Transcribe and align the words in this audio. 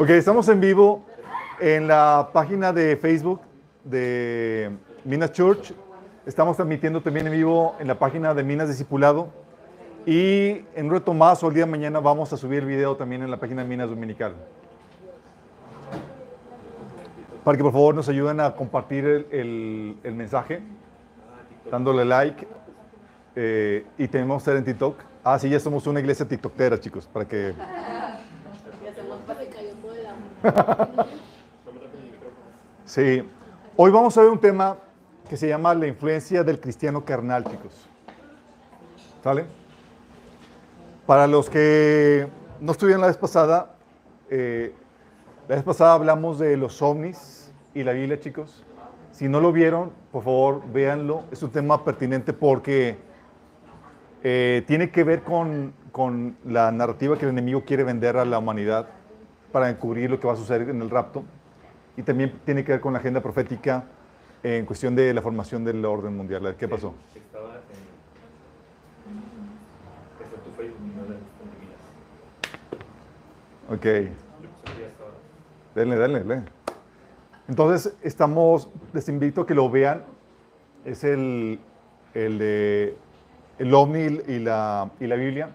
Ok, 0.00 0.10
estamos 0.10 0.48
en 0.48 0.60
vivo 0.60 1.04
en 1.58 1.88
la 1.88 2.30
página 2.32 2.72
de 2.72 2.96
Facebook 2.96 3.40
de 3.82 4.70
Minas 5.04 5.32
Church. 5.32 5.72
Estamos 6.24 6.54
transmitiendo 6.54 7.00
también 7.00 7.26
en 7.26 7.32
vivo 7.32 7.74
en 7.80 7.88
la 7.88 7.98
página 7.98 8.32
de 8.32 8.44
Minas 8.44 8.68
Discipulado. 8.68 9.32
Y 10.06 10.64
en 10.76 10.86
un 10.86 10.92
reto 10.92 11.12
más 11.14 11.42
o 11.42 11.48
el 11.48 11.54
día 11.54 11.64
de 11.64 11.70
mañana 11.72 11.98
vamos 11.98 12.32
a 12.32 12.36
subir 12.36 12.60
el 12.60 12.66
video 12.66 12.94
también 12.94 13.22
en 13.22 13.30
la 13.32 13.38
página 13.38 13.62
de 13.64 13.68
Minas 13.68 13.90
Dominical. 13.90 14.34
Para 17.42 17.58
que 17.58 17.64
por 17.64 17.72
favor 17.72 17.92
nos 17.92 18.08
ayuden 18.08 18.38
a 18.38 18.54
compartir 18.54 19.26
el, 19.32 19.98
mensaje, 20.14 20.62
dándole 21.72 22.04
like. 22.04 22.46
eh, 23.34 23.84
y 23.98 24.06
tenemos 24.06 24.44
que 24.44 24.50
estar 24.50 24.56
en 24.58 24.64
TikTok. 24.64 24.96
Ah, 25.24 25.40
sí, 25.40 25.50
ya 25.50 25.58
somos 25.58 25.88
una 25.88 25.98
iglesia 25.98 26.24
tiktokera, 26.24 26.78
chicos, 26.78 27.08
para 27.12 27.26
que 27.26 27.52
Sí. 32.84 33.22
Hoy 33.76 33.90
vamos 33.90 34.16
a 34.16 34.22
ver 34.22 34.30
un 34.30 34.40
tema 34.40 34.78
que 35.28 35.36
se 35.36 35.46
llama 35.46 35.74
la 35.74 35.86
influencia 35.86 36.42
del 36.42 36.58
cristiano 36.58 37.04
carnal, 37.04 37.44
chicos. 37.44 37.86
¿Sale? 39.22 39.44
Para 41.06 41.26
los 41.26 41.50
que 41.50 42.28
no 42.60 42.72
estuvieron 42.72 43.02
la 43.02 43.08
vez 43.08 43.18
pasada, 43.18 43.74
eh, 44.30 44.74
la 45.48 45.56
vez 45.56 45.64
pasada 45.64 45.92
hablamos 45.92 46.38
de 46.38 46.56
los 46.56 46.80
ovnis 46.80 47.52
y 47.74 47.84
la 47.84 47.92
Biblia, 47.92 48.18
chicos. 48.18 48.64
Si 49.12 49.28
no 49.28 49.38
lo 49.40 49.52
vieron, 49.52 49.92
por 50.10 50.24
favor, 50.24 50.62
véanlo. 50.72 51.24
Es 51.30 51.42
un 51.42 51.50
tema 51.50 51.84
pertinente 51.84 52.32
porque 52.32 52.96
eh, 54.22 54.64
tiene 54.66 54.90
que 54.90 55.04
ver 55.04 55.22
con, 55.22 55.74
con 55.92 56.38
la 56.46 56.72
narrativa 56.72 57.18
que 57.18 57.26
el 57.26 57.32
enemigo 57.32 57.64
quiere 57.66 57.84
vender 57.84 58.16
a 58.16 58.24
la 58.24 58.38
humanidad 58.38 58.88
para 59.52 59.70
encubrir 59.70 60.10
lo 60.10 60.20
que 60.20 60.26
va 60.26 60.34
a 60.34 60.36
suceder 60.36 60.68
en 60.68 60.82
el 60.82 60.90
rapto. 60.90 61.24
Y 61.96 62.02
también 62.02 62.38
tiene 62.44 62.64
que 62.64 62.72
ver 62.72 62.80
con 62.80 62.92
la 62.92 63.00
agenda 63.00 63.20
profética 63.20 63.84
en 64.42 64.64
cuestión 64.66 64.94
de 64.94 65.12
la 65.12 65.22
formación 65.22 65.64
del 65.64 65.84
orden 65.84 66.16
mundial. 66.16 66.54
¿Qué 66.56 66.68
pasó? 66.68 66.94
Ok. 73.70 73.84
Denle, 75.74 75.96
denle, 75.96 76.18
denle. 76.24 76.42
Entonces, 77.48 77.94
estamos, 78.02 78.68
les 78.92 79.08
invito 79.08 79.42
a 79.42 79.46
que 79.46 79.54
lo 79.54 79.70
vean. 79.70 80.04
Es 80.84 81.04
el, 81.04 81.60
el 82.14 82.38
de 82.38 82.96
el 83.58 83.74
ovni 83.74 84.20
y 84.26 84.38
la, 84.38 84.90
y 85.00 85.06
la 85.06 85.16
Biblia. 85.16 85.50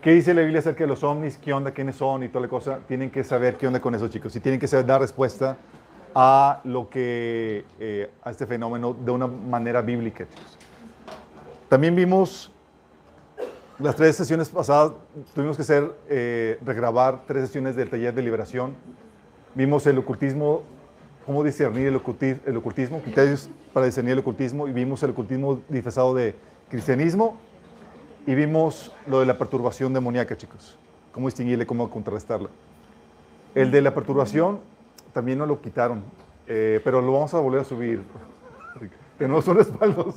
¿Qué 0.00 0.12
dice 0.12 0.32
la 0.32 0.42
Biblia 0.42 0.60
acerca 0.60 0.84
de 0.84 0.88
los 0.88 1.02
ovnis? 1.02 1.38
¿Qué 1.38 1.52
onda? 1.52 1.72
¿Quiénes 1.72 1.96
son? 1.96 2.22
Y 2.22 2.28
toda 2.28 2.42
la 2.42 2.48
cosa. 2.48 2.78
Tienen 2.86 3.10
que 3.10 3.24
saber 3.24 3.56
qué 3.56 3.66
onda 3.66 3.80
con 3.80 3.96
eso, 3.96 4.06
chicos. 4.06 4.34
Y 4.36 4.40
tienen 4.40 4.60
que 4.60 4.68
saber 4.68 4.86
dar 4.86 5.00
respuesta 5.00 5.56
a 6.14 6.60
lo 6.62 6.88
que, 6.88 7.64
eh, 7.80 8.08
a 8.22 8.30
este 8.30 8.46
fenómeno 8.46 8.94
de 8.94 9.10
una 9.10 9.26
manera 9.26 9.82
bíblica, 9.82 10.24
chicos. 10.28 10.56
También 11.68 11.96
vimos 11.96 12.52
las 13.80 13.96
tres 13.96 14.14
sesiones 14.14 14.48
pasadas, 14.48 14.92
tuvimos 15.34 15.56
que 15.56 15.62
hacer, 15.62 15.92
eh, 16.08 16.58
regrabar 16.64 17.22
tres 17.26 17.46
sesiones 17.46 17.74
del 17.74 17.90
taller 17.90 18.14
de 18.14 18.22
liberación. 18.22 18.74
Vimos 19.54 19.84
el 19.88 19.98
ocultismo, 19.98 20.62
cómo 21.26 21.42
discernir 21.42 21.88
el, 21.88 22.00
oculti- 22.00 22.38
el 22.46 22.56
ocultismo, 22.56 23.00
criterios 23.00 23.50
para 23.72 23.86
discernir 23.86 24.12
el 24.12 24.20
ocultismo, 24.20 24.68
y 24.68 24.72
vimos 24.72 25.02
el 25.02 25.10
ocultismo 25.10 25.60
disfrazado 25.68 26.14
de 26.14 26.36
cristianismo, 26.68 27.36
y 28.28 28.34
vimos 28.34 28.92
lo 29.06 29.20
de 29.20 29.26
la 29.26 29.38
perturbación 29.38 29.94
demoníaca, 29.94 30.36
chicos. 30.36 30.76
Cómo 31.12 31.28
distinguirle, 31.28 31.66
cómo 31.66 31.88
contrarrestarla. 31.88 32.50
El 33.54 33.70
de 33.70 33.80
la 33.80 33.94
perturbación 33.94 34.60
también 35.14 35.38
nos 35.38 35.48
lo 35.48 35.62
quitaron, 35.62 36.04
eh, 36.46 36.78
pero 36.84 37.00
lo 37.00 37.10
vamos 37.10 37.32
a 37.32 37.38
volver 37.38 37.62
a 37.62 37.64
subir. 37.64 38.02
Que 39.18 39.26
no 39.26 39.40
son 39.40 39.56
respaldos. 39.56 40.14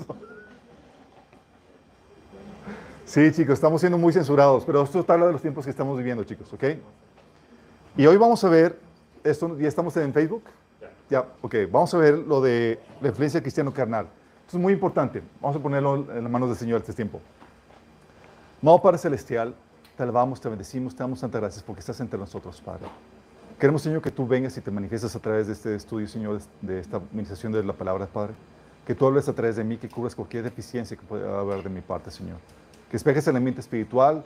Sí, 3.06 3.32
chicos, 3.32 3.54
estamos 3.54 3.80
siendo 3.80 3.98
muy 3.98 4.12
censurados, 4.12 4.66
pero 4.66 4.84
esto 4.84 5.04
habla 5.08 5.28
de 5.28 5.32
los 5.32 5.42
tiempos 5.42 5.64
que 5.64 5.72
estamos 5.72 5.98
viviendo, 5.98 6.24
chicos, 6.26 6.52
¿ok? 6.54 6.64
Y 7.96 8.06
hoy 8.06 8.18
vamos 8.18 8.44
a 8.44 8.50
ver, 8.50 8.78
esto, 9.24 9.58
¿ya 9.58 9.70
estamos 9.70 9.96
en 9.98 10.14
Facebook? 10.14 10.44
Ya, 11.10 11.26
ok, 11.42 11.56
vamos 11.72 11.94
a 11.94 11.98
ver 11.98 12.16
lo 12.16 12.42
de 12.42 12.78
la 13.02 13.08
influencia 13.08 13.42
cristiano 13.42 13.74
carnal. 13.74 14.06
Esto 14.46 14.58
es 14.58 14.62
muy 14.62 14.74
importante, 14.74 15.24
vamos 15.42 15.58
a 15.58 15.64
ponerlo 15.64 15.96
en 15.96 16.24
las 16.24 16.32
manos 16.32 16.50
del 16.50 16.58
Señor 16.58 16.82
este 16.82 16.94
tiempo. 16.94 17.22
Amado 18.62 18.82
Padre 18.82 18.98
Celestial, 19.00 19.56
te 19.98 20.04
alabamos, 20.04 20.40
te 20.40 20.48
bendecimos, 20.50 20.96
te 20.96 21.02
damos 21.04 21.20
tantas 21.20 21.42
gracias 21.42 21.64
porque 21.64 21.80
estás 21.80 22.00
entre 22.00 22.20
nosotros, 22.20 22.62
Padre. 22.62 22.86
Queremos, 23.60 23.82
Señor, 23.82 24.02
que 24.02 24.12
tú 24.12 24.28
vengas 24.28 24.58
y 24.58 24.62
te 24.62 24.72
manifiestes 24.72 25.16
a 25.16 25.20
través 25.20 25.48
de 25.48 25.54
este 25.54 25.76
estudio, 25.76 26.08
Señor, 26.08 26.40
de 26.62 26.80
esta 26.80 26.98
administración 26.98 27.52
de 27.52 27.64
la 27.64 27.74
palabra, 27.74 28.06
Padre. 28.08 28.34
Que 28.86 28.96
tú 28.96 29.06
hables 29.06 29.28
a 29.30 29.34
través 29.34 29.56
de 29.56 29.64
mí, 29.64 29.78
que 29.78 29.88
cubras 29.90 30.16
cualquier 30.16 30.44
deficiencia 30.44 30.98
que 30.98 31.04
pueda 31.06 31.40
haber 31.40 31.64
de 31.64 31.70
mi 31.70 31.82
parte, 31.82 32.10
Señor. 32.12 32.38
Que 32.88 32.94
despejes 32.94 33.28
el 33.28 33.36
ambiente 33.36 33.62
espiritual, 33.62 34.24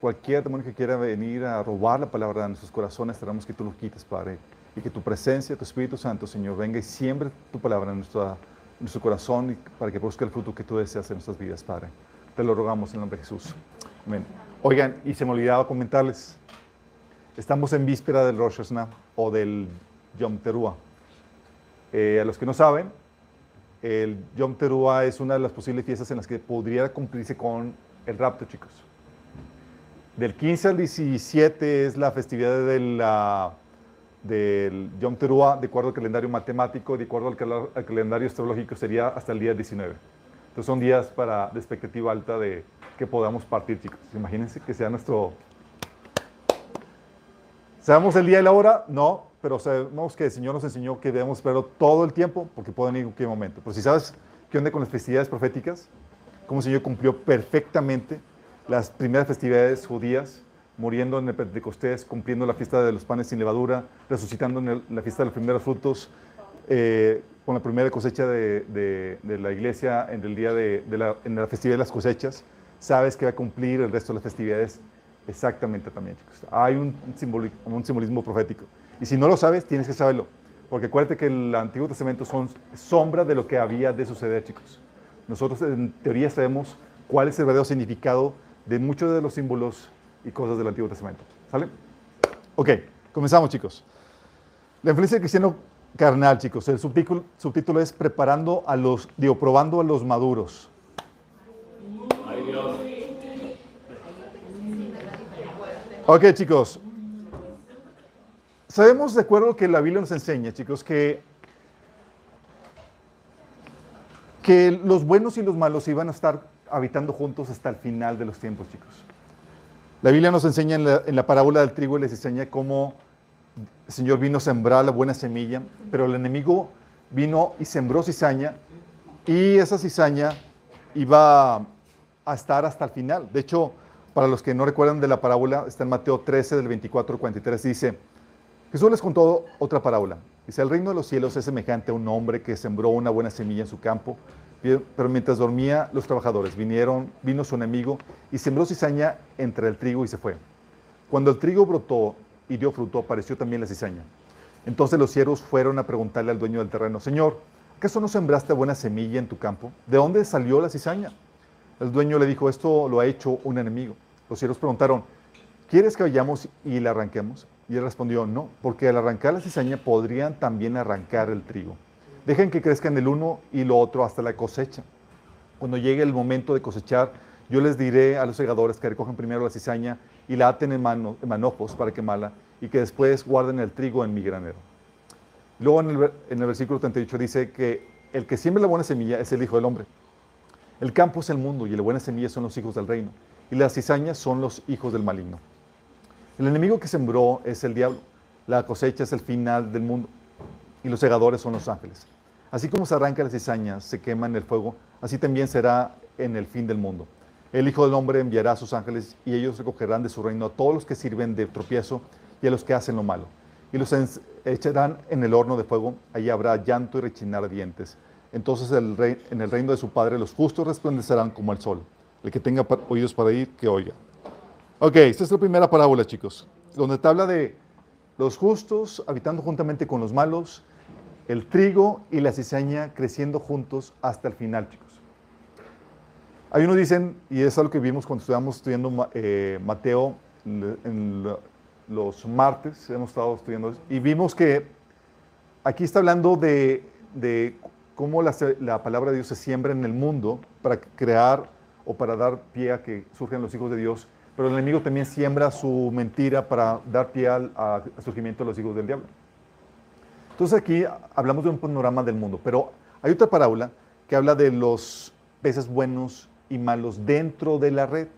cualquier 0.00 0.42
demonio 0.44 0.64
que 0.64 0.72
quiera 0.72 0.96
venir 0.96 1.44
a 1.44 1.62
robar 1.62 2.00
la 2.00 2.06
palabra 2.10 2.42
de 2.42 2.48
nuestros 2.48 2.70
corazones, 2.70 3.16
esperamos 3.16 3.44
que 3.46 3.52
tú 3.52 3.64
lo 3.64 3.76
quites, 3.76 4.04
Padre. 4.04 4.38
Y 4.76 4.80
que 4.80 4.90
tu 4.90 5.00
presencia, 5.00 5.56
tu 5.56 5.64
Espíritu 5.64 5.96
Santo, 5.96 6.26
Señor, 6.26 6.56
venga 6.56 6.78
y 6.78 6.82
siembre 6.82 7.30
tu 7.52 7.58
palabra 7.58 7.90
en, 7.92 7.98
nuestra- 7.98 8.32
en 8.32 8.36
nuestro 8.80 9.00
corazón 9.00 9.52
y 9.52 9.54
para 9.78 9.90
que 9.90 9.98
produzca 9.98 10.24
el 10.24 10.30
fruto 10.30 10.54
que 10.54 10.62
tú 10.64 10.76
deseas 10.76 11.10
en 11.10 11.16
nuestras 11.16 11.38
vidas, 11.38 11.64
Padre. 11.64 11.88
Te 12.36 12.44
lo 12.44 12.54
rogamos 12.54 12.90
en 12.90 12.96
el 12.96 13.00
nombre 13.00 13.16
de 13.18 13.24
Jesús. 13.24 13.54
Amén. 14.06 14.24
Oigan, 14.62 14.96
y 15.04 15.14
se 15.14 15.24
me 15.24 15.32
olvidaba 15.32 15.66
comentarles, 15.66 16.36
estamos 17.36 17.72
en 17.72 17.86
víspera 17.86 18.26
del 18.26 18.36
Rosh 18.36 18.56
Hashanah 18.58 18.88
o 19.16 19.30
del 19.30 19.68
Yom 20.18 20.38
Teruah. 20.38 20.74
Eh, 21.92 22.18
a 22.20 22.24
los 22.24 22.36
que 22.36 22.44
no 22.44 22.52
saben, 22.52 22.90
el 23.80 24.18
Yom 24.36 24.54
Teruah 24.54 25.04
es 25.04 25.20
una 25.20 25.34
de 25.34 25.40
las 25.40 25.52
posibles 25.52 25.84
fiestas 25.84 26.10
en 26.10 26.18
las 26.18 26.26
que 26.26 26.38
podría 26.38 26.92
cumplirse 26.92 27.36
con 27.36 27.74
el 28.04 28.18
rapto, 28.18 28.44
chicos. 28.44 28.70
Del 30.16 30.34
15 30.34 30.68
al 30.68 30.76
17 30.76 31.86
es 31.86 31.96
la 31.96 32.10
festividad 32.10 32.66
de 32.66 32.80
la- 32.80 33.52
del 34.22 34.90
Yom 34.98 35.16
Teruah, 35.16 35.56
de 35.56 35.68
acuerdo 35.68 35.88
al 35.88 35.94
calendario 35.94 36.28
matemático, 36.28 36.96
de 36.98 37.04
acuerdo 37.04 37.28
al, 37.28 37.84
calendario 37.84 38.26
astrológico, 38.26 38.74
sería 38.74 39.08
hasta 39.08 39.32
el 39.32 39.38
día 39.38 39.54
19. 39.54 39.94
Entonces 40.56 40.68
son 40.68 40.80
días 40.80 41.08
para, 41.08 41.50
de 41.50 41.58
expectativa 41.58 42.10
alta 42.10 42.38
de 42.38 42.64
que 42.96 43.06
podamos 43.06 43.44
partir, 43.44 43.78
chicos. 43.78 43.98
Imagínense 44.14 44.58
que 44.58 44.72
sea 44.72 44.88
nuestro... 44.88 45.34
¿Sabemos 47.82 48.16
el 48.16 48.24
día 48.24 48.40
y 48.40 48.42
la 48.42 48.52
hora? 48.52 48.86
No, 48.88 49.26
pero 49.42 49.58
sabemos 49.58 50.16
que 50.16 50.24
el 50.24 50.30
Señor 50.30 50.54
nos 50.54 50.64
enseñó 50.64 50.98
que 50.98 51.12
debemos 51.12 51.36
esperarlo 51.36 51.66
todo 51.66 52.06
el 52.06 52.14
tiempo 52.14 52.48
porque 52.54 52.72
puede 52.72 52.90
venir 52.92 53.02
en 53.02 53.08
cualquier 53.10 53.28
momento. 53.28 53.60
Pero 53.62 53.74
si 53.74 53.82
sabes 53.82 54.14
qué 54.50 54.56
onda 54.56 54.70
con 54.70 54.80
las 54.80 54.88
festividades 54.88 55.28
proféticas, 55.28 55.90
cómo 56.46 56.60
el 56.60 56.64
Señor 56.64 56.80
cumplió 56.80 57.14
perfectamente 57.18 58.18
las 58.66 58.88
primeras 58.88 59.26
festividades 59.26 59.86
judías, 59.86 60.42
muriendo 60.78 61.18
en 61.18 61.28
el 61.28 61.34
Pentecostés, 61.34 62.06
cumpliendo 62.06 62.46
la 62.46 62.54
fiesta 62.54 62.82
de 62.82 62.92
los 62.92 63.04
panes 63.04 63.26
sin 63.26 63.38
levadura, 63.38 63.84
resucitando 64.08 64.60
en 64.60 64.68
el- 64.68 64.82
la 64.88 65.02
fiesta 65.02 65.22
de 65.22 65.26
los 65.26 65.34
primeros 65.34 65.62
frutos, 65.62 66.10
eh, 66.68 67.22
con 67.44 67.54
la 67.54 67.62
primera 67.62 67.90
cosecha 67.90 68.26
de, 68.26 69.18
la 69.24 69.52
iglesia 69.52 70.06
en 70.10 70.24
el 70.24 70.34
día 70.34 70.52
de, 70.52 70.82
la, 70.90 71.46
festividad 71.46 71.74
de 71.74 71.78
las 71.78 71.92
cosechas, 71.92 72.44
sabes 72.78 73.16
que 73.16 73.24
va 73.24 73.30
a 73.30 73.34
cumplir 73.34 73.80
el 73.80 73.92
resto 73.92 74.12
de 74.12 74.14
las 74.14 74.22
festividades 74.24 74.80
exactamente 75.28 75.90
también, 75.90 76.16
chicos. 76.16 76.44
Hay 76.50 76.74
un, 76.74 76.94
simboli- 77.16 77.52
un 77.64 77.84
simbolismo 77.84 78.22
profético. 78.22 78.64
Y 79.00 79.06
si 79.06 79.16
no 79.16 79.28
lo 79.28 79.36
sabes, 79.36 79.64
tienes 79.64 79.86
que 79.86 79.92
saberlo. 79.92 80.26
Porque 80.68 80.86
acuérdate 80.86 81.16
que 81.16 81.26
el 81.26 81.54
Antiguo 81.54 81.86
Testamento 81.86 82.24
son 82.24 82.48
sombra 82.74 83.24
de 83.24 83.34
lo 83.34 83.46
que 83.46 83.58
había 83.58 83.92
de 83.92 84.04
suceder, 84.04 84.42
chicos. 84.42 84.80
Nosotros 85.28 85.62
en 85.62 85.92
teoría 86.02 86.28
sabemos 86.30 86.76
cuál 87.06 87.28
es 87.28 87.38
el 87.38 87.44
verdadero 87.44 87.64
significado 87.64 88.34
de 88.64 88.78
muchos 88.78 89.12
de 89.12 89.22
los 89.22 89.34
símbolos 89.34 89.88
y 90.24 90.32
cosas 90.32 90.58
del 90.58 90.66
Antiguo 90.66 90.88
Testamento. 90.88 91.22
¿Sale? 91.50 91.68
Ok, 92.56 92.70
comenzamos, 93.12 93.50
chicos. 93.50 93.84
La 94.82 94.90
influencia 94.90 95.18
del 95.18 95.22
carnal, 95.96 96.38
chicos. 96.38 96.68
El 96.68 96.78
subtítulo, 96.78 97.80
es 97.80 97.92
Preparando 97.92 98.62
a 98.66 98.76
los, 98.76 99.08
digo, 99.16 99.38
probando 99.38 99.80
a 99.80 99.84
los 99.84 100.04
maduros. 100.04 100.70
Ok, 106.06 106.32
chicos. 106.34 106.78
Sabemos 108.68 109.14
de 109.14 109.22
acuerdo 109.22 109.56
que 109.56 109.66
la 109.66 109.80
Biblia 109.80 110.00
nos 110.00 110.12
enseña, 110.12 110.52
chicos, 110.52 110.84
que, 110.84 111.22
que 114.42 114.70
los 114.70 115.04
buenos 115.04 115.38
y 115.38 115.42
los 115.42 115.56
malos 115.56 115.88
iban 115.88 116.08
a 116.08 116.10
estar 116.12 116.42
habitando 116.70 117.12
juntos 117.12 117.48
hasta 117.50 117.70
el 117.70 117.76
final 117.76 118.18
de 118.18 118.26
los 118.26 118.38
tiempos, 118.38 118.68
chicos. 118.70 119.04
La 120.02 120.10
Biblia 120.10 120.30
nos 120.30 120.44
enseña 120.44 120.76
en 120.76 120.84
la, 120.84 121.02
en 121.06 121.16
la 121.16 121.26
parábola 121.26 121.60
del 121.60 121.72
trigo, 121.72 121.98
les 121.98 122.12
enseña 122.12 122.46
cómo 122.46 122.94
el 123.56 123.92
Señor 123.92 124.18
vino 124.18 124.38
a 124.38 124.40
sembrar 124.40 124.84
la 124.84 124.90
buena 124.90 125.14
semilla, 125.14 125.62
pero 125.90 126.06
el 126.06 126.14
enemigo 126.14 126.70
vino 127.10 127.54
y 127.58 127.64
sembró 127.64 128.02
cizaña, 128.02 128.56
y 129.24 129.56
esa 129.56 129.78
cizaña 129.78 130.34
iba 130.94 131.56
a 132.24 132.34
estar 132.34 132.64
hasta 132.64 132.84
el 132.84 132.90
final. 132.90 133.28
De 133.32 133.40
hecho, 133.40 133.72
para 134.14 134.28
los 134.28 134.42
que 134.42 134.54
no 134.54 134.64
recuerdan 134.64 135.00
de 135.00 135.08
la 135.08 135.20
parábola, 135.20 135.64
está 135.66 135.84
en 135.84 135.90
Mateo 135.90 136.20
13, 136.20 136.56
del 136.56 136.68
24 136.68 137.14
al 137.14 137.20
43, 137.20 137.62
dice, 137.62 137.98
Jesús 138.72 138.90
les 138.90 139.00
contó 139.00 139.44
otra 139.58 139.80
parábola. 139.80 140.18
Dice, 140.46 140.62
el 140.62 140.70
reino 140.70 140.90
de 140.90 140.96
los 140.96 141.06
cielos 141.06 141.36
es 141.36 141.44
semejante 141.44 141.90
a 141.90 141.94
un 141.94 142.06
hombre 142.08 142.42
que 142.42 142.56
sembró 142.56 142.88
una 142.90 143.10
buena 143.10 143.30
semilla 143.30 143.62
en 143.62 143.66
su 143.66 143.80
campo, 143.80 144.16
pero 144.96 145.08
mientras 145.08 145.38
dormía 145.38 145.90
los 145.92 146.06
trabajadores 146.06 146.56
vinieron, 146.56 147.12
vino 147.22 147.44
su 147.44 147.54
enemigo 147.54 147.98
y 148.32 148.38
sembró 148.38 148.66
cizaña 148.66 149.18
entre 149.38 149.68
el 149.68 149.76
trigo 149.76 150.04
y 150.04 150.08
se 150.08 150.18
fue. 150.18 150.36
Cuando 151.10 151.30
el 151.30 151.38
trigo 151.38 151.66
brotó 151.66 152.16
y 152.48 152.56
dio 152.56 152.72
fruto, 152.72 152.98
apareció 152.98 153.36
también 153.36 153.60
la 153.60 153.66
cizaña. 153.66 154.02
Entonces 154.64 154.98
los 154.98 155.10
siervos 155.10 155.40
fueron 155.40 155.78
a 155.78 155.86
preguntarle 155.86 156.32
al 156.32 156.38
dueño 156.38 156.58
del 156.58 156.68
terreno, 156.68 157.00
Señor, 157.00 157.40
¿acaso 157.76 158.00
no 158.00 158.08
sembraste 158.08 158.52
buena 158.52 158.74
semilla 158.74 159.18
en 159.18 159.28
tu 159.28 159.38
campo? 159.38 159.72
¿De 159.86 159.96
dónde 159.96 160.24
salió 160.24 160.60
la 160.60 160.68
cizaña? 160.68 161.12
El 161.78 161.92
dueño 161.92 162.18
le 162.18 162.26
dijo, 162.26 162.48
esto 162.48 162.88
lo 162.88 163.00
ha 163.00 163.06
hecho 163.06 163.38
un 163.44 163.58
enemigo. 163.58 163.94
Los 164.28 164.38
siervos 164.38 164.58
preguntaron, 164.58 165.04
¿quieres 165.68 165.96
que 165.96 166.02
vayamos 166.02 166.48
y 166.64 166.80
la 166.80 166.90
arranquemos? 166.90 167.46
Y 167.68 167.76
él 167.76 167.82
respondió, 167.82 168.26
no, 168.26 168.48
porque 168.62 168.88
al 168.88 168.96
arrancar 168.96 169.34
la 169.34 169.40
cizaña 169.40 169.76
podrían 169.76 170.38
también 170.38 170.76
arrancar 170.76 171.30
el 171.30 171.42
trigo. 171.42 171.76
Dejen 172.24 172.50
que 172.50 172.62
crezcan 172.62 172.96
el 172.96 173.06
uno 173.06 173.40
y 173.52 173.62
lo 173.62 173.78
otro 173.78 174.04
hasta 174.04 174.22
la 174.22 174.34
cosecha. 174.34 174.82
Cuando 175.58 175.76
llegue 175.76 176.02
el 176.02 176.12
momento 176.12 176.54
de 176.54 176.62
cosechar, 176.62 177.12
yo 177.48 177.60
les 177.60 177.78
diré 177.78 178.18
a 178.18 178.26
los 178.26 178.36
segadores 178.36 178.78
que 178.78 178.88
recogen 178.88 179.14
primero 179.14 179.44
la 179.44 179.50
cizaña 179.50 179.98
y 180.28 180.36
la 180.36 180.48
aten 180.48 180.72
en, 180.72 180.82
manojos 180.82 181.74
para 181.74 181.92
quemarla 181.92 182.32
y 182.60 182.68
que 182.68 182.80
después 182.80 183.24
guarden 183.24 183.60
el 183.60 183.70
trigo 183.70 184.04
en 184.04 184.14
mi 184.14 184.22
granero. 184.22 184.56
Luego 185.58 185.80
en 185.80 185.90
el, 185.90 186.12
en 186.30 186.40
el 186.40 186.46
versículo 186.46 186.80
38 186.80 187.18
dice 187.18 187.50
que 187.50 187.88
el 188.12 188.26
que 188.26 188.36
siembra 188.36 188.62
la 188.62 188.68
buena 188.68 188.84
semilla 188.84 189.18
es 189.18 189.32
el 189.32 189.42
Hijo 189.42 189.56
del 189.56 189.64
Hombre. 189.64 189.84
El 190.80 190.92
campo 190.92 191.20
es 191.20 191.30
el 191.30 191.38
mundo 191.38 191.66
y 191.66 191.70
la 191.70 191.82
buena 191.82 192.00
semilla 192.00 192.28
son 192.28 192.42
los 192.42 192.56
hijos 192.56 192.74
del 192.74 192.86
reino 192.86 193.10
y 193.50 193.56
las 193.56 193.74
cizañas 193.74 194.18
son 194.18 194.40
los 194.40 194.62
hijos 194.68 194.92
del 194.92 195.02
maligno. 195.02 195.38
El 196.38 196.48
enemigo 196.48 196.78
que 196.78 196.88
sembró 196.88 197.40
es 197.44 197.64
el 197.64 197.74
diablo. 197.74 197.98
La 198.46 198.66
cosecha 198.66 199.04
es 199.04 199.12
el 199.12 199.20
final 199.20 199.72
del 199.72 199.82
mundo 199.82 200.08
y 200.84 200.88
los 200.88 201.00
segadores 201.00 201.40
son 201.40 201.54
los 201.54 201.68
ángeles. 201.68 202.06
Así 202.50 202.68
como 202.68 202.86
se 202.86 202.94
arranca 202.94 203.22
las 203.22 203.32
cizañas, 203.32 203.84
se 203.84 204.00
quema 204.00 204.26
en 204.26 204.36
el 204.36 204.44
fuego, 204.44 204.76
así 205.00 205.18
también 205.18 205.48
será 205.48 205.96
en 206.16 206.36
el 206.36 206.46
fin 206.46 206.66
del 206.66 206.78
mundo. 206.78 207.06
El 207.52 207.68
Hijo 207.68 207.84
del 207.84 207.94
Hombre 207.94 208.20
enviará 208.20 208.52
a 208.52 208.56
sus 208.56 208.72
ángeles 208.72 209.16
y 209.24 209.34
ellos 209.34 209.58
recogerán 209.58 210.02
de 210.02 210.08
su 210.08 210.22
reino 210.22 210.46
a 210.46 210.50
todos 210.50 210.74
los 210.74 210.84
que 210.84 210.94
sirven 210.94 211.34
de 211.34 211.46
tropiezo 211.46 212.02
y 212.42 212.46
a 212.46 212.50
los 212.50 212.64
que 212.64 212.74
hacen 212.74 212.96
lo 212.96 213.02
malo. 213.02 213.26
Y 213.72 213.78
los 213.78 213.94
echarán 214.44 214.98
en 215.10 215.22
el 215.24 215.34
horno 215.34 215.56
de 215.56 215.64
fuego, 215.64 215.94
allí 216.12 216.30
habrá 216.30 216.62
llanto 216.62 216.98
y 216.98 217.02
rechinar 217.02 217.48
dientes. 217.48 217.96
Entonces 218.32 218.70
en 218.72 219.40
el 219.40 219.50
reino 219.50 219.72
de 219.72 219.78
su 219.78 219.90
Padre 219.90 220.18
los 220.18 220.34
justos 220.34 220.66
resplandecerán 220.66 221.30
como 221.30 221.52
el 221.52 221.60
sol. 221.60 221.82
El 222.22 222.30
que 222.30 222.40
tenga 222.40 222.66
oídos 222.88 223.14
para 223.14 223.32
ir, 223.32 223.48
que 223.50 223.68
oiga. 223.68 223.92
Ok, 224.78 224.96
esta 224.96 225.24
es 225.24 225.30
la 225.30 225.38
primera 225.38 225.70
parábola, 225.70 226.04
chicos, 226.04 226.46
donde 226.74 226.98
te 226.98 227.08
habla 227.08 227.26
de 227.26 227.56
los 228.18 228.36
justos 228.36 229.02
habitando 229.06 229.42
juntamente 229.42 229.86
con 229.86 230.00
los 230.00 230.12
malos, 230.12 230.62
el 231.28 231.46
trigo 231.46 232.02
y 232.10 232.20
la 232.20 232.32
cizaña 232.32 232.92
creciendo 232.92 233.40
juntos 233.40 233.94
hasta 234.02 234.28
el 234.28 234.34
final, 234.34 234.68
chicos. 234.68 234.85
Hay 236.56 236.64
unos 236.64 236.78
dicen, 236.78 237.18
y 237.28 237.42
es 237.42 237.58
algo 237.58 237.70
que 237.70 237.78
vimos 237.78 238.06
cuando 238.06 238.22
estudiamos 238.22 238.56
estudiando 238.56 239.10
eh, 239.12 239.60
Mateo 239.62 240.16
los 241.86 242.26
martes, 242.26 242.88
hemos 242.88 243.10
estado 243.10 243.34
estudiando, 243.34 243.74
y 243.90 243.98
vimos 243.98 244.34
que 244.34 244.66
aquí 245.64 245.84
está 245.84 245.98
hablando 245.98 246.34
de, 246.34 246.82
cómo 247.94 248.22
la, 248.22 248.82
palabra 248.82 249.10
de 249.10 249.16
Dios 249.18 249.26
se 249.26 249.36
siembra 249.36 249.72
en 249.72 249.84
el 249.84 249.92
mundo 249.92 250.40
para 250.62 250.80
crear 250.80 251.46
o 251.84 251.92
para 251.92 252.16
dar 252.16 252.38
pie 252.54 252.72
a 252.72 252.82
que 252.82 253.04
surjan 253.18 253.42
los 253.42 253.54
hijos 253.54 253.70
de 253.70 253.76
Dios, 253.76 254.08
pero 254.34 254.48
el 254.48 254.54
enemigo 254.54 254.80
también 254.80 255.04
siembra 255.04 255.50
su 255.50 255.90
mentira 255.92 256.48
para 256.48 256.80
dar 256.90 257.12
pie 257.12 257.28
al 257.28 257.52
surgimiento 258.02 258.44
de 258.44 258.48
los 258.48 258.58
hijos 258.58 258.74
del 258.74 258.86
diablo. 258.86 259.04
Entonces 260.30 260.58
aquí 260.58 260.86
hablamos 261.14 261.44
de 261.44 261.50
un 261.50 261.58
panorama 261.58 262.02
del 262.02 262.14
mundo, 262.14 262.40
pero 262.42 262.72
hay 263.02 263.12
otra 263.12 263.26
parábola 263.26 263.70
que 264.08 264.16
habla 264.16 264.34
de 264.34 264.50
los 264.50 265.12
peces 265.42 265.68
buenos 265.68 266.30
y 266.48 266.58
malos 266.58 267.04
dentro 267.06 267.58
de 267.58 267.70
la 267.70 267.86
red. 267.86 268.08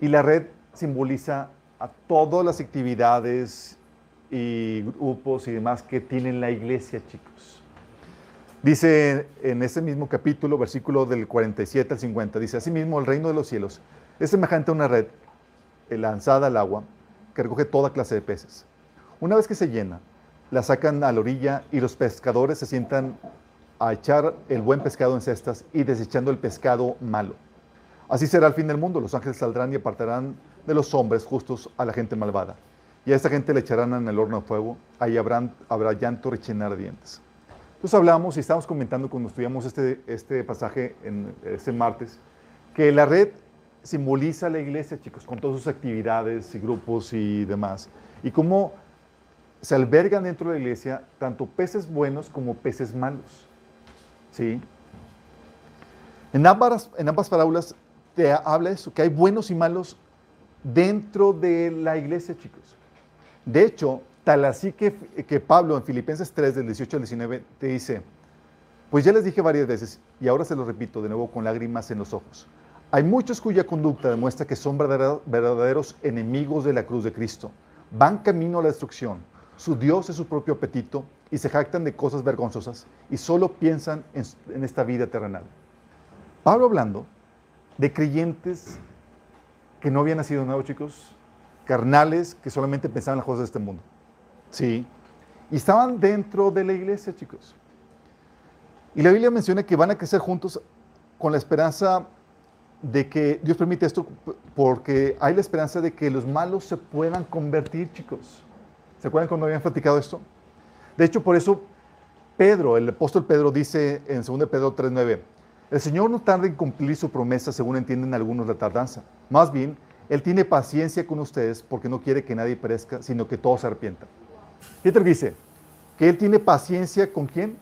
Y 0.00 0.08
la 0.08 0.22
red 0.22 0.46
simboliza 0.72 1.50
a 1.78 1.88
todas 1.88 2.44
las 2.44 2.60
actividades 2.60 3.78
y 4.30 4.82
grupos 4.82 5.48
y 5.48 5.52
demás 5.52 5.82
que 5.82 6.00
tiene 6.00 6.32
la 6.32 6.50
iglesia, 6.50 7.02
chicos. 7.08 7.62
Dice 8.62 9.26
en 9.42 9.62
ese 9.62 9.80
mismo 9.80 10.08
capítulo, 10.08 10.58
versículo 10.58 11.06
del 11.06 11.26
47 11.26 11.94
al 11.94 12.00
50, 12.00 12.38
dice, 12.38 12.58
asimismo 12.58 13.00
el 13.00 13.06
reino 13.06 13.28
de 13.28 13.34
los 13.34 13.48
cielos 13.48 13.80
es 14.18 14.30
semejante 14.30 14.70
a 14.70 14.74
una 14.74 14.86
red 14.86 15.06
lanzada 15.88 16.48
al 16.48 16.56
agua 16.58 16.84
que 17.34 17.42
recoge 17.42 17.64
toda 17.64 17.92
clase 17.92 18.14
de 18.14 18.20
peces. 18.20 18.66
Una 19.18 19.36
vez 19.36 19.48
que 19.48 19.54
se 19.54 19.68
llena, 19.68 20.00
la 20.50 20.62
sacan 20.62 21.02
a 21.04 21.12
la 21.12 21.20
orilla 21.20 21.64
y 21.72 21.80
los 21.80 21.96
pescadores 21.96 22.58
se 22.58 22.66
sientan 22.66 23.18
a 23.80 23.94
echar 23.94 24.34
el 24.48 24.60
buen 24.60 24.80
pescado 24.80 25.14
en 25.14 25.22
cestas 25.22 25.64
y 25.72 25.82
desechando 25.82 26.30
el 26.30 26.38
pescado 26.38 26.96
malo. 27.00 27.34
Así 28.10 28.26
será 28.26 28.46
el 28.46 28.54
fin 28.54 28.66
del 28.66 28.76
mundo. 28.76 29.00
Los 29.00 29.14
ángeles 29.14 29.38
saldrán 29.38 29.72
y 29.72 29.76
apartarán 29.76 30.36
de 30.66 30.74
los 30.74 30.92
hombres 30.94 31.24
justos 31.24 31.70
a 31.78 31.86
la 31.86 31.92
gente 31.92 32.14
malvada. 32.14 32.56
Y 33.06 33.12
a 33.12 33.16
esta 33.16 33.30
gente 33.30 33.54
le 33.54 33.60
echarán 33.60 33.94
en 33.94 34.06
el 34.06 34.18
horno 34.18 34.42
de 34.42 34.46
fuego. 34.46 34.76
Ahí 34.98 35.16
habrán, 35.16 35.54
habrá 35.68 35.94
llanto, 35.94 36.30
rechinar 36.30 36.76
dientes. 36.76 37.22
Entonces 37.76 37.94
hablamos 37.94 38.36
y 38.36 38.40
estamos 38.40 38.66
comentando 38.66 39.08
cuando 39.08 39.30
estudiamos 39.30 39.64
este, 39.64 40.02
este 40.06 40.44
pasaje 40.44 40.94
en 41.02 41.34
este 41.44 41.72
martes, 41.72 42.20
que 42.74 42.92
la 42.92 43.06
red 43.06 43.30
simboliza 43.82 44.50
la 44.50 44.58
iglesia, 44.58 45.00
chicos, 45.00 45.24
con 45.24 45.38
todas 45.38 45.56
sus 45.56 45.66
actividades 45.66 46.54
y 46.54 46.58
grupos 46.58 47.14
y 47.14 47.46
demás. 47.46 47.88
Y 48.22 48.30
cómo 48.30 48.74
se 49.62 49.74
albergan 49.74 50.24
dentro 50.24 50.50
de 50.50 50.56
la 50.56 50.60
iglesia 50.60 51.04
tanto 51.18 51.46
peces 51.46 51.90
buenos 51.90 52.28
como 52.28 52.54
peces 52.54 52.94
malos. 52.94 53.49
¿Sí? 54.30 54.60
En 56.32 56.46
ambas, 56.46 56.90
en 56.96 57.08
ambas 57.08 57.28
parábolas 57.28 57.74
te 58.14 58.32
habla 58.32 58.70
eso, 58.70 58.92
que 58.92 59.02
hay 59.02 59.08
buenos 59.08 59.50
y 59.50 59.54
malos 59.54 59.96
dentro 60.62 61.32
de 61.32 61.70
la 61.70 61.96
iglesia, 61.96 62.36
chicos. 62.36 62.76
De 63.44 63.64
hecho, 63.64 64.02
tal 64.24 64.44
así 64.44 64.72
que, 64.72 64.94
que 65.26 65.40
Pablo 65.40 65.76
en 65.76 65.82
Filipenses 65.82 66.32
3, 66.32 66.54
del 66.54 66.66
18 66.66 66.96
al 66.96 67.02
19, 67.02 67.44
te 67.58 67.66
dice, 67.68 68.02
pues 68.90 69.04
ya 69.04 69.12
les 69.12 69.24
dije 69.24 69.40
varias 69.40 69.66
veces, 69.66 70.00
y 70.20 70.28
ahora 70.28 70.44
se 70.44 70.54
lo 70.54 70.64
repito 70.64 71.02
de 71.02 71.08
nuevo 71.08 71.30
con 71.30 71.44
lágrimas 71.44 71.90
en 71.90 71.98
los 71.98 72.12
ojos. 72.12 72.46
Hay 72.92 73.02
muchos 73.04 73.40
cuya 73.40 73.64
conducta 73.64 74.10
demuestra 74.10 74.46
que 74.46 74.56
son 74.56 74.76
verdaderos 74.76 75.96
enemigos 76.02 76.64
de 76.64 76.72
la 76.72 76.84
cruz 76.84 77.04
de 77.04 77.12
Cristo. 77.12 77.52
Van 77.92 78.18
camino 78.18 78.58
a 78.58 78.62
la 78.62 78.68
destrucción 78.68 79.18
su 79.60 79.76
Dios 79.76 80.08
es 80.08 80.16
su 80.16 80.26
propio 80.26 80.54
apetito 80.54 81.04
y 81.30 81.38
se 81.38 81.48
jactan 81.48 81.84
de 81.84 81.94
cosas 81.94 82.24
vergonzosas 82.24 82.86
y 83.08 83.16
solo 83.16 83.52
piensan 83.52 84.04
en, 84.14 84.64
esta 84.64 84.84
vida 84.84 85.06
terrenal. 85.06 85.44
Pablo 86.42 86.66
hablando 86.66 87.06
de 87.78 87.92
creyentes 87.92 88.78
que 89.80 89.90
no 89.90 90.00
habían 90.00 90.18
nacido 90.18 90.44
nuevos, 90.44 90.64
chicos, 90.64 91.14
carnales 91.64 92.34
que 92.34 92.50
solamente 92.50 92.88
pensaban 92.88 93.16
en 93.16 93.18
las 93.18 93.26
cosas 93.26 93.38
de 93.40 93.44
este 93.44 93.58
mundo. 93.58 93.82
Sí. 94.50 94.86
Y 95.50 95.56
estaban 95.56 96.00
dentro 96.00 96.50
de 96.50 96.64
la 96.64 96.72
iglesia, 96.72 97.14
chicos. 97.14 97.54
Y 98.94 99.02
la 99.02 99.10
Biblia 99.10 99.30
menciona 99.30 99.62
que 99.62 99.76
van 99.76 99.90
a 99.90 99.96
crecer 99.96 100.18
juntos 100.18 100.60
con 101.16 101.32
la 101.32 101.38
esperanza 101.38 102.06
de 102.82 103.08
que 103.08 103.40
Dios 103.42 103.56
permite 103.56 103.86
esto 103.86 104.06
porque 104.54 105.16
hay 105.20 105.34
la 105.34 105.40
esperanza 105.40 105.80
de 105.80 105.92
que 105.92 106.10
los 106.10 106.26
malos 106.26 106.64
se 106.64 106.76
puedan 106.76 107.24
convertir, 107.24 107.92
chicos. 107.92 108.42
¿Se 108.98 109.08
acuerdan 109.08 109.28
cuando 109.28 109.46
habían 109.46 109.62
platicado 109.62 109.98
esto? 109.98 110.20
De 111.00 111.06
hecho, 111.06 111.22
por 111.22 111.34
eso 111.34 111.62
Pedro, 112.36 112.76
el 112.76 112.86
apóstol 112.90 113.24
Pedro 113.24 113.50
dice 113.50 114.02
en 114.06 114.22
2 114.22 114.50
Pedro 114.50 114.76
3.9, 114.76 115.20
el 115.70 115.80
Señor 115.80 116.10
no 116.10 116.20
tarda 116.20 116.46
en 116.46 116.54
cumplir 116.54 116.94
su 116.94 117.08
promesa 117.08 117.52
según 117.52 117.78
entienden 117.78 118.12
algunos 118.12 118.46
la 118.46 118.52
tardanza. 118.52 119.02
Más 119.30 119.50
bien, 119.50 119.78
Él 120.10 120.22
tiene 120.22 120.44
paciencia 120.44 121.06
con 121.06 121.18
ustedes 121.20 121.62
porque 121.62 121.88
no 121.88 122.02
quiere 122.02 122.22
que 122.22 122.34
nadie 122.34 122.54
perezca, 122.54 123.00
sino 123.00 123.26
que 123.26 123.38
todos 123.38 123.62
se 123.62 123.68
arrepientan. 123.68 124.10
Peter 124.82 125.02
dice 125.02 125.32
que 125.96 126.06
Él 126.06 126.18
tiene 126.18 126.38
paciencia 126.38 127.10
con 127.10 127.24
quién? 127.24 127.56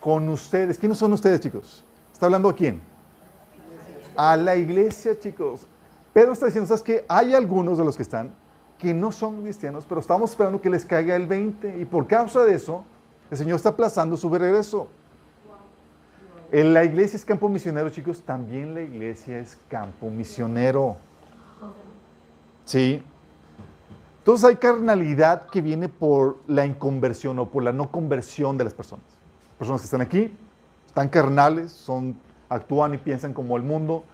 Con 0.00 0.26
ustedes. 0.30 0.78
¿Quiénes 0.78 0.96
son 0.96 1.12
ustedes, 1.12 1.40
chicos? 1.40 1.84
¿Está 2.14 2.24
hablando 2.24 2.48
a 2.48 2.56
quién? 2.56 2.80
A 4.16 4.38
la 4.38 4.56
iglesia, 4.56 5.18
chicos. 5.20 5.66
Pedro 6.14 6.32
está 6.32 6.46
diciendo, 6.46 6.66
¿sabes 6.66 6.82
qué? 6.82 7.04
Hay 7.10 7.34
algunos 7.34 7.76
de 7.76 7.84
los 7.84 7.94
que 7.94 8.04
están 8.04 8.32
que 8.78 8.92
no 8.92 9.12
son 9.12 9.42
cristianos, 9.42 9.84
pero 9.88 10.00
estamos 10.00 10.30
esperando 10.30 10.60
que 10.60 10.70
les 10.70 10.84
caiga 10.84 11.16
el 11.16 11.26
20 11.26 11.78
y 11.80 11.84
por 11.84 12.06
causa 12.06 12.44
de 12.44 12.54
eso, 12.54 12.84
el 13.30 13.38
Señor 13.38 13.56
está 13.56 13.70
aplazando 13.70 14.16
su 14.16 14.28
regreso. 14.28 14.88
En 16.50 16.72
la 16.72 16.84
iglesia 16.84 17.16
es 17.16 17.24
campo 17.24 17.48
misionero, 17.48 17.90
chicos, 17.90 18.22
también 18.22 18.74
la 18.74 18.82
iglesia 18.82 19.38
es 19.38 19.58
campo 19.68 20.10
misionero. 20.10 20.96
Sí. 22.64 23.02
Entonces 24.18 24.48
hay 24.48 24.56
carnalidad 24.56 25.48
que 25.48 25.60
viene 25.60 25.88
por 25.88 26.38
la 26.46 26.64
inconversión 26.64 27.38
o 27.38 27.50
por 27.50 27.62
la 27.62 27.72
no 27.72 27.90
conversión 27.90 28.56
de 28.56 28.64
las 28.64 28.74
personas. 28.74 29.04
Personas 29.58 29.82
que 29.82 29.86
están 29.86 30.00
aquí, 30.00 30.34
están 30.86 31.08
carnales, 31.08 31.72
son, 31.72 32.16
actúan 32.48 32.94
y 32.94 32.98
piensan 32.98 33.34
como 33.34 33.56
el 33.56 33.62
mundo, 33.62 34.04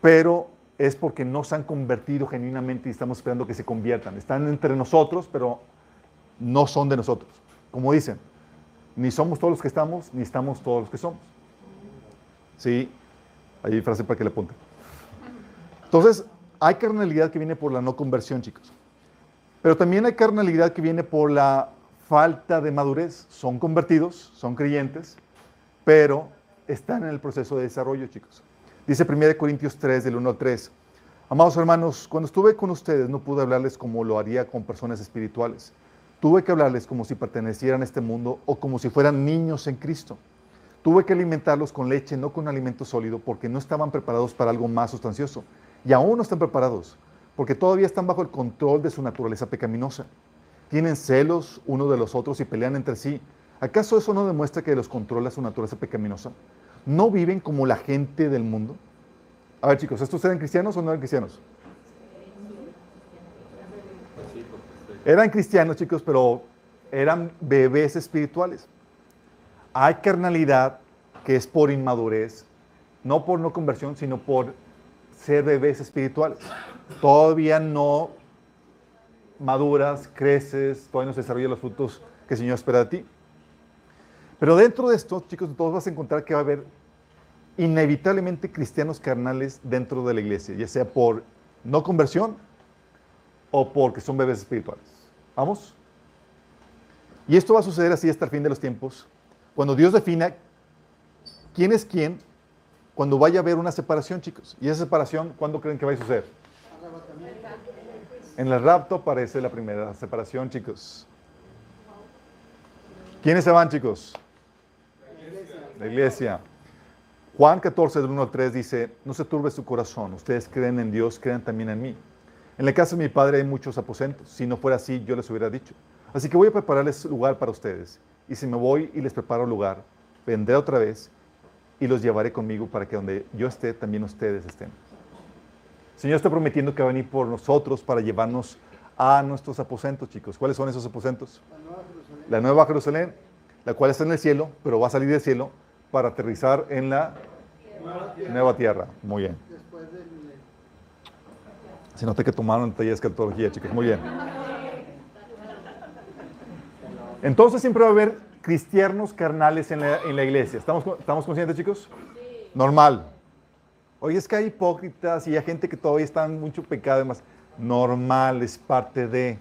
pero 0.00 0.48
es 0.78 0.96
porque 0.96 1.24
no 1.24 1.44
se 1.44 1.54
han 1.54 1.62
convertido 1.62 2.26
genuinamente 2.26 2.88
y 2.88 2.92
estamos 2.92 3.18
esperando 3.18 3.46
que 3.46 3.54
se 3.54 3.64
conviertan. 3.64 4.16
Están 4.16 4.48
entre 4.48 4.74
nosotros, 4.76 5.28
pero 5.30 5.60
no 6.40 6.66
son 6.66 6.88
de 6.88 6.96
nosotros. 6.96 7.30
Como 7.70 7.92
dicen, 7.92 8.18
ni 8.96 9.10
somos 9.10 9.38
todos 9.38 9.52
los 9.52 9.62
que 9.62 9.68
estamos, 9.68 10.12
ni 10.12 10.22
estamos 10.22 10.62
todos 10.62 10.82
los 10.82 10.90
que 10.90 10.98
somos. 10.98 11.18
Sí, 12.56 12.90
hay 13.62 13.80
frase 13.80 14.04
para 14.04 14.18
que 14.18 14.24
le 14.24 14.30
apunten. 14.30 14.56
Entonces, 15.84 16.24
hay 16.60 16.74
carnalidad 16.76 17.30
que 17.30 17.38
viene 17.38 17.56
por 17.56 17.72
la 17.72 17.80
no 17.80 17.96
conversión, 17.96 18.42
chicos. 18.42 18.72
Pero 19.62 19.76
también 19.76 20.04
hay 20.06 20.14
carnalidad 20.14 20.72
que 20.72 20.82
viene 20.82 21.04
por 21.04 21.30
la 21.30 21.70
falta 22.08 22.60
de 22.60 22.70
madurez. 22.70 23.26
Son 23.30 23.58
convertidos, 23.58 24.32
son 24.36 24.54
creyentes, 24.54 25.16
pero 25.84 26.28
están 26.66 27.02
en 27.04 27.10
el 27.10 27.20
proceso 27.20 27.56
de 27.56 27.62
desarrollo, 27.62 28.06
chicos. 28.08 28.42
Dice 28.86 29.06
1 29.08 29.38
Corintios 29.38 29.76
3, 29.76 30.04
del 30.04 30.16
1 30.16 30.28
al 30.28 30.36
3. 30.36 30.70
Amados 31.30 31.56
hermanos, 31.56 32.06
cuando 32.06 32.26
estuve 32.26 32.54
con 32.54 32.68
ustedes 32.68 33.08
no 33.08 33.18
pude 33.18 33.40
hablarles 33.40 33.78
como 33.78 34.04
lo 34.04 34.18
haría 34.18 34.46
con 34.46 34.62
personas 34.62 35.00
espirituales. 35.00 35.72
Tuve 36.20 36.44
que 36.44 36.52
hablarles 36.52 36.86
como 36.86 37.06
si 37.06 37.14
pertenecieran 37.14 37.80
a 37.80 37.84
este 37.84 38.02
mundo 38.02 38.40
o 38.44 38.56
como 38.56 38.78
si 38.78 38.90
fueran 38.90 39.24
niños 39.24 39.66
en 39.68 39.76
Cristo. 39.76 40.18
Tuve 40.82 41.06
que 41.06 41.14
alimentarlos 41.14 41.72
con 41.72 41.88
leche, 41.88 42.18
no 42.18 42.34
con 42.34 42.46
alimento 42.46 42.84
sólido, 42.84 43.20
porque 43.20 43.48
no 43.48 43.58
estaban 43.58 43.90
preparados 43.90 44.34
para 44.34 44.50
algo 44.50 44.68
más 44.68 44.90
sustancioso. 44.90 45.44
Y 45.86 45.94
aún 45.94 46.18
no 46.18 46.22
están 46.22 46.38
preparados, 46.38 46.98
porque 47.36 47.54
todavía 47.54 47.86
están 47.86 48.06
bajo 48.06 48.20
el 48.20 48.28
control 48.28 48.82
de 48.82 48.90
su 48.90 49.00
naturaleza 49.00 49.46
pecaminosa. 49.46 50.04
Tienen 50.68 50.96
celos 50.96 51.62
uno 51.66 51.88
de 51.88 51.96
los 51.96 52.14
otros 52.14 52.38
y 52.40 52.44
pelean 52.44 52.76
entre 52.76 52.96
sí. 52.96 53.18
¿Acaso 53.60 53.96
eso 53.96 54.12
no 54.12 54.26
demuestra 54.26 54.60
que 54.60 54.76
los 54.76 54.90
controla 54.90 55.30
su 55.30 55.40
naturaleza 55.40 55.78
pecaminosa? 55.78 56.32
¿No 56.86 57.10
viven 57.10 57.40
como 57.40 57.66
la 57.66 57.76
gente 57.76 58.28
del 58.28 58.44
mundo? 58.44 58.76
A 59.60 59.68
ver, 59.68 59.78
chicos, 59.78 60.00
¿estos 60.00 60.24
eran 60.24 60.38
cristianos 60.38 60.76
o 60.76 60.82
no 60.82 60.90
eran 60.90 61.00
cristianos? 61.00 61.40
Eran 65.04 65.30
cristianos, 65.30 65.76
chicos, 65.76 66.02
pero 66.02 66.42
eran 66.90 67.32
bebés 67.40 67.96
espirituales. 67.96 68.68
Hay 69.72 69.94
carnalidad 69.96 70.80
que 71.24 71.36
es 71.36 71.46
por 71.46 71.70
inmadurez, 71.70 72.46
no 73.02 73.24
por 73.24 73.40
no 73.40 73.52
conversión, 73.52 73.96
sino 73.96 74.18
por 74.18 74.54
ser 75.16 75.44
bebés 75.44 75.80
espirituales. 75.80 76.38
Todavía 77.00 77.58
no 77.60 78.10
maduras, 79.38 80.08
creces, 80.12 80.88
todavía 80.90 81.10
no 81.10 81.14
se 81.14 81.22
desarrollan 81.22 81.50
los 81.50 81.58
frutos 81.58 82.02
que 82.28 82.34
el 82.34 82.38
Señor 82.38 82.54
espera 82.54 82.84
de 82.84 82.86
ti. 82.86 83.06
Pero 84.38 84.56
dentro 84.56 84.88
de 84.88 84.96
esto, 84.96 85.24
chicos, 85.28 85.48
todos 85.56 85.72
vas 85.72 85.86
a 85.86 85.90
encontrar 85.90 86.24
que 86.24 86.34
va 86.34 86.40
a 86.40 86.42
haber 86.42 86.64
inevitablemente 87.56 88.50
cristianos 88.50 88.98
carnales 88.98 89.60
dentro 89.62 90.04
de 90.04 90.14
la 90.14 90.20
iglesia, 90.20 90.54
ya 90.56 90.66
sea 90.66 90.84
por 90.84 91.22
no 91.62 91.82
conversión 91.82 92.36
o 93.50 93.72
porque 93.72 94.00
son 94.00 94.16
bebés 94.16 94.38
espirituales. 94.38 94.84
¿Vamos? 95.36 95.74
Y 97.28 97.36
esto 97.36 97.54
va 97.54 97.60
a 97.60 97.62
suceder 97.62 97.92
así 97.92 98.10
hasta 98.10 98.24
el 98.24 98.30
fin 98.30 98.42
de 98.42 98.48
los 98.48 98.60
tiempos, 98.60 99.06
cuando 99.54 99.74
Dios 99.74 99.92
defina 99.92 100.34
quién 101.54 101.72
es 101.72 101.84
quién, 101.84 102.18
cuando 102.94 103.18
vaya 103.18 103.40
a 103.40 103.42
haber 103.42 103.56
una 103.56 103.72
separación, 103.72 104.20
chicos. 104.20 104.56
Y 104.60 104.68
esa 104.68 104.84
separación, 104.84 105.32
¿cuándo 105.38 105.60
creen 105.60 105.78
que 105.78 105.86
va 105.86 105.92
a 105.92 105.96
suceder? 105.96 106.24
En 108.36 108.48
el 108.48 108.62
rapto 108.62 108.96
aparece 108.96 109.40
la 109.40 109.48
primera 109.48 109.94
separación, 109.94 110.50
chicos. 110.50 111.06
¿Quiénes 113.22 113.44
se 113.44 113.50
van, 113.50 113.68
chicos? 113.68 114.14
La 115.78 115.86
iglesia. 115.86 116.40
Juan 117.36 117.58
14, 117.58 118.00
del 118.00 118.10
1 118.10 118.22
al 118.22 118.30
3 118.30 118.52
dice, 118.52 118.92
no 119.04 119.12
se 119.12 119.24
turbe 119.24 119.50
su 119.50 119.64
corazón, 119.64 120.14
ustedes 120.14 120.48
creen 120.48 120.78
en 120.78 120.92
Dios, 120.92 121.18
crean 121.18 121.42
también 121.42 121.68
en 121.68 121.82
mí. 121.82 121.96
En 122.56 122.64
la 122.64 122.72
casa 122.72 122.94
de 122.94 123.02
mi 123.02 123.08
padre 123.08 123.38
hay 123.38 123.44
muchos 123.44 123.76
aposentos, 123.76 124.28
si 124.28 124.46
no 124.46 124.56
fuera 124.56 124.76
así 124.76 125.02
yo 125.04 125.16
les 125.16 125.28
hubiera 125.30 125.50
dicho. 125.50 125.74
Así 126.12 126.28
que 126.28 126.36
voy 126.36 126.46
a 126.46 126.52
prepararles 126.52 127.04
lugar 127.06 127.38
para 127.38 127.50
ustedes, 127.50 127.98
y 128.28 128.36
si 128.36 128.46
me 128.46 128.56
voy 128.56 128.88
y 128.94 129.00
les 129.00 129.12
preparo 129.12 129.46
lugar, 129.46 129.82
vendré 130.24 130.54
otra 130.54 130.78
vez 130.78 131.10
y 131.80 131.88
los 131.88 132.02
llevaré 132.02 132.32
conmigo 132.32 132.68
para 132.68 132.86
que 132.86 132.94
donde 132.94 133.26
yo 133.32 133.48
esté, 133.48 133.74
también 133.74 134.04
ustedes 134.04 134.46
estén. 134.46 134.68
El 134.68 136.00
Señor 136.00 136.16
está 136.16 136.30
prometiendo 136.30 136.72
que 136.74 136.82
va 136.82 136.90
a 136.90 136.92
venir 136.92 137.10
por 137.10 137.26
nosotros 137.26 137.82
para 137.82 138.00
llevarnos 138.00 138.58
a 138.96 139.22
nuestros 139.22 139.58
aposentos, 139.58 140.08
chicos. 140.08 140.38
¿Cuáles 140.38 140.56
son 140.56 140.68
esos 140.68 140.86
aposentos? 140.86 141.42
La 142.28 142.40
Nueva 142.40 142.64
Jerusalén, 142.66 143.12
la 143.12 143.33
cual 143.72 143.90
está 143.90 144.04
en 144.04 144.12
el 144.12 144.18
cielo, 144.18 144.50
pero 144.62 144.78
va 144.78 144.88
a 144.88 144.90
salir 144.90 145.08
del 145.08 145.22
cielo 145.22 145.50
para 145.90 146.08
aterrizar 146.08 146.66
en 146.68 146.90
la 146.90 147.14
nueva 148.30 148.56
tierra. 148.56 148.88
Muy 149.02 149.22
bien. 149.22 149.38
Se 151.94 152.04
nota 152.04 152.22
que 152.22 152.32
tomaron 152.32 152.72
taller 152.72 152.90
de 152.90 152.94
escatología, 152.94 153.50
chicos. 153.50 153.72
Muy 153.72 153.86
bien. 153.86 154.00
Entonces 157.22 157.62
siempre 157.62 157.82
va 157.82 157.88
a 157.88 157.92
haber 157.92 158.18
cristianos 158.42 159.14
carnales 159.14 159.70
en 159.70 159.80
la, 159.80 160.02
en 160.02 160.14
la 160.14 160.24
iglesia. 160.24 160.58
¿Estamos, 160.58 160.84
¿Estamos 160.98 161.24
conscientes, 161.24 161.56
chicos? 161.56 161.88
Normal. 162.52 163.06
Oye, 164.00 164.18
es 164.18 164.28
que 164.28 164.36
hay 164.36 164.46
hipócritas 164.46 165.26
y 165.26 165.34
hay 165.34 165.42
gente 165.42 165.66
que 165.66 165.76
todavía 165.78 166.04
está 166.04 166.26
en 166.26 166.38
mucho 166.38 166.62
pecado. 166.62 166.96
Además, 166.96 167.22
normal, 167.56 168.42
es 168.42 168.58
parte 168.58 169.08
de... 169.08 169.38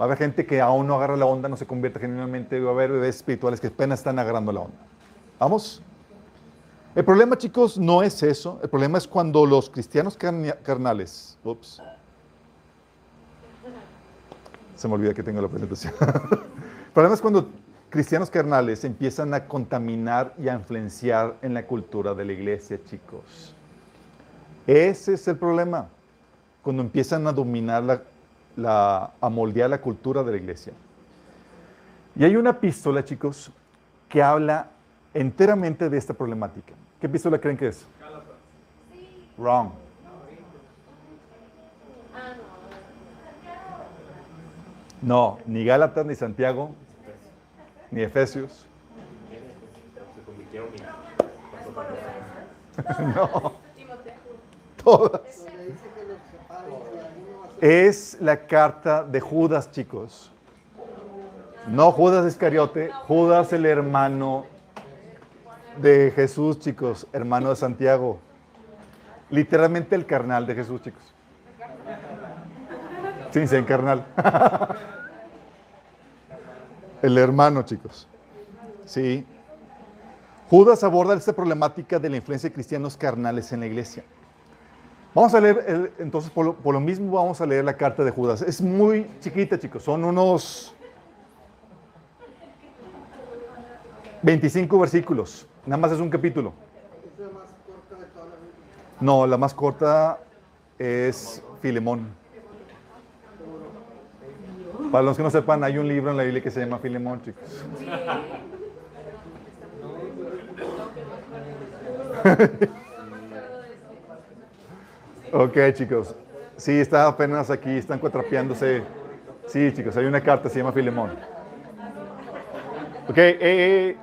Va 0.00 0.04
a 0.04 0.06
haber 0.06 0.18
gente 0.18 0.44
que 0.44 0.60
aún 0.60 0.86
no 0.86 0.96
agarra 0.96 1.16
la 1.16 1.26
onda, 1.26 1.48
no 1.48 1.56
se 1.56 1.66
convierte 1.66 2.00
genuinamente. 2.00 2.58
Va 2.60 2.70
a 2.70 2.74
haber 2.74 2.90
bebés 2.90 3.16
espirituales 3.16 3.60
que 3.60 3.68
apenas 3.68 4.00
están 4.00 4.18
agarrando 4.18 4.50
la 4.52 4.60
onda. 4.60 4.76
¿Vamos? 5.38 5.82
El 6.94 7.04
problema, 7.04 7.36
chicos, 7.36 7.78
no 7.78 8.02
es 8.02 8.22
eso. 8.22 8.58
El 8.62 8.70
problema 8.70 8.98
es 8.98 9.06
cuando 9.06 9.46
los 9.46 9.70
cristianos 9.70 10.16
carnales. 10.16 11.38
Ups. 11.44 11.82
Se 14.74 14.88
me 14.88 14.94
olvida 14.94 15.14
que 15.14 15.22
tengo 15.22 15.40
la 15.40 15.48
presentación. 15.48 15.94
El 16.00 16.92
problema 16.92 17.14
es 17.14 17.20
cuando 17.20 17.48
cristianos 17.90 18.30
carnales 18.30 18.84
empiezan 18.84 19.34
a 19.34 19.46
contaminar 19.46 20.34
y 20.38 20.48
a 20.48 20.54
influenciar 20.54 21.36
en 21.42 21.54
la 21.54 21.66
cultura 21.66 22.14
de 22.14 22.24
la 22.24 22.32
iglesia, 22.32 22.78
chicos. 22.84 23.54
Ese 24.66 25.14
es 25.14 25.28
el 25.28 25.36
problema. 25.36 25.88
Cuando 26.62 26.82
empiezan 26.82 27.26
a 27.26 27.32
dominar 27.32 27.82
la, 27.82 28.02
la, 28.56 29.12
a 29.20 29.28
moldear 29.28 29.70
la 29.70 29.80
cultura 29.80 30.22
de 30.22 30.32
la 30.32 30.36
iglesia. 30.36 30.72
Y 32.16 32.24
hay 32.24 32.36
una 32.36 32.50
epístola, 32.50 33.04
chicos, 33.04 33.50
que 34.08 34.22
habla 34.22 34.68
enteramente 35.12 35.88
de 35.88 35.98
esta 35.98 36.14
problemática. 36.14 36.72
¿Qué 37.00 37.06
epístola 37.06 37.38
creen 37.38 37.56
que 37.56 37.68
es? 37.68 37.86
Wrong. 39.36 39.70
No, 45.02 45.38
ni 45.44 45.64
Gálatas, 45.64 46.06
ni 46.06 46.14
Santiago, 46.14 46.74
ni 47.90 48.02
Efesios. 48.02 48.66
no. 53.14 53.52
Todas. 54.82 55.46
Es 57.64 58.18
la 58.20 58.46
carta 58.46 59.02
de 59.02 59.22
Judas, 59.22 59.70
chicos. 59.70 60.30
No 61.66 61.92
Judas 61.92 62.26
Iscariote, 62.26 62.90
Judas 63.08 63.54
el 63.54 63.64
hermano 63.64 64.44
de 65.80 66.12
Jesús, 66.14 66.60
chicos, 66.60 67.06
hermano 67.14 67.48
de 67.48 67.56
Santiago. 67.56 68.18
Literalmente 69.30 69.94
el 69.94 70.04
carnal 70.04 70.46
de 70.46 70.56
Jesús, 70.56 70.82
chicos. 70.82 71.02
Sin 73.30 73.48
ser 73.48 73.64
carnal. 73.64 74.04
el 77.00 77.16
hermano, 77.16 77.62
chicos. 77.62 78.06
Sí. 78.84 79.26
Judas 80.50 80.84
aborda 80.84 81.14
esta 81.14 81.32
problemática 81.32 81.98
de 81.98 82.10
la 82.10 82.16
influencia 82.18 82.50
de 82.50 82.52
cristianos 82.52 82.94
carnales 82.98 83.50
en 83.54 83.60
la 83.60 83.66
iglesia. 83.68 84.04
Vamos 85.14 85.32
a 85.32 85.40
leer, 85.40 85.92
entonces, 85.98 86.28
por 86.30 86.72
lo, 86.72 86.80
mismo 86.80 87.12
vamos 87.12 87.40
a 87.40 87.46
leer 87.46 87.64
la 87.64 87.76
carta 87.76 88.02
de 88.02 88.10
Judas. 88.10 88.42
Es 88.42 88.60
muy 88.60 89.08
chiquita, 89.20 89.56
chicos. 89.56 89.84
Son 89.84 90.04
unos 90.04 90.74
25 94.22 94.76
versículos. 94.80 95.46
Nada 95.66 95.80
más 95.80 95.92
es 95.92 96.00
un 96.00 96.10
capítulo. 96.10 96.52
No, 99.00 99.24
la 99.24 99.38
más 99.38 99.54
corta 99.54 100.18
es 100.78 101.40
Filemón. 101.62 102.08
Para 104.90 105.04
los 105.04 105.16
que 105.16 105.22
no 105.22 105.30
sepan, 105.30 105.62
hay 105.62 105.78
un 105.78 105.86
libro 105.86 106.10
en 106.10 106.16
la 106.16 106.24
Biblia 106.24 106.42
que 106.42 106.50
se 106.50 106.58
llama 106.58 106.78
Filemón, 106.78 107.22
chicos. 107.22 107.64
ok, 115.34 115.58
chicos. 115.74 116.14
Sí, 116.56 116.72
está 116.72 117.06
apenas 117.06 117.50
aquí, 117.50 117.70
están 117.70 117.98
cuatrapeándose. 117.98 118.82
Sí, 119.46 119.72
chicos, 119.74 119.96
hay 119.96 120.06
una 120.06 120.22
carta, 120.22 120.48
se 120.48 120.58
llama 120.58 120.72
Filemón. 120.72 121.10
Ok, 123.08 123.18
eh, 123.18 123.38
eh, 123.40 123.96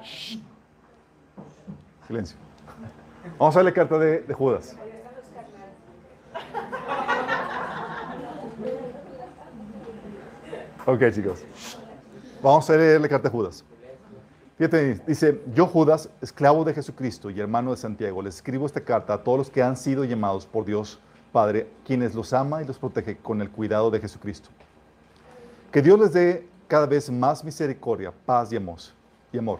Silencio. 2.05 2.37
Vamos 3.39 3.55
a 3.55 3.59
ver 3.59 3.65
la 3.65 3.73
carta 3.73 3.97
de, 3.97 4.19
de 4.19 4.33
Judas. 4.33 4.77
Ok, 10.85 10.99
chicos. 11.11 11.43
Vamos 12.41 12.69
a 12.69 12.75
leer 12.75 12.99
la 12.99 13.07
carta 13.07 13.29
de 13.29 13.31
Judas. 13.31 13.63
Fíjate, 14.57 14.95
dice, 15.07 15.41
yo 15.55 15.65
Judas, 15.65 16.09
esclavo 16.21 16.63
de 16.63 16.73
Jesucristo 16.73 17.29
y 17.29 17.39
hermano 17.39 17.71
de 17.71 17.77
Santiago, 17.77 18.21
les 18.21 18.35
escribo 18.35 18.65
esta 18.65 18.81
carta 18.81 19.13
a 19.13 19.23
todos 19.23 19.37
los 19.37 19.49
que 19.49 19.63
han 19.63 19.77
sido 19.77 20.03
llamados 20.03 20.45
por 20.45 20.65
Dios 20.65 20.99
Padre, 21.31 21.67
quienes 21.85 22.13
los 22.13 22.33
ama 22.33 22.61
y 22.61 22.65
los 22.65 22.77
protege 22.77 23.17
con 23.17 23.41
el 23.41 23.49
cuidado 23.49 23.89
de 23.89 23.99
Jesucristo. 23.99 24.49
Que 25.71 25.81
Dios 25.81 25.99
les 25.99 26.13
dé 26.13 26.49
cada 26.67 26.85
vez 26.85 27.09
más 27.09 27.43
misericordia, 27.43 28.11
paz 28.25 28.51
y 28.51 28.57
amor. 28.57 28.79
Y 29.31 29.37
amor. 29.37 29.59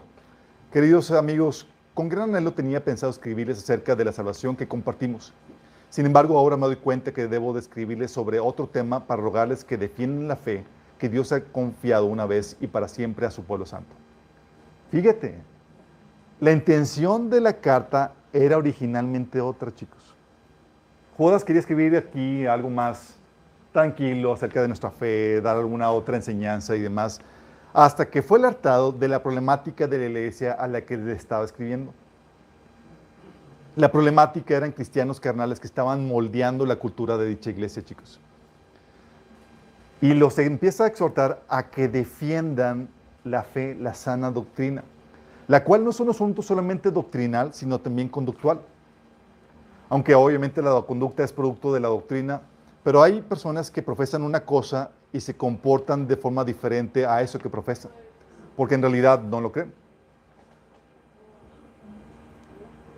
Queridos 0.72 1.10
amigos, 1.10 1.66
con 1.94 2.08
gran 2.08 2.30
anhelo 2.30 2.52
tenía 2.52 2.84
pensado 2.84 3.10
escribirles 3.10 3.58
acerca 3.58 3.94
de 3.94 4.04
la 4.04 4.12
salvación 4.12 4.56
que 4.56 4.68
compartimos. 4.68 5.32
Sin 5.90 6.06
embargo, 6.06 6.38
ahora 6.38 6.56
me 6.56 6.66
doy 6.66 6.76
cuenta 6.76 7.12
que 7.12 7.28
debo 7.28 7.52
de 7.52 7.60
escribirles 7.60 8.10
sobre 8.10 8.40
otro 8.40 8.66
tema 8.66 9.06
para 9.06 9.22
rogarles 9.22 9.64
que 9.64 9.76
defiendan 9.76 10.28
la 10.28 10.36
fe 10.36 10.64
que 10.98 11.08
Dios 11.08 11.32
ha 11.32 11.42
confiado 11.42 12.06
una 12.06 12.26
vez 12.26 12.56
y 12.60 12.66
para 12.66 12.88
siempre 12.88 13.26
a 13.26 13.30
su 13.30 13.42
pueblo 13.42 13.66
santo. 13.66 13.94
Fíjate, 14.90 15.34
la 16.40 16.52
intención 16.52 17.28
de 17.28 17.40
la 17.40 17.54
carta 17.54 18.14
era 18.32 18.56
originalmente 18.56 19.40
otra, 19.40 19.74
chicos. 19.74 20.01
Judas 21.16 21.44
quería 21.44 21.60
escribir 21.60 21.96
aquí 21.96 22.46
algo 22.46 22.70
más 22.70 23.18
tranquilo 23.72 24.32
acerca 24.32 24.62
de 24.62 24.68
nuestra 24.68 24.90
fe, 24.90 25.40
dar 25.40 25.56
alguna 25.56 25.90
otra 25.90 26.16
enseñanza 26.16 26.74
y 26.74 26.80
demás, 26.80 27.20
hasta 27.72 28.08
que 28.08 28.22
fue 28.22 28.38
alertado 28.38 28.92
de 28.92 29.08
la 29.08 29.22
problemática 29.22 29.86
de 29.86 29.98
la 29.98 30.04
iglesia 30.06 30.52
a 30.52 30.66
la 30.66 30.82
que 30.82 30.96
le 30.96 31.12
estaba 31.12 31.44
escribiendo. 31.44 31.92
La 33.76 33.90
problemática 33.90 34.54
eran 34.54 34.72
cristianos 34.72 35.20
carnales 35.20 35.58
que 35.58 35.66
estaban 35.66 36.06
moldeando 36.06 36.66
la 36.66 36.76
cultura 36.76 37.16
de 37.16 37.26
dicha 37.26 37.50
iglesia, 37.50 37.82
chicos. 37.82 38.20
Y 40.00 40.14
los 40.14 40.38
empieza 40.38 40.84
a 40.84 40.86
exhortar 40.88 41.42
a 41.48 41.70
que 41.70 41.88
defiendan 41.88 42.88
la 43.24 43.42
fe, 43.42 43.74
la 43.74 43.94
sana 43.94 44.30
doctrina, 44.30 44.82
la 45.46 45.64
cual 45.64 45.84
no 45.84 45.90
es 45.90 46.00
un 46.00 46.10
asunto 46.10 46.42
solamente 46.42 46.90
doctrinal, 46.90 47.54
sino 47.54 47.78
también 47.78 48.08
conductual. 48.08 48.60
Aunque 49.92 50.14
obviamente 50.14 50.62
la 50.62 50.80
conducta 50.80 51.22
es 51.22 51.34
producto 51.34 51.70
de 51.74 51.78
la 51.78 51.88
doctrina, 51.88 52.40
pero 52.82 53.02
hay 53.02 53.20
personas 53.20 53.70
que 53.70 53.82
profesan 53.82 54.22
una 54.22 54.42
cosa 54.42 54.90
y 55.12 55.20
se 55.20 55.36
comportan 55.36 56.06
de 56.06 56.16
forma 56.16 56.46
diferente 56.46 57.04
a 57.04 57.20
eso 57.20 57.38
que 57.38 57.50
profesan, 57.50 57.90
porque 58.56 58.74
en 58.74 58.80
realidad 58.80 59.20
no 59.20 59.38
lo 59.42 59.52
creen. 59.52 59.70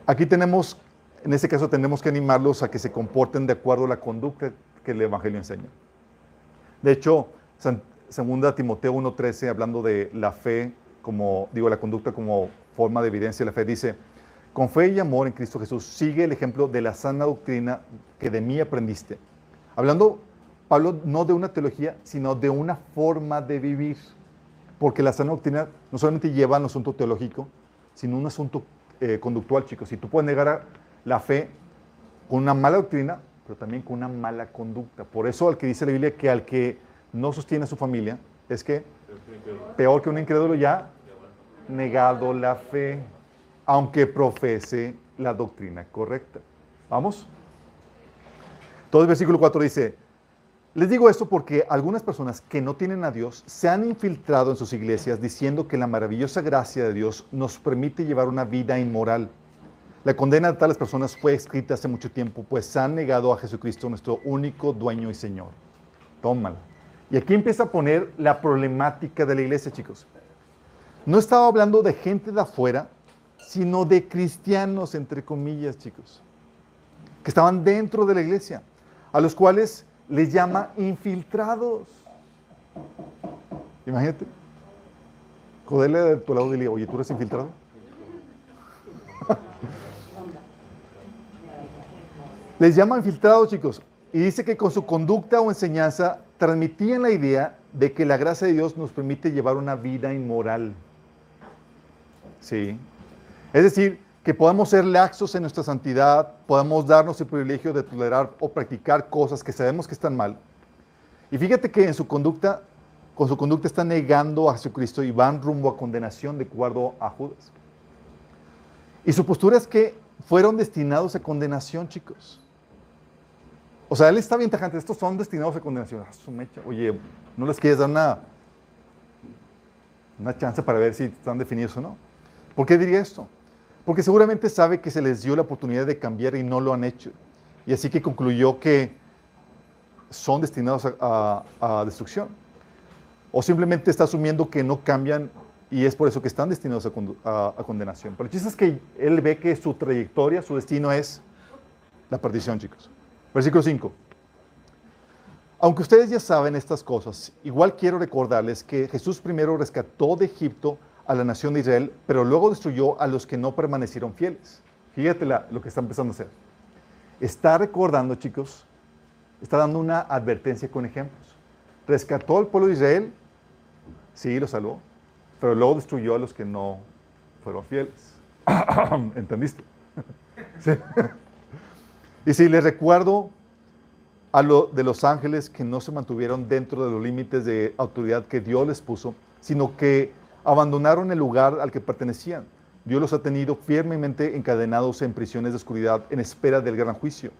Aquí 0.06 0.24
tenemos, 0.24 0.78
en 1.24 1.32
este 1.32 1.48
caso 1.48 1.68
tenemos 1.68 2.00
que 2.00 2.10
animarlos 2.10 2.62
a 2.62 2.70
que 2.70 2.78
se 2.78 2.92
comporten 2.92 3.44
de 3.48 3.54
acuerdo 3.54 3.86
a 3.86 3.88
la 3.88 3.98
conducta 3.98 4.52
que 4.84 4.92
el 4.92 5.02
Evangelio 5.02 5.38
enseña. 5.38 5.66
De 6.80 6.92
hecho, 6.92 7.26
segunda 8.08 8.54
Timoteo 8.54 8.94
1.13, 8.94 9.48
hablando 9.48 9.82
de 9.82 10.12
la 10.14 10.30
fe, 10.30 10.72
como 11.02 11.48
digo, 11.50 11.68
la 11.68 11.80
conducta 11.80 12.12
como 12.12 12.50
forma 12.76 13.02
de 13.02 13.08
evidencia 13.08 13.44
de 13.44 13.50
la 13.50 13.52
fe, 13.52 13.64
dice, 13.64 13.96
con 14.54 14.68
fe 14.68 14.88
y 14.88 15.00
amor 15.00 15.26
en 15.26 15.32
Cristo 15.32 15.58
Jesús, 15.58 15.84
sigue 15.84 16.24
el 16.24 16.32
ejemplo 16.32 16.68
de 16.68 16.80
la 16.80 16.94
sana 16.94 17.24
doctrina 17.24 17.80
que 18.20 18.30
de 18.30 18.40
mí 18.40 18.60
aprendiste. 18.60 19.18
Hablando, 19.74 20.20
Pablo, 20.68 21.00
no 21.04 21.24
de 21.24 21.32
una 21.32 21.52
teología, 21.52 21.96
sino 22.04 22.36
de 22.36 22.48
una 22.48 22.76
forma 22.76 23.42
de 23.42 23.58
vivir. 23.58 23.96
Porque 24.78 25.02
la 25.02 25.12
sana 25.12 25.32
doctrina 25.32 25.68
no 25.90 25.98
solamente 25.98 26.30
lleva 26.30 26.58
un 26.58 26.66
asunto 26.66 26.94
teológico, 26.94 27.48
sino 27.94 28.16
un 28.16 28.26
asunto 28.26 28.62
eh, 29.00 29.18
conductual, 29.18 29.64
chicos. 29.64 29.88
Si 29.88 29.96
tú 29.96 30.08
puedes 30.08 30.24
negar 30.24 30.66
la 31.04 31.18
fe 31.18 31.50
con 32.28 32.38
una 32.38 32.54
mala 32.54 32.76
doctrina, 32.76 33.20
pero 33.44 33.58
también 33.58 33.82
con 33.82 33.96
una 33.96 34.08
mala 34.08 34.52
conducta. 34.52 35.02
Por 35.02 35.26
eso 35.26 35.48
al 35.48 35.58
que 35.58 35.66
dice 35.66 35.84
la 35.84 35.92
Biblia 35.92 36.16
que 36.16 36.30
al 36.30 36.44
que 36.44 36.78
no 37.12 37.32
sostiene 37.32 37.64
a 37.64 37.66
su 37.66 37.76
familia 37.76 38.18
es 38.48 38.62
que 38.62 38.84
peor 39.76 40.00
que 40.00 40.10
un 40.10 40.18
incrédulo 40.18 40.54
ya 40.54 40.90
negado 41.68 42.32
la 42.32 42.54
fe, 42.54 43.00
aunque 43.66 44.06
profese 44.06 44.96
la 45.18 45.34
doctrina 45.34 45.84
correcta. 45.84 46.40
¿Vamos? 46.90 47.26
El 48.92 49.08
versículo 49.08 49.40
4 49.40 49.62
dice, 49.62 49.96
les 50.74 50.88
digo 50.88 51.10
esto 51.10 51.28
porque 51.28 51.64
algunas 51.68 52.02
personas 52.02 52.40
que 52.40 52.60
no 52.60 52.76
tienen 52.76 53.04
a 53.04 53.10
Dios 53.10 53.42
se 53.46 53.68
han 53.68 53.84
infiltrado 53.84 54.52
en 54.52 54.56
sus 54.56 54.72
iglesias 54.72 55.20
diciendo 55.20 55.66
que 55.66 55.76
la 55.76 55.88
maravillosa 55.88 56.42
gracia 56.42 56.84
de 56.84 56.92
Dios 56.92 57.26
nos 57.32 57.58
permite 57.58 58.04
llevar 58.04 58.28
una 58.28 58.44
vida 58.44 58.78
inmoral. 58.78 59.30
La 60.04 60.14
condena 60.14 60.52
de 60.52 60.58
tales 60.58 60.76
personas 60.76 61.16
fue 61.16 61.34
escrita 61.34 61.74
hace 61.74 61.88
mucho 61.88 62.10
tiempo, 62.10 62.44
pues 62.48 62.76
han 62.76 62.94
negado 62.94 63.32
a 63.32 63.38
Jesucristo, 63.38 63.88
nuestro 63.88 64.20
único 64.24 64.72
dueño 64.72 65.10
y 65.10 65.14
Señor. 65.14 65.48
Tómala. 66.20 66.58
Y 67.10 67.16
aquí 67.16 67.34
empieza 67.34 67.64
a 67.64 67.72
poner 67.72 68.12
la 68.18 68.40
problemática 68.40 69.24
de 69.26 69.34
la 69.34 69.42
iglesia, 69.42 69.72
chicos. 69.72 70.06
No 71.06 71.18
estaba 71.18 71.46
hablando 71.46 71.82
de 71.82 71.94
gente 71.94 72.32
de 72.32 72.40
afuera, 72.40 72.90
sino 73.46 73.84
de 73.84 74.08
cristianos, 74.08 74.94
entre 74.94 75.24
comillas, 75.24 75.78
chicos, 75.78 76.22
que 77.22 77.30
estaban 77.30 77.64
dentro 77.64 78.04
de 78.06 78.14
la 78.14 78.22
iglesia, 78.22 78.62
a 79.12 79.20
los 79.20 79.34
cuales 79.34 79.86
les 80.08 80.32
llama 80.32 80.70
infiltrados. 80.76 81.88
Imagínate. 83.86 84.26
Codele 85.64 85.98
de 86.00 86.16
tu 86.16 86.34
lado 86.34 86.50
dile, 86.50 86.68
oye, 86.68 86.86
¿tú 86.86 86.96
eres 86.96 87.10
infiltrado? 87.10 87.48
les 92.58 92.76
llama 92.76 92.98
infiltrados, 92.98 93.48
chicos. 93.48 93.80
Y 94.12 94.18
dice 94.18 94.44
que 94.44 94.56
con 94.56 94.70
su 94.70 94.84
conducta 94.84 95.40
o 95.40 95.50
enseñanza 95.50 96.20
transmitían 96.38 97.02
la 97.02 97.10
idea 97.10 97.58
de 97.72 97.92
que 97.92 98.04
la 98.04 98.16
gracia 98.16 98.46
de 98.46 98.52
Dios 98.52 98.76
nos 98.76 98.90
permite 98.90 99.32
llevar 99.32 99.56
una 99.56 99.74
vida 99.74 100.12
inmoral. 100.12 100.74
Sí. 102.40 102.78
Es 103.54 103.62
decir, 103.62 104.00
que 104.24 104.34
podamos 104.34 104.70
ser 104.70 104.84
laxos 104.84 105.32
en 105.36 105.42
nuestra 105.42 105.62
santidad, 105.62 106.32
podamos 106.44 106.88
darnos 106.88 107.20
el 107.20 107.28
privilegio 107.28 107.72
de 107.72 107.84
tolerar 107.84 108.32
o 108.40 108.48
practicar 108.48 109.08
cosas 109.08 109.44
que 109.44 109.52
sabemos 109.52 109.86
que 109.86 109.94
están 109.94 110.16
mal. 110.16 110.36
Y 111.30 111.38
fíjate 111.38 111.70
que 111.70 111.84
en 111.84 111.94
su 111.94 112.08
conducta, 112.08 112.62
con 113.14 113.28
su 113.28 113.36
conducta 113.36 113.68
están 113.68 113.88
negando 113.88 114.50
a 114.50 114.54
Jesucristo 114.54 115.04
y 115.04 115.12
van 115.12 115.40
rumbo 115.40 115.68
a 115.68 115.76
condenación 115.76 116.36
de 116.36 116.46
acuerdo 116.46 116.96
a 116.98 117.08
Judas. 117.10 117.52
Y 119.04 119.12
su 119.12 119.24
postura 119.24 119.56
es 119.56 119.68
que 119.68 119.94
fueron 120.26 120.56
destinados 120.56 121.14
a 121.14 121.20
condenación, 121.20 121.86
chicos. 121.86 122.40
O 123.88 123.94
sea, 123.94 124.08
él 124.08 124.18
está 124.18 124.36
bien 124.36 124.50
tajante, 124.50 124.78
estos 124.78 124.96
son 124.96 125.16
destinados 125.16 125.54
a 125.54 125.60
condenación. 125.60 126.02
Ah, 126.02 126.60
Oye, 126.66 126.98
¿no 127.36 127.46
les 127.46 127.60
quieres 127.60 127.78
dar 127.78 127.88
una, 127.88 128.18
una 130.18 130.36
chance 130.36 130.60
para 130.60 130.80
ver 130.80 130.92
si 130.92 131.04
están 131.04 131.38
definidos 131.38 131.76
o 131.76 131.80
no? 131.80 131.96
¿Por 132.56 132.66
qué 132.66 132.76
diría 132.76 133.00
esto? 133.00 133.28
Porque 133.84 134.02
seguramente 134.02 134.48
sabe 134.48 134.80
que 134.80 134.90
se 134.90 135.02
les 135.02 135.22
dio 135.22 135.36
la 135.36 135.42
oportunidad 135.42 135.86
de 135.86 135.98
cambiar 135.98 136.34
y 136.36 136.42
no 136.42 136.60
lo 136.60 136.72
han 136.72 136.84
hecho. 136.84 137.10
Y 137.66 137.72
así 137.72 137.90
que 137.90 138.00
concluyó 138.00 138.58
que 138.58 138.96
son 140.10 140.40
destinados 140.40 140.86
a, 141.00 141.82
destrucción. 141.84 142.28
O 143.32 143.42
simplemente 143.42 143.90
está 143.90 144.04
asumiendo 144.04 144.48
que 144.48 144.62
no 144.62 144.80
cambian 144.82 145.30
y 145.70 145.84
es 145.84 145.96
por 145.96 146.08
eso 146.08 146.22
que 146.22 146.28
están 146.28 146.48
destinados 146.48 146.86
a, 146.86 147.62
condenación. 147.66 148.14
Pero 148.16 148.26
el 148.26 148.30
chiste 148.30 148.48
es 148.48 148.56
que 148.56 148.80
él 148.98 149.20
ve 149.20 149.38
que 149.38 149.54
su 149.56 149.74
trayectoria, 149.74 150.40
su 150.40 150.54
destino 150.54 150.90
es 150.92 151.20
la 152.10 152.18
perdición, 152.18 152.58
chicos. 152.58 152.90
Versículo 153.34 153.62
5. 153.62 153.92
Aunque 155.58 155.82
ustedes 155.82 156.10
ya 156.10 156.20
saben 156.20 156.56
estas 156.56 156.84
cosas, 156.84 157.32
igual 157.42 157.74
quiero 157.74 157.98
recordarles 157.98 158.62
que 158.62 158.86
Jesús 158.86 159.20
primero 159.20 159.56
rescató 159.56 160.14
de 160.14 160.26
Egipto 160.26 160.78
a 161.06 161.14
la 161.14 161.24
nación 161.24 161.54
de 161.54 161.60
Israel, 161.60 161.92
pero 162.06 162.24
luego 162.24 162.50
destruyó 162.50 163.00
a 163.00 163.06
los 163.06 163.26
que 163.26 163.36
no 163.36 163.54
permanecieron 163.54 164.14
fieles. 164.14 164.62
Fíjate 164.94 165.26
lo 165.26 165.60
que 165.60 165.68
está 165.68 165.80
empezando 165.80 166.12
a 166.12 166.14
hacer. 166.14 166.28
Está 167.20 167.58
recordando, 167.58 168.14
chicos, 168.14 168.66
está 169.42 169.58
dando 169.58 169.78
una 169.78 170.00
advertencia 170.00 170.70
con 170.70 170.86
ejemplos. 170.86 171.36
Rescató 171.86 172.38
al 172.38 172.46
pueblo 172.46 172.68
de 172.68 172.74
Israel, 172.74 173.12
sí, 174.14 174.38
lo 174.40 174.46
salvó, 174.46 174.80
pero 175.40 175.54
luego 175.54 175.74
destruyó 175.74 176.14
a 176.14 176.18
los 176.18 176.32
que 176.32 176.44
no 176.44 176.80
fueron 177.42 177.64
fieles. 177.64 178.14
¿Entendiste? 179.14 179.62
¿Sí? 180.60 180.72
Y 182.26 182.32
si 182.32 182.48
les 182.48 182.64
recuerdo 182.64 183.30
a 184.32 184.42
lo 184.42 184.66
de 184.66 184.82
los 184.82 185.04
ángeles 185.04 185.50
que 185.50 185.62
no 185.62 185.80
se 185.80 185.92
mantuvieron 185.92 186.48
dentro 186.48 186.84
de 186.84 186.90
los 186.90 187.02
límites 187.02 187.44
de 187.44 187.74
autoridad 187.76 188.26
que 188.26 188.40
Dios 188.40 188.66
les 188.66 188.80
puso, 188.80 189.14
sino 189.40 189.76
que 189.76 190.12
abandonaron 190.44 191.10
el 191.10 191.18
lugar 191.18 191.58
al 191.60 191.70
que 191.70 191.80
pertenecían. 191.80 192.44
Dios 192.84 193.00
los 193.00 193.12
ha 193.12 193.22
tenido 193.22 193.56
firmemente 193.56 194.36
encadenados 194.36 195.00
en 195.02 195.14
prisiones 195.14 195.52
de 195.52 195.56
oscuridad 195.56 196.04
en 196.10 196.20
espera 196.20 196.60
del 196.60 196.76
gran 196.76 196.94
juicio. 196.94 197.30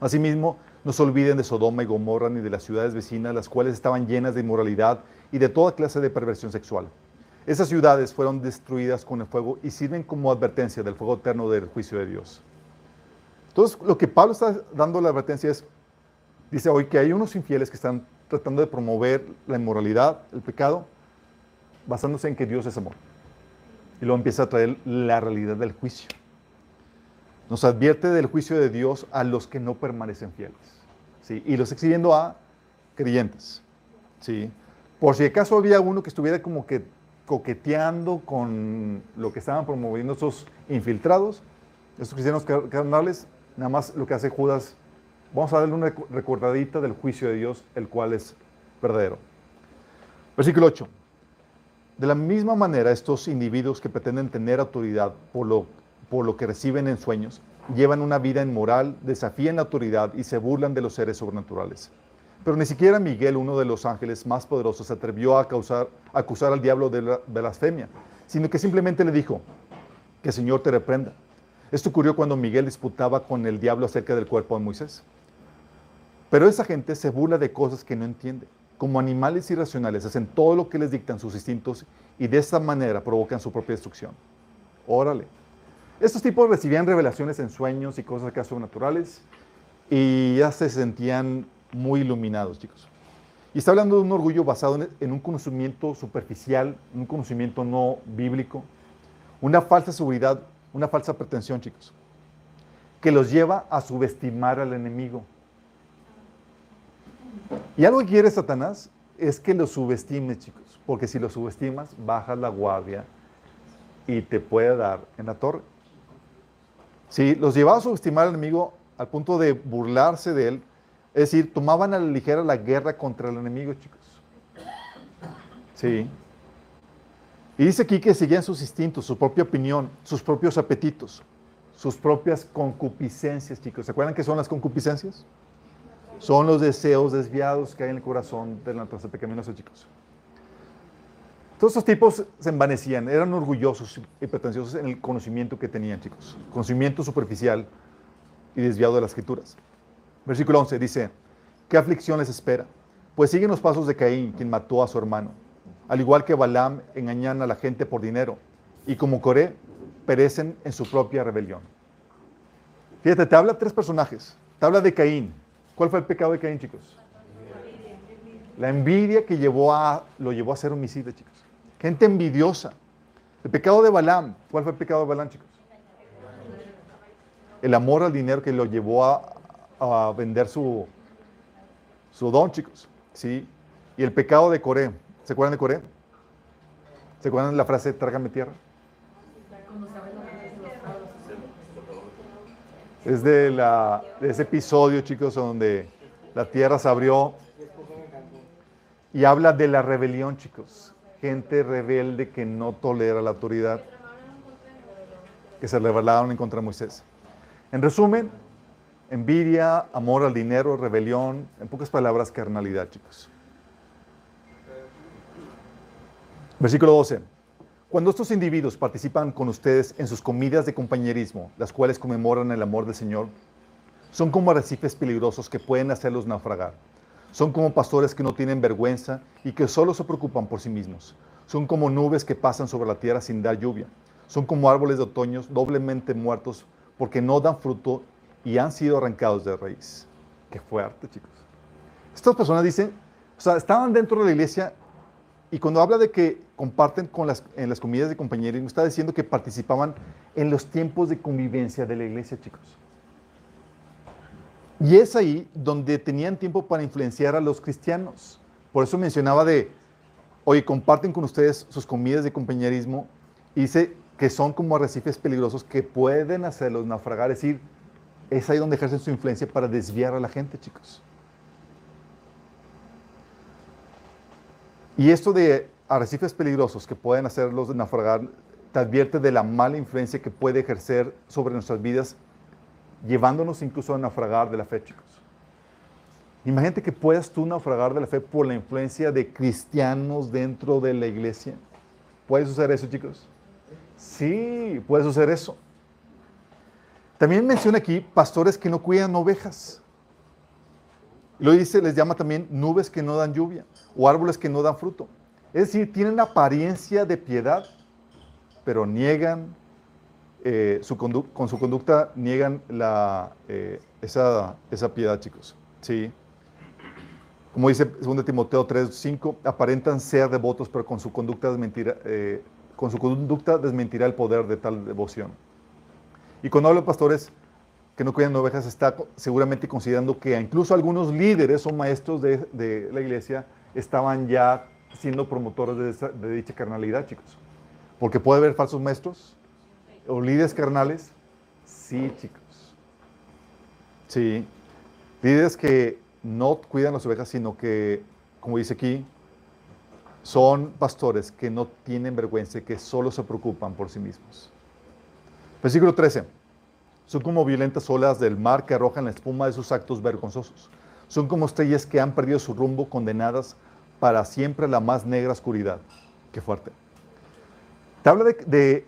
Asimismo, 0.00 0.58
no 0.84 0.92
se 0.92 1.02
olviden 1.02 1.38
de 1.38 1.44
Sodoma 1.44 1.82
y 1.82 1.86
Gomorra 1.86 2.28
ni 2.28 2.40
de 2.40 2.50
las 2.50 2.62
ciudades 2.62 2.92
vecinas, 2.92 3.34
las 3.34 3.48
cuales 3.48 3.72
estaban 3.72 4.06
llenas 4.06 4.34
de 4.34 4.42
inmoralidad 4.42 5.00
y 5.32 5.38
de 5.38 5.48
toda 5.48 5.74
clase 5.74 5.98
de 6.00 6.10
perversión 6.10 6.52
sexual. 6.52 6.88
Esas 7.46 7.68
ciudades 7.68 8.12
fueron 8.12 8.42
destruidas 8.42 9.04
con 9.04 9.22
el 9.22 9.26
fuego 9.26 9.58
y 9.62 9.70
sirven 9.70 10.02
como 10.02 10.30
advertencia 10.30 10.82
del 10.82 10.94
fuego 10.94 11.14
eterno 11.14 11.48
del 11.48 11.66
juicio 11.66 11.98
de 11.98 12.06
Dios. 12.06 12.42
Entonces, 13.48 13.78
lo 13.82 13.96
que 13.96 14.08
Pablo 14.08 14.32
está 14.32 14.60
dando 14.74 15.00
la 15.00 15.08
advertencia 15.08 15.50
es, 15.50 15.64
dice 16.50 16.68
hoy 16.68 16.86
que 16.86 16.98
hay 16.98 17.12
unos 17.12 17.34
infieles 17.34 17.70
que 17.70 17.76
están 17.76 18.06
tratando 18.28 18.60
de 18.60 18.66
promover 18.66 19.26
la 19.46 19.56
inmoralidad, 19.56 20.22
el 20.32 20.42
pecado, 20.42 20.86
basándose 21.86 22.28
en 22.28 22.36
que 22.36 22.46
Dios 22.46 22.66
es 22.66 22.76
amor. 22.76 22.94
Y 24.00 24.04
luego 24.04 24.16
empieza 24.16 24.44
a 24.44 24.48
traer 24.48 24.76
la 24.84 25.20
realidad 25.20 25.56
del 25.56 25.72
juicio. 25.72 26.08
Nos 27.50 27.64
advierte 27.64 28.08
del 28.08 28.26
juicio 28.26 28.58
de 28.58 28.70
Dios 28.70 29.06
a 29.12 29.24
los 29.24 29.46
que 29.46 29.60
no 29.60 29.74
permanecen 29.74 30.32
fieles. 30.32 30.56
¿sí? 31.22 31.42
Y 31.46 31.56
los 31.56 31.72
exhibiendo 31.72 32.14
a 32.14 32.36
creyentes. 32.94 33.62
¿sí? 34.20 34.50
Por 34.98 35.14
si 35.14 35.24
acaso 35.24 35.56
había 35.56 35.80
uno 35.80 36.02
que 36.02 36.08
estuviera 36.08 36.42
como 36.42 36.66
que 36.66 36.84
coqueteando 37.26 38.22
con 38.24 39.02
lo 39.16 39.32
que 39.32 39.38
estaban 39.38 39.64
promoviendo 39.64 40.12
esos 40.12 40.46
infiltrados, 40.68 41.42
estos 41.98 42.14
cristianos 42.14 42.44
carnales, 42.68 43.26
nada 43.56 43.68
más 43.68 43.94
lo 43.94 44.06
que 44.06 44.14
hace 44.14 44.28
Judas, 44.28 44.76
vamos 45.32 45.52
a 45.52 45.60
darle 45.60 45.74
una 45.74 45.94
recordadita 46.10 46.80
del 46.80 46.92
juicio 46.92 47.28
de 47.28 47.36
Dios, 47.36 47.64
el 47.74 47.88
cual 47.88 48.12
es 48.12 48.36
verdadero. 48.82 49.18
Versículo 50.36 50.66
8. 50.66 50.88
De 51.98 52.06
la 52.06 52.14
misma 52.14 52.56
manera, 52.56 52.90
estos 52.90 53.28
individuos 53.28 53.80
que 53.80 53.88
pretenden 53.88 54.28
tener 54.28 54.58
autoridad 54.58 55.14
por 55.32 55.46
lo, 55.46 55.66
por 56.10 56.26
lo 56.26 56.36
que 56.36 56.46
reciben 56.46 56.88
en 56.88 56.98
sueños, 56.98 57.40
llevan 57.74 58.02
una 58.02 58.18
vida 58.18 58.42
inmoral, 58.42 58.96
desafían 59.02 59.56
la 59.56 59.62
autoridad 59.62 60.12
y 60.14 60.24
se 60.24 60.38
burlan 60.38 60.74
de 60.74 60.80
los 60.80 60.94
seres 60.94 61.18
sobrenaturales. 61.18 61.90
Pero 62.44 62.56
ni 62.56 62.66
siquiera 62.66 62.98
Miguel, 62.98 63.36
uno 63.36 63.58
de 63.58 63.64
los 63.64 63.86
ángeles 63.86 64.26
más 64.26 64.44
poderosos, 64.44 64.88
se 64.88 64.92
atrevió 64.92 65.38
a, 65.38 65.48
causar, 65.48 65.88
acusar 66.12 66.52
al 66.52 66.60
diablo 66.60 66.90
de 66.90 67.18
blasfemia, 67.28 67.88
sino 68.26 68.50
que 68.50 68.58
simplemente 68.58 69.04
le 69.04 69.12
dijo, 69.12 69.40
que 70.20 70.30
el 70.30 70.34
Señor 70.34 70.62
te 70.62 70.70
reprenda. 70.70 71.12
Esto 71.70 71.90
ocurrió 71.90 72.16
cuando 72.16 72.36
Miguel 72.36 72.64
disputaba 72.64 73.26
con 73.26 73.46
el 73.46 73.60
diablo 73.60 73.86
acerca 73.86 74.16
del 74.16 74.26
cuerpo 74.26 74.58
de 74.58 74.64
Moisés. 74.64 75.04
Pero 76.30 76.48
esa 76.48 76.64
gente 76.64 76.96
se 76.96 77.10
burla 77.10 77.36
de 77.38 77.52
cosas 77.52 77.84
que 77.84 77.94
no 77.94 78.04
entiende. 78.04 78.46
Como 78.84 79.00
animales 79.00 79.50
irracionales, 79.50 80.04
hacen 80.04 80.26
todo 80.26 80.54
lo 80.54 80.68
que 80.68 80.78
les 80.78 80.90
dictan 80.90 81.18
sus 81.18 81.34
instintos 81.34 81.86
y 82.18 82.26
de 82.26 82.36
esta 82.36 82.60
manera 82.60 83.02
provocan 83.02 83.40
su 83.40 83.50
propia 83.50 83.72
destrucción. 83.72 84.10
Órale. 84.86 85.26
Estos 86.00 86.20
tipos 86.20 86.50
recibían 86.50 86.86
revelaciones 86.86 87.38
en 87.38 87.48
sueños 87.48 87.98
y 87.98 88.02
cosas 88.02 88.28
acá 88.28 88.44
sobrenaturales 88.44 89.22
y 89.88 90.36
ya 90.36 90.52
se 90.52 90.68
sentían 90.68 91.46
muy 91.72 92.02
iluminados, 92.02 92.58
chicos. 92.58 92.86
Y 93.54 93.58
está 93.60 93.70
hablando 93.70 93.96
de 93.96 94.02
un 94.02 94.12
orgullo 94.12 94.44
basado 94.44 94.78
en, 95.00 95.12
un 95.12 95.18
conocimiento 95.18 95.94
superficial, 95.94 96.76
un 96.94 97.06
conocimiento 97.06 97.64
no 97.64 98.00
bíblico, 98.04 98.64
una 99.40 99.62
falsa 99.62 99.92
seguridad, 99.92 100.42
una 100.74 100.88
falsa 100.88 101.16
pretensión, 101.16 101.58
chicos, 101.58 101.94
que 103.00 103.10
los 103.10 103.30
lleva 103.30 103.64
a 103.70 103.80
subestimar 103.80 104.60
al 104.60 104.74
enemigo. 104.74 105.24
Y 107.76 107.84
algo 107.84 108.00
que 108.00 108.06
quiere 108.06 108.30
Satanás 108.30 108.90
es 109.18 109.40
que 109.40 109.54
lo 109.54 109.66
subestimes, 109.66 110.38
chicos, 110.38 110.80
porque 110.86 111.06
si 111.06 111.18
lo 111.18 111.28
subestimas, 111.28 111.94
bajas 111.98 112.38
la 112.38 112.48
guardia 112.48 113.04
y 114.06 114.22
te 114.22 114.40
puede 114.40 114.76
dar 114.76 115.00
en 115.18 115.26
la 115.26 115.34
torre. 115.34 115.60
Si 117.08 117.34
los 117.34 117.54
llevaba 117.54 117.78
a 117.78 117.80
subestimar 117.80 118.24
al 118.28 118.34
enemigo 118.34 118.74
al 118.98 119.08
punto 119.08 119.38
de 119.38 119.52
burlarse 119.52 120.32
de 120.32 120.48
él, 120.48 120.62
es 121.14 121.30
decir, 121.30 121.52
tomaban 121.52 121.94
a 121.94 121.98
la 121.98 122.06
ligera 122.06 122.42
la 122.42 122.56
guerra 122.56 122.96
contra 122.96 123.30
el 123.30 123.36
enemigo, 123.36 123.72
chicos. 123.74 124.00
Sí. 125.74 126.08
Y 127.56 127.64
dice 127.64 127.82
aquí 127.82 128.00
que 128.00 128.14
seguían 128.14 128.42
sus 128.42 128.60
instintos, 128.60 129.04
su 129.04 129.16
propia 129.16 129.44
opinión, 129.44 129.88
sus 130.02 130.22
propios 130.22 130.58
apetitos, 130.58 131.22
sus 131.76 131.96
propias 131.96 132.44
concupiscencias, 132.44 133.60
chicos. 133.60 133.86
¿Se 133.86 133.92
acuerdan 133.92 134.14
qué 134.14 134.24
son 134.24 134.36
las 134.36 134.48
concupiscencias? 134.48 135.24
Son 136.18 136.46
los 136.46 136.60
deseos 136.60 137.12
desviados 137.12 137.74
que 137.74 137.84
hay 137.84 137.90
en 137.90 137.96
el 137.96 138.02
corazón 138.02 138.62
de 138.64 138.72
la 138.72 138.82
naturaleza 138.82 139.08
pecaminosa, 139.08 139.54
chicos. 139.54 139.86
Todos 141.58 141.72
estos 141.72 141.84
tipos 141.84 142.24
se 142.38 142.48
envanecían, 142.48 143.08
eran 143.08 143.32
orgullosos 143.32 144.00
y 144.20 144.26
pretenciosos 144.26 144.74
en 144.74 144.86
el 144.86 145.00
conocimiento 145.00 145.58
que 145.58 145.68
tenían, 145.68 146.00
chicos. 146.00 146.36
Conocimiento 146.52 147.02
superficial 147.02 147.66
y 148.56 148.62
desviado 148.62 148.94
de 148.94 149.00
las 149.00 149.10
escrituras. 149.10 149.56
Versículo 150.26 150.60
11 150.60 150.78
dice, 150.78 151.10
¿qué 151.68 151.76
aflicción 151.76 152.18
les 152.18 152.28
espera? 152.28 152.66
Pues 153.14 153.30
siguen 153.30 153.50
los 153.50 153.60
pasos 153.60 153.86
de 153.86 153.94
Caín, 153.94 154.32
quien 154.32 154.50
mató 154.50 154.82
a 154.82 154.88
su 154.88 154.98
hermano. 154.98 155.30
Al 155.88 156.00
igual 156.00 156.24
que 156.24 156.34
Balaam, 156.34 156.80
engañan 156.94 157.42
a 157.42 157.46
la 157.46 157.56
gente 157.56 157.86
por 157.86 158.00
dinero. 158.00 158.38
Y 158.86 158.96
como 158.96 159.20
Coré, 159.20 159.54
perecen 160.06 160.56
en 160.64 160.72
su 160.72 160.84
propia 160.90 161.22
rebelión. 161.22 161.60
Fíjate, 163.02 163.26
te 163.26 163.36
habla 163.36 163.58
tres 163.58 163.72
personajes. 163.72 164.36
Te 164.58 164.66
habla 164.66 164.80
de 164.80 164.92
Caín. 164.92 165.32
¿Cuál 165.74 165.90
fue 165.90 165.98
el 165.98 166.04
pecado 166.04 166.32
de 166.32 166.38
Caín, 166.38 166.58
chicos? 166.58 166.80
La 168.58 168.68
envidia 168.68 169.26
que 169.26 169.36
llevó 169.36 169.74
a, 169.74 170.04
lo 170.18 170.32
llevó 170.32 170.52
a 170.52 170.56
ser 170.56 170.72
homicida, 170.72 171.12
chicos. 171.12 171.32
Gente 171.80 172.04
envidiosa. 172.04 172.72
El 173.42 173.50
pecado 173.50 173.82
de 173.82 173.90
Balaam. 173.90 174.34
¿Cuál 174.50 174.64
fue 174.64 174.72
el 174.72 174.78
pecado 174.78 175.00
de 175.00 175.08
Balaam, 175.08 175.28
chicos? 175.28 175.48
El 177.62 177.74
amor 177.74 178.02
al 178.02 178.12
dinero 178.12 178.42
que 178.42 178.52
lo 178.52 178.64
llevó 178.66 179.04
a, 179.04 179.32
a 179.80 180.12
vender 180.12 180.48
su, 180.48 180.86
su 182.12 182.30
don, 182.30 182.50
chicos. 182.52 182.88
¿sí? 183.12 183.48
Y 183.96 184.02
el 184.02 184.12
pecado 184.12 184.50
de 184.50 184.60
Coré. 184.60 184.92
¿Se 185.24 185.32
acuerdan 185.32 185.52
de 185.52 185.58
Coré? 185.58 185.80
¿Se 187.20 187.28
acuerdan 187.28 187.52
de 187.52 187.56
la 187.56 187.64
frase 187.64 187.92
trágame 187.92 188.28
tierra? 188.28 188.52
Es 193.04 193.22
de, 193.22 193.50
la, 193.50 194.02
ese 194.22 194.42
episodio, 194.42 195.02
chicos, 195.02 195.34
donde 195.34 195.88
la 196.34 196.46
tierra 196.46 196.78
se 196.78 196.88
abrió 196.88 197.34
y 199.12 199.24
habla 199.24 199.52
de 199.52 199.68
la 199.68 199.82
rebelión, 199.82 200.38
chicos. 200.38 200.94
Gente 201.20 201.62
rebelde 201.62 202.30
que 202.30 202.46
no 202.46 202.72
tolera 202.72 203.20
la 203.20 203.30
autoridad, 203.30 203.82
que 205.60 205.68
se 205.68 205.78
rebelaron 205.78 206.30
en 206.30 206.36
contra 206.36 206.60
de 206.60 206.64
Moisés. 206.64 207.04
En 207.72 207.82
resumen, 207.82 208.30
envidia, 209.10 209.86
amor 209.92 210.24
al 210.24 210.32
dinero, 210.32 210.76
rebelión, 210.76 211.46
en 211.60 211.68
pocas 211.68 211.90
palabras, 211.90 212.32
carnalidad, 212.32 212.88
chicos. 212.88 213.30
Versículo 216.58 216.92
12. 216.92 217.33
Cuando 217.94 218.10
estos 218.10 218.32
individuos 218.32 218.76
participan 218.76 219.30
con 219.30 219.48
ustedes 219.48 219.94
en 219.98 220.08
sus 220.08 220.20
comidas 220.20 220.66
de 220.66 220.74
compañerismo, 220.74 221.52
las 221.56 221.72
cuales 221.72 221.96
conmemoran 221.96 222.50
el 222.50 222.60
amor 222.60 222.86
del 222.86 222.96
Señor, 222.96 223.28
son 224.10 224.32
como 224.32 224.50
arrecifes 224.50 224.96
peligrosos 224.96 225.48
que 225.48 225.60
pueden 225.60 225.92
hacerlos 225.92 226.26
naufragar. 226.26 226.74
Son 227.30 227.52
como 227.52 227.72
pastores 227.72 228.12
que 228.12 228.24
no 228.24 228.34
tienen 228.34 228.60
vergüenza 228.60 229.22
y 229.44 229.52
que 229.52 229.68
solo 229.68 229.94
se 229.94 230.02
preocupan 230.02 230.48
por 230.48 230.58
sí 230.58 230.70
mismos. 230.70 231.14
Son 231.46 231.68
como 231.68 231.88
nubes 231.88 232.24
que 232.24 232.34
pasan 232.34 232.66
sobre 232.66 232.88
la 232.88 232.98
tierra 232.98 233.20
sin 233.20 233.42
dar 233.42 233.60
lluvia. 233.60 233.86
Son 234.26 234.44
como 234.44 234.68
árboles 234.68 234.96
de 234.96 235.04
otoño 235.04 235.42
doblemente 235.48 236.14
muertos 236.14 236.66
porque 236.98 237.22
no 237.22 237.38
dan 237.38 237.60
fruto 237.60 238.02
y 238.42 238.58
han 238.58 238.72
sido 238.72 238.98
arrancados 238.98 239.44
de 239.44 239.56
raíz. 239.56 240.08
Qué 240.50 240.58
fuerte, 240.58 241.08
chicos. 241.08 241.30
Estas 242.12 242.34
personas 242.34 242.64
dicen, 242.64 242.92
o 243.38 243.40
sea, 243.40 243.56
estaban 243.56 243.92
dentro 243.92 244.18
de 244.18 244.24
la 244.24 244.32
iglesia 244.32 244.72
y 245.52 245.60
cuando 245.60 245.80
habla 245.80 245.96
de 245.96 246.10
que 246.10 246.43
comparten 246.56 247.06
con 247.06 247.26
las, 247.26 247.42
en 247.56 247.68
las 247.68 247.80
comidas 247.80 248.08
de 248.08 248.16
compañerismo, 248.16 248.66
está 248.66 248.84
diciendo 248.84 249.12
que 249.12 249.24
participaban 249.24 249.94
en 250.36 250.50
los 250.50 250.66
tiempos 250.66 251.08
de 251.08 251.18
convivencia 251.18 251.86
de 251.86 251.96
la 251.96 252.04
iglesia, 252.04 252.38
chicos. 252.40 252.60
Y 254.80 254.96
es 254.96 255.16
ahí 255.16 255.48
donde 255.54 255.98
tenían 255.98 256.36
tiempo 256.36 256.66
para 256.66 256.82
influenciar 256.82 257.36
a 257.36 257.40
los 257.40 257.60
cristianos. 257.60 258.40
Por 258.72 258.84
eso 258.84 258.98
mencionaba 258.98 259.44
de, 259.44 259.70
oye, 260.44 260.64
comparten 260.64 261.12
con 261.12 261.24
ustedes 261.24 261.66
sus 261.68 261.86
comidas 261.86 262.24
de 262.24 262.32
compañerismo 262.32 263.06
y 263.54 263.62
dice 263.62 263.96
que 264.18 264.30
son 264.30 264.52
como 264.52 264.76
arrecifes 264.76 265.18
peligrosos 265.18 265.64
que 265.64 265.82
pueden 265.82 266.44
hacerlos 266.44 266.86
naufragar, 266.86 267.30
es 267.30 267.40
decir, 267.40 267.60
es 268.30 268.48
ahí 268.50 268.58
donde 268.58 268.76
ejercen 268.76 268.98
su 268.98 269.10
influencia 269.10 269.46
para 269.46 269.68
desviar 269.68 270.14
a 270.14 270.20
la 270.20 270.28
gente, 270.28 270.58
chicos. 270.58 271.02
Y 274.96 275.10
esto 275.10 275.32
de 275.32 275.68
arrecifes 275.88 276.34
peligrosos 276.34 276.86
que 276.86 276.94
pueden 276.94 277.26
hacerlos 277.26 277.74
naufragar, 277.74 278.22
te 278.72 278.78
advierte 278.78 279.20
de 279.20 279.30
la 279.30 279.42
mala 279.42 279.76
influencia 279.76 280.20
que 280.20 280.30
puede 280.30 280.60
ejercer 280.60 281.14
sobre 281.28 281.54
nuestras 281.54 281.80
vidas, 281.80 282.16
llevándonos 283.06 283.62
incluso 283.62 283.94
a 283.94 283.98
naufragar 283.98 284.50
de 284.50 284.56
la 284.56 284.64
fe, 284.64 284.82
chicos. 284.82 285.22
Imagínate 286.44 286.82
que 286.82 286.92
puedas 286.92 287.30
tú 287.30 287.46
naufragar 287.46 287.94
de 287.94 288.00
la 288.00 288.06
fe 288.06 288.20
por 288.20 288.46
la 288.46 288.54
influencia 288.54 289.10
de 289.12 289.32
cristianos 289.32 290.30
dentro 290.30 290.80
de 290.80 290.92
la 290.92 291.06
iglesia. 291.06 291.54
¿Puede 292.26 292.46
suceder 292.46 292.72
eso, 292.72 292.86
chicos? 292.86 293.28
Sí, 293.96 294.82
puede 294.86 295.04
suceder 295.04 295.30
eso. 295.30 295.56
También 297.16 297.46
menciona 297.46 297.78
aquí 297.78 298.00
pastores 298.00 298.58
que 298.58 298.68
no 298.68 298.82
cuidan 298.82 299.14
ovejas. 299.14 299.80
Lo 301.38 301.52
dice, 301.52 301.80
les 301.80 301.94
llama 301.94 302.14
también 302.14 302.46
nubes 302.50 302.90
que 302.90 303.02
no 303.02 303.16
dan 303.16 303.32
lluvia 303.32 303.64
o 303.96 304.08
árboles 304.08 304.36
que 304.36 304.48
no 304.48 304.62
dan 304.62 304.76
fruto. 304.76 305.08
Es 305.54 305.68
decir, 305.68 305.92
tienen 305.92 306.18
apariencia 306.18 307.04
de 307.04 307.16
piedad, 307.16 307.64
pero 308.64 308.86
niegan, 308.86 309.54
eh, 310.42 310.82
con 311.32 311.48
su 311.48 311.58
conducta 311.60 312.10
niegan 312.16 312.60
eh, 313.46 313.80
esa, 314.02 314.56
esa, 314.72 314.92
piedad, 314.92 315.20
chicos. 315.20 315.54
Sí. 315.80 316.10
Como 317.52 317.68
dice 317.68 317.84
2 317.84 318.24
Timoteo 318.24 318.66
3, 318.66 318.92
5, 318.92 319.36
aparentan 319.44 320.00
ser 320.00 320.28
devotos, 320.28 320.68
pero 320.68 320.84
con 320.84 320.98
su 320.98 321.12
conducta 321.12 321.50
desmentirá, 321.50 321.98
eh, 322.04 322.42
con 322.74 322.90
su 322.90 322.98
conducta 322.98 323.56
desmentirá 323.56 324.06
el 324.06 324.14
poder 324.14 324.48
de 324.48 324.56
tal 324.56 324.84
devoción. 324.84 325.30
Y 326.42 326.50
cuando 326.50 326.68
hablo 326.68 326.80
de 326.80 326.86
pastores 326.86 327.30
que 327.94 328.02
no 328.02 328.12
cuidan 328.12 328.34
ovejas, 328.34 328.66
está 328.66 328.96
seguramente 329.14 329.68
considerando 329.68 330.18
que 330.18 330.36
incluso 330.36 330.74
algunos 330.74 331.12
líderes 331.12 331.64
o 331.64 331.70
maestros 331.70 332.20
de 332.20 332.90
la 332.92 333.00
iglesia 333.00 333.46
estaban 333.72 334.26
ya 334.26 334.66
siendo 334.98 335.28
promotores 335.28 336.00
de, 336.00 336.30
dicha 336.30 336.54
carnalidad, 336.54 337.06
chicos. 337.06 337.36
Porque 337.98 338.20
puede 338.20 338.38
haber 338.38 338.54
falsos 338.54 338.80
maestros 338.80 339.36
o 340.06 340.20
líderes 340.20 340.54
carnales. 340.54 341.10
Sí, 341.64 342.12
chicos. 342.20 342.74
Sí. 344.08 344.46
Líderes 345.22 345.56
que 345.56 345.98
no 346.22 346.56
cuidan 346.56 346.92
las 346.92 347.06
ovejas, 347.06 347.28
sino 347.28 347.56
que, 347.56 348.02
como 348.40 348.58
dice 348.58 348.74
aquí, 348.74 349.04
son 350.22 350.70
pastores 350.78 351.30
que 351.30 351.50
no 351.50 351.66
tienen 351.84 352.16
vergüenza 352.16 352.58
y 352.58 352.62
que 352.62 352.78
solo 352.78 353.10
se 353.10 353.22
preocupan 353.22 353.74
por 353.74 353.90
sí 353.90 353.98
mismos. 353.98 354.50
Versículo 355.62 355.94
13. 355.94 356.24
Son 357.06 357.20
como 357.20 357.44
violentas 357.44 357.88
olas 357.90 358.18
del 358.18 358.36
mar 358.36 358.64
que 358.64 358.74
arrojan 358.74 359.04
la 359.04 359.10
espuma 359.10 359.46
de 359.46 359.52
sus 359.52 359.70
actos 359.72 360.00
vergonzosos. 360.00 360.70
Son 361.08 361.28
como 361.28 361.44
estrellas 361.44 361.84
que 361.84 362.00
han 362.00 362.14
perdido 362.14 362.38
su 362.38 362.54
rumbo, 362.54 362.88
condenadas 362.88 363.56
para 364.00 364.24
siempre 364.24 364.68
la 364.68 364.80
más 364.80 365.04
negra 365.06 365.32
oscuridad. 365.32 365.80
Qué 366.32 366.40
fuerte. 366.40 366.70
Te 368.02 368.10
habla 368.10 368.24
de, 368.24 368.34
de- 368.46 368.86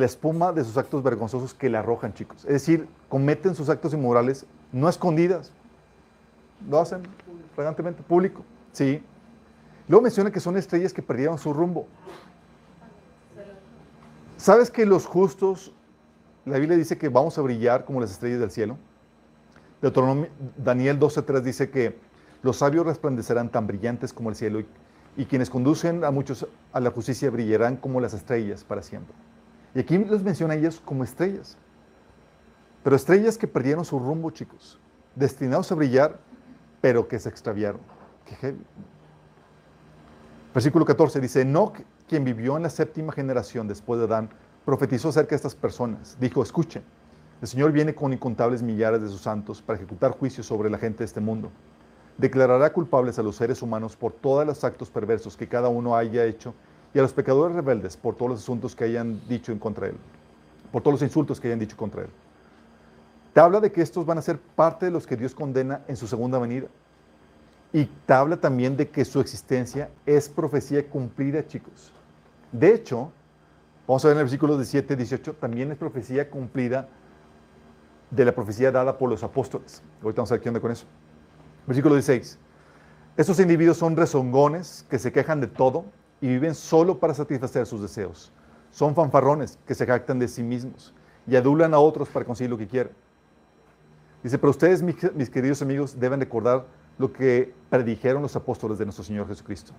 la 0.00 0.06
espuma 0.06 0.52
de 0.52 0.64
sus 0.64 0.76
actos 0.76 1.02
vergonzosos 1.02 1.54
que 1.54 1.70
la 1.70 1.78
arrojan, 1.78 2.12
chicos. 2.12 2.38
Es 2.44 2.52
decir, 2.52 2.88
cometen 3.08 3.54
sus 3.54 3.68
actos 3.68 3.94
inmorales 3.94 4.44
no 4.72 4.88
escondidas. 4.88 5.52
Lo 6.68 6.80
hacen 6.80 7.02
fragantemente 7.54 8.02
público. 8.02 8.44
Sí. 8.72 9.02
Luego 9.88 10.02
menciona 10.02 10.30
que 10.32 10.40
son 10.40 10.56
estrellas 10.56 10.92
que 10.92 11.02
perdieron 11.02 11.38
su 11.38 11.52
rumbo. 11.52 11.86
¿Sabes 14.36 14.70
que 14.70 14.84
los 14.84 15.06
justos, 15.06 15.72
la 16.44 16.58
Biblia 16.58 16.76
dice 16.76 16.98
que 16.98 17.08
vamos 17.08 17.38
a 17.38 17.42
brillar 17.42 17.84
como 17.84 18.00
las 18.00 18.10
estrellas 18.10 18.40
del 18.40 18.50
cielo? 18.50 18.76
Daniel 20.56 20.98
12.3 20.98 21.40
dice 21.40 21.70
que 21.70 21.98
los 22.42 22.58
sabios 22.58 22.86
resplandecerán 22.86 23.50
tan 23.50 23.66
brillantes 23.66 24.12
como 24.12 24.30
el 24.30 24.36
cielo 24.36 24.60
y, 24.60 24.66
y 25.16 25.24
quienes 25.26 25.50
conducen 25.50 26.04
a 26.04 26.10
muchos 26.10 26.46
a 26.72 26.80
la 26.80 26.90
justicia 26.90 27.30
brillarán 27.30 27.76
como 27.76 28.00
las 28.00 28.14
estrellas 28.14 28.64
para 28.64 28.82
siempre. 28.82 29.14
Y 29.74 29.80
aquí 29.80 29.98
los 29.98 30.22
menciona 30.22 30.54
a 30.54 30.70
como 30.84 31.04
estrellas. 31.04 31.56
Pero 32.82 32.96
estrellas 32.96 33.36
que 33.36 33.46
perdieron 33.46 33.84
su 33.84 33.98
rumbo, 33.98 34.30
chicos. 34.30 34.78
Destinados 35.14 35.70
a 35.72 35.74
brillar, 35.74 36.18
pero 36.80 37.08
que 37.08 37.18
se 37.18 37.28
extraviaron. 37.28 37.80
Qué 38.24 38.34
heavy. 38.36 38.64
Versículo 40.54 40.86
14 40.86 41.20
dice, 41.20 41.42
Enoch, 41.42 41.78
quien 42.08 42.24
vivió 42.24 42.56
en 42.56 42.62
la 42.62 42.70
séptima 42.70 43.12
generación 43.12 43.68
después 43.68 43.98
de 43.98 44.06
Adán, 44.06 44.30
profetizó 44.64 45.10
acerca 45.10 45.30
de 45.30 45.36
estas 45.36 45.54
personas. 45.54 46.16
Dijo, 46.18 46.42
escuchen, 46.42 46.82
el 47.42 47.48
Señor 47.48 47.72
viene 47.72 47.94
con 47.94 48.12
incontables 48.12 48.62
millares 48.62 49.02
de 49.02 49.08
sus 49.08 49.20
santos 49.20 49.60
para 49.60 49.78
ejecutar 49.78 50.12
juicios 50.12 50.46
sobre 50.46 50.70
la 50.70 50.78
gente 50.78 50.98
de 50.98 51.04
este 51.04 51.20
mundo. 51.20 51.50
Declarará 52.18 52.72
culpables 52.72 53.18
a 53.18 53.22
los 53.22 53.36
seres 53.36 53.60
humanos 53.62 53.96
por 53.96 54.12
todos 54.12 54.46
los 54.46 54.64
actos 54.64 54.90
perversos 54.90 55.36
que 55.36 55.48
cada 55.48 55.68
uno 55.68 55.96
haya 55.96 56.24
hecho 56.24 56.54
y 56.94 56.98
a 56.98 57.02
los 57.02 57.12
pecadores 57.12 57.54
rebeldes 57.54 57.96
por 57.96 58.14
todos 58.14 58.30
los 58.30 58.42
asuntos 58.42 58.74
que 58.74 58.84
hayan 58.84 59.20
dicho 59.28 59.52
en 59.52 59.58
contra 59.58 59.88
él, 59.88 59.96
por 60.72 60.82
todos 60.82 60.94
los 60.94 61.02
insultos 61.02 61.40
que 61.40 61.48
hayan 61.48 61.58
dicho 61.58 61.76
contra 61.76 62.02
él. 62.02 62.08
Te 63.34 63.40
habla 63.40 63.60
de 63.60 63.70
que 63.70 63.82
estos 63.82 64.06
van 64.06 64.16
a 64.16 64.22
ser 64.22 64.38
parte 64.38 64.86
de 64.86 64.92
los 64.92 65.06
que 65.06 65.14
Dios 65.14 65.34
condena 65.34 65.82
en 65.88 65.96
su 65.96 66.06
segunda 66.06 66.38
venida. 66.38 66.68
Y 67.70 67.84
te 67.84 68.14
habla 68.14 68.38
también 68.38 68.78
de 68.78 68.88
que 68.88 69.04
su 69.04 69.20
existencia 69.20 69.90
es 70.06 70.30
profecía 70.30 70.88
cumplida, 70.88 71.46
chicos. 71.46 71.92
De 72.50 72.72
hecho, 72.72 73.12
vamos 73.86 74.02
a 74.06 74.08
ver 74.08 74.14
en 74.16 74.20
el 74.20 74.24
versículo 74.24 74.56
17, 74.56 74.96
18, 74.96 75.34
también 75.34 75.70
es 75.70 75.76
profecía 75.76 76.30
cumplida 76.30 76.88
de 78.10 78.24
la 78.24 78.34
profecía 78.34 78.72
dada 78.72 78.96
por 78.96 79.10
los 79.10 79.22
apóstoles. 79.22 79.82
Ahorita 80.02 80.22
vamos 80.22 80.30
a 80.30 80.36
ver 80.36 80.42
qué 80.42 80.48
onda 80.48 80.60
con 80.60 80.70
eso. 80.70 80.86
Versículo 81.66 81.94
16. 81.94 82.38
Estos 83.16 83.40
individuos 83.40 83.76
son 83.78 83.96
rezongones 83.96 84.84
que 84.90 84.98
se 84.98 85.10
quejan 85.12 85.40
de 85.40 85.46
todo 85.46 85.84
y 86.20 86.28
viven 86.28 86.54
solo 86.54 86.98
para 86.98 87.14
satisfacer 87.14 87.66
sus 87.66 87.80
deseos. 87.82 88.32
Son 88.70 88.94
fanfarrones 88.94 89.58
que 89.66 89.74
se 89.74 89.86
jactan 89.86 90.18
de 90.18 90.28
sí 90.28 90.42
mismos 90.42 90.94
y 91.26 91.34
adulan 91.36 91.72
a 91.74 91.78
otros 91.78 92.08
para 92.08 92.24
conseguir 92.24 92.50
lo 92.50 92.58
que 92.58 92.66
quieren. 92.66 92.92
Dice, 94.22 94.38
pero 94.38 94.50
ustedes, 94.50 94.82
mis, 94.82 94.96
mis 95.14 95.30
queridos 95.30 95.62
amigos, 95.62 95.98
deben 95.98 96.20
recordar 96.20 96.66
lo 96.98 97.12
que 97.12 97.54
predijeron 97.70 98.22
los 98.22 98.36
apóstoles 98.36 98.78
de 98.78 98.84
nuestro 98.84 99.04
Señor 99.04 99.26
Jesucristo. 99.28 99.72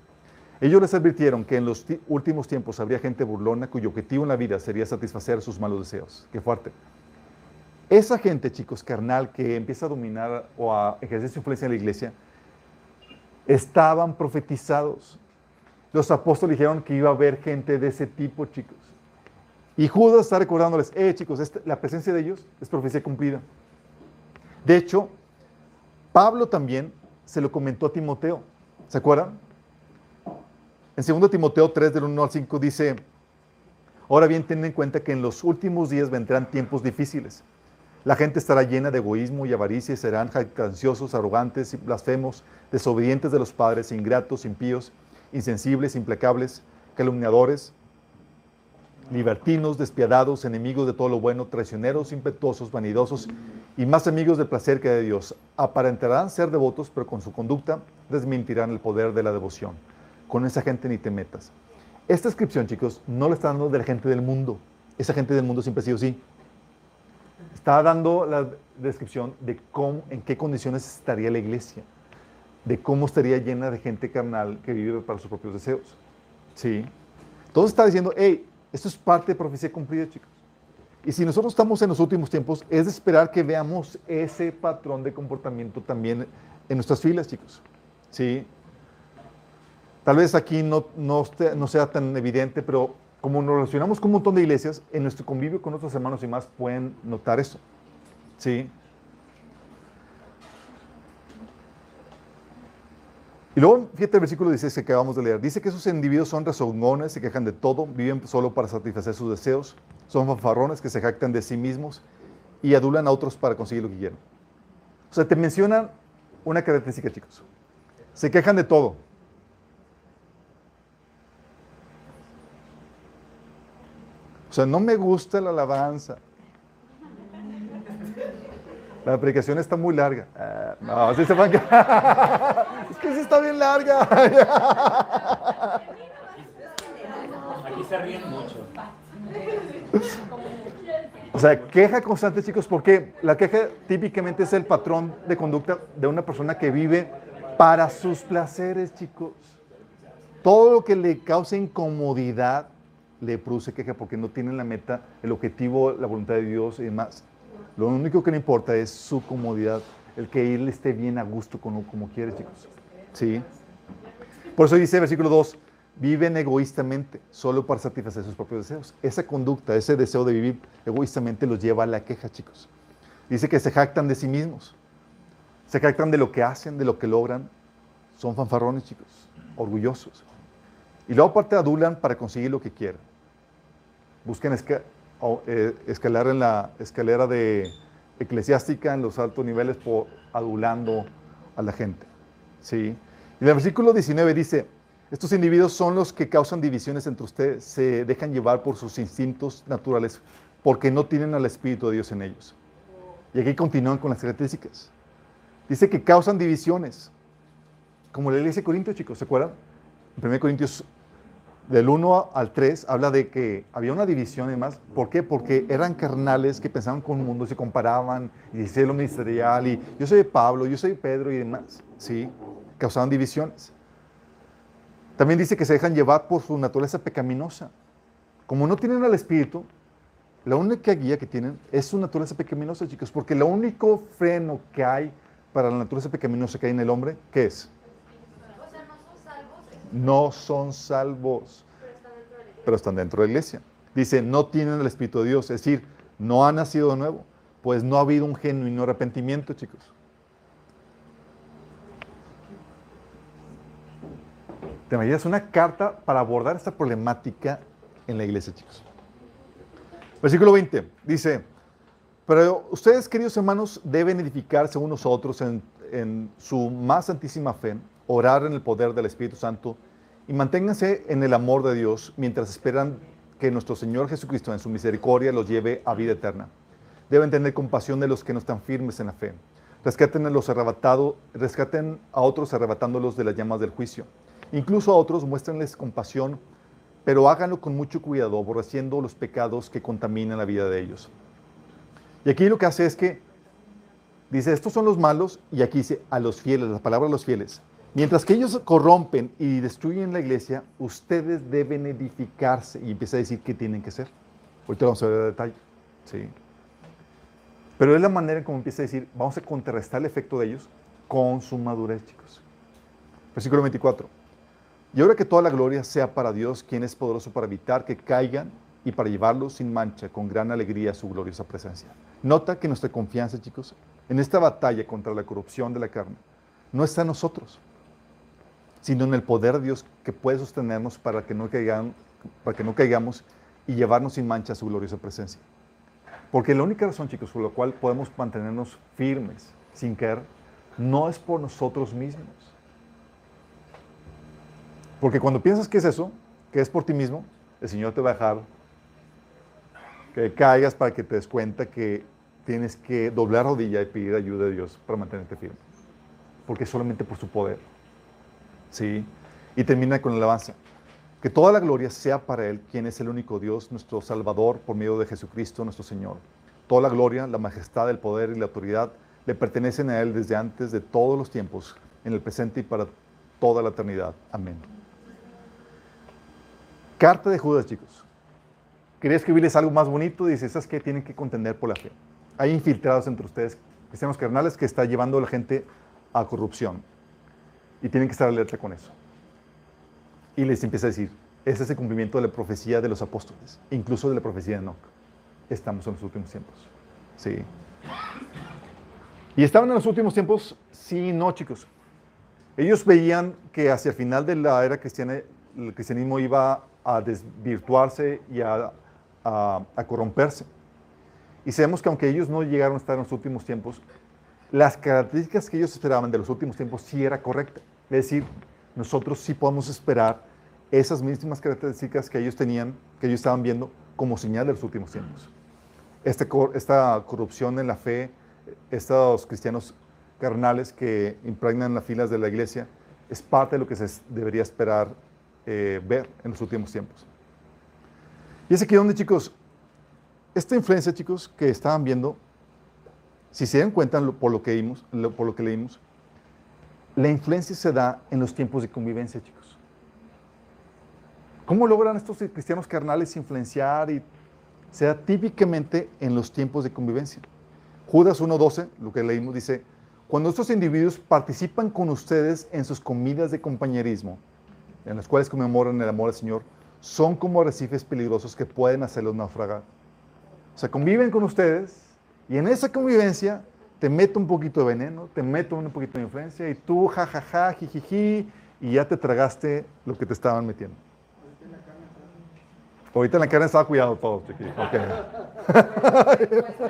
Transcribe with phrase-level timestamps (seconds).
[0.59, 4.29] Ellos les advirtieron que en los ti- últimos tiempos habría gente burlona cuyo objetivo en
[4.29, 6.27] la vida sería satisfacer sus malos deseos.
[6.31, 6.71] Qué fuerte.
[7.89, 11.77] Esa gente, chicos, carnal, que empieza a dominar o a ejercer su influencia en la
[11.77, 12.13] iglesia,
[13.47, 15.17] estaban profetizados.
[15.93, 18.77] Los apóstoles dijeron que iba a haber gente de ese tipo, chicos.
[19.77, 23.39] Y Judas está recordándoles, eh, chicos, la presencia de ellos es profecía cumplida.
[24.65, 25.07] De hecho,
[26.11, 26.91] Pablo también
[27.23, 28.41] se lo comentó a Timoteo.
[28.87, 29.39] ¿Se acuerdan?
[30.97, 32.95] En 2 Timoteo 3, del 1 al 5, dice,
[34.09, 37.43] ahora bien, ten en cuenta que en los últimos días vendrán tiempos difíciles.
[38.07, 42.41] La gente estará llena de egoísmo y avaricia y serán jactanciosos, arrogantes blasfemos,
[42.71, 44.93] desobedientes de los padres, ingratos, impíos,
[45.33, 46.63] insensibles, implacables,
[46.95, 47.73] calumniadores,
[49.11, 53.27] libertinos, despiadados, enemigos de todo lo bueno, traicioneros, impetuosos, vanidosos
[53.75, 55.35] y más amigos del placer que de Dios.
[55.57, 59.73] Aparentarán ser devotos, pero con su conducta desmentirán el poder de la devoción.
[60.29, 61.51] Con esa gente ni te metas.
[62.07, 64.59] Esta descripción, chicos, no le está dando de la gente del mundo.
[64.97, 66.17] Esa gente del mundo siempre ha sido así.
[67.67, 71.83] Está dando la descripción de cómo, en qué condiciones estaría la iglesia,
[72.63, 75.97] de cómo estaría llena de gente carnal que vive para sus propios deseos.
[76.55, 76.85] Sí.
[77.47, 80.29] Entonces está diciendo, hey, esto es parte de profecía cumplida, chicos.
[81.03, 85.03] Y si nosotros estamos en los últimos tiempos, es de esperar que veamos ese patrón
[85.03, 86.25] de comportamiento también
[86.69, 87.61] en nuestras filas, chicos.
[88.11, 88.47] Sí.
[90.05, 94.35] Tal vez aquí no, no, sea tan evidente, pero como nos relacionamos con un montón
[94.35, 97.59] de iglesias, en nuestro convivio con otros hermanos y más pueden notar eso.
[98.37, 98.69] Sí.
[103.55, 105.41] Y luego, fíjate el versículo 16 que acabamos de leer.
[105.41, 109.31] Dice que esos individuos son rezongones, se quejan de todo, viven solo para satisfacer sus
[109.31, 109.75] deseos,
[110.07, 112.03] son fanfarrones que se jactan de sí mismos
[112.61, 114.17] y adulan a otros para conseguir lo que quieren.
[115.09, 115.89] O sea, te mencionan
[116.45, 117.43] una característica, chicos.
[118.13, 118.95] Se quejan de todo.
[124.57, 126.17] Sea, no me gusta la alabanza.
[129.05, 130.25] La predicación está muy larga.
[130.35, 131.53] Ah, no, sí se van
[132.89, 134.01] es que sí está bien larga.
[137.65, 138.65] Aquí se ríen mucho.
[141.33, 146.07] O sea, queja constante, chicos, porque la queja típicamente es el patrón de conducta de
[146.07, 147.11] una persona que vive
[147.57, 149.33] para sus placeres, chicos.
[150.41, 152.69] Todo lo que le cause incomodidad
[153.21, 156.83] le produce queja porque no tienen la meta, el objetivo, la voluntad de Dios y
[156.83, 157.23] demás.
[157.75, 159.81] Lo único que le importa es su comodidad,
[160.15, 162.67] el que él esté bien a gusto como, como quiere, chicos.
[163.13, 163.41] ¿Sí?
[164.55, 165.57] Por eso dice versículo 2,
[165.97, 168.95] viven egoístamente, solo para satisfacer sus propios deseos.
[169.01, 172.69] Esa conducta, ese deseo de vivir egoístamente los lleva a la queja, chicos.
[173.29, 174.75] Dice que se jactan de sí mismos,
[175.67, 177.49] se jactan de lo que hacen, de lo que logran.
[178.15, 180.23] Son fanfarrones, chicos, orgullosos.
[181.07, 182.99] Y luego aparte adulan para conseguir lo que quieren.
[184.27, 187.71] Busquen eh, escalar en la escalera de
[188.19, 191.05] eclesiástica en los altos niveles por adulando
[191.55, 192.05] a la gente.
[192.59, 192.95] ¿Sí?
[193.39, 194.67] Y el versículo 19 dice,
[195.09, 199.63] estos individuos son los que causan divisiones entre ustedes, se dejan llevar por sus instintos
[199.65, 200.21] naturales
[200.61, 202.53] porque no tienen al Espíritu de Dios en ellos.
[203.33, 204.91] Y aquí continúan con las características.
[205.69, 207.11] Dice que causan divisiones,
[208.11, 209.51] como la iglesia de Corintios, chicos, ¿se acuerdan?
[210.21, 210.83] En 1 Corintios
[211.67, 214.79] del 1 al 3 habla de que había una división y demás.
[214.95, 215.23] ¿Por qué?
[215.23, 219.81] Porque eran carnales que pensaban con el mundo, se comparaban y decían lo ministerial y
[219.99, 221.83] yo soy Pablo, yo soy Pedro y demás.
[221.97, 222.29] ¿Sí?
[222.77, 223.73] Causaban divisiones.
[225.17, 227.71] También dice que se dejan llevar por su naturaleza pecaminosa.
[228.45, 229.65] Como no tienen al Espíritu,
[230.45, 234.85] la única guía que tienen es su naturaleza pecaminosa, chicos, porque el único freno que
[234.85, 235.11] hay
[235.51, 237.69] para la naturaleza pecaminosa que hay en el hombre, ¿qué es?
[239.91, 241.65] No son salvos,
[242.65, 243.61] pero están dentro de la iglesia.
[243.95, 245.85] Dice, no tienen el Espíritu de Dios, es decir,
[246.19, 247.25] no han nacido de nuevo,
[247.61, 249.79] pues no ha habido un genuino arrepentimiento, chicos.
[254.89, 257.59] ¿Te imaginas una carta para abordar esta problemática
[258.07, 258.83] en la iglesia, chicos?
[260.21, 261.43] Versículo 20 dice,
[262.25, 267.77] pero ustedes, queridos hermanos, deben edificarse unos a otros en, en su más santísima fe
[268.07, 269.77] orar en el poder del Espíritu Santo
[270.27, 272.97] y manténganse en el amor de Dios mientras esperan
[273.39, 276.49] que nuestro Señor Jesucristo en su misericordia los lleve a vida eterna.
[277.09, 279.33] Deben tener compasión de los que no están firmes en la fe.
[279.85, 284.05] Rescaten a los arrebatados, rescaten a otros arrebatándolos de las llamas del juicio.
[284.51, 286.39] Incluso a otros muéstrenles compasión,
[287.05, 291.09] pero háganlo con mucho cuidado, aborreciendo los pecados que contaminan la vida de ellos.
[292.25, 293.21] Y aquí lo que hace es que
[294.29, 297.23] dice, estos son los malos, y aquí dice, a los fieles, la palabra a los
[297.23, 297.61] fieles.
[297.97, 303.39] Mientras que ellos corrompen y destruyen la iglesia, ustedes deben edificarse y empieza a decir
[303.39, 304.07] qué tienen que hacer.
[304.67, 305.53] Ahorita vamos a ver el detalle.
[306.05, 306.29] ¿sí?
[307.79, 310.45] Pero es la manera en como empieza a decir, vamos a contrarrestar el efecto de
[310.45, 310.69] ellos
[311.07, 312.39] con su madurez, chicos.
[313.33, 314.07] Versículo 24.
[314.93, 317.97] Y ahora que toda la gloria sea para Dios, quien es poderoso para evitar que
[317.97, 318.51] caigan
[318.85, 321.89] y para llevarlos sin mancha, con gran alegría a su gloriosa presencia.
[322.21, 323.73] Nota que nuestra confianza, chicos,
[324.07, 326.17] en esta batalla contra la corrupción de la carne,
[326.71, 327.59] no está en nosotros,
[328.81, 333.23] sino en el poder de Dios que puede sostenernos para que no, caigamos
[333.65, 335.41] y llevarnos sin mancha a su gloriosa presencia.
[336.31, 340.21] Porque la única razón, chicos, por la cual podemos mantenernos firmes sin caer,
[340.77, 342.27] no es por nosotros mismos.
[344.99, 346.11] Porque cuando piensas que es eso,
[346.51, 347.23] que es por ti mismo,
[347.61, 348.41] el Señor te va a dejar
[350.13, 352.03] que caigas para que te des cuenta que
[352.45, 355.57] tienes que doblar rodilla y pedir ayuda de Dios para mantenerte firme.
[356.47, 357.59] Porque solamente por su poder.
[358.69, 359.05] ¿Sí?
[359.55, 360.53] Y termina con la alabanza.
[361.21, 364.75] Que toda la gloria sea para Él, quien es el único Dios, nuestro Salvador, por
[364.75, 366.17] medio de Jesucristo, nuestro Señor.
[366.67, 368.91] Toda la gloria, la majestad, el poder y la autoridad
[369.25, 371.75] le pertenecen a Él desde antes de todos los tiempos,
[372.05, 372.87] en el presente y para
[373.39, 374.13] toda la eternidad.
[374.31, 374.57] Amén.
[376.97, 378.03] Carta de Judas, chicos.
[378.99, 380.25] Quería escribirles algo más bonito.
[380.25, 381.91] Dice, esas que tienen que contender por la fe.
[382.37, 383.57] Hay infiltrados entre ustedes,
[383.89, 385.65] cristianos carnales, que está llevando a la gente
[386.13, 386.81] a corrupción.
[387.81, 388.91] Y tienen que estar alerta con eso.
[390.35, 391.11] Y les empieza a decir,
[391.45, 394.63] ese es el cumplimiento de la profecía de los apóstoles, incluso de la profecía de
[394.63, 394.75] Enoch.
[395.49, 396.67] Estamos en los últimos tiempos.
[397.15, 397.37] Sí.
[399.35, 400.57] ¿Y estaban en los últimos tiempos?
[400.71, 401.67] Sí, no, chicos.
[402.57, 405.21] Ellos veían que hacia el final de la era cristiana,
[405.55, 408.71] el cristianismo iba a desvirtuarse y a,
[409.23, 410.45] a corromperse.
[411.45, 413.81] Y sabemos que aunque ellos no llegaron a estar en los últimos tiempos,
[414.51, 417.61] las características que ellos esperaban de los últimos tiempos sí era correcta.
[417.89, 418.25] Es decir,
[418.75, 420.25] nosotros sí podemos esperar
[420.71, 424.91] esas mismas características que ellos tenían, que ellos estaban viendo como señal de los últimos
[424.91, 425.29] tiempos.
[426.03, 428.11] Este, esta corrupción en la fe,
[428.71, 429.73] estos cristianos
[430.19, 432.67] carnales que impregnan las filas de la iglesia,
[433.09, 434.89] es parte de lo que se debería esperar
[435.45, 437.05] eh, ver en los últimos tiempos.
[438.49, 439.31] Y es aquí donde, chicos,
[440.35, 442.17] esta influencia, chicos, que estaban viendo,
[443.31, 444.85] si se dan cuenta por lo que, leímos,
[445.15, 445.79] por lo que leímos,
[446.97, 449.55] La influencia se da en los tiempos de convivencia, chicos.
[451.45, 454.01] ¿Cómo logran estos cristianos carnales influenciar y
[454.71, 457.21] se da típicamente en los tiempos de convivencia?
[457.85, 459.63] Judas 1.12, lo que leímos, dice,
[460.07, 464.17] cuando estos individuos participan con ustedes en sus comidas de compañerismo,
[464.83, 466.41] en las cuales conmemoran el amor al Señor,
[466.79, 469.61] son como arrecifes peligrosos que pueden hacerlos naufragar.
[470.55, 471.79] O sea, conviven con ustedes
[472.27, 473.43] y en esa convivencia
[473.79, 477.53] te meto un poquito de veneno, te meto un poquito de influencia y tú jajaja,
[477.53, 480.75] jijiji, y ya te tragaste lo que te estaban metiendo.
[482.93, 484.23] Ahorita en la carne estaba cuidado todo.
[484.67, 484.81] Okay.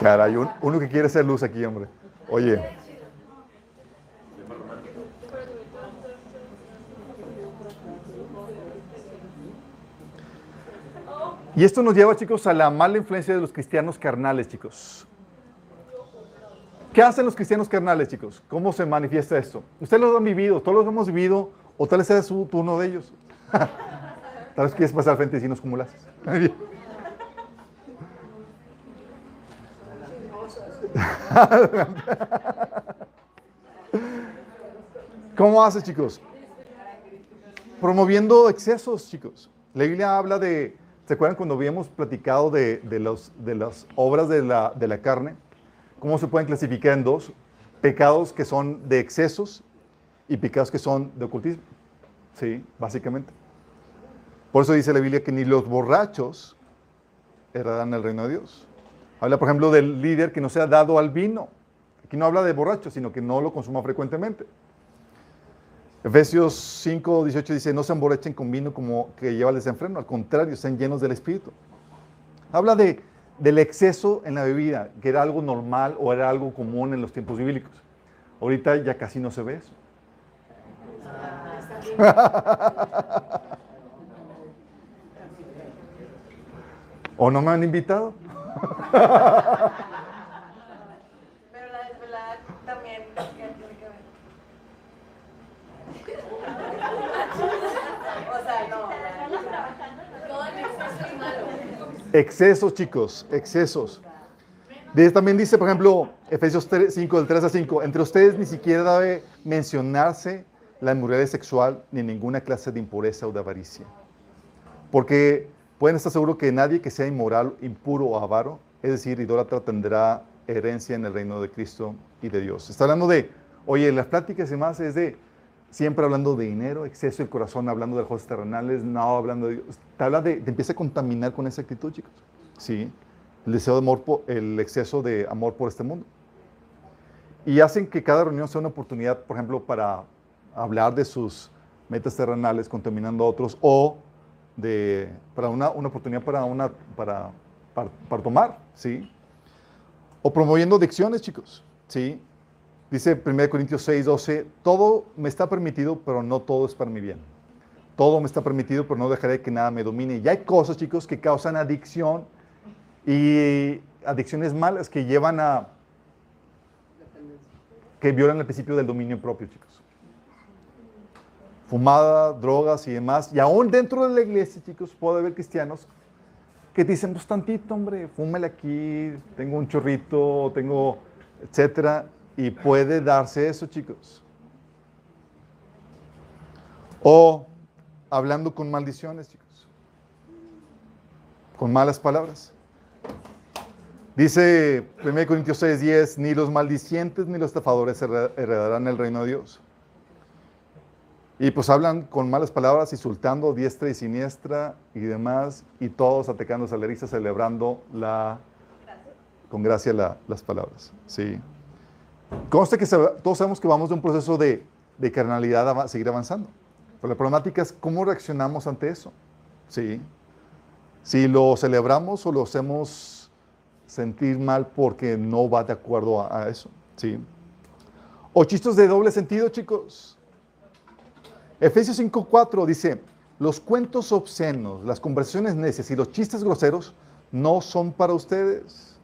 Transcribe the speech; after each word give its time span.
Caray, 0.00 0.36
uno 0.36 0.78
que 0.78 0.88
quiere 0.88 1.08
ser 1.08 1.24
luz 1.24 1.42
aquí, 1.42 1.64
hombre. 1.64 1.88
Oye. 2.28 2.85
Y 11.56 11.64
esto 11.64 11.82
nos 11.82 11.94
lleva, 11.94 12.14
chicos, 12.14 12.46
a 12.46 12.52
la 12.52 12.68
mala 12.70 12.98
influencia 12.98 13.34
de 13.34 13.40
los 13.40 13.50
cristianos 13.50 13.98
carnales, 13.98 14.46
chicos. 14.46 15.08
¿Qué 16.92 17.02
hacen 17.02 17.24
los 17.24 17.34
cristianos 17.34 17.66
carnales, 17.66 18.08
chicos? 18.08 18.42
¿Cómo 18.46 18.74
se 18.74 18.84
manifiesta 18.84 19.38
esto? 19.38 19.64
Ustedes 19.80 20.02
lo 20.02 20.14
han 20.14 20.24
vivido, 20.24 20.60
todos 20.60 20.84
lo 20.84 20.90
hemos 20.90 21.06
vivido, 21.06 21.50
o 21.78 21.86
tal 21.86 21.96
vez 21.98 22.08
sea 22.08 22.22
su 22.22 22.44
turno 22.44 22.78
de 22.78 22.88
ellos. 22.88 23.10
tal 23.50 24.66
vez 24.66 24.74
quieres 24.74 24.92
pasar 24.92 25.16
frente 25.16 25.38
y 25.38 25.48
cómo 25.58 25.78
lo 25.78 25.84
haces. 25.84 26.06
¿Cómo 35.38 35.64
hace, 35.64 35.82
chicos? 35.82 36.20
Promoviendo 37.80 38.50
excesos, 38.50 39.08
chicos. 39.08 39.48
La 39.72 39.84
Biblia 39.84 40.18
habla 40.18 40.38
de, 40.38 40.76
¿se 41.06 41.14
acuerdan 41.14 41.36
cuando 41.36 41.54
habíamos 41.54 41.88
platicado 41.88 42.50
de, 42.50 42.80
los, 43.00 43.32
de 43.38 43.54
las 43.54 43.86
obras 43.94 44.28
de 44.28 44.42
la, 44.42 44.72
de 44.74 44.88
la 44.88 44.98
carne? 44.98 45.36
¿Cómo 46.00 46.18
se 46.18 46.26
pueden 46.26 46.46
clasificar 46.46 46.92
en 46.92 47.04
dos? 47.04 47.32
Pecados 47.80 48.32
que 48.32 48.44
son 48.44 48.88
de 48.88 48.98
excesos 48.98 49.62
y 50.28 50.36
pecados 50.36 50.70
que 50.70 50.78
son 50.78 51.12
de 51.16 51.24
ocultismo. 51.24 51.62
Sí, 52.34 52.64
básicamente. 52.78 53.32
Por 54.52 54.62
eso 54.62 54.72
dice 54.72 54.92
la 54.92 55.00
Biblia 55.00 55.22
que 55.22 55.32
ni 55.32 55.44
los 55.44 55.68
borrachos 55.68 56.56
heredarán 57.54 57.94
el 57.94 58.02
reino 58.02 58.24
de 58.24 58.30
Dios. 58.30 58.66
Habla, 59.20 59.38
por 59.38 59.48
ejemplo, 59.48 59.70
del 59.70 60.02
líder 60.02 60.32
que 60.32 60.40
no 60.40 60.48
sea 60.48 60.66
dado 60.66 60.98
al 60.98 61.10
vino. 61.10 61.48
Aquí 62.04 62.16
no 62.16 62.26
habla 62.26 62.42
de 62.42 62.52
borracho, 62.52 62.90
sino 62.90 63.12
que 63.12 63.20
no 63.20 63.40
lo 63.40 63.52
consuma 63.52 63.82
frecuentemente. 63.82 64.44
Efesios 66.06 66.54
5, 66.54 67.24
18 67.24 67.52
dice, 67.52 67.74
no 67.74 67.82
se 67.82 67.92
emborrachen 67.92 68.32
con 68.32 68.48
vino 68.48 68.72
como 68.72 69.08
que 69.16 69.34
lleva 69.34 69.50
el 69.50 69.56
desenfreno, 69.56 69.98
al 69.98 70.06
contrario, 70.06 70.54
sean 70.54 70.78
llenos 70.78 71.00
del 71.00 71.10
Espíritu. 71.10 71.50
Habla 72.52 72.76
de, 72.76 73.02
del 73.40 73.58
exceso 73.58 74.22
en 74.24 74.36
la 74.36 74.44
bebida, 74.44 74.90
que 75.02 75.08
era 75.08 75.20
algo 75.20 75.42
normal 75.42 75.96
o 75.98 76.12
era 76.12 76.30
algo 76.30 76.54
común 76.54 76.94
en 76.94 77.00
los 77.00 77.12
tiempos 77.12 77.38
bíblicos. 77.38 77.72
Ahorita 78.40 78.76
ya 78.76 78.96
casi 78.96 79.18
no 79.18 79.32
se 79.32 79.42
ve 79.42 79.56
eso. 79.56 79.72
¿O 87.16 87.32
no 87.32 87.42
me 87.42 87.50
han 87.50 87.64
invitado? 87.64 88.14
Pero 88.92 89.06
la 91.72 91.88
desvelada 91.88 92.38
también 92.64 93.02
tiene 93.14 93.54
que 93.78 93.88
ver. 93.88 94.06
o 98.32 98.44
sea, 98.44 98.68
no. 98.68 98.88
Todo 100.28 100.46
en 100.46 100.58
exceso 100.58 101.06
es 101.06 101.18
malo. 101.18 101.46
Excesos, 102.16 102.74
chicos, 102.74 103.26
excesos. 103.30 104.00
También 105.12 105.36
dice, 105.36 105.58
por 105.58 105.68
ejemplo, 105.68 106.10
Efesios 106.30 106.66
5, 106.88 107.18
del 107.18 107.26
3 107.26 107.44
a 107.44 107.48
5, 107.48 107.82
entre 107.82 108.02
ustedes 108.02 108.38
ni 108.38 108.46
siquiera 108.46 108.98
debe 108.98 109.22
mencionarse 109.44 110.44
la 110.80 110.92
inmoralidad 110.92 111.28
sexual 111.28 111.84
ni 111.92 112.02
ninguna 112.02 112.40
clase 112.40 112.72
de 112.72 112.80
impureza 112.80 113.26
o 113.26 113.32
de 113.32 113.40
avaricia. 113.40 113.84
Porque 114.90 115.48
Pueden 115.78 115.96
estar 115.96 116.10
seguros 116.10 116.36
que 116.38 116.50
nadie 116.52 116.80
que 116.80 116.90
sea 116.90 117.06
inmoral, 117.06 117.54
impuro 117.60 118.06
o 118.06 118.18
avaro, 118.18 118.58
es 118.82 118.92
decir, 118.92 119.20
idólatra, 119.20 119.60
tendrá 119.60 120.22
herencia 120.46 120.96
en 120.96 121.04
el 121.04 121.12
reino 121.12 121.38
de 121.42 121.50
Cristo 121.50 121.94
y 122.22 122.30
de 122.30 122.40
Dios. 122.40 122.70
Está 122.70 122.84
hablando 122.84 123.06
de, 123.06 123.30
oye, 123.66 123.92
las 123.92 124.06
pláticas 124.06 124.48
y 124.48 124.52
demás 124.52 124.80
es 124.80 124.94
de 124.94 125.18
siempre 125.70 126.04
hablando 126.04 126.34
de 126.36 126.46
dinero, 126.46 126.86
exceso 126.86 127.18
del 127.18 127.28
corazón, 127.28 127.68
hablando 127.68 127.98
de 127.98 128.04
cosas 128.04 128.26
terrenales, 128.26 128.82
no 128.82 129.16
hablando 129.16 129.48
de 129.48 129.54
Dios. 129.54 129.78
Te 129.96 130.04
habla 130.04 130.20
de, 130.22 130.36
te 130.36 130.50
empieza 130.50 130.72
a 130.72 130.76
contaminar 130.76 131.32
con 131.32 131.46
esa 131.46 131.62
actitud, 131.62 131.92
chicos. 131.92 132.12
Sí, 132.58 132.90
el 133.46 133.52
deseo 133.52 133.74
de 133.74 133.78
amor, 133.78 134.02
el 134.26 134.58
exceso 134.60 135.02
de 135.02 135.26
amor 135.30 135.54
por 135.54 135.68
este 135.68 135.82
mundo. 135.82 136.06
Y 137.44 137.60
hacen 137.60 137.86
que 137.86 138.02
cada 138.02 138.24
reunión 138.24 138.48
sea 138.48 138.58
una 138.58 138.68
oportunidad, 138.68 139.20
por 139.24 139.36
ejemplo, 139.36 139.62
para 139.62 140.02
hablar 140.54 140.94
de 140.94 141.04
sus 141.04 141.50
metas 141.88 142.16
terrenales, 142.16 142.68
contaminando 142.68 143.24
a 143.24 143.28
otros, 143.28 143.56
o 143.60 143.98
de, 144.56 145.12
para 145.34 145.48
una, 145.48 145.70
una 145.70 145.88
oportunidad 145.88 146.22
para, 146.22 146.44
una, 146.44 146.72
para, 146.96 147.30
para, 147.74 148.22
tomar, 148.22 148.58
¿sí? 148.74 149.10
O 150.22 150.32
promoviendo 150.32 150.76
adicciones, 150.76 151.20
chicos, 151.20 151.62
¿sí? 151.86 152.20
Dice 152.90 153.20
1 153.24 153.50
Corintios 153.50 153.82
6, 153.82 154.04
12, 154.04 154.46
todo 154.62 155.06
me 155.16 155.28
está 155.28 155.48
permitido, 155.48 156.00
pero 156.04 156.22
no 156.22 156.40
todo 156.40 156.66
es 156.66 156.74
para 156.74 156.90
mi 156.90 157.00
bien. 157.00 157.18
Todo 157.96 158.20
me 158.20 158.26
está 158.26 158.42
permitido, 158.42 158.86
pero 158.86 158.98
no 158.98 159.08
dejaré 159.08 159.40
que 159.40 159.50
nada 159.50 159.70
me 159.70 159.82
domine. 159.82 160.18
Y 160.18 160.28
hay 160.28 160.38
cosas, 160.38 160.76
chicos, 160.76 161.06
que 161.06 161.18
causan 161.18 161.56
adicción 161.56 162.24
y 163.06 163.80
adicciones 164.04 164.54
malas 164.54 164.88
que 164.88 165.04
llevan 165.04 165.40
a... 165.40 165.68
que 168.00 168.12
violan 168.12 168.38
el 168.38 168.44
principio 168.44 168.76
del 168.76 168.86
dominio 168.86 169.20
propio, 169.20 169.46
chicos 169.46 169.66
fumada, 171.66 172.32
drogas 172.32 172.86
y 172.88 172.92
demás. 172.92 173.32
Y 173.32 173.38
aún 173.38 173.70
dentro 173.70 174.08
de 174.08 174.14
la 174.14 174.20
iglesia, 174.20 174.62
chicos, 174.62 174.94
puede 174.98 175.20
haber 175.20 175.34
cristianos 175.34 175.86
que 176.72 176.84
dicen, 176.84 177.12
pues 177.12 177.26
tantito, 177.26 177.74
hombre, 177.74 178.08
fúmele 178.08 178.46
aquí, 178.46 179.12
tengo 179.36 179.56
un 179.56 179.66
chorrito, 179.66 180.52
tengo, 180.54 180.98
etcétera. 181.42 182.06
Y 182.36 182.50
puede 182.50 183.00
darse 183.00 183.48
eso, 183.48 183.66
chicos. 183.66 184.22
O 187.02 187.46
hablando 188.10 188.54
con 188.54 188.70
maldiciones, 188.70 189.28
chicos. 189.28 189.68
Con 191.56 191.72
malas 191.72 191.98
palabras. 191.98 192.52
Dice 194.16 194.86
1 195.04 195.26
Corintios 195.26 195.58
6, 195.58 195.80
10, 195.80 196.18
ni 196.18 196.34
los 196.34 196.50
maldicientes 196.50 197.26
ni 197.26 197.38
los 197.38 197.48
estafadores 197.48 198.00
heredarán 198.00 198.88
el 198.88 198.96
reino 198.96 199.20
de 199.20 199.28
Dios. 199.28 199.60
Y 201.38 201.50
pues 201.50 201.68
hablan 201.68 202.04
con 202.04 202.30
malas 202.30 202.50
palabras, 202.50 202.92
insultando 202.92 203.52
diestra 203.52 203.90
y 203.90 203.94
siniestra 203.94 204.74
y 204.94 205.00
demás, 205.00 205.64
y 205.80 205.90
todos 205.90 206.30
atacando 206.30 206.66
a 206.74 206.78
la 206.78 206.96
celebrando 206.96 207.84
la, 207.92 208.38
con 209.50 209.62
gracia 209.62 209.92
las 210.26 210.42
palabras. 210.42 210.94
Sí. 211.06 211.38
Conste 212.50 212.78
que 212.78 212.86
todos 212.86 213.38
sabemos 213.38 213.60
que 213.60 213.68
vamos 213.68 213.88
de 213.88 213.94
un 213.94 214.02
proceso 214.02 214.36
de, 214.36 214.64
de 214.98 215.12
carnalidad 215.12 215.68
a 215.68 215.88
seguir 215.88 216.08
avanzando. 216.08 216.48
Pero 217.00 217.08
la 217.12 217.16
problemática 217.16 217.62
es 217.62 217.72
cómo 217.72 218.04
reaccionamos 218.04 218.66
ante 218.66 218.88
eso. 218.88 219.12
Sí. 219.68 220.00
Si 221.02 221.28
lo 221.28 221.56
celebramos 221.56 222.24
o 222.26 222.32
lo 222.32 222.42
hacemos 222.42 223.30
sentir 223.86 224.38
mal 224.38 224.66
porque 224.68 225.16
no 225.16 225.48
va 225.48 225.64
de 225.64 225.72
acuerdo 225.72 226.20
a, 226.20 226.42
a 226.42 226.48
eso. 226.48 226.70
Sí. 226.96 227.18
O 228.32 228.44
chistes 228.44 228.76
de 228.76 228.88
doble 228.88 229.10
sentido, 229.10 229.48
chicos. 229.48 230.18
Efesios 231.60 231.98
5.4 231.98 232.66
dice, 232.66 233.00
los 233.38 233.60
cuentos 233.60 234.12
obscenos, 234.12 234.84
las 234.84 235.00
conversaciones 235.00 235.54
necias 235.54 235.90
y 235.90 235.96
los 235.96 236.10
chistes 236.10 236.44
groseros 236.44 236.94
no 237.32 237.60
son 237.60 237.92
para 237.92 238.12
ustedes. 238.12 238.95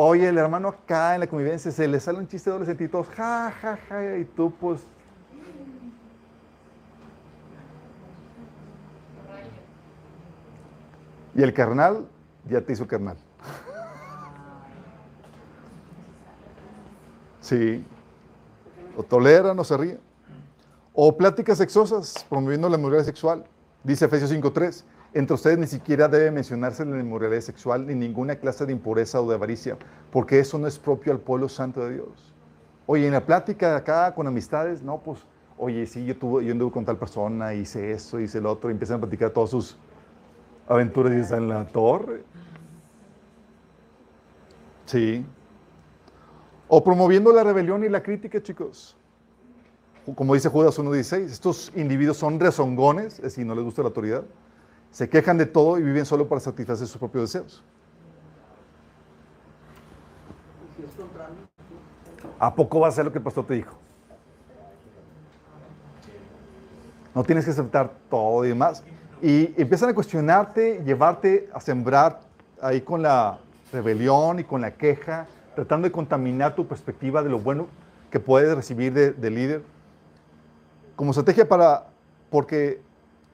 Oye, 0.00 0.28
el 0.28 0.38
hermano 0.38 0.68
acá 0.68 1.14
en 1.14 1.20
la 1.22 1.26
convivencia 1.26 1.72
se 1.72 1.88
le 1.88 1.98
sale 1.98 2.20
un 2.20 2.28
chiste 2.28 2.48
doble 2.48 2.64
sentido 2.66 3.02
ja, 3.02 3.50
ja, 3.50 3.76
ja, 3.88 4.16
y 4.16 4.24
tú 4.24 4.54
pues... 4.54 4.86
Y 11.34 11.42
el 11.42 11.52
carnal 11.52 12.06
ya 12.48 12.60
te 12.60 12.74
hizo 12.74 12.86
carnal. 12.86 13.16
Sí. 17.40 17.84
O 18.96 19.02
tolera, 19.02 19.52
no 19.52 19.64
se 19.64 19.76
ríe. 19.76 19.98
O 20.92 21.16
pláticas 21.16 21.58
sexosas, 21.58 22.24
promoviendo 22.28 22.68
la 22.68 22.76
inmoralidad 22.76 23.04
sexual. 23.04 23.44
Dice 23.82 24.04
Efesios 24.04 24.32
5.3. 24.32 24.84
Entre 25.14 25.34
ustedes 25.34 25.58
ni 25.58 25.66
siquiera 25.66 26.06
debe 26.06 26.30
mencionarse 26.30 26.84
la 26.84 26.98
inmoralidad 26.98 27.40
sexual 27.40 27.86
ni 27.86 27.94
ninguna 27.94 28.36
clase 28.36 28.66
de 28.66 28.72
impureza 28.72 29.20
o 29.20 29.28
de 29.28 29.34
avaricia, 29.34 29.78
porque 30.12 30.38
eso 30.38 30.58
no 30.58 30.66
es 30.66 30.78
propio 30.78 31.12
al 31.12 31.20
pueblo 31.20 31.48
santo 31.48 31.84
de 31.84 31.94
Dios. 31.94 32.34
Oye, 32.86 33.06
en 33.06 33.12
la 33.12 33.24
plática 33.24 33.76
acá 33.76 34.14
con 34.14 34.26
amistades, 34.26 34.82
no, 34.82 34.98
pues, 34.98 35.20
oye, 35.56 35.86
sí, 35.86 36.04
yo, 36.04 36.16
tuve, 36.16 36.44
yo 36.44 36.52
anduve 36.52 36.72
con 36.72 36.84
tal 36.84 36.98
persona, 36.98 37.54
hice 37.54 37.92
eso, 37.92 38.20
hice 38.20 38.40
lo 38.40 38.52
otro, 38.52 38.70
empiezan 38.70 38.98
a 38.98 39.00
platicar 39.00 39.30
todas 39.30 39.50
sus 39.50 39.78
aventuras 40.68 41.12
y 41.14 41.20
están 41.20 41.44
en 41.44 41.48
la 41.48 41.64
torre. 41.66 42.22
Sí. 44.84 45.24
O 46.66 46.84
promoviendo 46.84 47.32
la 47.32 47.44
rebelión 47.44 47.82
y 47.84 47.88
la 47.88 48.02
crítica, 48.02 48.42
chicos. 48.42 48.96
Como 50.14 50.34
dice 50.34 50.48
Judas 50.48 50.78
1.16, 50.78 51.24
estos 51.24 51.72
individuos 51.76 52.16
son 52.16 52.40
rezongones, 52.40 53.14
es 53.16 53.22
decir, 53.22 53.44
no 53.44 53.54
les 53.54 53.64
gusta 53.64 53.82
la 53.82 53.88
autoridad, 53.88 54.24
se 54.90 55.08
quejan 55.08 55.38
de 55.38 55.46
todo 55.46 55.78
y 55.78 55.82
viven 55.82 56.04
solo 56.04 56.28
para 56.28 56.40
satisfacer 56.40 56.86
sus 56.86 56.98
propios 56.98 57.32
deseos. 57.32 57.62
¿A 62.38 62.54
poco 62.54 62.80
va 62.80 62.88
a 62.88 62.92
ser 62.92 63.04
lo 63.04 63.12
que 63.12 63.18
el 63.18 63.24
pastor 63.24 63.46
te 63.46 63.54
dijo? 63.54 63.76
No 67.14 67.24
tienes 67.24 67.44
que 67.44 67.50
aceptar 67.50 67.92
todo 68.08 68.44
y 68.44 68.48
demás. 68.48 68.84
Y 69.20 69.60
empiezan 69.60 69.90
a 69.90 69.94
cuestionarte, 69.94 70.82
llevarte 70.84 71.48
a 71.52 71.60
sembrar 71.60 72.20
ahí 72.60 72.80
con 72.80 73.02
la 73.02 73.38
rebelión 73.72 74.38
y 74.38 74.44
con 74.44 74.60
la 74.60 74.74
queja, 74.74 75.26
tratando 75.54 75.86
de 75.88 75.92
contaminar 75.92 76.54
tu 76.54 76.66
perspectiva 76.66 77.22
de 77.22 77.30
lo 77.30 77.40
bueno 77.40 77.66
que 78.10 78.20
puedes 78.20 78.54
recibir 78.54 78.92
del 78.92 79.34
líder, 79.34 79.62
como 80.96 81.10
estrategia 81.10 81.48
para, 81.48 81.88
porque, 82.30 82.80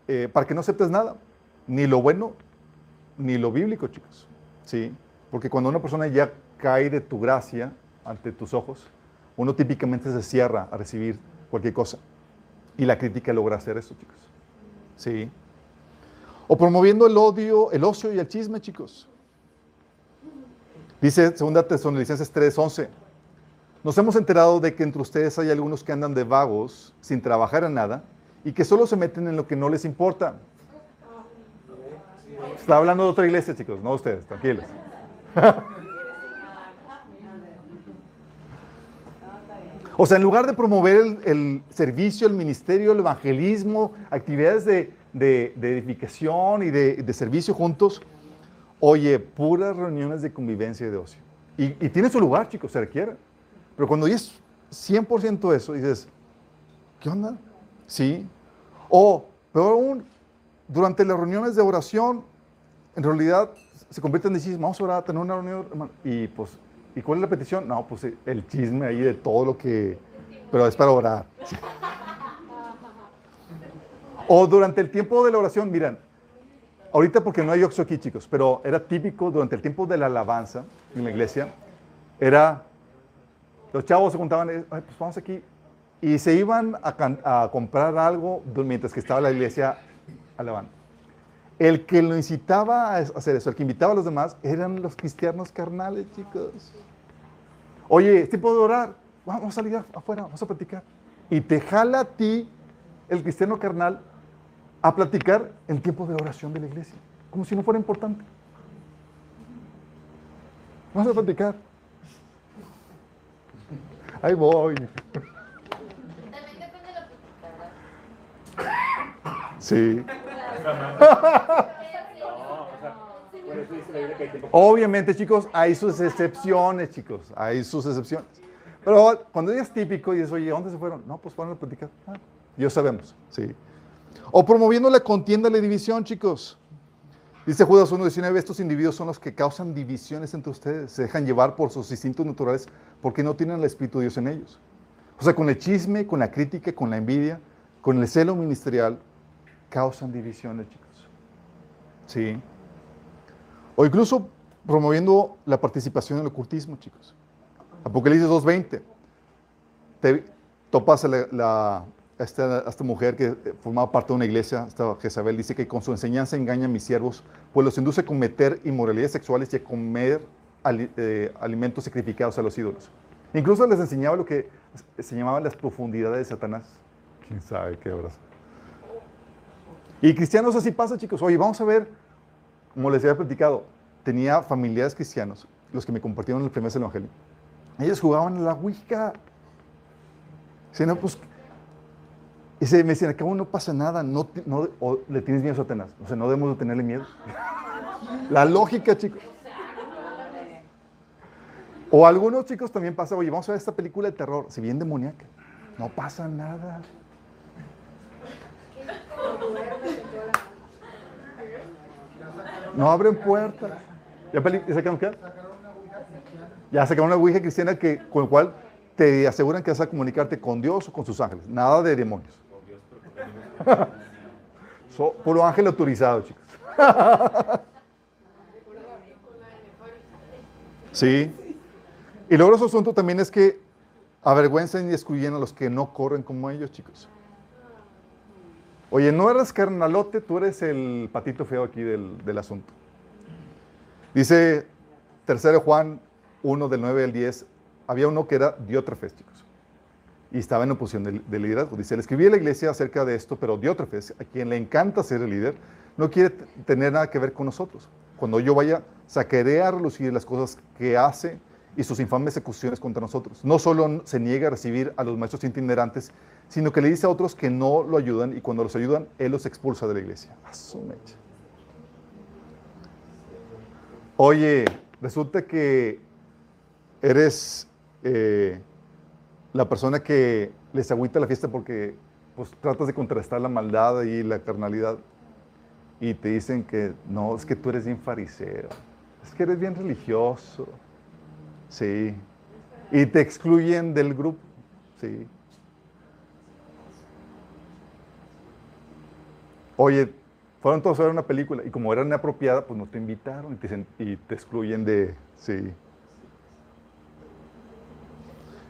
eh, 0.08 0.28
para 0.32 0.46
que 0.46 0.54
no 0.54 0.60
aceptes 0.60 0.90
nada, 0.90 1.16
ni 1.66 1.86
lo 1.86 2.02
bueno, 2.02 2.32
ni 3.18 3.38
lo 3.38 3.52
bíblico, 3.52 3.86
chicos. 3.88 4.26
¿Sí? 4.64 4.94
Porque 5.30 5.50
cuando 5.50 5.70
una 5.70 5.80
persona 5.80 6.06
ya 6.06 6.32
cae 6.58 6.90
de 6.90 7.00
tu 7.00 7.20
gracia 7.20 7.72
ante 8.04 8.32
tus 8.32 8.54
ojos, 8.54 8.90
uno 9.36 9.54
típicamente 9.54 10.12
se 10.12 10.22
cierra 10.22 10.68
a 10.70 10.76
recibir 10.76 11.18
cualquier 11.50 11.74
cosa. 11.74 11.98
Y 12.76 12.84
la 12.84 12.98
crítica 12.98 13.32
logra 13.32 13.56
hacer 13.56 13.76
eso, 13.76 13.94
chicos. 13.94 14.16
¿Sí? 14.96 15.30
O 16.46 16.56
promoviendo 16.56 17.06
el 17.06 17.16
odio, 17.16 17.70
el 17.72 17.84
ocio 17.84 18.12
y 18.12 18.18
el 18.18 18.28
chisme, 18.28 18.60
chicos. 18.60 19.08
Dice 21.00 21.30
2 21.30 21.68
Tesalonicenses 21.68 22.32
3:11. 22.32 22.88
Nos 23.82 23.98
hemos 23.98 24.16
enterado 24.16 24.60
de 24.60 24.74
que 24.74 24.82
entre 24.82 25.02
ustedes 25.02 25.38
hay 25.38 25.50
algunos 25.50 25.84
que 25.84 25.92
andan 25.92 26.14
de 26.14 26.24
vagos 26.24 26.94
sin 27.00 27.20
trabajar 27.20 27.64
en 27.64 27.74
nada 27.74 28.02
y 28.42 28.52
que 28.52 28.64
solo 28.64 28.86
se 28.86 28.96
meten 28.96 29.28
en 29.28 29.36
lo 29.36 29.46
que 29.46 29.56
no 29.56 29.68
les 29.68 29.84
importa. 29.84 30.36
Está 32.58 32.76
hablando 32.76 33.04
de 33.04 33.10
otra 33.10 33.26
iglesia, 33.26 33.54
chicos, 33.54 33.80
no 33.82 33.92
ustedes, 33.92 34.24
tranquilos. 34.26 34.64
O 39.96 40.06
sea, 40.06 40.16
en 40.16 40.24
lugar 40.24 40.46
de 40.46 40.54
promover 40.54 41.18
el, 41.24 41.62
servicio, 41.70 42.26
el 42.26 42.34
ministerio, 42.34 42.92
el 42.92 42.98
evangelismo, 42.98 43.92
actividades 44.10 44.64
de, 44.64 44.92
edificación 45.62 46.64
y 46.64 46.70
de, 46.70 47.12
servicio 47.12 47.54
juntos, 47.54 48.02
oye, 48.80 49.18
puras 49.20 49.76
reuniones 49.76 50.20
de 50.22 50.32
convivencia 50.32 50.86
y 50.86 50.90
de 50.90 50.96
ocio. 50.96 51.20
Y, 51.56 51.68
tiene 51.90 52.10
su 52.10 52.18
lugar, 52.18 52.48
chicos, 52.48 52.72
se 52.72 52.80
requiere. 52.80 53.14
Pero 53.76 53.86
cuando 53.86 54.08
es 54.08 54.34
100% 54.72 55.54
eso, 55.54 55.74
dices, 55.74 56.08
¿qué 56.98 57.08
onda? 57.08 57.38
Sí. 57.86 58.26
O, 58.88 59.26
peor 59.52 59.72
aún, 59.74 60.04
durante 60.66 61.04
las 61.04 61.16
reuniones 61.16 61.54
de 61.54 61.62
oración, 61.62 62.24
en 62.96 63.02
realidad 63.02 63.50
se 63.90 64.00
convierte 64.00 64.28
en 64.28 64.34
decir, 64.34 64.58
vamos 64.58 64.80
a 64.80 64.84
orar, 64.84 65.02
tener 65.04 65.20
una 65.20 65.34
reunión, 65.34 65.90
y 66.04 66.26
pues 66.28 66.58
¿Y 66.96 67.02
cuál 67.02 67.18
es 67.18 67.22
la 67.22 67.28
petición? 67.28 67.66
No, 67.66 67.86
pues 67.86 68.06
el 68.24 68.46
chisme 68.46 68.86
ahí 68.86 69.00
de 69.00 69.14
todo 69.14 69.44
lo 69.44 69.58
que... 69.58 69.98
Pero 70.50 70.66
es 70.66 70.76
para 70.76 70.92
orar. 70.92 71.26
O 74.28 74.46
durante 74.46 74.80
el 74.80 74.90
tiempo 74.90 75.24
de 75.24 75.32
la 75.32 75.38
oración, 75.38 75.70
miren, 75.70 75.98
ahorita 76.92 77.22
porque 77.22 77.42
no 77.42 77.52
hay 77.52 77.64
oxo 77.64 77.82
aquí, 77.82 77.98
chicos, 77.98 78.28
pero 78.30 78.62
era 78.64 78.82
típico 78.82 79.30
durante 79.30 79.56
el 79.56 79.62
tiempo 79.62 79.86
de 79.86 79.98
la 79.98 80.06
alabanza 80.06 80.64
en 80.94 81.04
la 81.04 81.10
iglesia, 81.10 81.52
era, 82.20 82.62
los 83.72 83.84
chavos 83.84 84.12
se 84.12 84.18
juntaban, 84.18 84.48
eh, 84.48 84.64
pues 84.68 84.98
vamos 84.98 85.16
aquí, 85.16 85.42
y 86.00 86.18
se 86.18 86.34
iban 86.34 86.76
a, 86.82 87.42
a 87.42 87.50
comprar 87.50 87.98
algo 87.98 88.42
mientras 88.54 88.92
que 88.92 89.00
estaba 89.00 89.20
la 89.20 89.32
iglesia 89.32 89.76
alabando. 90.36 90.83
El 91.58 91.86
que 91.86 92.02
lo 92.02 92.16
incitaba 92.16 92.94
a 92.94 92.98
hacer 92.98 93.36
eso, 93.36 93.50
el 93.50 93.56
que 93.56 93.62
invitaba 93.62 93.92
a 93.92 93.94
los 93.94 94.04
demás, 94.04 94.36
eran 94.42 94.82
los 94.82 94.96
cristianos 94.96 95.52
carnales, 95.52 96.06
chicos. 96.16 96.72
Oye, 97.88 98.22
es 98.22 98.28
tiempo 98.28 98.52
de 98.52 98.58
orar, 98.58 98.94
vamos 99.24 99.48
a 99.48 99.52
salir 99.52 99.76
afuera, 99.76 100.22
vamos 100.22 100.42
a 100.42 100.46
platicar. 100.46 100.82
Y 101.30 101.40
te 101.40 101.60
jala 101.60 102.00
a 102.00 102.04
ti, 102.04 102.48
el 103.08 103.22
cristiano 103.22 103.58
carnal, 103.58 104.00
a 104.82 104.94
platicar 104.94 105.52
en 105.68 105.80
tiempo 105.80 106.06
de 106.06 106.14
oración 106.14 106.52
de 106.52 106.60
la 106.60 106.66
iglesia, 106.66 106.94
como 107.30 107.44
si 107.44 107.54
no 107.54 107.62
fuera 107.62 107.78
importante. 107.78 108.24
Vamos 110.92 111.10
a 111.10 111.14
platicar. 111.14 111.54
Ahí 114.22 114.34
voy. 114.34 114.74
Sí. 119.58 120.04
Obviamente, 124.50 125.14
chicos, 125.14 125.48
hay 125.52 125.74
sus 125.74 126.00
excepciones, 126.00 126.90
chicos. 126.90 127.20
Hay 127.36 127.64
sus 127.64 127.86
excepciones. 127.86 128.26
Pero 128.84 129.26
cuando 129.32 129.52
es 129.52 129.72
típico 129.72 130.12
y 130.12 130.18
dices, 130.18 130.32
oye, 130.32 130.50
¿dónde 130.50 130.70
se 130.70 130.78
fueron? 130.78 131.02
No, 131.06 131.18
pues 131.18 131.34
fueron 131.34 131.54
a 131.54 131.58
platicar. 131.58 131.88
Ah, 132.06 132.14
yo 132.56 132.68
sabemos, 132.68 133.14
sí. 133.30 133.54
O 134.30 134.44
promoviendo 134.44 134.90
la 134.90 135.00
contienda, 135.00 135.48
la 135.48 135.58
división, 135.58 136.04
chicos. 136.04 136.58
Dice 137.46 137.64
Judas 137.64 137.92
1.19, 137.92 138.36
estos 138.36 138.60
individuos 138.60 138.94
son 138.94 139.06
los 139.06 139.18
que 139.18 139.34
causan 139.34 139.74
divisiones 139.74 140.32
entre 140.32 140.50
ustedes, 140.50 140.92
se 140.92 141.02
dejan 141.02 141.26
llevar 141.26 141.56
por 141.56 141.70
sus 141.70 141.90
instintos 141.90 142.24
naturales 142.24 142.66
porque 143.02 143.22
no 143.22 143.34
tienen 143.36 143.58
el 143.58 143.64
Espíritu 143.64 143.98
de 143.98 144.04
Dios 144.04 144.16
en 144.16 144.28
ellos. 144.28 144.58
O 145.18 145.22
sea, 145.22 145.34
con 145.34 145.48
el 145.50 145.58
chisme, 145.58 146.06
con 146.06 146.20
la 146.20 146.30
crítica, 146.30 146.74
con 146.74 146.88
la 146.88 146.96
envidia, 146.96 147.40
con 147.82 148.00
el 148.00 148.08
celo 148.08 148.34
ministerial, 148.34 148.98
causan 149.74 150.12
divisiones, 150.12 150.68
chicos. 150.70 151.08
Sí. 152.06 152.40
O 153.74 153.84
incluso 153.84 154.28
promoviendo 154.64 155.36
la 155.46 155.60
participación 155.60 156.20
en 156.20 156.26
el 156.26 156.30
ocultismo, 156.30 156.76
chicos. 156.76 157.12
Apocalipsis 157.82 158.28
2.20. 158.28 158.82
Te 160.00 160.24
topas 160.70 161.04
a, 161.04 161.08
la, 161.08 161.84
esta, 162.20 162.84
mujer 162.84 163.16
que 163.16 163.34
formaba 163.60 163.90
parte 163.90 164.12
de 164.12 164.14
una 164.14 164.26
iglesia, 164.26 164.64
esta 164.68 164.94
Jezabel, 165.02 165.36
dice 165.36 165.56
que 165.56 165.66
con 165.66 165.82
su 165.82 165.90
enseñanza 165.90 166.36
engaña 166.36 166.66
a 166.66 166.68
mis 166.68 166.84
siervos, 166.84 167.24
pues 167.52 167.64
los 167.64 167.76
induce 167.76 168.02
a 168.02 168.04
cometer 168.04 168.60
inmoralidades 168.62 169.10
sexuales 169.10 169.52
y 169.54 169.56
a 169.56 169.64
comer 169.64 170.24
eh, 170.96 171.34
alimentos 171.40 171.82
sacrificados 171.82 172.38
a 172.38 172.42
los 172.42 172.56
ídolos. 172.56 172.92
Incluso 173.34 173.66
les 173.66 173.80
enseñaba 173.80 174.14
lo 174.14 174.24
que 174.24 174.48
se 175.00 175.16
llamaban 175.16 175.42
las 175.42 175.56
profundidades 175.56 176.18
de 176.18 176.24
Satanás. 176.26 176.62
¿Quién 177.26 177.42
sabe 177.42 177.76
qué 177.78 177.90
horas? 177.90 178.16
Y 180.00 180.14
cristianos 180.14 180.54
así 180.56 180.70
pasa, 180.70 180.98
chicos. 180.98 181.22
Oye, 181.22 181.36
vamos 181.36 181.60
a 181.60 181.64
ver 181.64 181.88
como 182.74 182.90
les 182.90 183.02
había 183.04 183.16
platicado, 183.16 183.64
tenía 184.02 184.42
familiares 184.42 184.94
cristianos, 184.94 185.46
los 185.72 185.86
que 185.86 185.92
me 185.92 186.00
compartieron 186.00 186.42
el 186.42 186.50
primer 186.50 186.76
evangelio. 186.76 187.08
Ellos 187.78 188.00
jugaban 188.00 188.36
en 188.36 188.44
la 188.44 188.52
Ouija. 188.52 189.12
no, 190.86 190.96
pues, 190.96 191.18
y 192.60 192.66
se 192.66 192.82
me 192.82 192.90
decían, 192.90 193.12
acá 193.12 193.24
no 193.24 193.44
pasa 193.44 193.72
nada, 193.72 194.02
no, 194.02 194.28
no 194.46 194.68
le 195.08 195.22
tienes 195.22 195.42
miedo 195.42 195.54
a 195.54 195.56
Satanás. 195.58 195.94
O 196.02 196.06
sea, 196.06 196.16
no 196.16 196.28
debemos 196.28 196.50
de 196.50 196.56
tenerle 196.56 196.82
miedo. 196.82 197.06
la 198.30 198.44
lógica, 198.44 198.96
chicos. 198.96 199.22
O 201.90 202.06
algunos 202.06 202.44
chicos 202.46 202.72
también 202.72 202.96
pasa, 202.96 203.14
oye, 203.14 203.30
vamos 203.30 203.48
a 203.48 203.52
ver 203.52 203.58
esta 203.58 203.72
película 203.72 204.10
de 204.10 204.16
terror, 204.16 204.46
si 204.48 204.60
bien 204.60 204.78
demoníaca. 204.80 205.26
No 205.78 205.88
pasa 205.88 206.26
nada. 206.26 206.82
No 212.76 212.90
abren 212.90 213.16
puertas. 213.16 213.70
¿Ya, 214.32 214.42
sacaron 214.74 214.98
qué? 214.98 215.12
Ya 216.72 216.86
sacaron 216.86 217.06
una 217.06 217.16
ouija 217.16 217.40
cristiana 217.40 217.78
que, 217.78 217.98
con 218.08 218.24
la 218.24 218.28
cual 218.28 218.54
te 218.96 219.28
aseguran 219.28 219.62
que 219.62 219.70
vas 219.70 219.80
a 219.80 219.86
comunicarte 219.86 220.40
con 220.40 220.60
Dios 220.60 220.88
o 220.88 220.92
con 220.92 221.04
sus 221.04 221.20
ángeles. 221.20 221.46
Nada 221.46 221.82
de 221.82 221.94
demonios. 221.94 222.38
so, 224.96 225.12
puro 225.12 225.44
ángel 225.44 225.66
autorizado, 225.66 226.22
chicos. 226.22 226.42
Sí. 230.94 231.34
Y 232.30 232.36
luego 232.36 232.54
otro 232.54 232.66
asunto 232.66 232.94
también 232.94 233.18
es 233.18 233.28
que 233.28 233.60
avergüenzan 234.22 234.88
y 234.88 234.92
excluyen 234.92 235.34
a 235.34 235.40
los 235.40 235.52
que 235.52 235.68
no 235.68 235.92
corren 235.92 236.22
como 236.22 236.48
ellos, 236.50 236.70
chicos. 236.70 237.08
Oye, 238.96 239.10
no 239.10 239.28
eres 239.28 239.52
carnalote, 239.52 240.20
tú 240.20 240.38
eres 240.38 240.62
el 240.62 241.08
patito 241.10 241.44
feo 241.44 241.64
aquí 241.64 241.82
del, 241.82 242.16
del 242.24 242.38
asunto. 242.38 242.72
Dice 244.14 244.68
3 245.24 245.56
Juan 245.64 246.00
1 246.44 246.68
del 246.68 246.80
9 246.80 247.02
al 247.02 247.12
10, 247.12 247.44
había 247.88 248.06
uno 248.06 248.28
que 248.28 248.36
era 248.36 248.52
Diótrefes, 248.52 249.16
chicos. 249.16 249.44
Y 250.30 250.38
estaba 250.38 250.62
en 250.62 250.70
oposición 250.70 251.24
de, 251.28 251.38
liderazgo. 251.40 251.76
Dice, 251.76 251.96
le 251.96 252.02
escribí 252.02 252.26
a 252.26 252.30
la 252.30 252.36
iglesia 252.36 252.70
acerca 252.70 253.04
de 253.04 253.16
esto, 253.16 253.34
pero 253.34 253.56
Diótrefes, 253.56 254.14
a 254.20 254.22
quien 254.22 254.48
le 254.48 254.56
encanta 254.56 255.02
ser 255.02 255.22
el 255.22 255.30
líder, 255.30 255.56
no 255.96 256.08
quiere 256.08 256.30
tener 256.64 256.92
nada 256.92 257.10
que 257.10 257.18
ver 257.18 257.32
con 257.32 257.46
nosotros. 257.46 257.88
Cuando 258.16 258.38
yo 258.38 258.54
vaya, 258.54 258.84
sacaré 259.08 259.60
a 259.60 259.72
relucir 259.72 260.12
las 260.12 260.24
cosas 260.24 260.56
que 260.78 260.96
hace 260.96 261.40
y 261.76 261.82
sus 261.82 261.98
infames 262.00 262.36
ejecuciones 262.36 262.78
contra 262.80 263.00
nosotros. 263.00 263.44
No 263.44 263.58
solo 263.58 264.02
se 264.04 264.20
niega 264.20 264.48
a 264.48 264.50
recibir 264.50 264.92
a 264.96 265.04
los 265.04 265.18
maestros 265.18 265.42
itinerantes, 265.44 266.12
sino 266.48 266.72
que 266.72 266.80
le 266.80 266.90
dice 266.90 267.06
a 267.06 267.08
otros 267.08 267.34
que 267.34 267.50
no 267.50 267.82
lo 267.82 267.96
ayudan 267.96 268.36
y 268.36 268.40
cuando 268.40 268.62
los 268.62 268.76
ayudan, 268.76 269.08
él 269.18 269.32
los 269.32 269.46
expulsa 269.46 269.86
de 269.86 269.94
la 269.94 270.00
iglesia. 270.00 270.36
Oye, 274.16 274.64
resulta 275.00 275.42
que 275.42 276.00
eres 277.02 277.68
eh, 278.02 278.60
la 279.52 279.68
persona 279.68 280.00
que 280.00 280.52
les 280.72 280.90
agüita 280.90 281.18
la 281.18 281.26
fiesta 281.26 281.48
porque 281.48 281.96
pues, 282.36 282.50
tratas 282.60 282.86
de 282.86 282.94
contrastar 282.94 283.40
la 283.40 283.48
maldad 283.48 284.02
y 284.02 284.22
la 284.22 284.38
carnalidad 284.40 284.98
y 286.00 286.14
te 286.14 286.30
dicen 286.30 286.64
que 286.64 286.92
no, 287.08 287.34
es 287.36 287.46
que 287.46 287.56
tú 287.56 287.70
eres 287.70 287.84
bien 287.84 287.98
fariseo, 287.98 288.68
es 289.22 289.34
que 289.34 289.42
eres 289.44 289.58
bien 289.58 289.74
religioso, 289.74 290.68
sí, 291.74 292.14
y 292.92 293.06
te 293.06 293.20
excluyen 293.20 293.94
del 293.94 294.14
grupo, 294.14 294.38
sí. 295.00 295.26
Oye, 299.76 300.12
fueron 300.62 300.80
todos 300.80 301.00
a 301.00 301.02
ver 301.02 301.10
una 301.10 301.26
película 301.26 301.64
y 301.64 301.70
como 301.70 301.92
era 301.92 302.02
inapropiada, 302.02 302.64
pues 302.64 302.78
no 302.78 302.86
te 302.86 302.98
invitaron 302.98 303.54
y 303.54 303.56
te, 303.56 303.86
y 303.98 304.16
te 304.16 304.34
excluyen 304.34 304.84
de, 304.84 305.16
sí. 305.36 305.72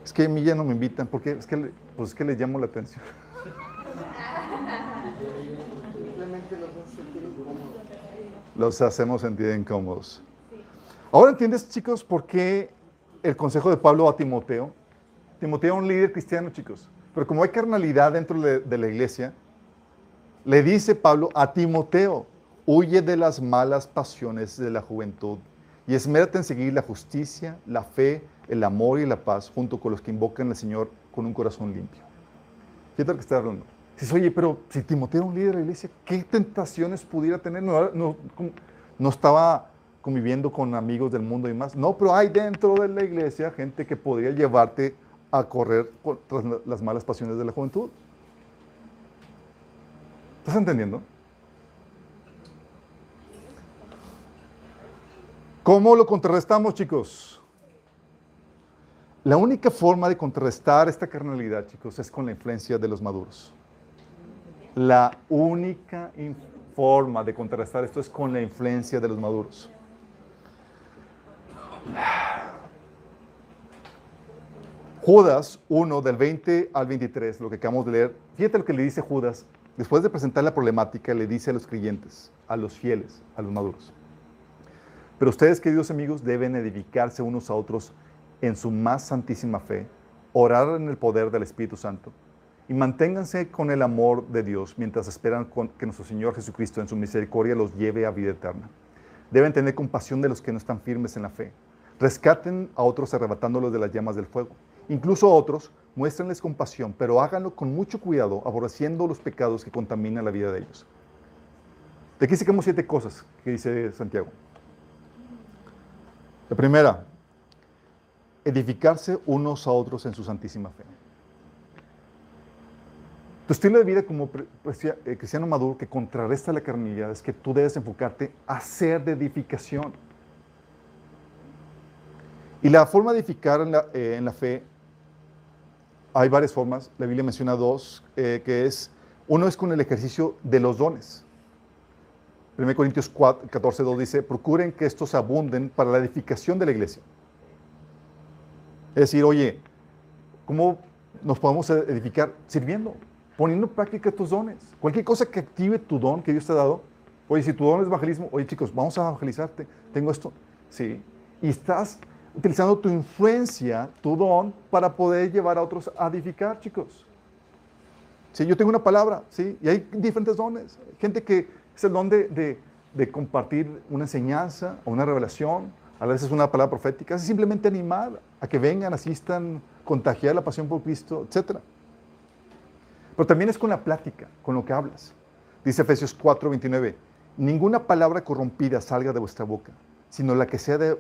Es 0.02 0.12
que 0.12 0.24
a 0.24 0.28
mí 0.28 0.42
ya 0.42 0.54
no 0.54 0.64
me 0.64 0.72
invitan 0.72 1.06
porque 1.06 1.32
es 1.32 1.46
que, 1.46 1.72
pues 1.96 2.10
es 2.10 2.14
que 2.14 2.24
les 2.24 2.38
llamo 2.40 2.58
la 2.58 2.66
atención. 2.66 3.02
los 8.56 8.80
hacemos 8.80 9.20
sentir 9.20 9.54
incómodos. 9.54 10.22
Ahora 11.12 11.30
entiendes, 11.30 11.68
chicos, 11.68 12.02
por 12.02 12.26
qué 12.26 12.73
el 13.24 13.36
consejo 13.36 13.70
de 13.70 13.76
Pablo 13.78 14.08
a 14.08 14.16
Timoteo. 14.16 14.72
Timoteo 15.40 15.74
es 15.74 15.80
un 15.80 15.88
líder 15.88 16.12
cristiano, 16.12 16.50
chicos. 16.50 16.88
Pero 17.14 17.26
como 17.26 17.42
hay 17.42 17.48
carnalidad 17.48 18.12
dentro 18.12 18.40
de, 18.40 18.78
la 18.78 18.86
iglesia, 18.86 19.32
le 20.44 20.62
dice 20.62 20.94
Pablo 20.94 21.30
a 21.34 21.52
Timoteo, 21.52 22.26
huye 22.66 23.00
de 23.00 23.16
las 23.16 23.40
malas 23.40 23.86
pasiones 23.86 24.58
de 24.58 24.70
la 24.70 24.82
juventud 24.82 25.38
y 25.86 25.94
esmérate 25.94 26.38
en 26.38 26.44
seguir 26.44 26.72
la 26.74 26.82
justicia, 26.82 27.58
la 27.66 27.82
fe, 27.82 28.22
el 28.48 28.62
amor 28.62 29.00
y 29.00 29.06
la 29.06 29.24
paz 29.24 29.50
junto 29.54 29.80
con 29.80 29.92
los 29.92 30.02
que 30.02 30.10
invocan 30.10 30.48
al 30.48 30.56
Señor 30.56 30.90
con 31.10 31.24
un 31.24 31.32
corazón 31.32 31.72
limpio. 31.72 32.02
¿Qué 32.96 33.04
tal 33.04 33.14
que 33.14 33.22
está 33.22 33.38
hablando? 33.38 33.64
Dices, 33.94 34.12
oye, 34.12 34.30
pero 34.30 34.58
si 34.68 34.82
Timoteo 34.82 35.22
era 35.22 35.28
un 35.28 35.34
líder 35.34 35.50
de 35.52 35.56
la 35.56 35.62
iglesia, 35.62 35.90
¿qué 36.04 36.24
tentaciones 36.24 37.04
pudiera 37.04 37.38
tener? 37.38 37.62
No, 37.62 38.16
estaba 39.08 39.70
conviviendo 40.04 40.52
con 40.52 40.74
amigos 40.74 41.10
del 41.12 41.22
mundo 41.22 41.48
y 41.48 41.54
más. 41.54 41.74
No, 41.74 41.96
pero 41.96 42.14
hay 42.14 42.28
dentro 42.28 42.74
de 42.74 42.88
la 42.88 43.02
iglesia 43.02 43.50
gente 43.50 43.86
que 43.86 43.96
podría 43.96 44.32
llevarte 44.32 44.94
a 45.30 45.42
correr 45.44 45.90
tras 46.28 46.44
las 46.66 46.82
malas 46.82 47.02
pasiones 47.02 47.38
de 47.38 47.44
la 47.46 47.52
juventud. 47.52 47.88
¿Estás 50.40 50.56
entendiendo? 50.56 51.00
¿Cómo 55.62 55.96
lo 55.96 56.04
contrarrestamos, 56.04 56.74
chicos? 56.74 57.40
La 59.24 59.38
única 59.38 59.70
forma 59.70 60.10
de 60.10 60.18
contrarrestar 60.18 60.86
esta 60.86 61.06
carnalidad, 61.06 61.66
chicos, 61.66 61.98
es 61.98 62.10
con 62.10 62.26
la 62.26 62.32
influencia 62.32 62.76
de 62.76 62.88
los 62.88 63.00
maduros. 63.00 63.54
La 64.74 65.16
única 65.30 66.12
forma 66.76 67.24
de 67.24 67.32
contrarrestar 67.32 67.84
esto 67.84 68.00
es 68.00 68.10
con 68.10 68.34
la 68.34 68.42
influencia 68.42 69.00
de 69.00 69.08
los 69.08 69.18
maduros. 69.18 69.70
Judas 75.02 75.60
1 75.68 76.00
del 76.00 76.16
20 76.16 76.70
al 76.72 76.86
23, 76.86 77.40
lo 77.40 77.50
que 77.50 77.56
acabamos 77.56 77.84
de 77.84 77.92
leer, 77.92 78.16
fíjate 78.36 78.58
lo 78.58 78.64
que 78.64 78.72
le 78.72 78.82
dice 78.84 79.02
Judas, 79.02 79.46
después 79.76 80.02
de 80.02 80.08
presentar 80.08 80.42
la 80.44 80.54
problemática, 80.54 81.12
le 81.12 81.26
dice 81.26 81.50
a 81.50 81.52
los 81.52 81.66
creyentes, 81.66 82.32
a 82.48 82.56
los 82.56 82.78
fieles, 82.78 83.22
a 83.36 83.42
los 83.42 83.52
maduros. 83.52 83.92
Pero 85.18 85.30
ustedes, 85.30 85.60
queridos 85.60 85.90
amigos, 85.90 86.24
deben 86.24 86.56
edificarse 86.56 87.22
unos 87.22 87.50
a 87.50 87.54
otros 87.54 87.92
en 88.40 88.56
su 88.56 88.70
más 88.70 89.04
santísima 89.04 89.60
fe, 89.60 89.86
orar 90.32 90.80
en 90.80 90.88
el 90.88 90.96
poder 90.96 91.30
del 91.30 91.42
Espíritu 91.42 91.76
Santo 91.76 92.12
y 92.68 92.74
manténganse 92.74 93.48
con 93.48 93.70
el 93.70 93.82
amor 93.82 94.26
de 94.28 94.42
Dios 94.42 94.78
mientras 94.78 95.06
esperan 95.06 95.48
que 95.78 95.86
nuestro 95.86 96.04
Señor 96.04 96.34
Jesucristo 96.34 96.80
en 96.80 96.88
su 96.88 96.96
misericordia 96.96 97.54
los 97.54 97.74
lleve 97.74 98.06
a 98.06 98.10
vida 98.10 98.30
eterna. 98.30 98.70
Deben 99.30 99.52
tener 99.52 99.74
compasión 99.74 100.22
de 100.22 100.28
los 100.28 100.40
que 100.40 100.52
no 100.52 100.58
están 100.58 100.80
firmes 100.80 101.16
en 101.16 101.22
la 101.22 101.30
fe. 101.30 101.52
Rescaten 102.00 102.70
a 102.74 102.82
otros 102.82 103.14
arrebatándolos 103.14 103.72
de 103.72 103.78
las 103.78 103.92
llamas 103.92 104.16
del 104.16 104.26
fuego. 104.26 104.50
Incluso 104.88 105.26
a 105.26 105.34
otros, 105.34 105.70
muéstrenles 105.94 106.40
compasión, 106.40 106.94
pero 106.96 107.20
háganlo 107.20 107.54
con 107.54 107.74
mucho 107.74 108.00
cuidado, 108.00 108.42
aborreciendo 108.44 109.06
los 109.06 109.18
pecados 109.18 109.64
que 109.64 109.70
contaminan 109.70 110.24
la 110.24 110.30
vida 110.30 110.52
de 110.52 110.60
ellos. 110.60 110.86
De 112.18 112.26
aquí 112.26 112.36
sacamos 112.36 112.64
siete 112.64 112.86
cosas 112.86 113.24
que 113.42 113.50
dice 113.50 113.92
Santiago. 113.92 114.28
La 116.48 116.56
primera, 116.56 117.04
edificarse 118.44 119.18
unos 119.26 119.66
a 119.66 119.70
otros 119.70 120.04
en 120.06 120.14
su 120.14 120.22
santísima 120.22 120.70
fe. 120.70 120.84
Tu 123.46 123.52
estilo 123.52 123.78
de 123.78 123.84
vida 123.84 124.02
como 124.04 124.30
eh, 124.34 125.16
cristiano 125.18 125.46
maduro 125.46 125.76
que 125.76 125.86
contrarresta 125.86 126.52
la 126.52 126.62
carnalidad 126.62 127.10
es 127.10 127.20
que 127.20 127.32
tú 127.32 127.52
debes 127.52 127.76
enfocarte 127.76 128.32
a 128.46 128.58
ser 128.60 129.04
de 129.04 129.12
edificación. 129.12 129.92
Y 132.64 132.70
la 132.70 132.86
forma 132.86 133.12
de 133.12 133.20
edificar 133.20 133.60
en 133.60 133.70
la, 133.70 133.86
eh, 133.92 134.32
fe, 134.36 134.64
hay 136.12 136.28
varias 136.28 136.52
formas. 136.52 136.90
La 136.98 137.06
Biblia 137.06 137.22
menciona 137.22 137.52
dos, 137.52 138.02
eh, 138.16 138.42
que 138.44 138.66
es, 138.66 138.90
uno 139.28 139.46
es 139.46 139.56
con 139.56 139.70
el 139.70 139.80
ejercicio 139.80 140.34
de 140.42 140.58
los 140.58 140.78
dones. 140.78 141.24
1 142.58 142.74
Corintios 142.74 143.08
4, 143.08 143.48
14, 143.50 143.82
2 143.82 143.98
dice, 143.98 144.22
procuren 144.22 144.72
que 144.72 144.86
estos 144.86 145.14
abunden 145.14 145.68
para 145.68 145.90
la 145.90 145.98
edificación 145.98 146.58
de 146.58 146.66
la 146.66 146.72
iglesia. 146.72 147.02
Es 148.96 149.02
decir, 149.02 149.22
oye, 149.24 149.60
¿cómo 150.46 150.78
nos 151.22 151.38
podemos 151.38 151.68
edificar? 151.68 152.32
Sirviendo 152.48 152.96
poniendo 153.36 153.66
en 153.66 153.72
práctica 153.72 154.10
tus 154.10 154.30
dones. 154.30 154.56
Cualquier 154.80 155.04
cosa 155.04 155.26
que 155.26 155.40
active 155.40 155.78
tu 155.78 155.98
don 155.98 156.22
que 156.22 156.32
Dios 156.32 156.46
te 156.46 156.52
ha 156.52 156.56
dado. 156.56 156.82
Oye, 157.28 157.42
si 157.42 157.52
tu 157.52 157.64
don 157.64 157.80
es 157.80 157.86
evangelismo, 157.86 158.28
oye 158.32 158.46
chicos, 158.46 158.74
vamos 158.74 158.96
a 158.98 159.02
evangelizarte. 159.02 159.66
Tengo 159.92 160.10
esto. 160.10 160.32
Sí. 160.68 161.02
Y 161.42 161.48
estás 161.48 161.98
utilizando 162.36 162.78
tu 162.78 162.88
influencia, 162.88 163.88
tu 164.00 164.16
don, 164.16 164.52
para 164.70 164.94
poder 164.94 165.32
llevar 165.32 165.58
a 165.58 165.62
otros 165.62 165.90
a 165.96 166.08
edificar, 166.08 166.60
chicos. 166.60 167.06
Sí, 168.32 168.44
yo 168.46 168.56
tengo 168.56 168.68
una 168.68 168.82
palabra, 168.82 169.22
¿sí? 169.30 169.56
Y 169.62 169.68
hay 169.68 169.88
diferentes 169.92 170.36
dones. 170.36 170.78
Gente 170.98 171.22
que 171.22 171.48
es 171.74 171.84
el 171.84 171.92
don 171.92 172.08
de, 172.08 172.58
de 172.94 173.10
compartir 173.10 173.82
una 173.90 174.04
enseñanza 174.04 174.76
o 174.84 174.90
una 174.90 175.04
revelación, 175.04 175.72
a 176.00 176.06
veces 176.06 176.30
una 176.30 176.50
palabra 176.50 176.70
profética, 176.70 177.14
es 177.14 177.22
simplemente 177.22 177.68
animar 177.68 178.20
a 178.40 178.48
que 178.48 178.58
vengan, 178.58 178.92
asistan, 178.92 179.62
contagiar 179.84 180.34
la 180.34 180.42
pasión 180.42 180.68
por 180.68 180.82
Cristo, 180.82 181.26
etcétera. 181.28 181.60
Pero 183.16 183.26
también 183.26 183.48
es 183.50 183.58
con 183.58 183.70
la 183.70 183.82
plática, 183.82 184.28
con 184.42 184.54
lo 184.54 184.64
que 184.64 184.72
hablas. 184.72 185.14
Dice 185.64 185.82
Efesios 185.82 186.14
4, 186.14 186.50
29, 186.50 186.96
ninguna 187.36 187.86
palabra 187.86 188.22
corrompida 188.24 188.80
salga 188.80 189.12
de 189.12 189.20
vuestra 189.20 189.44
boca, 189.44 189.72
sino 190.08 190.34
la 190.34 190.46
que 190.46 190.58
sea, 190.58 190.78
de, 190.78 190.98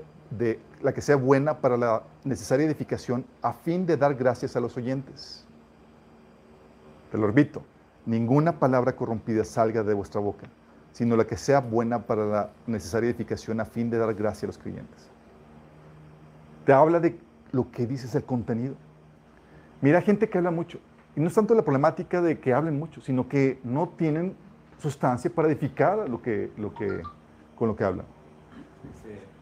la 0.82 0.92
que 0.92 1.00
sea 1.00 1.16
buena 1.16 1.60
para 1.60 1.76
la 1.76 2.02
necesaria 2.24 2.66
edificación 2.66 3.24
a 3.42 3.52
fin 3.52 3.86
de 3.86 3.96
dar 3.96 4.14
gracias 4.14 4.56
a 4.56 4.60
los 4.60 4.76
oyentes. 4.76 5.46
Te 7.10 7.18
lo 7.18 7.26
repito, 7.26 7.62
ninguna 8.06 8.58
palabra 8.58 8.96
corrompida 8.96 9.44
salga 9.44 9.82
de 9.82 9.94
vuestra 9.94 10.20
boca, 10.20 10.48
sino 10.92 11.16
la 11.16 11.26
que 11.26 11.36
sea 11.36 11.60
buena 11.60 12.06
para 12.06 12.26
la 12.26 12.50
necesaria 12.66 13.10
edificación 13.10 13.60
a 13.60 13.64
fin 13.64 13.90
de 13.90 13.98
dar 13.98 14.14
gracias 14.14 14.44
a 14.44 14.46
los 14.48 14.58
creyentes. 14.58 15.10
Te 16.66 16.72
habla 16.72 16.98
de 16.98 17.18
lo 17.52 17.70
que 17.70 17.86
dices 17.86 18.14
el 18.14 18.24
contenido. 18.24 18.74
Mira 19.80 20.00
gente 20.00 20.28
que 20.28 20.38
habla 20.38 20.50
mucho. 20.50 20.78
Y 21.16 21.20
no 21.20 21.28
es 21.28 21.34
tanto 21.34 21.54
la 21.54 21.62
problemática 21.62 22.20
de 22.20 22.40
que 22.40 22.52
hablen 22.52 22.78
mucho, 22.78 23.00
sino 23.00 23.28
que 23.28 23.60
no 23.62 23.90
tienen 23.90 24.34
sustancia 24.78 25.30
para 25.30 25.48
edificar 25.48 26.08
lo 26.08 26.20
que, 26.20 26.50
lo 26.56 26.74
que, 26.74 27.02
con 27.54 27.68
lo 27.68 27.76
que 27.76 27.84
hablan. 27.84 28.06
En 29.04 29.33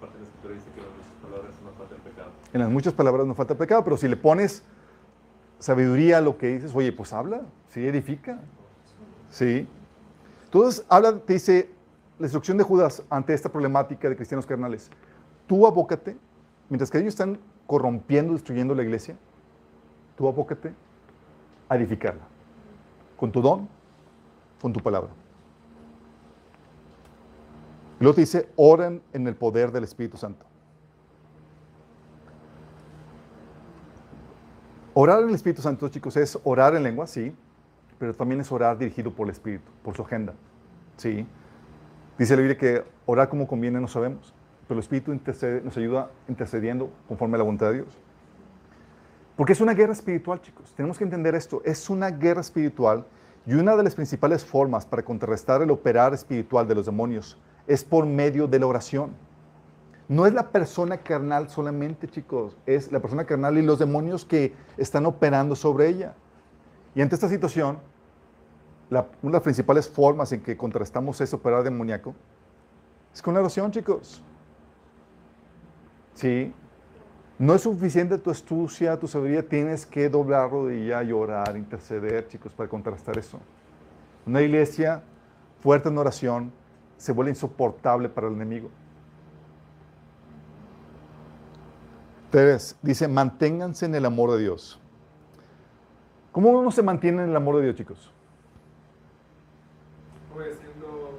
parte 0.00 0.16
de 0.16 0.24
la 0.24 0.28
escritura 0.28 0.54
dice 0.54 0.70
que 0.74 0.80
en 0.80 0.86
muchas 0.96 1.14
palabras 1.22 1.52
no 1.62 1.70
falta 1.72 1.94
el 1.94 2.00
pecado. 2.00 2.30
En 2.52 2.60
las 2.60 2.70
muchas 2.70 2.92
palabras 2.94 3.26
no 3.26 3.34
falta 3.34 3.52
el 3.52 3.58
pecado, 3.58 3.84
pero 3.84 3.96
si 3.96 4.08
le 4.08 4.16
pones 4.16 4.62
sabiduría 5.58 6.18
a 6.18 6.20
lo 6.20 6.38
que 6.38 6.48
dices, 6.48 6.72
oye, 6.74 6.92
pues 6.92 7.12
habla, 7.12 7.42
sí, 7.68 7.86
edifica. 7.86 8.40
Sí. 9.30 9.68
Entonces, 10.44 10.84
habla, 10.88 11.18
te 11.18 11.34
dice, 11.34 11.70
la 12.18 12.26
instrucción 12.26 12.56
de 12.58 12.64
Judas 12.64 13.02
ante 13.08 13.34
esta 13.34 13.50
problemática 13.50 14.08
de 14.08 14.16
cristianos 14.16 14.46
carnales. 14.46 14.90
Tú 15.46 15.66
abócate, 15.66 16.16
mientras 16.68 16.90
que 16.90 16.98
ellos 16.98 17.14
están 17.14 17.38
corrompiendo, 17.66 18.32
destruyendo 18.32 18.74
la 18.74 18.82
iglesia, 18.82 19.16
tú 20.16 20.26
abócate 20.28 20.74
a 21.68 21.76
edificarla. 21.76 22.22
Con 23.16 23.30
tu 23.30 23.40
don, 23.40 23.68
con 24.60 24.72
tu 24.72 24.80
palabra. 24.80 25.10
Y 28.00 28.04
luego 28.04 28.16
dice, 28.16 28.48
oren 28.56 29.02
en 29.12 29.26
el 29.26 29.36
poder 29.36 29.70
del 29.70 29.84
Espíritu 29.84 30.16
Santo. 30.16 30.46
Orar 34.94 35.22
en 35.22 35.28
el 35.28 35.34
Espíritu 35.34 35.60
Santo, 35.60 35.86
chicos, 35.90 36.16
es 36.16 36.38
orar 36.42 36.74
en 36.74 36.82
lengua, 36.82 37.06
sí, 37.06 37.36
pero 37.98 38.14
también 38.14 38.40
es 38.40 38.50
orar 38.50 38.78
dirigido 38.78 39.10
por 39.12 39.26
el 39.26 39.32
Espíritu, 39.32 39.70
por 39.84 39.94
su 39.94 40.02
agenda. 40.02 40.32
Sí. 40.96 41.26
Dice 42.18 42.34
la 42.36 42.42
Biblia 42.42 42.56
que 42.56 42.84
orar 43.04 43.28
como 43.28 43.46
conviene 43.46 43.78
no 43.78 43.88
sabemos, 43.88 44.34
pero 44.66 44.80
el 44.80 44.82
Espíritu 44.82 45.14
nos 45.62 45.76
ayuda 45.76 46.10
intercediendo 46.26 46.90
conforme 47.06 47.34
a 47.34 47.38
la 47.38 47.44
voluntad 47.44 47.66
de 47.66 47.82
Dios. 47.82 47.98
Porque 49.36 49.52
es 49.52 49.60
una 49.60 49.74
guerra 49.74 49.92
espiritual, 49.92 50.40
chicos. 50.40 50.72
Tenemos 50.74 50.96
que 50.96 51.04
entender 51.04 51.34
esto. 51.34 51.60
Es 51.64 51.90
una 51.90 52.10
guerra 52.10 52.40
espiritual 52.40 53.04
y 53.46 53.54
una 53.54 53.76
de 53.76 53.82
las 53.82 53.94
principales 53.94 54.44
formas 54.44 54.86
para 54.86 55.02
contrarrestar 55.02 55.60
el 55.60 55.70
operar 55.70 56.14
espiritual 56.14 56.66
de 56.66 56.74
los 56.74 56.86
demonios 56.86 57.38
es 57.70 57.84
por 57.84 58.04
medio 58.04 58.48
de 58.48 58.58
la 58.58 58.66
oración. 58.66 59.12
No 60.08 60.26
es 60.26 60.34
la 60.34 60.48
persona 60.48 60.98
carnal 60.98 61.48
solamente, 61.48 62.08
chicos, 62.08 62.56
es 62.66 62.90
la 62.90 62.98
persona 62.98 63.24
carnal 63.24 63.58
y 63.58 63.62
los 63.62 63.78
demonios 63.78 64.24
que 64.24 64.52
están 64.76 65.06
operando 65.06 65.54
sobre 65.54 65.86
ella. 65.86 66.14
Y 66.96 67.00
ante 67.00 67.14
esta 67.14 67.28
situación, 67.28 67.78
una 68.90 69.06
de 69.22 69.30
las 69.30 69.42
principales 69.42 69.88
formas 69.88 70.32
en 70.32 70.40
que 70.40 70.56
contrastamos 70.56 71.20
ese 71.20 71.36
operar 71.36 71.62
demoníaco 71.62 72.12
es 73.14 73.22
con 73.22 73.34
la 73.34 73.40
oración, 73.40 73.70
chicos. 73.70 74.20
Sí. 76.14 76.52
No 77.38 77.54
es 77.54 77.62
suficiente 77.62 78.18
tu 78.18 78.32
astucia, 78.32 78.98
tu 78.98 79.06
sabiduría, 79.06 79.48
tienes 79.48 79.86
que 79.86 80.08
doblar 80.08 80.50
rodilla, 80.50 81.04
llorar, 81.04 81.56
interceder, 81.56 82.26
chicos, 82.26 82.52
para 82.52 82.68
contrastar 82.68 83.16
eso. 83.16 83.38
Una 84.26 84.42
iglesia 84.42 85.04
fuerte 85.60 85.88
en 85.88 85.98
oración 85.98 86.52
se 87.00 87.12
vuelve 87.12 87.30
insoportable 87.30 88.10
para 88.10 88.28
el 88.28 88.34
enemigo. 88.34 88.68
Tres, 92.30 92.76
dice, 92.82 93.08
manténganse 93.08 93.86
en 93.86 93.94
el 93.94 94.04
amor 94.04 94.32
de 94.32 94.40
Dios. 94.40 94.78
¿Cómo 96.30 96.50
uno 96.50 96.70
se 96.70 96.82
mantiene 96.82 97.22
en 97.22 97.30
el 97.30 97.36
amor 97.36 97.56
de 97.56 97.62
Dios, 97.62 97.76
chicos? 97.76 98.12
Obedeciendo, 100.36 101.10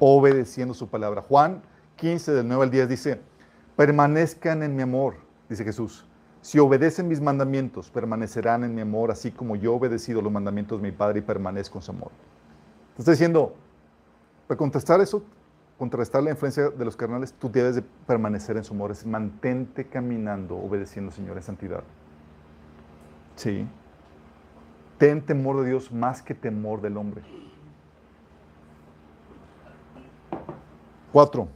Obedeciendo 0.00 0.72
su 0.72 0.88
palabra. 0.88 1.20
Juan 1.20 1.62
15, 1.96 2.32
del 2.32 2.48
9 2.48 2.62
al 2.62 2.70
10 2.70 2.88
dice, 2.88 3.20
permanezcan 3.76 4.62
en 4.62 4.74
mi 4.74 4.82
amor, 4.82 5.16
dice 5.46 5.62
Jesús. 5.62 6.06
Si 6.40 6.58
obedecen 6.58 7.06
mis 7.06 7.20
mandamientos, 7.20 7.90
permanecerán 7.90 8.64
en 8.64 8.74
mi 8.74 8.80
amor, 8.80 9.10
así 9.10 9.30
como 9.30 9.56
yo 9.56 9.72
he 9.72 9.76
obedecido 9.76 10.22
los 10.22 10.32
mandamientos 10.32 10.80
de 10.80 10.90
mi 10.90 10.96
Padre 10.96 11.18
y 11.18 11.22
permanezco 11.22 11.78
en 11.78 11.82
su 11.82 11.90
amor. 11.92 12.12
Está 12.96 13.10
diciendo, 13.10 13.56
para 14.46 14.58
contestar 14.58 15.00
eso, 15.00 15.22
contrarrestar 15.78 16.22
la 16.22 16.30
influencia 16.30 16.70
de 16.70 16.84
los 16.84 16.96
carnales, 16.96 17.32
tú 17.32 17.50
debes 17.50 17.76
de 17.76 17.82
permanecer 17.82 18.56
en 18.56 18.64
su 18.64 18.74
amor, 18.74 18.90
es 18.90 19.04
mantente 19.04 19.86
caminando, 19.86 20.56
obedeciendo, 20.56 21.10
Señor, 21.10 21.36
en 21.36 21.42
santidad. 21.42 21.82
Sí. 23.36 23.66
Ten 24.98 25.24
temor 25.24 25.60
de 25.62 25.70
Dios 25.70 25.90
más 25.90 26.22
que 26.22 26.34
temor 26.34 26.80
del 26.80 26.96
hombre. 26.96 27.22
Cuatro. 31.12 31.48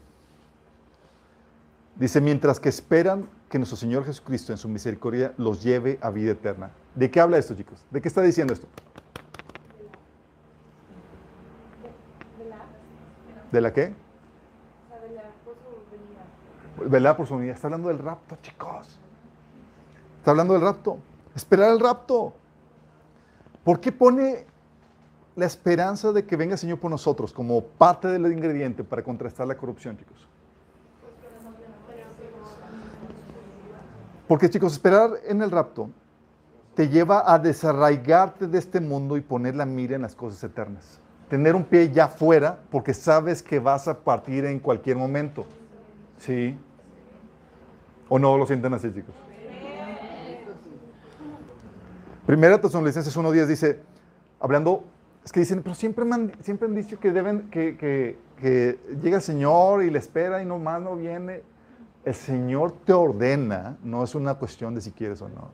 Dice, 1.96 2.20
mientras 2.20 2.60
que 2.60 2.68
esperan 2.68 3.28
que 3.48 3.58
nuestro 3.58 3.76
Señor 3.76 4.04
Jesucristo 4.04 4.52
en 4.52 4.58
su 4.58 4.68
misericordia 4.68 5.34
los 5.36 5.62
lleve 5.62 5.98
a 6.00 6.10
vida 6.10 6.32
eterna. 6.32 6.70
¿De 6.94 7.10
qué 7.10 7.20
habla 7.20 7.38
esto, 7.38 7.54
chicos? 7.54 7.84
¿De 7.90 8.00
qué 8.00 8.08
está 8.08 8.22
diciendo 8.22 8.52
esto? 8.52 8.68
¿De 13.52 13.60
la 13.60 13.72
qué? 13.72 13.94
Velar 16.86 17.16
por 17.16 17.26
su 17.26 17.34
unidad. 17.34 17.54
Está 17.54 17.66
hablando 17.66 17.88
del 17.88 17.98
rapto, 17.98 18.36
chicos. 18.42 18.98
Está 20.18 20.30
hablando 20.30 20.54
del 20.54 20.62
rapto. 20.62 20.98
Esperar 21.34 21.72
el 21.72 21.80
rapto. 21.80 22.34
¿Por 23.64 23.80
qué 23.80 23.92
pone 23.92 24.46
la 25.36 25.46
esperanza 25.46 26.12
de 26.12 26.24
que 26.24 26.36
venga 26.36 26.54
el 26.54 26.58
Señor 26.58 26.78
por 26.78 26.90
nosotros 26.90 27.32
como 27.32 27.62
parte 27.62 28.08
del 28.08 28.30
ingrediente 28.32 28.84
para 28.84 29.02
contrastar 29.02 29.46
la 29.46 29.56
corrupción, 29.56 29.96
chicos? 29.96 30.26
Porque, 34.26 34.50
chicos, 34.50 34.74
esperar 34.74 35.10
en 35.26 35.42
el 35.42 35.50
rapto 35.50 35.88
te 36.74 36.88
lleva 36.88 37.32
a 37.32 37.38
desarraigarte 37.38 38.46
de 38.46 38.58
este 38.58 38.80
mundo 38.80 39.16
y 39.16 39.20
poner 39.20 39.56
la 39.56 39.64
mira 39.64 39.96
en 39.96 40.02
las 40.02 40.14
cosas 40.14 40.44
eternas. 40.44 41.00
Tener 41.28 41.54
un 41.54 41.64
pie 41.64 41.90
ya 41.90 42.08
fuera 42.08 42.58
porque 42.70 42.94
sabes 42.94 43.42
que 43.42 43.58
vas 43.58 43.86
a 43.86 43.98
partir 43.98 44.44
en 44.46 44.58
cualquier 44.58 44.96
momento. 44.96 45.44
¿Sí? 46.18 46.56
¿O 48.08 48.18
no 48.18 48.38
lo 48.38 48.46
sienten 48.46 48.72
así, 48.72 48.92
chicos? 48.92 49.14
Primera 52.24 52.60
Tesalonicenses 52.60 53.16
1.10 53.16 53.46
dice, 53.46 53.80
hablando, 54.40 54.84
es 55.24 55.32
que 55.32 55.40
dicen, 55.40 55.62
pero 55.62 55.74
siempre, 55.74 56.04
han, 56.10 56.32
siempre 56.42 56.68
han 56.68 56.74
dicho 56.74 56.98
que 56.98 57.12
deben, 57.12 57.50
que, 57.50 57.76
que, 57.76 58.18
que 58.40 58.78
llega 59.02 59.16
el 59.16 59.22
Señor 59.22 59.82
y 59.82 59.90
le 59.90 59.98
espera 59.98 60.42
y 60.42 60.46
nomás 60.46 60.80
no 60.80 60.96
viene. 60.96 61.42
El 62.04 62.14
Señor 62.14 62.72
te 62.84 62.92
ordena, 62.92 63.76
no 63.82 64.04
es 64.04 64.14
una 64.14 64.34
cuestión 64.34 64.74
de 64.74 64.80
si 64.80 64.92
quieres 64.92 65.20
o 65.20 65.28
no, 65.28 65.50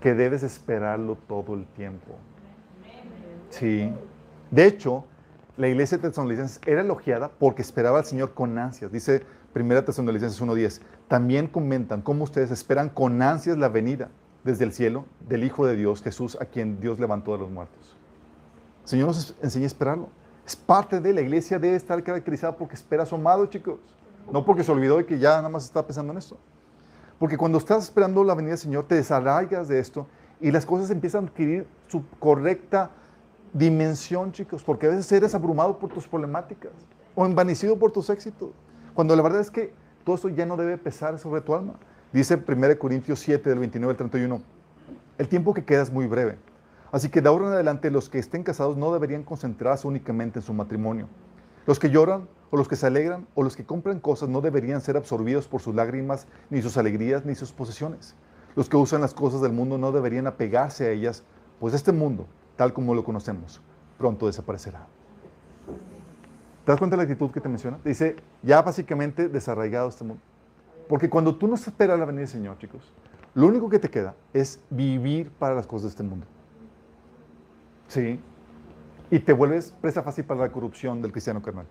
que 0.00 0.14
debes 0.14 0.42
esperarlo 0.42 1.16
todo 1.26 1.54
el 1.54 1.66
tiempo. 1.66 2.12
Sí. 3.50 3.92
De 4.54 4.66
hecho, 4.66 5.04
la 5.56 5.66
iglesia 5.66 5.98
de 5.98 6.08
Tesalonicenses 6.08 6.60
era 6.64 6.82
elogiada 6.82 7.28
porque 7.40 7.60
esperaba 7.60 7.98
al 7.98 8.04
Señor 8.04 8.34
con 8.34 8.56
ansias. 8.56 8.92
Dice 8.92 9.24
1 9.52 9.84
Tesalonicenses 9.84 10.40
1.10. 10.40 10.80
También 11.08 11.48
comentan 11.48 12.02
cómo 12.02 12.22
ustedes 12.22 12.52
esperan 12.52 12.88
con 12.88 13.20
ansias 13.20 13.58
la 13.58 13.68
venida 13.68 14.10
desde 14.44 14.62
el 14.62 14.72
cielo 14.72 15.06
del 15.28 15.42
Hijo 15.42 15.66
de 15.66 15.74
Dios, 15.74 16.02
Jesús, 16.02 16.38
a 16.40 16.44
quien 16.44 16.78
Dios 16.78 17.00
levantó 17.00 17.32
de 17.32 17.38
los 17.38 17.50
muertos. 17.50 17.96
El 18.84 18.88
Señor 18.88 19.08
nos 19.08 19.34
enseña 19.42 19.64
a 19.64 19.66
esperarlo. 19.66 20.08
Es 20.46 20.54
parte 20.54 21.00
de 21.00 21.12
la 21.12 21.22
iglesia, 21.22 21.58
debe 21.58 21.74
estar 21.74 22.00
caracterizada 22.04 22.56
porque 22.56 22.76
espera 22.76 23.02
a 23.02 23.06
su 23.06 23.18
chicos. 23.48 23.80
No 24.30 24.44
porque 24.44 24.62
se 24.62 24.70
olvidó 24.70 25.00
y 25.00 25.04
que 25.04 25.18
ya 25.18 25.30
nada 25.38 25.48
más 25.48 25.64
está 25.64 25.84
pensando 25.84 26.12
en 26.12 26.18
esto. 26.18 26.38
Porque 27.18 27.36
cuando 27.36 27.58
estás 27.58 27.82
esperando 27.82 28.22
la 28.22 28.36
venida 28.36 28.50
del 28.50 28.58
Señor, 28.60 28.86
te 28.86 28.94
desarraigas 28.94 29.66
de 29.66 29.80
esto 29.80 30.06
y 30.40 30.52
las 30.52 30.64
cosas 30.64 30.90
empiezan 30.90 31.24
a 31.24 31.26
adquirir 31.26 31.66
su 31.88 32.08
correcta 32.20 32.92
dimensión, 33.54 34.32
chicos. 34.32 34.62
Porque 34.62 34.86
a 34.86 34.90
veces 34.90 35.10
eres 35.10 35.34
abrumado 35.34 35.78
por 35.78 35.90
tus 35.90 36.06
problemáticas 36.06 36.72
o 37.14 37.24
envanecido 37.24 37.78
por 37.78 37.92
tus 37.92 38.10
éxitos. 38.10 38.50
Cuando 38.92 39.16
la 39.16 39.22
verdad 39.22 39.40
es 39.40 39.50
que 39.50 39.72
todo 40.04 40.16
esto 40.16 40.28
ya 40.28 40.44
no 40.44 40.58
debe 40.58 40.76
pesar 40.76 41.18
sobre 41.18 41.40
tu 41.40 41.54
alma. 41.54 41.74
Dice 42.12 42.36
1 42.46 42.78
Corintios 42.78 43.18
7, 43.20 43.48
del 43.48 43.58
29 43.58 43.92
al 43.92 43.96
31, 43.96 44.42
el 45.18 45.28
tiempo 45.28 45.54
que 45.54 45.64
queda 45.64 45.82
es 45.82 45.90
muy 45.90 46.06
breve. 46.06 46.36
Así 46.92 47.08
que 47.08 47.20
de 47.20 47.28
ahora 47.28 47.48
en 47.48 47.52
adelante 47.54 47.90
los 47.90 48.08
que 48.08 48.20
estén 48.20 48.44
casados 48.44 48.76
no 48.76 48.92
deberían 48.92 49.24
concentrarse 49.24 49.88
únicamente 49.88 50.38
en 50.38 50.44
su 50.44 50.52
matrimonio. 50.52 51.08
Los 51.66 51.80
que 51.80 51.90
lloran 51.90 52.28
o 52.50 52.56
los 52.56 52.68
que 52.68 52.76
se 52.76 52.86
alegran 52.86 53.26
o 53.34 53.42
los 53.42 53.56
que 53.56 53.64
compran 53.64 53.98
cosas 53.98 54.28
no 54.28 54.40
deberían 54.40 54.80
ser 54.80 54.96
absorbidos 54.96 55.48
por 55.48 55.60
sus 55.60 55.74
lágrimas, 55.74 56.28
ni 56.50 56.62
sus 56.62 56.76
alegrías, 56.76 57.24
ni 57.24 57.34
sus 57.34 57.52
posesiones. 57.52 58.14
Los 58.54 58.68
que 58.68 58.76
usan 58.76 59.00
las 59.00 59.14
cosas 59.14 59.40
del 59.40 59.52
mundo 59.52 59.78
no 59.78 59.90
deberían 59.90 60.28
apegarse 60.28 60.86
a 60.86 60.90
ellas, 60.90 61.24
pues 61.58 61.74
este 61.74 61.90
mundo, 61.90 62.28
tal 62.56 62.72
como 62.72 62.94
lo 62.94 63.04
conocemos, 63.04 63.60
pronto 63.98 64.26
desaparecerá. 64.26 64.86
¿Te 66.64 66.72
das 66.72 66.78
cuenta 66.78 66.96
de 66.96 66.98
la 66.98 67.02
actitud 67.04 67.30
que 67.30 67.40
te 67.40 67.48
menciona? 67.48 67.78
Dice, 67.84 68.16
ya 68.42 68.62
básicamente 68.62 69.28
desarraigado 69.28 69.88
este 69.88 70.04
mundo. 70.04 70.22
Porque 70.88 71.10
cuando 71.10 71.36
tú 71.36 71.46
no 71.46 71.54
esperas 71.54 71.98
la 71.98 72.04
venida 72.04 72.20
del 72.20 72.28
Señor, 72.28 72.58
chicos, 72.58 72.92
lo 73.34 73.46
único 73.46 73.68
que 73.68 73.78
te 73.78 73.90
queda 73.90 74.14
es 74.32 74.60
vivir 74.70 75.30
para 75.30 75.54
las 75.54 75.66
cosas 75.66 75.82
de 75.82 75.88
este 75.90 76.02
mundo. 76.02 76.26
¿Sí? 77.88 78.20
Y 79.10 79.18
te 79.18 79.32
vuelves 79.32 79.74
presa 79.80 80.02
fácil 80.02 80.24
para 80.24 80.40
la 80.40 80.50
corrupción 80.50 81.02
del 81.02 81.12
cristiano 81.12 81.42
carnal. 81.42 81.66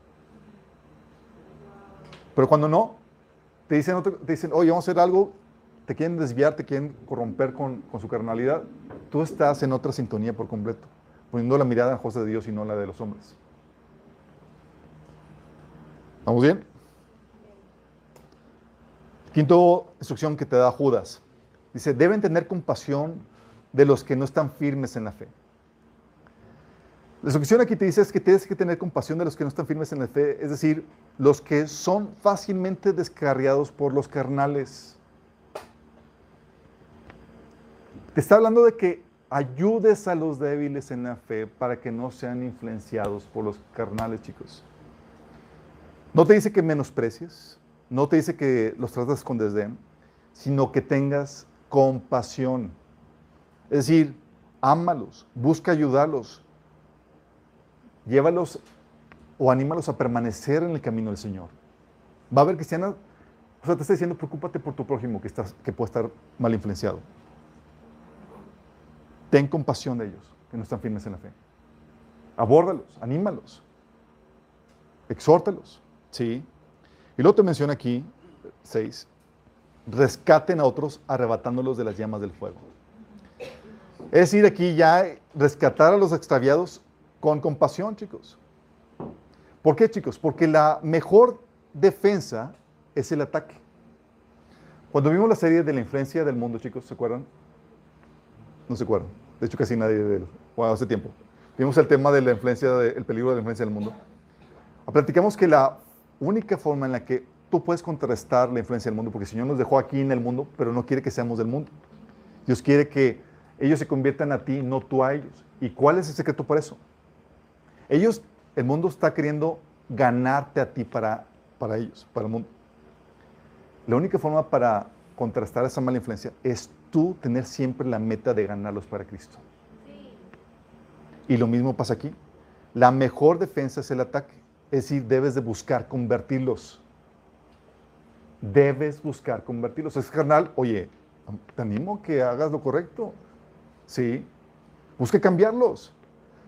Pero 2.35 2.47
cuando 2.47 2.67
no, 2.67 2.95
te 3.67 3.75
dicen, 3.75 4.01
te 4.03 4.31
dicen 4.33 4.51
oye, 4.53 4.69
vamos 4.69 4.87
a 4.87 4.91
hacer 4.91 4.99
algo, 4.99 5.33
te 5.85 5.95
quieren 5.95 6.17
desviar, 6.17 6.55
te 6.55 6.63
quieren 6.63 6.95
corromper 7.05 7.53
con, 7.53 7.83
su 7.99 8.07
carnalidad, 8.07 8.63
tú 9.09 9.21
estás 9.21 9.63
en 9.63 9.73
otra 9.73 9.91
sintonía 9.91 10.33
por 10.33 10.47
completo, 10.47 10.87
poniendo 11.31 11.57
la 11.57 11.65
mirada 11.65 11.93
en 11.93 11.97
cosas 11.97 12.23
de 12.23 12.31
Dios 12.31 12.47
y 12.47 12.51
no 12.51 12.63
la 12.65 12.75
de 12.75 12.87
los 12.87 12.99
hombres. 13.01 13.35
¿Vamos 16.25 16.41
bien? 16.41 16.63
Quinto 19.33 19.93
instrucción 19.99 20.37
que 20.37 20.45
te 20.45 20.55
da 20.55 20.71
Judas. 20.71 21.21
Dice, 21.73 21.93
deben 21.93 22.21
tener 22.21 22.47
compasión 22.47 23.15
de 23.73 23.85
los 23.85 24.03
que 24.03 24.15
no 24.15 24.25
están 24.25 24.51
firmes 24.51 24.95
en 24.95 25.03
la 25.05 25.11
fe. 25.11 25.27
La 27.23 27.29
instrucción 27.29 27.61
aquí 27.61 27.75
te 27.75 27.85
dice 27.85 28.01
es 28.01 28.11
que 28.11 28.19
tienes 28.19 28.45
que 28.45 28.55
tener 28.55 28.77
compasión 28.77 29.17
de 29.17 29.25
los 29.25 29.35
que 29.35 29.43
no 29.43 29.47
están 29.47 29.65
firmes 29.65 29.91
en 29.91 29.99
la 29.99 30.07
fe, 30.07 30.43
es 30.43 30.49
decir, 30.49 30.85
los 31.17 31.41
que 31.41 31.67
son 31.67 32.13
fácilmente 32.21 32.93
descarriados 32.93 33.71
por 33.71 33.93
los 33.93 34.07
carnales. 34.07 34.97
Te 38.13 38.21
está 38.21 38.35
hablando 38.35 38.63
de 38.63 38.77
que 38.77 39.03
ayudes 39.31 40.07
a 40.07 40.13
los 40.13 40.37
débiles 40.37 40.91
en 40.91 41.03
la 41.03 41.15
fe 41.15 41.47
para 41.47 41.81
que 41.81 41.91
no 41.91 42.11
sean 42.11 42.43
influenciados 42.43 43.23
por 43.23 43.43
los 43.43 43.59
carnales, 43.75 44.21
chicos. 44.21 44.63
No 46.13 46.23
te 46.23 46.35
dice 46.35 46.51
que 46.51 46.61
menosprecies, 46.61 47.59
no 47.89 48.07
te 48.07 48.17
dice 48.17 48.35
que 48.35 48.75
los 48.77 48.91
tratas 48.91 49.23
con 49.23 49.39
desdén, 49.39 49.79
sino 50.33 50.71
que 50.71 50.79
tengas 50.79 51.47
compasión. 51.69 52.71
Es 53.71 53.87
decir, 53.87 54.15
ámalos, 54.61 55.25
busca 55.33 55.71
ayudarlos, 55.71 56.45
llévalos 58.05 58.59
o 59.39 59.49
anímalos 59.49 59.89
a 59.89 59.97
permanecer 59.97 60.61
en 60.61 60.69
el 60.71 60.81
camino 60.81 61.09
del 61.09 61.17
Señor. 61.17 61.49
Va 62.35 62.41
a 62.41 62.43
haber 62.43 62.57
cristianos, 62.57 62.93
o 63.63 63.65
sea, 63.65 63.75
te 63.75 63.81
está 63.81 63.93
diciendo, 63.93 64.15
preocúpate 64.15 64.59
por 64.59 64.75
tu 64.75 64.85
prójimo 64.85 65.19
que, 65.19 65.31
que 65.63 65.73
puede 65.73 65.87
estar 65.87 66.11
mal 66.37 66.53
influenciado. 66.53 66.99
Ten 69.33 69.47
compasión 69.47 69.97
de 69.97 70.05
ellos, 70.05 70.31
que 70.51 70.57
no 70.57 70.61
están 70.61 70.79
firmes 70.79 71.03
en 71.07 71.13
la 71.13 71.17
fe. 71.17 71.31
Abórdalos, 72.37 72.99
anímalos, 73.01 73.63
exhórtalos, 75.09 75.81
¿sí? 76.11 76.45
Y 77.17 77.21
luego 77.23 77.33
te 77.33 77.41
menciona 77.41 77.73
aquí, 77.73 78.05
seis, 78.61 79.07
rescaten 79.87 80.59
a 80.59 80.65
otros 80.65 81.01
arrebatándolos 81.07 81.77
de 81.77 81.83
las 81.83 81.97
llamas 81.97 82.21
del 82.21 82.29
fuego. 82.29 82.57
Es 84.11 84.19
decir, 84.29 84.45
aquí 84.45 84.75
ya 84.75 85.03
rescatar 85.33 85.95
a 85.95 85.97
los 85.97 86.13
extraviados 86.13 86.83
con 87.19 87.41
compasión, 87.41 87.95
chicos. 87.95 88.37
¿Por 89.63 89.75
qué, 89.75 89.89
chicos? 89.89 90.19
Porque 90.19 90.45
la 90.45 90.79
mejor 90.83 91.41
defensa 91.73 92.53
es 92.93 93.11
el 93.11 93.21
ataque. 93.21 93.55
Cuando 94.91 95.09
vimos 95.09 95.27
la 95.27 95.35
serie 95.35 95.63
de 95.63 95.73
la 95.73 95.79
influencia 95.79 96.23
del 96.23 96.35
mundo, 96.35 96.59
chicos, 96.59 96.85
¿se 96.85 96.93
acuerdan? 96.93 97.25
No 98.69 98.75
se 98.75 98.83
acuerdan. 98.83 99.22
De 99.39 99.47
hecho, 99.47 99.57
casi 99.57 99.75
nadie 99.75 99.95
de 99.95 100.25
bueno, 100.55 100.73
hace 100.73 100.85
tiempo. 100.85 101.09
Vimos 101.57 101.77
el 101.77 101.87
tema 101.87 102.11
de 102.11 102.21
la 102.21 102.31
influencia, 102.31 102.71
del 102.71 103.05
peligro 103.05 103.29
de 103.29 103.35
la 103.35 103.39
influencia 103.41 103.65
del 103.65 103.73
mundo. 103.73 103.93
Platicamos 104.91 105.37
que 105.37 105.47
la 105.47 105.77
única 106.19 106.57
forma 106.57 106.85
en 106.85 106.91
la 106.91 107.05
que 107.05 107.25
tú 107.49 107.63
puedes 107.63 107.83
contrarrestar 107.83 108.51
la 108.51 108.59
influencia 108.59 108.89
del 108.89 108.95
mundo, 108.95 109.11
porque 109.11 109.23
el 109.23 109.29
Señor 109.29 109.47
nos 109.47 109.57
dejó 109.57 109.77
aquí 109.77 109.99
en 110.01 110.11
el 110.11 110.19
mundo, 110.19 110.47
pero 110.57 110.73
no 110.73 110.85
quiere 110.85 111.01
que 111.01 111.11
seamos 111.11 111.37
del 111.37 111.47
mundo. 111.47 111.71
Dios 112.45 112.61
quiere 112.61 112.89
que 112.89 113.21
ellos 113.59 113.79
se 113.79 113.87
conviertan 113.87 114.31
a 114.31 114.43
ti, 114.43 114.61
no 114.61 114.81
tú 114.81 115.03
a 115.03 115.13
ellos. 115.13 115.45
¿Y 115.61 115.69
cuál 115.69 115.99
es 115.99 116.09
el 116.09 116.15
secreto 116.15 116.43
por 116.43 116.57
eso? 116.57 116.77
Ellos, 117.89 118.21
el 118.55 118.63
mundo 118.65 118.87
está 118.87 119.13
queriendo 119.13 119.59
ganarte 119.89 120.59
a 120.59 120.73
ti 120.73 120.83
para, 120.83 121.25
para 121.59 121.77
ellos, 121.77 122.07
para 122.13 122.25
el 122.25 122.31
mundo. 122.31 122.49
La 123.85 123.95
única 123.95 124.17
forma 124.17 124.49
para 124.49 124.87
contrastar 125.15 125.65
esa 125.65 125.79
mala 125.81 125.97
influencia 125.97 126.31
es 126.43 126.69
tú 126.93 127.17
tener 127.19 127.45
siempre 127.45 127.87
la 127.87 127.97
meta 127.97 128.35
de 128.35 128.45
ganarlos 128.45 128.85
para 128.85 129.03
Cristo. 129.03 129.39
Y 131.27 131.37
lo 131.37 131.47
mismo 131.47 131.75
pasa 131.75 131.95
aquí. 131.95 132.13
La 132.75 132.91
mejor 132.91 133.39
defensa 133.39 133.81
es 133.81 133.89
el 133.89 133.99
ataque. 133.99 134.35
Es 134.69 134.83
decir, 134.83 135.03
debes 135.05 135.33
de 135.33 135.41
buscar 135.41 135.87
convertirlos. 135.87 136.79
Debes 138.41 139.01
buscar 139.01 139.43
convertirlos. 139.43 139.97
Es 139.97 140.11
carnal, 140.11 140.51
oye, 140.55 140.87
te 141.55 141.61
animo 141.63 141.95
a 141.95 142.01
que 142.03 142.21
hagas 142.21 142.51
lo 142.51 142.61
correcto. 142.61 143.15
Sí. 143.87 144.23
Busque 144.99 145.19
cambiarlos. 145.19 145.91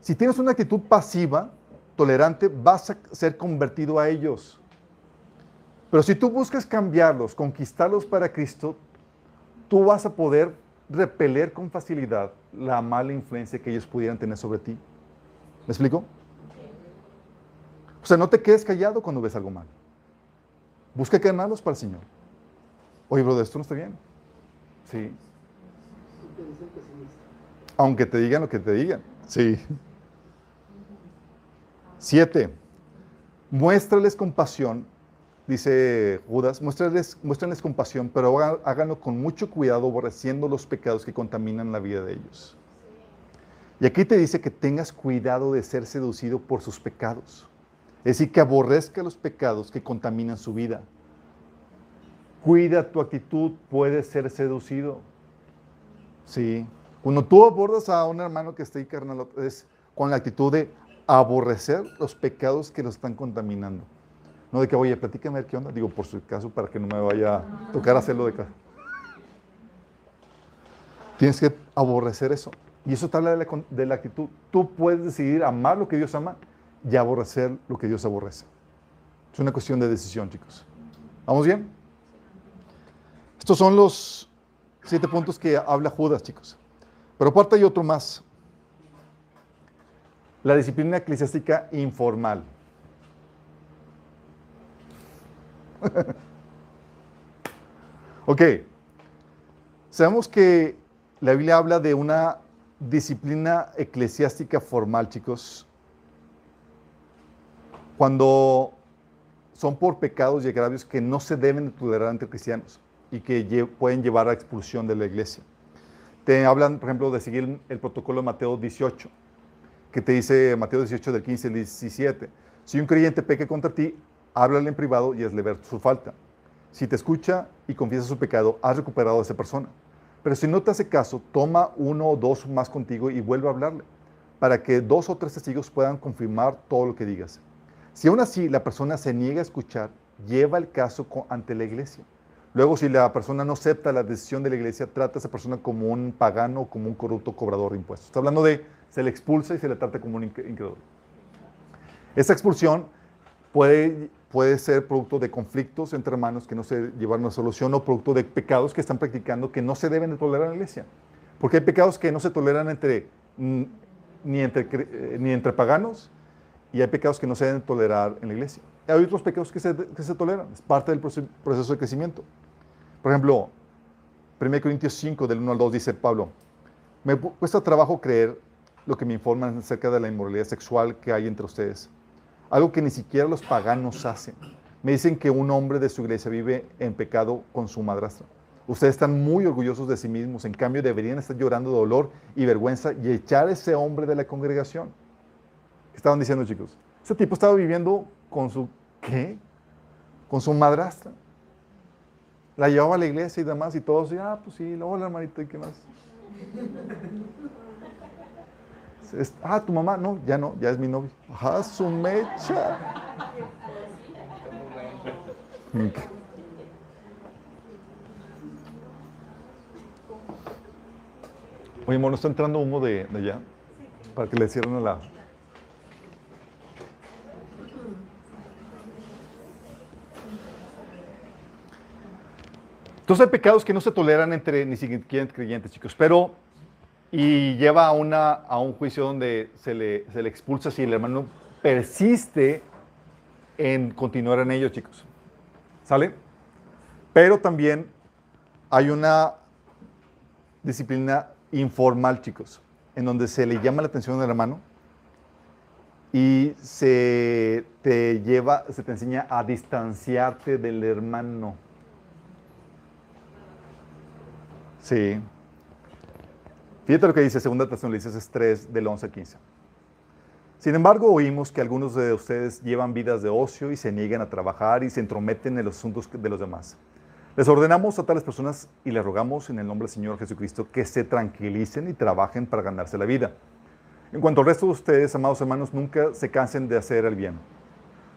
Si 0.01 0.13
tienes 0.13 0.37
una 0.37 0.51
actitud 0.51 0.81
pasiva, 0.81 1.49
tolerante, 1.95 2.49
vas 2.49 2.91
a 2.91 2.97
ser 3.11 3.35
convertido 3.35 3.97
a 3.97 4.09
ellos. 4.09 4.59
Pero 5.89 6.03
si 6.03 6.13
tú 6.13 6.29
buscas 6.29 6.67
cambiarlos, 6.67 7.33
conquistarlos 7.33 8.05
para 8.05 8.31
Cristo, 8.31 8.75
tú 9.67 9.85
vas 9.85 10.05
a 10.05 10.15
poder 10.15 10.53
repeler 10.89 11.51
con 11.53 11.69
facilidad 11.69 12.31
la 12.53 12.81
mala 12.81 13.13
influencia 13.13 13.59
que 13.59 13.71
ellos 13.71 13.85
pudieran 13.85 14.17
tener 14.17 14.37
sobre 14.37 14.59
ti. 14.59 14.71
¿Me 14.71 15.71
explico? 15.71 16.03
O 18.03 18.05
sea, 18.05 18.17
no 18.17 18.29
te 18.29 18.41
quedes 18.41 18.63
callado 18.63 19.01
cuando 19.01 19.21
ves 19.21 19.35
algo 19.35 19.49
mal. 19.49 19.65
Busca 20.93 21.17
ganarlos 21.17 21.61
para 21.61 21.73
el 21.73 21.79
Señor. 21.79 22.01
Oye, 23.09 23.23
brother, 23.23 23.43
esto 23.43 23.57
no 23.57 23.63
está 23.63 23.75
bien. 23.75 23.97
Sí. 24.89 25.11
Aunque 27.77 28.05
te 28.05 28.19
digan 28.19 28.43
lo 28.43 28.49
que 28.49 28.59
te 28.59 28.71
digan. 28.71 29.01
Sí. 29.27 29.59
Siete. 31.97 32.53
Muéstrales 33.49 34.15
compasión 34.15 34.85
dice 35.47 36.21
Judas, 36.27 36.61
muéstrales, 36.61 37.17
muéstrales 37.23 37.61
compasión, 37.61 38.09
pero 38.13 38.37
háganlo 38.65 38.99
con 38.99 39.21
mucho 39.21 39.49
cuidado, 39.49 39.87
aborreciendo 39.87 40.47
los 40.47 40.65
pecados 40.65 41.05
que 41.05 41.13
contaminan 41.13 41.71
la 41.71 41.79
vida 41.79 42.03
de 42.03 42.13
ellos. 42.13 42.57
Y 43.79 43.85
aquí 43.85 44.05
te 44.05 44.17
dice 44.17 44.39
que 44.39 44.49
tengas 44.49 44.93
cuidado 44.93 45.51
de 45.53 45.61
ser 45.61 45.85
seducido 45.85 46.39
por 46.39 46.61
sus 46.61 46.79
pecados. 46.79 47.47
Es 47.99 48.17
decir, 48.17 48.31
que 48.31 48.39
aborrezca 48.39 49.03
los 49.03 49.15
pecados 49.15 49.71
que 49.71 49.83
contaminan 49.83 50.37
su 50.37 50.53
vida. 50.53 50.81
Cuida 52.43 52.91
tu 52.91 53.01
actitud, 53.01 53.53
puede 53.69 54.03
ser 54.03 54.29
seducido. 54.29 54.99
Sí. 56.25 56.65
Cuando 57.01 57.25
tú 57.25 57.43
abordas 57.43 57.89
a 57.89 58.05
un 58.05 58.21
hermano 58.21 58.55
que 58.55 58.63
está 58.63 58.79
ahí 58.79 58.85
carnal, 58.85 59.27
es 59.37 59.67
con 59.93 60.09
la 60.09 60.17
actitud 60.17 60.51
de 60.51 60.71
aborrecer 61.07 61.83
los 61.99 62.15
pecados 62.15 62.71
que 62.71 62.83
lo 62.83 62.89
están 62.89 63.13
contaminando. 63.13 63.83
No 64.55 64.61
de 64.61 64.69
que, 64.69 64.75
oye, 64.77 64.95
platícame 64.95 65.45
qué 65.45 65.57
onda. 65.57 65.69
Digo, 65.69 65.89
por 65.89 66.05
su 66.05 66.25
caso, 66.25 66.49
para 66.49 66.69
que 66.69 66.79
no 66.79 66.87
me 66.87 67.01
vaya 67.01 67.35
a 67.35 67.71
tocar 67.73 67.97
hacerlo 67.97 68.25
de 68.25 68.31
casa. 68.31 68.49
Tienes 71.17 71.41
que 71.41 71.53
aborrecer 71.75 72.31
eso. 72.31 72.51
Y 72.85 72.93
eso 72.93 73.09
te 73.09 73.17
habla 73.17 73.35
de 73.35 73.85
la, 73.85 73.95
actitud. 73.95 74.29
Tú 74.51 74.71
puedes 74.71 75.03
decidir 75.03 75.43
amar 75.43 75.77
lo 75.77 75.89
que 75.89 75.97
Dios 75.97 76.15
ama 76.15 76.37
y 76.89 76.95
aborrecer 76.95 77.57
lo 77.67 77.77
que 77.77 77.89
Dios 77.89 78.05
aborrece. 78.05 78.45
Es 79.33 79.39
una 79.39 79.51
cuestión 79.51 79.77
de 79.77 79.89
decisión, 79.89 80.29
chicos. 80.29 80.65
¿Vamos 81.25 81.45
bien? 81.45 81.67
Estos 83.37 83.57
son 83.57 83.75
los 83.75 84.31
siete 84.85 85.09
puntos 85.09 85.37
que 85.37 85.57
habla 85.57 85.89
Judas, 85.89 86.23
chicos. 86.23 86.57
Pero 87.17 87.29
aparte 87.29 87.57
hay 87.57 87.65
otro 87.65 87.83
más. 87.83 88.23
La 90.43 90.55
disciplina 90.55 90.95
eclesiástica 90.95 91.67
informal. 91.73 92.54
ok. 98.25 98.41
Sabemos 99.89 100.27
que 100.27 100.75
la 101.21 101.31
Biblia 101.31 101.57
habla 101.57 101.79
de 101.79 101.93
una 101.93 102.37
disciplina 102.79 103.71
eclesiástica 103.77 104.59
formal, 104.59 105.09
chicos. 105.09 105.67
Cuando 107.97 108.73
son 109.53 109.77
por 109.77 109.99
pecados 109.99 110.43
y 110.43 110.49
agravios 110.49 110.83
que 110.83 110.99
no 110.99 111.19
se 111.19 111.37
deben 111.37 111.71
tolerar 111.71 112.11
entre 112.11 112.27
cristianos 112.27 112.81
y 113.11 113.21
que 113.21 113.65
pueden 113.79 114.03
llevar 114.03 114.27
a 114.27 114.33
expulsión 114.33 114.87
de 114.87 114.95
la 114.95 115.05
iglesia. 115.05 115.43
Te 116.25 116.45
hablan, 116.45 116.79
por 116.79 116.89
ejemplo, 116.89 117.11
de 117.11 117.21
seguir 117.21 117.59
el 117.69 117.79
protocolo 117.79 118.21
de 118.21 118.25
Mateo 118.25 118.57
18, 118.57 119.09
que 119.91 120.01
te 120.01 120.11
dice 120.11 120.55
Mateo 120.57 120.79
18 120.79 121.13
del 121.13 121.23
15 121.23 121.47
al 121.47 121.53
17. 121.53 122.29
Si 122.65 122.79
un 122.79 122.87
creyente 122.87 123.23
peque 123.23 123.47
contra 123.47 123.73
ti, 123.73 123.95
háblale 124.35 124.69
en 124.69 124.75
privado 124.75 125.15
y 125.15 125.23
hazle 125.23 125.41
ver 125.41 125.57
su 125.63 125.79
falta. 125.79 126.13
Si 126.71 126.87
te 126.87 126.95
escucha 126.95 127.47
y 127.67 127.73
confiesa 127.73 128.05
su 128.05 128.17
pecado, 128.17 128.59
has 128.61 128.77
recuperado 128.77 129.17
a 129.17 129.21
esa 129.21 129.33
persona. 129.33 129.69
Pero 130.21 130.35
si 130.35 130.47
no 130.47 130.61
te 130.61 130.71
hace 130.71 130.89
caso, 130.89 131.21
toma 131.31 131.71
uno 131.77 132.07
o 132.09 132.17
dos 132.17 132.47
más 132.47 132.69
contigo 132.69 133.09
y 133.09 133.21
vuelve 133.21 133.47
a 133.47 133.51
hablarle, 133.51 133.83
para 134.39 134.61
que 134.61 134.81
dos 134.81 135.09
o 135.09 135.15
tres 135.15 135.33
testigos 135.33 135.71
puedan 135.71 135.97
confirmar 135.97 136.57
todo 136.67 136.85
lo 136.87 136.95
que 136.95 137.05
digas. 137.05 137.39
Si 137.93 138.09
aún 138.09 138.19
así 138.19 138.49
la 138.49 138.63
persona 138.63 138.97
se 138.97 139.13
niega 139.13 139.39
a 139.39 139.43
escuchar, 139.43 139.89
lleva 140.27 140.57
el 140.57 140.69
caso 140.69 141.07
ante 141.29 141.55
la 141.55 141.63
iglesia. 141.63 142.03
Luego, 142.53 142.77
si 142.77 142.89
la 142.89 143.11
persona 143.13 143.45
no 143.45 143.53
acepta 143.53 143.91
la 143.91 144.03
decisión 144.03 144.41
de 144.41 144.49
la 144.49 144.55
iglesia, 144.55 144.87
trata 144.87 145.17
a 145.17 145.19
esa 145.19 145.29
persona 145.29 145.57
como 145.57 145.87
un 145.87 146.13
pagano 146.17 146.61
o 146.61 146.69
como 146.69 146.87
un 146.87 146.95
corrupto 146.95 147.35
cobrador 147.35 147.71
de 147.71 147.77
impuestos. 147.77 148.07
Está 148.07 148.19
hablando 148.19 148.43
de 148.43 148.65
se 148.89 149.03
le 149.03 149.09
expulsa 149.09 149.55
y 149.55 149.59
se 149.59 149.67
le 149.69 149.75
trata 149.75 149.99
como 149.99 150.17
un 150.17 150.23
incrédulo. 150.23 150.77
Esta 152.15 152.31
expulsión 152.33 152.87
puede 153.51 154.09
puede 154.35 154.59
ser 154.59 154.85
producto 154.85 155.17
de 155.17 155.31
conflictos 155.31 155.93
entre 155.93 156.11
hermanos 156.11 156.45
que 156.45 156.55
no 156.55 156.65
se 156.65 156.91
llevan 156.99 157.25
a 157.25 157.31
solución 157.31 157.73
o 157.73 157.85
producto 157.85 158.13
de 158.13 158.25
pecados 158.25 158.73
que 158.73 158.81
están 158.81 158.97
practicando 158.97 159.49
que 159.49 159.61
no 159.61 159.75
se 159.75 159.87
deben 159.87 160.09
de 160.09 160.17
tolerar 160.17 160.47
en 160.47 160.49
la 160.49 160.55
iglesia. 160.55 160.85
Porque 161.39 161.55
hay 161.55 161.63
pecados 161.63 161.97
que 161.97 162.11
no 162.11 162.19
se 162.19 162.29
toleran 162.29 162.69
entre, 162.69 163.07
mm, 163.37 163.63
ni, 164.25 164.41
entre, 164.41 164.67
eh, 164.71 165.17
ni 165.21 165.31
entre 165.31 165.53
paganos 165.53 166.11
y 166.73 166.81
hay 166.81 166.87
pecados 166.87 167.17
que 167.17 167.25
no 167.25 167.33
se 167.33 167.45
deben 167.45 167.61
tolerar 167.61 168.17
en 168.21 168.27
la 168.27 168.33
iglesia. 168.33 168.61
Hay 168.87 169.05
otros 169.05 169.21
pecados 169.21 169.53
que 169.53 169.61
se, 169.61 169.73
que 169.73 170.03
se 170.03 170.13
toleran, 170.13 170.47
es 170.53 170.61
parte 170.61 170.91
del 170.91 170.99
proceso 170.99 171.71
de 171.71 171.77
crecimiento. 171.77 172.21
Por 173.01 173.13
ejemplo, 173.13 173.49
1 174.41 174.61
Corintios 174.61 174.95
5, 174.95 175.27
del 175.27 175.37
1 175.37 175.53
al 175.53 175.57
2, 175.57 175.71
dice 175.71 175.93
Pablo, 175.93 176.27
me 177.05 177.15
cuesta 177.15 177.61
trabajo 177.61 178.01
creer 178.01 178.37
lo 178.85 178.97
que 178.97 179.05
me 179.05 179.13
informan 179.13 179.59
acerca 179.59 179.89
de 179.89 180.01
la 180.01 180.09
inmoralidad 180.09 180.43
sexual 180.43 180.97
que 180.97 181.13
hay 181.13 181.25
entre 181.25 181.45
ustedes, 181.45 181.89
algo 182.49 182.71
que 182.71 182.81
ni 182.81 182.89
siquiera 182.89 183.27
los 183.27 183.41
paganos 183.41 184.05
hacen. 184.05 184.35
Me 184.83 184.91
dicen 184.91 185.17
que 185.17 185.29
un 185.31 185.49
hombre 185.49 185.79
de 185.79 185.89
su 185.89 186.01
iglesia 186.01 186.29
vive 186.29 186.67
en 186.79 186.93
pecado 186.93 187.43
con 187.51 187.67
su 187.67 187.81
madrastra. 187.81 188.27
Ustedes 188.67 188.95
están 188.95 189.23
muy 189.23 189.45
orgullosos 189.45 189.87
de 189.87 189.97
sí 189.97 190.07
mismos, 190.07 190.45
en 190.45 190.53
cambio 190.53 190.81
deberían 190.81 191.19
estar 191.19 191.37
llorando 191.37 191.71
de 191.71 191.77
dolor 191.77 192.11
y 192.35 192.45
vergüenza 192.45 192.93
y 192.93 193.11
echar 193.11 193.47
a 193.47 193.51
ese 193.51 193.75
hombre 193.75 194.07
de 194.07 194.15
la 194.15 194.25
congregación. 194.25 194.89
¿Qué 195.91 195.97
estaban 195.97 196.19
diciendo, 196.19 196.45
chicos? 196.45 196.75
Ese 197.03 197.13
tipo 197.15 197.35
estaba 197.35 197.53
viviendo 197.53 198.05
con 198.29 198.49
su, 198.49 198.67
¿qué? 199.01 199.37
Con 200.27 200.41
su 200.41 200.53
madrastra. 200.53 201.11
La 202.57 202.69
llevaba 202.69 202.95
a 202.95 202.97
la 202.97 203.05
iglesia 203.05 203.41
y 203.41 203.43
demás 203.43 203.75
y 203.75 203.81
todos, 203.81 204.11
ah, 204.13 204.39
pues 204.43 204.55
sí, 204.55 204.79
hola 204.81 205.05
hermanito, 205.05 205.41
¿y 205.41 205.45
qué 205.45 205.57
más? 205.57 205.81
Ah, 209.43 209.61
tu 209.61 209.71
mamá, 209.73 209.97
no, 209.97 210.19
ya 210.25 210.37
no, 210.37 210.55
ya 210.59 210.69
es 210.69 210.79
mi 210.79 210.87
novio. 210.87 211.09
Ah, 211.41 211.63
su 211.63 211.89
mecha. 211.89 212.77
Oye, 221.87 221.97
amor, 221.97 222.11
¿no 222.11 222.15
está 222.15 222.27
entrando 222.27 222.59
humo 222.59 222.79
de, 222.79 223.05
de 223.05 223.17
allá? 223.19 223.39
Para 224.15 224.29
que 224.29 224.37
le 224.37 224.47
cierren 224.47 224.83
la, 224.83 224.99
Entonces 233.05 233.27
hay 233.27 233.29
pecados 233.29 233.63
que 233.63 233.71
no 233.71 233.81
se 233.81 233.91
toleran 233.91 234.33
entre 234.33 234.65
ni 234.65 234.75
siquiera 234.75 235.27
creyentes, 235.27 235.71
chicos, 235.71 235.93
pero 235.95 236.33
y 237.17 237.55
lleva 237.55 237.87
a, 237.87 237.93
una, 237.93 238.33
a 238.33 238.59
un 238.59 238.73
juicio 238.73 239.05
donde 239.05 239.49
se 239.55 239.73
le, 239.73 240.05
se 240.11 240.21
le 240.21 240.27
expulsa 240.27 240.69
si 240.69 240.83
el 240.83 240.91
hermano 240.91 241.27
persiste 241.61 242.61
en 243.57 243.91
continuar 243.91 244.39
en 244.39 244.51
ello, 244.51 244.67
chicos. 244.67 245.05
¿Sale? 245.85 246.13
Pero 247.13 247.39
también 247.39 247.87
hay 248.69 248.89
una 248.89 249.35
disciplina 250.61 251.29
informal, 251.53 252.19
chicos, 252.19 252.61
en 252.97 253.05
donde 253.05 253.29
se 253.29 253.45
le 253.45 253.61
llama 253.61 253.81
la 253.81 253.87
atención 253.87 254.19
al 254.19 254.27
hermano 254.27 254.59
y 256.11 256.53
se 256.61 257.65
te 257.81 258.21
lleva, 258.23 258.65
se 258.71 258.83
te 258.83 258.91
enseña 258.91 259.25
a 259.29 259.41
distanciarte 259.41 260.57
del 260.57 260.83
hermano. 260.83 261.55
Sí. 264.81 265.21
Fíjate 266.85 267.07
lo 267.07 267.15
que 267.15 267.21
dice 267.21 267.39
2 267.39 267.67
Tesalonicenses 267.67 268.29
3, 268.29 268.71
del 268.71 268.85
11 268.85 269.07
al 269.07 269.11
15. 269.11 269.37
Sin 270.59 270.75
embargo, 270.75 271.11
oímos 271.11 271.51
que 271.51 271.59
algunos 271.59 271.95
de 271.95 272.13
ustedes 272.13 272.61
llevan 272.61 272.93
vidas 272.93 273.23
de 273.23 273.29
ocio 273.29 273.71
y 273.71 273.75
se 273.75 273.91
niegan 273.91 274.21
a 274.21 274.29
trabajar 274.29 274.83
y 274.83 274.91
se 274.91 274.99
entrometen 274.99 275.57
en 275.57 275.65
los 275.65 275.77
asuntos 275.77 276.07
de 276.13 276.29
los 276.29 276.39
demás. 276.39 276.77
Les 277.35 277.47
ordenamos 277.47 277.97
a 277.97 278.03
tales 278.03 278.23
personas 278.23 278.69
y 278.83 278.91
les 278.91 279.03
rogamos 279.03 279.49
en 279.49 279.57
el 279.57 279.65
nombre 279.65 279.87
del 279.87 279.95
Señor 279.95 280.19
Jesucristo 280.19 280.67
que 280.71 280.85
se 280.85 281.03
tranquilicen 281.03 281.89
y 281.89 281.93
trabajen 281.93 282.45
para 282.45 282.61
ganarse 282.61 282.99
la 282.99 283.05
vida. 283.05 283.31
En 284.13 284.21
cuanto 284.21 284.41
al 284.41 284.47
resto 284.47 284.67
de 284.67 284.73
ustedes, 284.73 285.15
amados 285.15 285.41
hermanos, 285.41 285.73
nunca 285.73 286.13
se 286.13 286.29
cansen 286.29 286.67
de 286.67 286.77
hacer 286.77 287.05
el 287.05 287.15
bien. 287.15 287.39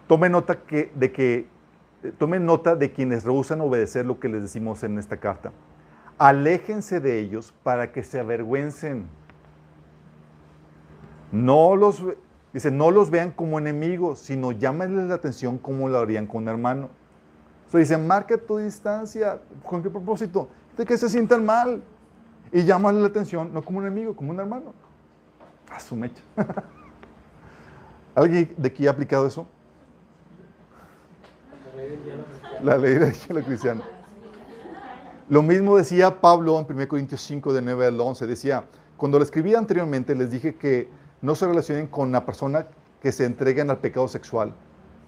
Tomen 0.09 0.33
nota, 0.33 0.61
que, 0.61 0.93
de 0.95 1.11
que, 1.11 1.47
eh, 2.03 2.13
tomen 2.19 2.45
nota 2.45 2.77
de 2.77 2.93
quienes 2.93 3.25
rehusan 3.25 3.63
obedecer 3.63 4.05
lo 4.05 4.21
que 4.21 4.29
les 4.29 4.43
decimos 4.43 4.85
en 4.85 4.99
esta 4.99 5.17
carta 5.17 5.53
aléjense 6.19 7.01
de 7.01 7.21
ellos 7.21 7.55
para 7.63 7.93
que 7.93 8.03
se 8.03 8.21
avergüencen. 8.21 9.07
No 11.31 11.77
los, 11.77 12.03
dice, 12.53 12.71
no 12.71 12.91
los 12.91 13.11
vean 13.11 13.31
como 13.31 13.59
enemigos, 13.59 14.19
sino 14.19 14.53
llámenles 14.53 15.09
la 15.09 15.15
atención 15.15 15.59
como 15.59 15.89
lo 15.89 15.99
harían 15.99 16.27
con 16.27 16.43
un 16.43 16.49
hermano. 16.49 16.91
Entonces 17.67 17.89
dice, 17.89 18.01
marca 18.01 18.37
tu 18.37 18.59
distancia. 18.59 19.41
¿Con 19.65 19.83
qué 19.83 19.91
propósito? 19.91 20.49
De 20.77 20.85
que 20.85 20.97
se 20.97 21.09
sientan 21.09 21.45
mal. 21.45 21.83
Y 22.51 22.65
llámale 22.65 23.01
la 23.01 23.09
atención, 23.09 23.53
no 23.53 23.63
como 23.63 23.79
un 23.79 23.87
enemigo, 23.87 24.17
como 24.17 24.31
un 24.31 24.41
hermano. 24.41 24.73
A 25.71 25.79
su 25.79 25.95
mecha. 25.95 26.23
¿Alguien 28.15 28.55
de 28.57 28.69
aquí 28.69 28.87
ha 28.87 28.91
aplicado 28.91 29.27
eso? 29.27 29.47
La 32.63 32.77
ley 32.79 32.95
de 32.95 33.13
hielo 33.13 33.43
cristiano. 33.43 33.98
Lo 35.31 35.43
mismo 35.43 35.77
decía 35.77 36.23
Pablo 36.23 36.59
en 36.59 36.75
1 36.75 36.89
Corintios 36.89 37.21
5, 37.21 37.53
de 37.53 37.61
9 37.61 37.89
al 37.89 38.01
11. 38.01 38.27
Decía, 38.27 38.65
cuando 38.97 39.19
lo 39.19 39.25
escribí 39.25 39.55
anteriormente, 39.55 40.15
les 40.15 40.31
dije 40.31 40.55
que 40.55 40.89
no 41.21 41.35
se 41.35 41.47
relacionen 41.47 41.87
con 41.87 42.11
la 42.13 42.25
persona 42.25 42.67
que 43.03 43.13
se 43.13 43.27
entregan 43.27 43.69
al 43.69 43.77
pecado 43.77 44.09
sexual. 44.09 44.55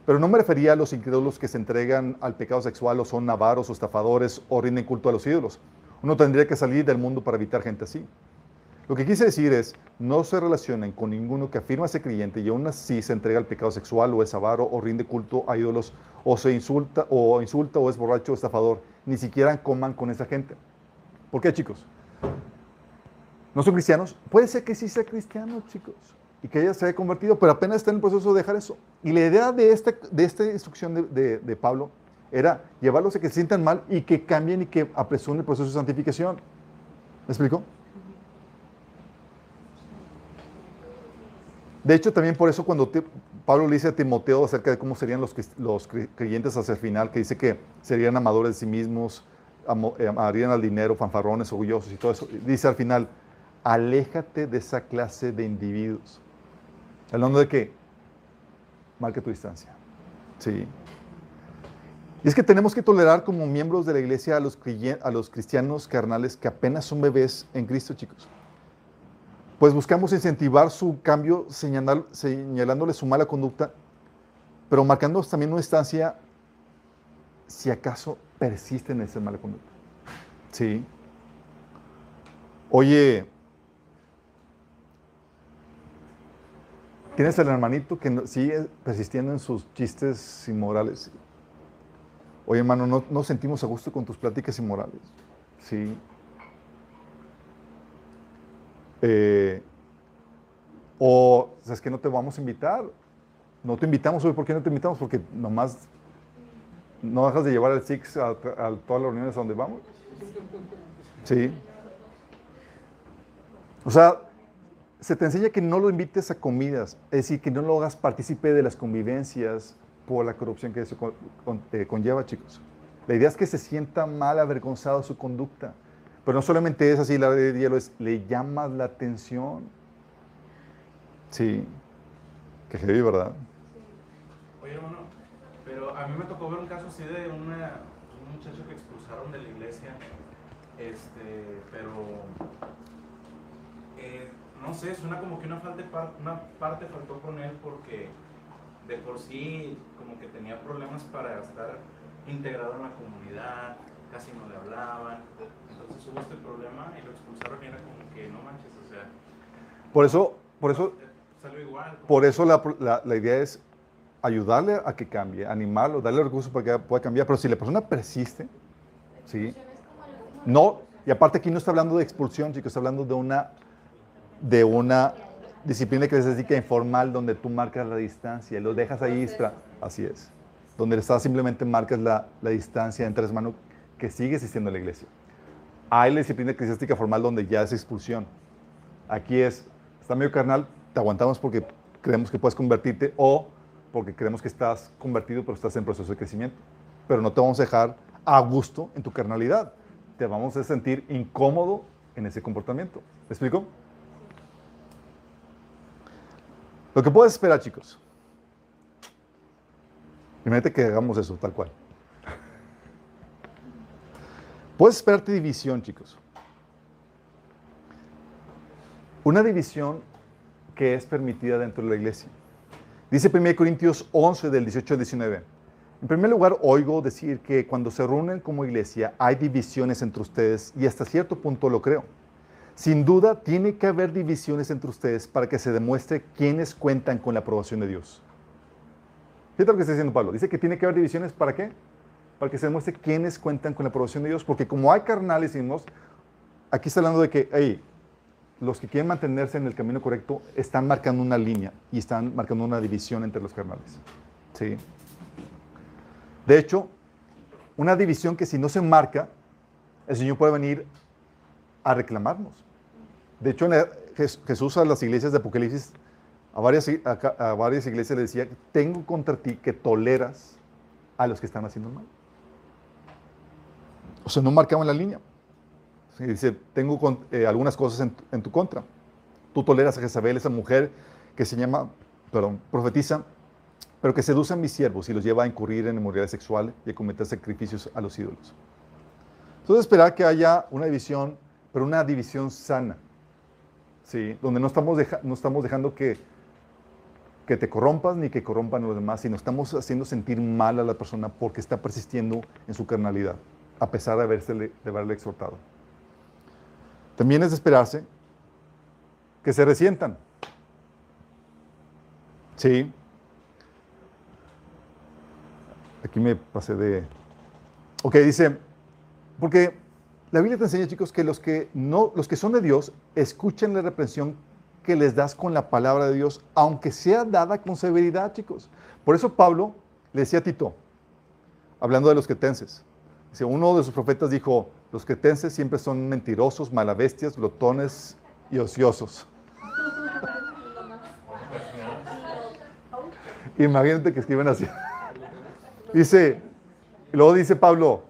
Pero 0.05 0.19
no 0.19 0.29
me 0.29 0.37
refería 0.37 0.75
a 0.75 0.77
los 0.77 0.93
incrédulos 0.93 1.39
que 1.39 1.49
se 1.49 1.57
entregan 1.57 2.19
al 2.21 2.35
pecado 2.35 2.61
sexual 2.61 3.01
o 3.01 3.07
son 3.07 3.31
avaros 3.31 3.71
o 3.71 3.73
estafadores 3.73 4.43
o 4.51 4.61
rinden 4.61 4.85
culto 4.85 5.09
a 5.09 5.13
los 5.13 5.27
ídolos. 5.27 5.59
Uno 6.03 6.19
tendría 6.19 6.47
que 6.47 6.55
salir 6.55 6.85
del 6.85 6.99
mundo 6.99 7.25
para 7.25 7.39
evitar 7.39 7.63
gente 7.63 7.85
así. 7.85 8.07
Lo 8.89 8.97
que 8.97 9.07
quise 9.07 9.25
decir 9.25 9.55
es, 9.55 9.75
no 9.99 10.23
se 10.25 10.39
relacionen 10.39 10.93
con 10.93 11.11
ninguno 11.11 11.51
que 11.51 11.57
afirma 11.57 11.89
ser 11.89 12.03
creyente 12.03 12.41
y 12.41 12.49
aún 12.51 12.67
así 12.67 13.01
se 13.01 13.15
entrega 13.15 13.39
al 13.39 13.47
pecado 13.47 13.71
sexual 13.71 14.13
o 14.13 14.23
es 14.23 14.35
avaro 14.35 14.69
o 14.71 14.83
rinde 14.83 15.07
culto 15.07 15.45
a 15.49 15.57
ídolos 15.57 15.95
o 16.25 16.37
se 16.37 16.53
insulta 16.53 17.07
o 17.09 17.41
insulta 17.41 17.79
o 17.79 17.89
es 17.89 17.97
borracho 17.97 18.33
o 18.33 18.35
estafador 18.35 18.83
ni 19.07 19.17
siquiera 19.17 19.63
coman 19.63 19.93
con 19.93 20.11
esa 20.11 20.25
gente. 20.25 20.55
¿Por 21.31 21.41
qué, 21.41 21.53
chicos? 21.53 21.87
¿No 23.55 23.63
son 23.63 23.75
cristianos? 23.75 24.17
Puede 24.31 24.47
ser 24.47 24.65
que 24.65 24.75
sí 24.75 24.89
sea 24.89 25.05
cristiano, 25.05 25.63
chicos, 25.69 25.95
y 26.43 26.49
que 26.49 26.61
ella 26.61 26.75
se 26.75 26.85
haya 26.85 26.95
convertido, 26.95 27.39
pero 27.39 27.53
apenas 27.53 27.79
está 27.79 27.91
en 27.91 27.97
el 27.97 28.01
proceso 28.01 28.33
de 28.33 28.41
dejar 28.41 28.57
eso. 28.57 28.77
Y 29.03 29.13
la 29.13 29.21
idea 29.21 29.53
de, 29.53 29.73
este, 29.73 29.99
de 30.11 30.25
esta 30.25 30.45
instrucción 30.45 31.09
de, 31.13 31.59
Pablo 31.61 31.91
era 32.31 32.63
llevarlos 32.81 33.17
a 33.17 33.21
que 33.21 33.29
se 33.29 33.35
sientan 33.35 33.65
mal 33.65 33.83
y 33.89 34.03
que 34.03 34.25
cambien 34.25 34.63
y 34.63 34.67
que 34.67 34.91
apresuren 34.95 35.41
el 35.41 35.45
proceso 35.45 35.69
de 35.69 35.75
santificación. 35.75 36.37
¿Me 37.27 37.33
explico? 37.33 37.63
De 41.83 41.95
hecho, 41.95 42.13
también 42.13 42.37
por 42.37 42.49
eso 42.49 42.65
cuando 42.65 42.91
Pablo 43.51 43.67
le 43.67 43.75
dice 43.75 43.89
a 43.89 43.93
Timoteo 43.97 44.45
acerca 44.45 44.71
de 44.71 44.79
cómo 44.79 44.95
serían 44.95 45.21
los, 45.21 45.35
los 45.59 45.89
creyentes 46.15 46.57
hacia 46.57 46.75
el 46.75 46.79
final, 46.79 47.11
que 47.11 47.19
dice 47.19 47.37
que 47.37 47.59
serían 47.83 48.17
amadores 48.17 48.55
de 48.55 48.61
sí 48.61 48.67
mismos, 48.67 49.25
eh, 49.99 50.07
amarían 50.07 50.53
al 50.53 50.63
dinero, 50.63 50.95
fanfarrones, 50.95 51.53
orgullosos 51.53 51.93
y 51.93 51.97
todo 51.97 52.13
eso. 52.13 52.29
Dice 52.47 52.69
al 52.69 52.77
final, 52.77 53.09
aléjate 53.65 54.47
de 54.47 54.57
esa 54.57 54.83
clase 54.83 55.33
de 55.33 55.45
individuos. 55.45 56.21
Hablando 57.11 57.41
de 57.41 57.49
que 57.49 57.73
marque 59.01 59.21
tu 59.21 59.31
distancia. 59.31 59.75
Sí. 60.39 60.65
Y 62.23 62.29
es 62.29 62.37
que 62.37 62.45
tenemos 62.45 62.73
que 62.73 62.85
tolerar 62.85 63.25
como 63.25 63.49
miembros 63.49 63.85
de 63.85 63.95
la 63.95 63.99
iglesia 63.99 64.37
a 64.37 64.41
los, 64.41 64.57
a 65.03 65.11
los 65.11 65.29
cristianos 65.29 65.89
carnales 65.89 66.37
que 66.37 66.47
apenas 66.47 66.85
son 66.85 67.01
bebés 67.01 67.49
en 67.53 67.67
Cristo, 67.67 67.95
chicos 67.95 68.29
pues 69.61 69.75
buscamos 69.75 70.11
incentivar 70.15 70.71
su 70.71 71.03
cambio 71.03 71.47
señalándole 71.51 72.95
su 72.95 73.05
mala 73.05 73.27
conducta, 73.27 73.75
pero 74.71 74.87
marcando 74.87 75.23
también 75.23 75.53
una 75.53 75.61
instancia 75.61 76.17
si 77.47 77.69
acaso 77.71 78.17
persiste 78.39 78.93
en 78.93 79.03
esa 79.03 79.21
mala 79.21 79.37
conducta. 79.37 79.71
Sí. 80.51 80.83
Oye, 82.71 83.29
tienes 87.15 87.39
el 87.39 87.49
hermanito 87.49 87.99
que 87.99 88.27
sigue 88.27 88.67
persistiendo 88.83 89.31
en 89.31 89.41
sus 89.41 89.71
chistes 89.75 90.49
inmorales. 90.49 91.11
Oye, 92.47 92.61
hermano, 92.61 92.87
no, 92.87 93.05
no 93.11 93.23
sentimos 93.25 93.63
a 93.63 93.67
gusto 93.67 93.93
con 93.93 94.07
tus 94.07 94.17
pláticas 94.17 94.59
inmorales. 94.59 95.03
Sí. 95.59 95.95
Eh, 99.03 99.63
o 100.99 101.51
es 101.69 101.81
que 101.81 101.91
no 101.91 101.99
te 101.99 102.09
vamos 102.09 102.37
a 102.37 102.41
invitar. 102.41 102.85
No 103.63 103.77
te 103.77 103.87
invitamos 103.87 104.25
hoy. 104.25 104.33
¿Por 104.33 104.45
qué 104.45 104.55
no 104.55 104.63
te 104.63 104.69
invitamos? 104.69 104.99
Porque 104.99 105.21
nomás 105.35 105.89
no 107.03 107.27
dejas 107.27 107.45
de 107.45 107.53
llevar 107.53 107.73
el 107.73 107.83
Six 107.83 108.17
a, 108.17 108.35
todas 108.35 109.03
las 109.03 109.03
reuniones 109.03 109.35
a 109.35 109.41
donde 109.41 109.55
vamos. 109.55 109.81
Sí. 111.25 111.53
O 113.85 113.91
sea, 113.91 114.21
se 115.01 115.17
te 115.17 115.25
enseña 115.25 115.49
que 115.49 115.63
no 115.63 115.79
lo 115.79 115.89
invites 115.89 116.31
a 116.31 116.35
comidas, 116.35 116.99
es 117.11 117.19
decir, 117.23 117.41
que 117.41 117.51
no 117.51 117.63
lo 117.63 117.79
hagas 117.79 117.97
partícipe 117.97 118.53
de 118.53 118.63
las 118.63 118.77
convivencias 118.77 119.77
por 120.07 120.27
la 120.27 120.35
corrupción 120.35 120.73
que 120.73 120.83
eso 120.83 120.97
conlleva, 121.89 122.27
chicos. 122.27 122.61
La 123.07 123.15
idea 123.15 123.29
es 123.29 123.37
que 123.37 123.47
se 123.47 123.59
sienta 123.59 124.05
mal, 124.07 124.39
avergonzado 124.39 125.03
su 125.03 125.17
conducta. 125.17 125.75
Pero 126.25 126.37
no 126.37 126.43
solamente 126.43 126.93
es 126.93 126.99
así, 126.99 127.19
la 127.19 127.31
de 127.31 127.59
hielo 127.59 127.77
es, 127.77 127.93
le 127.99 128.27
llamas 128.27 128.71
la 128.71 128.85
atención. 128.85 129.69
Sí, 131.31 131.67
que 132.69 132.79
heavy, 132.79 133.01
¿verdad? 133.01 133.33
Oye, 134.63 134.75
hermano, 134.75 134.99
pero 135.65 135.97
a 135.97 136.07
mí 136.07 136.17
me 136.19 136.25
tocó 136.25 136.51
ver 136.51 136.61
un 136.61 136.67
caso 136.67 136.89
así 136.89 137.05
de 137.05 137.29
una, 137.29 137.81
un 138.21 138.37
muchacho 138.37 138.67
que 138.67 138.75
expulsaron 138.75 139.33
de 139.33 139.39
la 139.39 139.49
iglesia, 139.49 139.95
este, 140.79 141.63
pero 141.71 141.91
eh, 143.99 144.31
no 144.63 144.75
sé, 144.75 144.95
suena 144.95 145.21
como 145.21 145.39
que 145.39 145.47
una, 145.47 145.61
falta 145.61 146.13
una 146.21 146.41
parte 146.59 146.87
faltó 146.87 147.21
con 147.21 147.39
él 147.39 147.53
porque 147.63 148.09
de 148.87 148.99
por 148.99 149.19
sí 149.19 149.79
como 149.99 150.19
que 150.19 150.27
tenía 150.27 150.61
problemas 150.61 151.03
para 151.05 151.41
estar 151.41 151.79
integrado 152.27 152.77
en 152.77 152.83
la 152.83 152.91
comunidad, 152.91 153.77
casi 154.11 154.33
no 154.33 154.49
le 154.49 154.57
hablaban, 154.57 155.19
entonces 155.83 156.09
hubo 156.13 156.21
este 156.21 156.37
problema 156.37 156.93
y 157.01 157.05
lo 157.05 157.11
expulsaron 157.11 157.59
y 157.63 157.67
era 157.67 157.79
como 157.79 158.15
que 158.15 158.29
no 158.29 158.43
manches, 158.43 158.73
o 158.85 158.89
sea... 158.89 159.07
Por 159.93 160.05
eso, 160.05 160.37
por 160.61 160.71
eso, 160.71 160.93
salió 161.43 161.61
igual. 161.61 161.99
Por 162.07 162.25
eso 162.25 162.45
la, 162.45 162.63
la, 162.79 163.03
la 163.05 163.17
idea 163.17 163.39
es 163.39 163.61
ayudarle 164.23 164.81
a 164.85 164.95
que 164.95 165.07
cambie, 165.07 165.47
animarlo, 165.47 166.01
darle 166.01 166.23
recursos 166.23 166.53
para 166.53 166.65
que 166.65 166.79
pueda 166.79 167.03
cambiar. 167.03 167.27
Pero 167.27 167.37
si 167.37 167.49
la 167.49 167.57
persona 167.57 167.81
persiste, 167.81 168.47
¿sí? 169.27 169.55
No, 170.45 170.83
y 171.07 171.11
aparte 171.11 171.39
aquí 171.39 171.51
no 171.51 171.59
está 171.59 171.71
hablando 171.71 171.97
de 171.97 172.03
expulsión, 172.03 172.53
chicos, 172.53 172.69
está 172.69 172.81
hablando 172.81 173.05
de 173.05 173.15
una, 173.15 173.51
de 174.41 174.65
una 174.65 175.15
disciplina 175.65 176.09
que 176.09 176.21
se 176.23 176.35
dedica 176.35 176.57
informal 176.57 177.13
donde 177.13 177.35
tú 177.35 177.49
marcas 177.51 177.87
la 177.87 177.97
distancia, 177.97 178.61
lo 178.61 178.75
dejas 178.75 179.03
ahí, 179.03 179.29
así 179.81 180.05
es, 180.05 180.31
donde 180.77 180.97
estás 180.97 181.23
simplemente 181.23 181.65
marcas 181.65 181.99
la, 181.99 182.27
la 182.43 182.51
distancia 182.51 183.07
entre 183.07 183.25
hermanos 183.25 183.55
que 183.99 184.11
sigue 184.11 184.37
existiendo 184.37 184.71
en 184.71 184.75
la 184.75 184.81
iglesia. 184.81 185.09
Hay 185.93 186.13
la 186.13 186.19
disciplina 186.19 186.53
eclesiástica 186.53 186.95
formal 186.95 187.21
donde 187.21 187.45
ya 187.47 187.63
es 187.63 187.73
expulsión. 187.73 188.25
Aquí 189.09 189.41
es, 189.41 189.67
está 190.01 190.15
medio 190.15 190.31
carnal, 190.31 190.69
te 190.95 191.01
aguantamos 191.01 191.41
porque 191.41 191.67
creemos 192.01 192.31
que 192.31 192.39
puedes 192.39 192.55
convertirte 192.55 193.13
o 193.17 193.49
porque 193.93 194.15
creemos 194.15 194.41
que 194.41 194.47
estás 194.47 194.93
convertido, 195.01 195.43
pero 195.43 195.55
estás 195.55 195.75
en 195.75 195.85
proceso 195.85 196.09
de 196.13 196.17
crecimiento. 196.17 196.57
Pero 197.09 197.21
no 197.21 197.33
te 197.33 197.41
vamos 197.41 197.59
a 197.59 197.65
dejar 197.65 197.97
a 198.25 198.39
gusto 198.41 198.91
en 198.95 199.03
tu 199.03 199.11
carnalidad. 199.11 199.73
Te 200.17 200.27
vamos 200.27 200.57
a 200.57 200.63
sentir 200.63 201.05
incómodo 201.09 201.83
en 202.15 202.27
ese 202.27 202.41
comportamiento. 202.41 203.01
¿Me 203.29 203.35
explico? 203.35 203.65
Lo 206.95 207.03
que 207.03 207.11
puedes 207.11 207.33
esperar, 207.33 207.59
chicos. 207.59 207.99
Imagínate 210.45 210.73
que 210.73 210.85
hagamos 210.85 211.19
eso, 211.19 211.35
tal 211.35 211.53
cual. 211.53 211.73
Puedes 214.81 214.97
esperarte 214.97 215.31
división, 215.31 215.83
chicos. 215.83 216.17
Una 219.25 219.43
división 219.43 220.01
que 220.75 220.95
es 220.95 221.05
permitida 221.05 221.59
dentro 221.59 221.85
de 221.85 221.91
la 221.91 221.97
iglesia. 221.97 222.31
Dice 223.11 223.31
1 223.31 223.57
Corintios 223.57 224.09
11 224.11 224.49
del 224.49 224.65
18 224.65 224.95
al 224.95 224.99
19. 225.01 225.43
En 226.01 226.09
primer 226.09 226.31
lugar, 226.31 226.57
oigo 226.63 227.03
decir 227.03 227.41
que 227.41 227.67
cuando 227.67 227.91
se 227.91 228.07
reúnen 228.07 228.41
como 228.41 228.65
iglesia 228.65 229.13
hay 229.19 229.35
divisiones 229.35 230.01
entre 230.01 230.23
ustedes 230.23 230.73
y 230.75 230.87
hasta 230.87 231.05
cierto 231.05 231.37
punto 231.37 231.69
lo 231.69 231.83
creo. 231.83 232.05
Sin 232.75 233.05
duda, 233.05 233.39
tiene 233.39 233.77
que 233.77 233.87
haber 233.87 234.15
divisiones 234.15 234.71
entre 234.71 234.89
ustedes 234.89 235.29
para 235.29 235.47
que 235.47 235.59
se 235.59 235.73
demuestre 235.73 236.25
quiénes 236.39 236.75
cuentan 236.75 237.19
con 237.19 237.35
la 237.35 237.41
aprobación 237.41 237.81
de 237.81 237.89
Dios. 237.89 238.23
Fíjate 239.59 239.73
lo 239.73 239.77
que 239.77 239.83
está 239.83 239.93
diciendo 239.93 240.15
Pablo. 240.15 240.33
Dice 240.33 240.49
que 240.49 240.57
tiene 240.57 240.79
que 240.79 240.87
haber 240.87 240.97
divisiones 240.97 241.35
para 241.35 241.55
qué? 241.55 241.71
Para 242.41 242.51
que 242.51 242.59
se 242.59 242.67
demuestre 242.67 242.95
quiénes 242.95 243.39
cuentan 243.39 243.75
con 243.75 243.85
la 243.85 243.91
aprobación 243.91 244.25
de 244.25 244.31
Dios. 244.31 244.43
Porque 244.43 244.67
como 244.67 244.93
hay 244.93 245.03
carnales 245.03 245.55
y 245.55 245.61
aquí 246.71 246.89
está 246.89 246.99
hablando 246.99 247.21
de 247.21 247.31
que, 247.31 247.49
hey, 247.53 247.81
los 248.61 248.81
que 248.81 248.89
quieren 248.89 249.09
mantenerse 249.09 249.59
en 249.59 249.67
el 249.67 249.75
camino 249.75 250.03
correcto 250.03 250.43
están 250.57 250.87
marcando 250.87 251.23
una 251.23 251.39
línea 251.39 251.73
y 251.93 251.99
están 251.99 252.35
marcando 252.35 252.65
una 252.65 252.81
división 252.81 253.25
entre 253.25 253.41
los 253.41 253.53
carnales. 253.53 254.01
¿Sí? 254.55 254.77
De 256.47 256.59
hecho, 256.59 256.89
una 257.77 257.95
división 257.95 258.37
que 258.37 258.47
si 258.47 258.59
no 258.59 258.69
se 258.69 258.81
marca, 258.81 259.29
el 260.09 260.17
Señor 260.17 260.37
puede 260.37 260.53
venir 260.53 260.87
a 261.85 261.95
reclamarnos. 261.95 262.53
De 263.39 263.51
hecho, 263.51 263.69
Jesús 264.47 264.77
a 264.77 264.85
las 264.85 265.03
iglesias 265.03 265.33
de 265.33 265.39
Apocalipsis, 265.39 265.93
a 266.53 266.61
varias, 266.61 266.91
a, 267.05 267.55
varias 267.55 267.87
iglesias 267.87 268.17
le 268.17 268.23
decía, 268.23 268.49
tengo 268.73 269.07
contra 269.07 269.37
ti 269.37 269.57
que 269.57 269.73
toleras 269.73 270.57
a 271.17 271.27
los 271.27 271.41
que 271.41 271.47
están 271.47 271.65
haciendo 271.65 271.91
mal. 271.91 272.05
O 274.31 274.33
sea, 274.33 274.43
no 274.43 274.53
marcaban 274.53 274.87
la 274.87 274.95
línea 274.95 275.19
dice, 276.27 276.53
tengo 276.73 277.19
eh, 277.31 277.47
algunas 277.47 277.77
cosas 277.77 278.11
en, 278.33 278.43
tu 278.43 278.51
contra. 278.51 278.85
Tú 279.53 279.63
toleras 279.63 279.97
a 279.99 280.01
Jezabel, 280.01 280.37
esa 280.37 280.49
mujer 280.49 280.91
que 281.35 281.45
se 281.45 281.57
llama, 281.57 281.91
perdón, 282.31 282.61
profetiza, 282.71 283.25
pero 284.01 284.15
que 284.15 284.23
seduce 284.23 284.53
a 284.53 284.57
mis 284.57 284.73
siervos 284.73 285.09
y 285.09 285.15
los 285.15 285.25
lleva 285.25 285.45
a 285.45 285.47
incurrir 285.47 285.87
en 285.87 285.97
inmoralidad 285.97 286.29
sexual 286.29 286.75
y 286.87 286.91
a 286.91 286.95
cometer 286.95 287.27
sacrificios 287.27 287.91
a 287.95 288.01
los 288.01 288.19
ídolos. 288.19 288.55
Entonces 289.63 289.85
esperar 289.85 290.15
que 290.15 290.25
haya 290.25 290.67
una 290.71 290.87
división, 290.87 291.37
pero 291.73 291.85
una 291.85 292.03
división 292.05 292.51
sana, 292.51 292.97
¿sí? 294.05 294.37
donde 294.41 294.61
no 294.61 294.67
estamos, 294.67 294.99
no 295.23 295.35
estamos 295.35 295.63
dejando 295.63 295.95
que, 295.95 296.19
que 297.47 297.57
te 297.57 297.69
corrompas 297.69 298.17
ni 298.17 298.31
que 298.31 298.43
corrompan 298.43 298.85
a 298.85 298.87
los 298.87 298.97
demás, 298.97 299.21
sino 299.21 299.37
estamos 299.37 299.75
haciendo 299.75 300.05
sentir 300.05 300.41
mal 300.41 300.79
a 300.81 300.85
la 300.85 300.95
persona 300.95 301.29
porque 301.29 301.61
está 301.61 301.81
persistiendo 301.83 302.41
en 302.67 302.75
su 302.75 302.87
carnalidad, 302.87 303.37
a 303.81 303.91
pesar 303.91 304.19
de, 304.19 304.25
haberse, 304.25 304.55
de 304.55 304.73
haberle 304.85 305.15
exhortado. 305.15 305.59
También 307.17 307.43
es 307.43 307.51
de 307.51 307.57
esperarse 307.57 308.05
que 309.43 309.53
se 309.53 309.65
resientan. 309.65 310.17
Sí. 312.57 312.93
Aquí 316.05 316.21
me 316.21 316.37
pasé 316.37 316.75
de... 316.75 317.05
Ok, 318.03 318.17
dice, 318.17 318.59
porque 319.39 319.77
la 320.31 320.41
Biblia 320.41 320.59
te 320.59 320.65
enseña, 320.65 320.87
chicos, 320.87 321.13
que 321.13 321.25
los 321.25 321.41
que, 321.41 321.69
no, 321.75 322.13
los 322.15 322.29
que 322.29 322.37
son 322.37 322.53
de 322.53 322.61
Dios 322.61 322.93
escuchen 323.15 323.75
la 323.75 323.83
reprensión 323.83 324.37
que 324.83 324.97
les 324.97 325.15
das 325.15 325.35
con 325.35 325.53
la 325.53 325.71
palabra 325.71 326.07
de 326.07 326.15
Dios, 326.15 326.43
aunque 326.55 326.93
sea 326.93 327.25
dada 327.25 327.61
con 327.61 327.77
severidad, 327.77 328.33
chicos. 328.33 328.71
Por 329.05 329.15
eso 329.15 329.35
Pablo 329.35 329.75
le 330.13 330.21
decía 330.21 330.39
a 330.39 330.43
Tito, 330.43 330.75
hablando 331.81 332.09
de 332.09 332.15
los 332.15 332.27
cretenses, 332.27 332.85
uno 333.41 333.77
de 333.77 333.85
sus 333.85 333.95
profetas 333.95 334.31
dijo, 334.31 334.71
los 334.93 335.05
cretenses 335.05 335.53
siempre 335.53 335.79
son 335.79 336.09
mentirosos, 336.09 336.73
malabestias, 336.73 337.37
glotones 337.37 338.17
y 338.51 338.59
ociosos. 338.59 339.27
Imagínate 343.59 344.13
que 344.13 344.21
escriben 344.21 344.49
así. 344.49 344.67
Dice, 345.93 346.41
luego 347.11 347.35
dice 347.35 347.57
Pablo, 347.57 348.05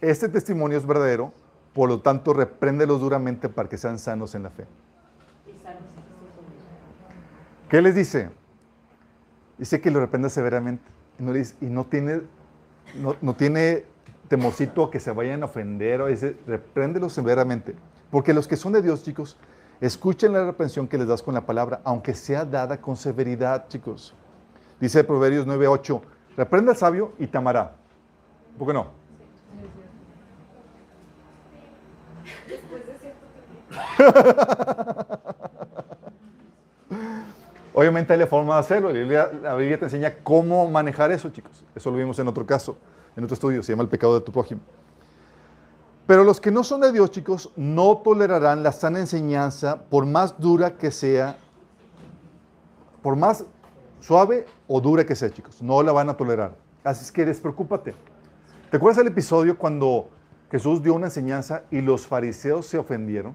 este 0.00 0.28
testimonio 0.28 0.78
es 0.78 0.86
verdadero, 0.86 1.32
por 1.72 1.88
lo 1.88 2.00
tanto 2.00 2.32
repréndelos 2.32 3.00
duramente 3.00 3.48
para 3.48 3.68
que 3.68 3.76
sean 3.76 3.98
sanos 3.98 4.36
en 4.36 4.44
la 4.44 4.50
fe. 4.50 4.66
¿Qué 7.68 7.82
les 7.82 7.96
dice? 7.96 8.30
Dice 9.58 9.80
que 9.80 9.90
lo 9.90 9.98
reprenda 9.98 10.28
severamente 10.28 10.84
y 11.18 11.66
no, 11.66 11.86
tiene, 11.86 12.20
no 13.20 13.34
tiene 13.34 13.84
temorcito 14.28 14.90
que 14.90 15.00
se 15.00 15.10
vayan 15.12 15.42
a 15.42 15.46
ofender 15.46 16.00
o 16.00 16.06
dice, 16.06 16.36
repréndelos 16.46 17.12
severamente. 17.12 17.74
Porque 18.10 18.32
los 18.34 18.46
que 18.48 18.56
son 18.56 18.72
de 18.72 18.82
Dios, 18.82 19.02
chicos, 19.02 19.36
escuchen 19.80 20.32
la 20.32 20.44
reprensión 20.44 20.86
que 20.88 20.98
les 20.98 21.08
das 21.08 21.22
con 21.22 21.34
la 21.34 21.44
palabra, 21.44 21.80
aunque 21.84 22.14
sea 22.14 22.44
dada 22.44 22.80
con 22.80 22.96
severidad, 22.96 23.68
chicos. 23.68 24.14
Dice 24.80 25.04
Proverbios 25.04 25.46
9:8, 25.46 26.00
reprende 26.36 26.70
al 26.70 26.76
sabio 26.76 27.12
y 27.18 27.26
te 27.26 27.38
amará. 27.38 27.72
¿Por 28.58 28.68
qué 28.68 28.74
no? 28.74 28.86
Obviamente 37.76 38.12
hay 38.12 38.18
la 38.20 38.28
forma 38.28 38.54
de 38.54 38.60
hacerlo. 38.60 38.92
La 38.92 39.56
Biblia 39.56 39.78
te 39.78 39.86
enseña 39.86 40.14
cómo 40.22 40.70
manejar 40.70 41.10
eso, 41.10 41.30
chicos. 41.30 41.64
Eso 41.74 41.90
lo 41.90 41.96
vimos 41.96 42.16
en 42.20 42.28
otro 42.28 42.46
caso 42.46 42.76
en 43.16 43.24
otro 43.24 43.34
estudio, 43.34 43.62
se 43.62 43.72
llama 43.72 43.82
el 43.82 43.88
pecado 43.88 44.14
de 44.14 44.20
tu 44.20 44.32
prójimo. 44.32 44.60
Pero 46.06 46.24
los 46.24 46.40
que 46.40 46.50
no 46.50 46.64
son 46.64 46.80
de 46.82 46.92
Dios, 46.92 47.10
chicos, 47.10 47.50
no 47.56 47.98
tolerarán 47.98 48.62
la 48.62 48.72
sana 48.72 49.00
enseñanza 49.00 49.84
por 49.84 50.04
más 50.04 50.38
dura 50.38 50.76
que 50.76 50.90
sea, 50.90 51.38
por 53.02 53.16
más 53.16 53.44
suave 54.00 54.46
o 54.66 54.80
dura 54.80 55.06
que 55.06 55.14
sea, 55.14 55.30
chicos. 55.30 55.62
No 55.62 55.82
la 55.82 55.92
van 55.92 56.10
a 56.10 56.16
tolerar. 56.16 56.56
Así 56.82 57.04
es 57.04 57.12
que 57.12 57.24
despreocúpate. 57.24 57.94
¿Te 58.70 58.76
acuerdas 58.76 58.98
del 58.98 59.06
episodio 59.06 59.56
cuando 59.56 60.10
Jesús 60.50 60.82
dio 60.82 60.94
una 60.94 61.06
enseñanza 61.06 61.62
y 61.70 61.80
los 61.80 62.06
fariseos 62.06 62.66
se 62.66 62.76
ofendieron? 62.76 63.34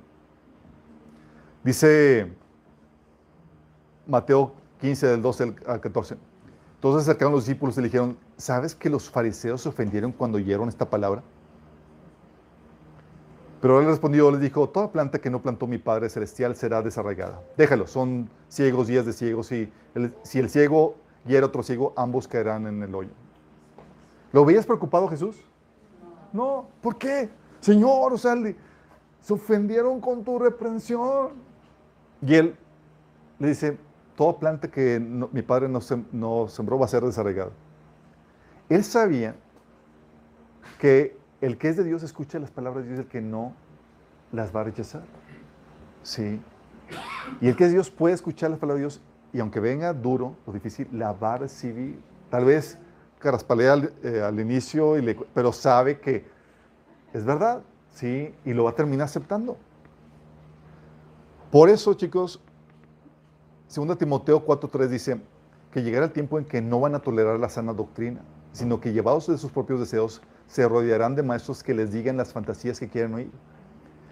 Dice 1.64 2.31
Mateo 4.06 4.53
15, 4.81 5.07
del 5.07 5.22
12 5.22 5.56
al 5.65 5.81
14. 5.81 6.18
Entonces 6.76 7.01
acercaron 7.03 7.34
los 7.34 7.45
discípulos 7.45 7.77
y 7.77 7.81
le 7.81 7.88
dijeron, 7.88 8.18
¿sabes 8.39 8.73
que 8.73 8.89
los 8.89 9.09
fariseos 9.09 9.61
se 9.61 9.69
ofendieron 9.69 10.11
cuando 10.11 10.37
oyeron 10.37 10.69
esta 10.69 10.89
palabra? 10.89 11.21
Pero 13.61 13.81
él 13.81 13.87
respondió, 13.87 14.31
les 14.31 14.39
dijo, 14.39 14.69
toda 14.69 14.91
planta 14.91 15.19
que 15.19 15.29
no 15.29 15.41
plantó 15.41 15.67
mi 15.67 15.77
Padre 15.77 16.09
Celestial 16.09 16.55
será 16.55 16.81
desarraigada. 16.81 17.41
Déjalo, 17.57 17.85
son 17.85 18.29
ciegos, 18.47 18.87
días 18.87 19.05
de 19.05 19.11
ciegos, 19.11 19.51
y 19.51 19.69
si 20.23 20.39
el 20.39 20.49
ciego 20.49 20.95
hiera 21.25 21.47
otro 21.47 21.61
ciego, 21.61 21.93
ambos 21.97 22.27
caerán 22.27 22.67
en 22.67 22.81
el 22.81 22.95
hoyo. 22.95 23.09
¿Lo 24.31 24.45
veías 24.45 24.65
preocupado 24.65 25.09
Jesús? 25.09 25.35
No, 26.31 26.67
¿por 26.81 26.97
qué? 26.97 27.29
Señor, 27.59 28.13
o 28.13 28.17
sea, 28.17 28.35
se 29.19 29.33
ofendieron 29.33 29.99
con 29.99 30.23
tu 30.23 30.39
reprensión. 30.39 31.31
Y 32.21 32.35
él 32.35 32.55
le 33.39 33.49
dice, 33.49 33.77
toda 34.15 34.39
planta 34.39 34.71
que 34.71 34.99
mi 34.99 35.41
padre 35.41 35.67
no, 35.67 35.79
no 36.13 36.47
sembró 36.47 36.79
va 36.79 36.85
a 36.85 36.89
ser 36.89 37.03
desarraigada. 37.03 37.51
Él 38.69 38.83
sabía 38.83 39.35
que 40.79 41.17
el 41.41 41.57
que 41.57 41.69
es 41.69 41.77
de 41.77 41.83
Dios 41.83 42.03
escucha 42.03 42.39
las 42.39 42.51
palabras 42.51 42.83
de 42.83 42.91
Dios, 42.91 43.05
el 43.05 43.07
que 43.07 43.21
no 43.21 43.53
las 44.31 44.55
va 44.55 44.61
a 44.61 44.63
rechazar. 44.65 45.03
Sí. 46.03 46.39
Y 47.41 47.47
el 47.47 47.55
que 47.55 47.65
es 47.65 47.69
de 47.71 47.75
Dios 47.75 47.89
puede 47.89 48.15
escuchar 48.15 48.51
las 48.51 48.59
palabras 48.59 48.79
de 48.79 48.83
Dios 48.83 49.01
y 49.33 49.39
aunque 49.39 49.59
venga 49.59 49.93
duro 49.93 50.35
o 50.45 50.51
difícil, 50.51 50.87
la 50.91 51.13
va 51.13 51.35
a 51.35 51.37
recibir. 51.39 51.99
Tal 52.29 52.45
vez 52.45 52.77
caraspalea 53.19 53.73
al, 53.73 53.93
eh, 54.03 54.21
al 54.21 54.39
inicio, 54.39 54.97
y 54.97 55.17
pero 55.33 55.51
sabe 55.51 55.99
que 55.99 56.25
es 57.13 57.25
verdad, 57.25 57.61
¿sí? 57.91 58.33
Y 58.45 58.53
lo 58.53 58.63
va 58.63 58.71
a 58.71 58.75
terminar 58.75 59.05
aceptando. 59.05 59.57
Por 61.51 61.69
eso, 61.69 61.93
chicos, 61.95 62.41
2 63.73 63.97
Timoteo 63.97 64.45
4.3 64.45 64.87
dice 64.87 65.21
que 65.71 65.83
llegará 65.83 66.05
el 66.05 66.11
tiempo 66.11 66.39
en 66.39 66.45
que 66.45 66.61
no 66.61 66.79
van 66.79 66.95
a 66.95 66.99
tolerar 66.99 67.39
la 67.39 67.49
sana 67.49 67.73
doctrina, 67.73 68.21
sino 68.51 68.80
que 68.80 68.93
llevados 68.93 69.27
de 69.27 69.38
sus 69.38 69.51
propios 69.51 69.80
deseos, 69.80 70.21
se 70.47 70.67
rodearán 70.67 71.15
de 71.15 71.23
maestros 71.23 71.63
que 71.63 71.73
les 71.73 71.91
digan 71.91 72.17
las 72.17 72.34
fantasías 72.34 72.80
que 72.80 72.89
quieren 72.89 73.13
oír. 73.13 73.31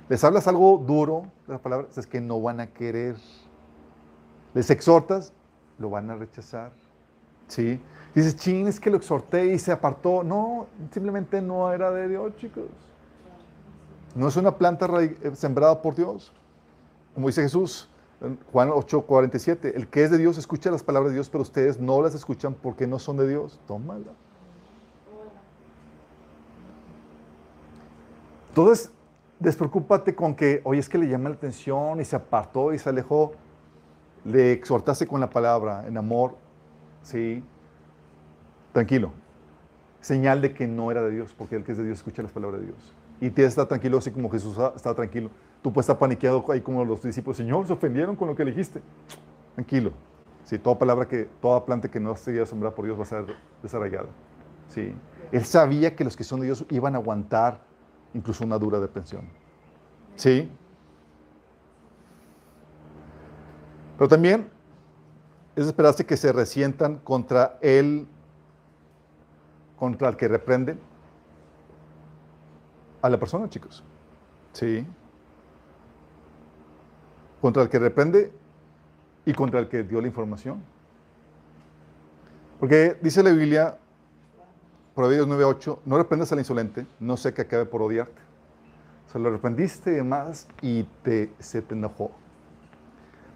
Les 0.10 0.24
hablas 0.24 0.48
algo 0.48 0.78
duro 0.86 1.24
las 1.48 1.60
palabras, 1.60 1.98
es 1.98 2.08
que 2.08 2.22
no 2.22 2.42
van 2.42 2.60
a 2.60 2.68
querer. 2.68 3.16
Les 4.54 4.70
exhortas, 4.70 5.34
lo 5.78 5.90
van 5.90 6.10
a 6.10 6.16
rechazar. 6.16 6.72
¿Sí? 7.48 7.82
Dices, 8.14 8.36
ching, 8.36 8.68
es 8.68 8.80
que 8.80 8.90
lo 8.90 8.98
exhorté 8.98 9.54
y 9.54 9.60
se 9.60 9.72
apartó. 9.72 10.24
No, 10.24 10.68
simplemente 10.92 11.42
no 11.42 11.72
era 11.72 11.92
de 11.92 12.08
Dios, 12.08 12.36
chicos. 12.38 12.66
No 14.16 14.28
es 14.28 14.36
una 14.36 14.58
planta 14.58 14.88
eh, 15.02 15.32
sembrada 15.36 15.82
por 15.82 15.96
Dios. 15.96 16.34
Como 17.14 17.28
dice 17.28 17.44
Jesús, 17.44 17.90
Juan 18.52 18.70
8:47, 18.70 19.74
el 19.76 19.88
que 19.88 20.04
es 20.04 20.12
de 20.12 20.18
Dios 20.18 20.38
escucha 20.38 20.72
las 20.72 20.84
palabras 20.84 21.12
de 21.12 21.16
Dios, 21.16 21.30
pero 21.30 21.42
ustedes 21.42 21.80
no 21.80 22.02
las 22.02 22.16
escuchan 22.16 22.56
porque 22.56 22.88
no 22.88 23.00
son 23.00 23.18
de 23.18 23.28
Dios. 23.28 23.60
Tómala. 23.68 24.12
Entonces, 28.58 28.92
despreocúpate 29.40 30.16
con 30.16 30.34
que, 30.34 30.62
oye, 30.64 30.80
es 30.80 30.90
que 30.90 30.98
le 30.98 31.08
llama 31.08 31.30
la 31.30 31.36
atención 31.36 32.02
y 32.02 32.06
se 32.06 32.16
apartó 32.16 32.74
y 32.74 32.80
se 32.80 32.90
alejó. 32.90 33.34
Le 34.26 34.52
exhortaste 34.52 35.06
con 35.06 35.22
la 35.22 35.30
palabra, 35.30 35.86
en 35.88 35.96
amor, 35.96 36.36
¿sí? 37.04 37.44
Tranquilo. 38.74 39.12
Señal 40.02 40.42
de 40.42 40.56
que 40.56 40.66
no 40.66 40.90
era 40.90 41.04
de 41.04 41.12
Dios, 41.12 41.36
porque 41.38 41.56
el 41.56 41.64
que 41.64 41.74
es 41.74 41.78
de 41.78 41.84
Dios 41.84 42.00
escucha 42.00 42.24
las 42.24 42.32
palabras 42.32 42.62
de 42.62 42.66
Dios. 42.66 42.96
Y 43.22 43.30
te 43.30 43.46
está 43.46 43.68
tranquilo, 43.68 44.00
así 44.00 44.10
como 44.10 44.28
Jesús 44.28 44.58
estaba 44.76 44.96
tranquilo. 44.96 45.30
Tú 45.62 45.72
puedes 45.72 45.84
estar 45.84 46.00
paniqueado 46.00 46.44
ahí 46.52 46.62
como 46.62 46.84
los 46.84 47.04
discípulos. 47.04 47.38
Señor, 47.38 47.68
se 47.68 47.74
ofendieron 47.74 48.16
con 48.16 48.28
lo 48.28 48.36
que 48.36 48.44
dijiste. 48.44 48.82
Tranquilo. 49.54 49.92
Sí, 50.46 50.58
toda 50.58 50.80
palabra 50.80 51.08
que, 51.08 51.30
toda 51.40 51.64
planta 51.64 51.92
que 51.92 52.00
no 52.00 52.14
esté 52.14 52.44
sembrada 52.48 52.74
por 52.74 52.86
Dios 52.86 52.98
va 52.98 53.04
a 53.04 53.06
ser 53.06 53.26
desarraigada. 53.62 54.08
Sí. 54.70 54.96
Él 55.32 55.46
sabía 55.46 55.96
que 55.96 56.04
los 56.04 56.18
que 56.18 56.24
son 56.24 56.40
de 56.40 56.48
Dios 56.48 56.66
iban 56.72 56.96
a 56.96 56.98
aguantar 56.98 57.67
incluso 58.18 58.44
una 58.44 58.58
dura 58.58 58.80
depresión. 58.80 59.30
¿Sí? 60.16 60.50
Pero 63.98 64.08
también 64.08 64.50
es 65.56 65.68
esperarse 65.68 66.06
que 66.06 66.18
se 66.18 66.32
resientan 66.32 66.98
contra 66.98 67.58
él, 67.62 68.08
contra 69.78 70.10
el 70.10 70.18
que 70.18 70.28
reprende 70.28 70.78
a 73.02 73.10
la 73.10 73.20
persona, 73.20 73.50
chicos. 73.50 73.84
¿Sí? 74.54 74.86
Contra 77.40 77.62
el 77.62 77.70
que 77.70 77.80
reprende 77.80 78.32
y 79.26 79.34
contra 79.34 79.60
el 79.60 79.68
que 79.68 79.84
dio 79.84 80.02
la 80.02 80.08
información. 80.08 80.64
Porque 82.60 82.98
dice 83.02 83.22
la 83.22 83.32
Biblia, 83.32 83.78
Proverbios 84.98 85.28
9.8, 85.28 85.78
no 85.86 85.96
reprendas 86.00 86.32
al 86.32 86.40
insolente, 86.40 86.88
no 87.00 87.18
sé 87.18 87.32
que 87.32 87.44
acabe 87.44 87.68
por 87.68 87.84
odiarte. 87.84 88.20
Se 89.14 89.20
lo 89.20 89.30
reprendiste 89.30 89.92
y 89.92 89.94
demás 89.94 90.48
y 90.60 90.86
te, 91.04 91.32
se 91.38 91.62
te 91.62 91.76
enojó. 91.76 92.10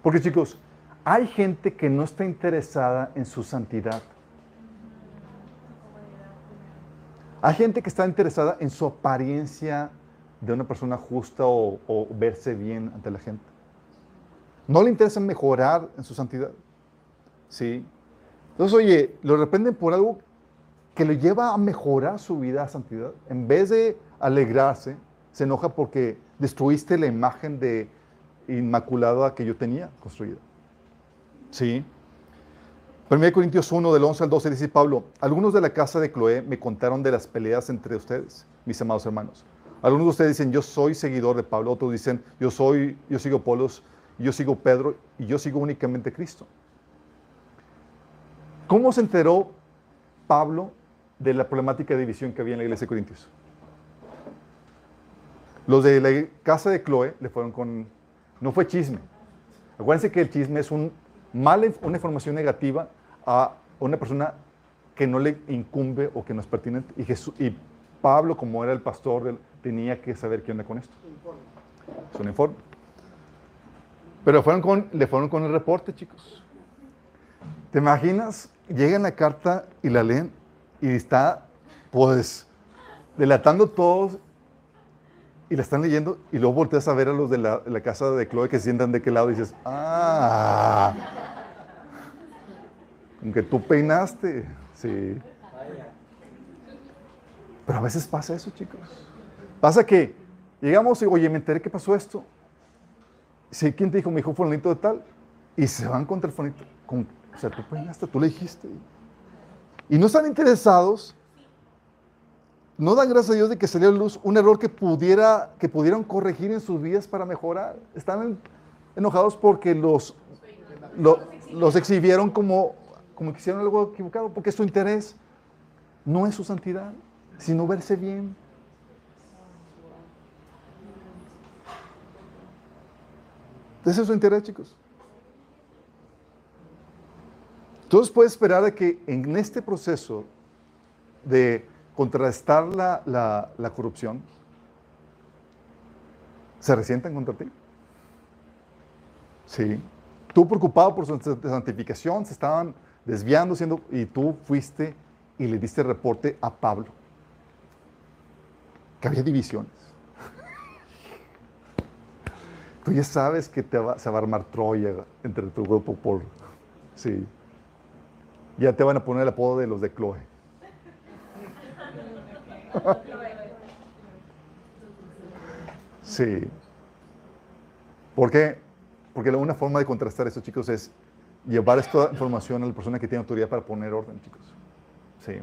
Porque 0.02 0.20
chicos, 0.20 0.58
hay 1.04 1.28
gente 1.28 1.74
que 1.74 1.88
no 1.88 2.02
está 2.02 2.24
interesada 2.24 3.12
en 3.14 3.24
su 3.24 3.44
santidad. 3.44 4.02
Hay 7.40 7.54
gente 7.54 7.80
que 7.80 7.90
está 7.90 8.06
interesada 8.06 8.56
en 8.58 8.68
su 8.68 8.84
apariencia 8.84 9.92
de 10.40 10.52
una 10.52 10.66
persona 10.66 10.96
justa 10.96 11.46
o, 11.46 11.78
o, 11.86 12.08
verse 12.10 12.54
bien 12.54 12.90
ante 12.92 13.08
la 13.08 13.20
gente. 13.20 13.44
No 14.66 14.82
le 14.82 14.90
interesa 14.90 15.20
mejorar 15.20 15.88
en 15.96 16.02
su 16.02 16.12
santidad. 16.12 16.50
¿Sí? 17.48 17.86
Entonces, 18.50 18.76
oye, 18.76 19.16
lo 19.22 19.36
reprenden 19.36 19.76
por 19.76 19.94
algo 19.94 20.18
que 20.94 21.04
le 21.04 21.18
lleva 21.18 21.54
a 21.54 21.58
mejorar 21.58 22.18
su 22.18 22.38
vida 22.38 22.62
a 22.62 22.68
santidad. 22.68 23.12
En 23.28 23.48
vez 23.48 23.70
de 23.70 23.96
alegrarse, 24.20 24.96
se 25.32 25.44
enoja 25.44 25.70
porque 25.70 26.18
destruiste 26.38 26.98
la 26.98 27.06
imagen 27.06 27.58
de 27.58 27.88
inmaculada 28.48 29.34
que 29.34 29.44
yo 29.44 29.56
tenía 29.56 29.90
construida. 30.00 30.38
¿Sí? 31.50 31.84
1 33.10 33.32
Corintios 33.32 33.70
1, 33.70 33.92
del 33.92 34.04
11 34.04 34.24
al 34.24 34.30
12, 34.30 34.50
dice 34.50 34.68
Pablo, 34.68 35.04
algunos 35.20 35.52
de 35.52 35.60
la 35.60 35.70
casa 35.70 36.00
de 36.00 36.10
Cloé 36.10 36.42
me 36.42 36.58
contaron 36.58 37.02
de 37.02 37.10
las 37.10 37.26
peleas 37.26 37.68
entre 37.68 37.96
ustedes, 37.96 38.46
mis 38.64 38.80
amados 38.80 39.04
hermanos. 39.04 39.44
Algunos 39.82 40.06
de 40.06 40.10
ustedes 40.10 40.38
dicen, 40.38 40.52
yo 40.52 40.62
soy 40.62 40.94
seguidor 40.94 41.36
de 41.36 41.42
Pablo, 41.42 41.72
otros 41.72 41.92
dicen, 41.92 42.22
yo 42.40 42.50
soy, 42.50 42.96
yo 43.10 43.18
sigo 43.18 43.42
Polos, 43.42 43.82
yo 44.18 44.32
sigo 44.32 44.56
Pedro 44.56 44.96
y 45.18 45.26
yo 45.26 45.38
sigo 45.38 45.58
únicamente 45.58 46.12
Cristo. 46.12 46.46
¿Cómo 48.66 48.92
se 48.92 49.00
enteró 49.00 49.50
Pablo 50.26 50.72
de 51.22 51.34
la 51.34 51.48
problemática 51.48 51.94
de 51.94 52.00
división 52.00 52.32
que 52.32 52.42
había 52.42 52.54
en 52.54 52.58
la 52.58 52.64
iglesia 52.64 52.84
de 52.84 52.88
Corintios. 52.88 53.28
Los 55.66 55.84
de 55.84 56.00
la 56.00 56.28
casa 56.42 56.70
de 56.70 56.82
Chloe 56.82 57.14
le 57.20 57.28
fueron 57.28 57.52
con... 57.52 57.86
No 58.40 58.52
fue 58.52 58.66
chisme. 58.66 58.98
Acuérdense 59.78 60.10
que 60.10 60.20
el 60.20 60.30
chisme 60.30 60.60
es 60.60 60.70
un 60.70 60.92
mala, 61.32 61.68
una 61.82 61.96
información 61.96 62.34
negativa 62.34 62.88
a 63.24 63.54
una 63.78 63.96
persona 63.96 64.34
que 64.94 65.06
no 65.06 65.18
le 65.18 65.38
incumbe 65.48 66.10
o 66.14 66.24
que 66.24 66.34
no 66.34 66.40
es 66.40 66.46
pertinente. 66.46 66.92
Y 67.38 67.56
Pablo, 68.00 68.36
como 68.36 68.64
era 68.64 68.72
el 68.72 68.80
pastor, 68.80 69.38
tenía 69.62 70.00
que 70.00 70.14
saber 70.14 70.42
qué 70.42 70.50
onda 70.50 70.64
con 70.64 70.78
esto. 70.78 70.94
Es 72.12 72.20
un 72.20 72.28
informe. 72.28 72.56
Pero 74.24 74.42
fueron 74.42 74.60
con, 74.60 74.88
le 74.92 75.06
fueron 75.06 75.28
con 75.28 75.44
el 75.44 75.52
reporte, 75.52 75.94
chicos. 75.94 76.42
¿Te 77.70 77.78
imaginas? 77.78 78.50
Llegan 78.68 79.02
la 79.02 79.12
carta 79.12 79.66
y 79.82 79.88
la 79.88 80.02
leen 80.02 80.30
y 80.82 80.88
está, 80.88 81.46
pues, 81.90 82.46
delatando 83.16 83.68
todos 83.68 84.18
y 85.48 85.54
la 85.54 85.62
están 85.62 85.80
leyendo 85.80 86.18
y 86.32 86.38
luego 86.38 86.54
volteas 86.54 86.88
a 86.88 86.92
ver 86.92 87.08
a 87.08 87.12
los 87.12 87.30
de 87.30 87.38
la, 87.38 87.80
casa 87.82 88.10
de 88.10 88.28
Chloe 88.28 88.48
que 88.48 88.58
se 88.58 88.64
sientan 88.64 88.90
de 88.90 89.00
qué 89.00 89.12
lado 89.12 89.30
y 89.30 89.34
dices, 89.34 89.54
ah, 89.64 90.92
aunque 93.22 93.42
tú 93.44 93.62
peinaste, 93.62 94.44
sí. 94.74 95.16
Pero 97.64 97.78
a 97.78 97.82
veces 97.82 98.08
pasa 98.08 98.34
eso, 98.34 98.50
chicos. 98.50 98.80
Pasa 99.60 99.86
que 99.86 100.16
llegamos 100.60 101.00
y, 101.02 101.06
oye, 101.06 101.28
me 101.28 101.36
enteré 101.36 101.62
que 101.62 101.70
pasó 101.70 101.94
esto. 101.94 102.24
Sí, 103.52 103.72
¿quién 103.72 103.92
te 103.92 103.98
dijo? 103.98 104.10
Mi 104.10 104.18
hijo 104.18 104.34
fonito 104.34 104.70
de 104.70 104.74
tal. 104.74 105.04
Y 105.56 105.68
se 105.68 105.86
van 105.86 106.04
contra 106.04 106.28
el 106.28 106.34
fonito. 106.34 106.64
o 106.88 107.38
sea, 107.38 107.50
tú 107.50 107.62
peinaste, 107.70 108.08
tú 108.08 108.18
le 108.18 108.26
dijiste 108.26 108.68
y 109.88 109.98
no 109.98 110.06
están 110.06 110.26
interesados, 110.26 111.14
no 112.78 112.94
dan 112.94 113.08
gracias 113.08 113.30
a 113.30 113.34
Dios 113.34 113.48
de 113.50 113.58
que 113.58 113.68
salió 113.68 113.88
a 113.90 113.92
luz 113.92 114.18
un 114.22 114.36
error 114.36 114.58
que, 114.58 114.68
pudiera, 114.68 115.54
que 115.58 115.68
pudieran 115.68 116.02
corregir 116.02 116.50
en 116.50 116.60
sus 116.60 116.80
vidas 116.80 117.06
para 117.06 117.24
mejorar. 117.24 117.76
Están 117.94 118.38
enojados 118.96 119.36
porque 119.36 119.74
los, 119.74 120.16
los 121.52 121.76
exhibieron 121.76 122.30
como, 122.30 122.74
como 123.14 123.32
que 123.32 123.38
hicieron 123.38 123.60
algo 123.60 123.92
equivocado, 123.92 124.30
porque 124.30 124.50
su 124.50 124.62
interés 124.62 125.16
no 126.04 126.26
es 126.26 126.34
su 126.34 126.44
santidad, 126.44 126.92
sino 127.38 127.66
verse 127.66 127.96
bien. 127.96 128.34
Ese 133.84 134.00
es 134.00 134.06
su 134.06 134.12
interés, 134.12 134.44
chicos. 134.44 134.76
Entonces 137.92 138.10
puede 138.10 138.28
esperar 138.28 138.64
a 138.64 138.74
que 138.74 138.98
en 139.06 139.36
este 139.36 139.60
proceso 139.60 140.24
de 141.26 141.68
contrastar 141.94 142.64
la, 142.74 143.02
la, 143.04 143.70
corrupción, 143.70 144.22
se 146.58 146.74
resientan 146.74 147.12
contra 147.12 147.34
ti. 147.34 147.44
Sí. 149.44 149.78
Tú 150.32 150.48
preocupado 150.48 150.94
por 150.94 151.04
su 151.04 151.20
santificación, 151.42 152.24
se 152.24 152.32
estaban 152.32 152.74
desviando, 153.04 153.54
siendo, 153.54 153.78
y 153.90 154.06
tú 154.06 154.38
fuiste 154.46 154.94
y 155.36 155.46
le 155.46 155.58
diste 155.58 155.82
reporte 155.82 156.38
a 156.40 156.50
Pablo. 156.50 156.86
que 159.02 159.08
había 159.08 159.22
divisiones. 159.22 159.70
Tú 162.86 162.92
ya 162.92 163.04
sabes 163.04 163.50
que 163.50 163.62
te 163.62 163.76
se 163.98 164.08
va 164.08 164.18
a 164.18 164.22
armar 164.22 164.44
Troya 164.44 165.04
entre 165.22 165.48
tu 165.48 165.62
grupo 165.62 165.94
por... 165.94 166.22
Sí. 166.94 167.26
Ya 168.58 168.72
te 168.74 168.84
van 168.84 168.96
a 168.96 169.04
poner 169.04 169.22
el 169.22 169.28
apodo 169.28 169.58
de 169.58 169.66
los 169.66 169.80
de 169.80 169.92
Chloe. 169.92 170.18
Sí. 176.02 176.48
¿Por 178.14 178.30
qué? 178.30 178.58
Porque 179.14 179.30
una 179.30 179.54
forma 179.54 179.78
de 179.78 179.86
contrastar 179.86 180.26
eso, 180.26 180.40
chicos, 180.40 180.68
es 180.68 180.90
llevar 181.46 181.78
esta 181.78 182.10
información 182.10 182.62
a 182.62 182.66
la 182.66 182.72
persona 182.72 182.98
que 182.98 183.08
tiene 183.08 183.20
autoridad 183.20 183.48
para 183.48 183.62
poner 183.62 183.92
orden, 183.92 184.20
chicos. 184.20 184.54
Sí. 185.20 185.40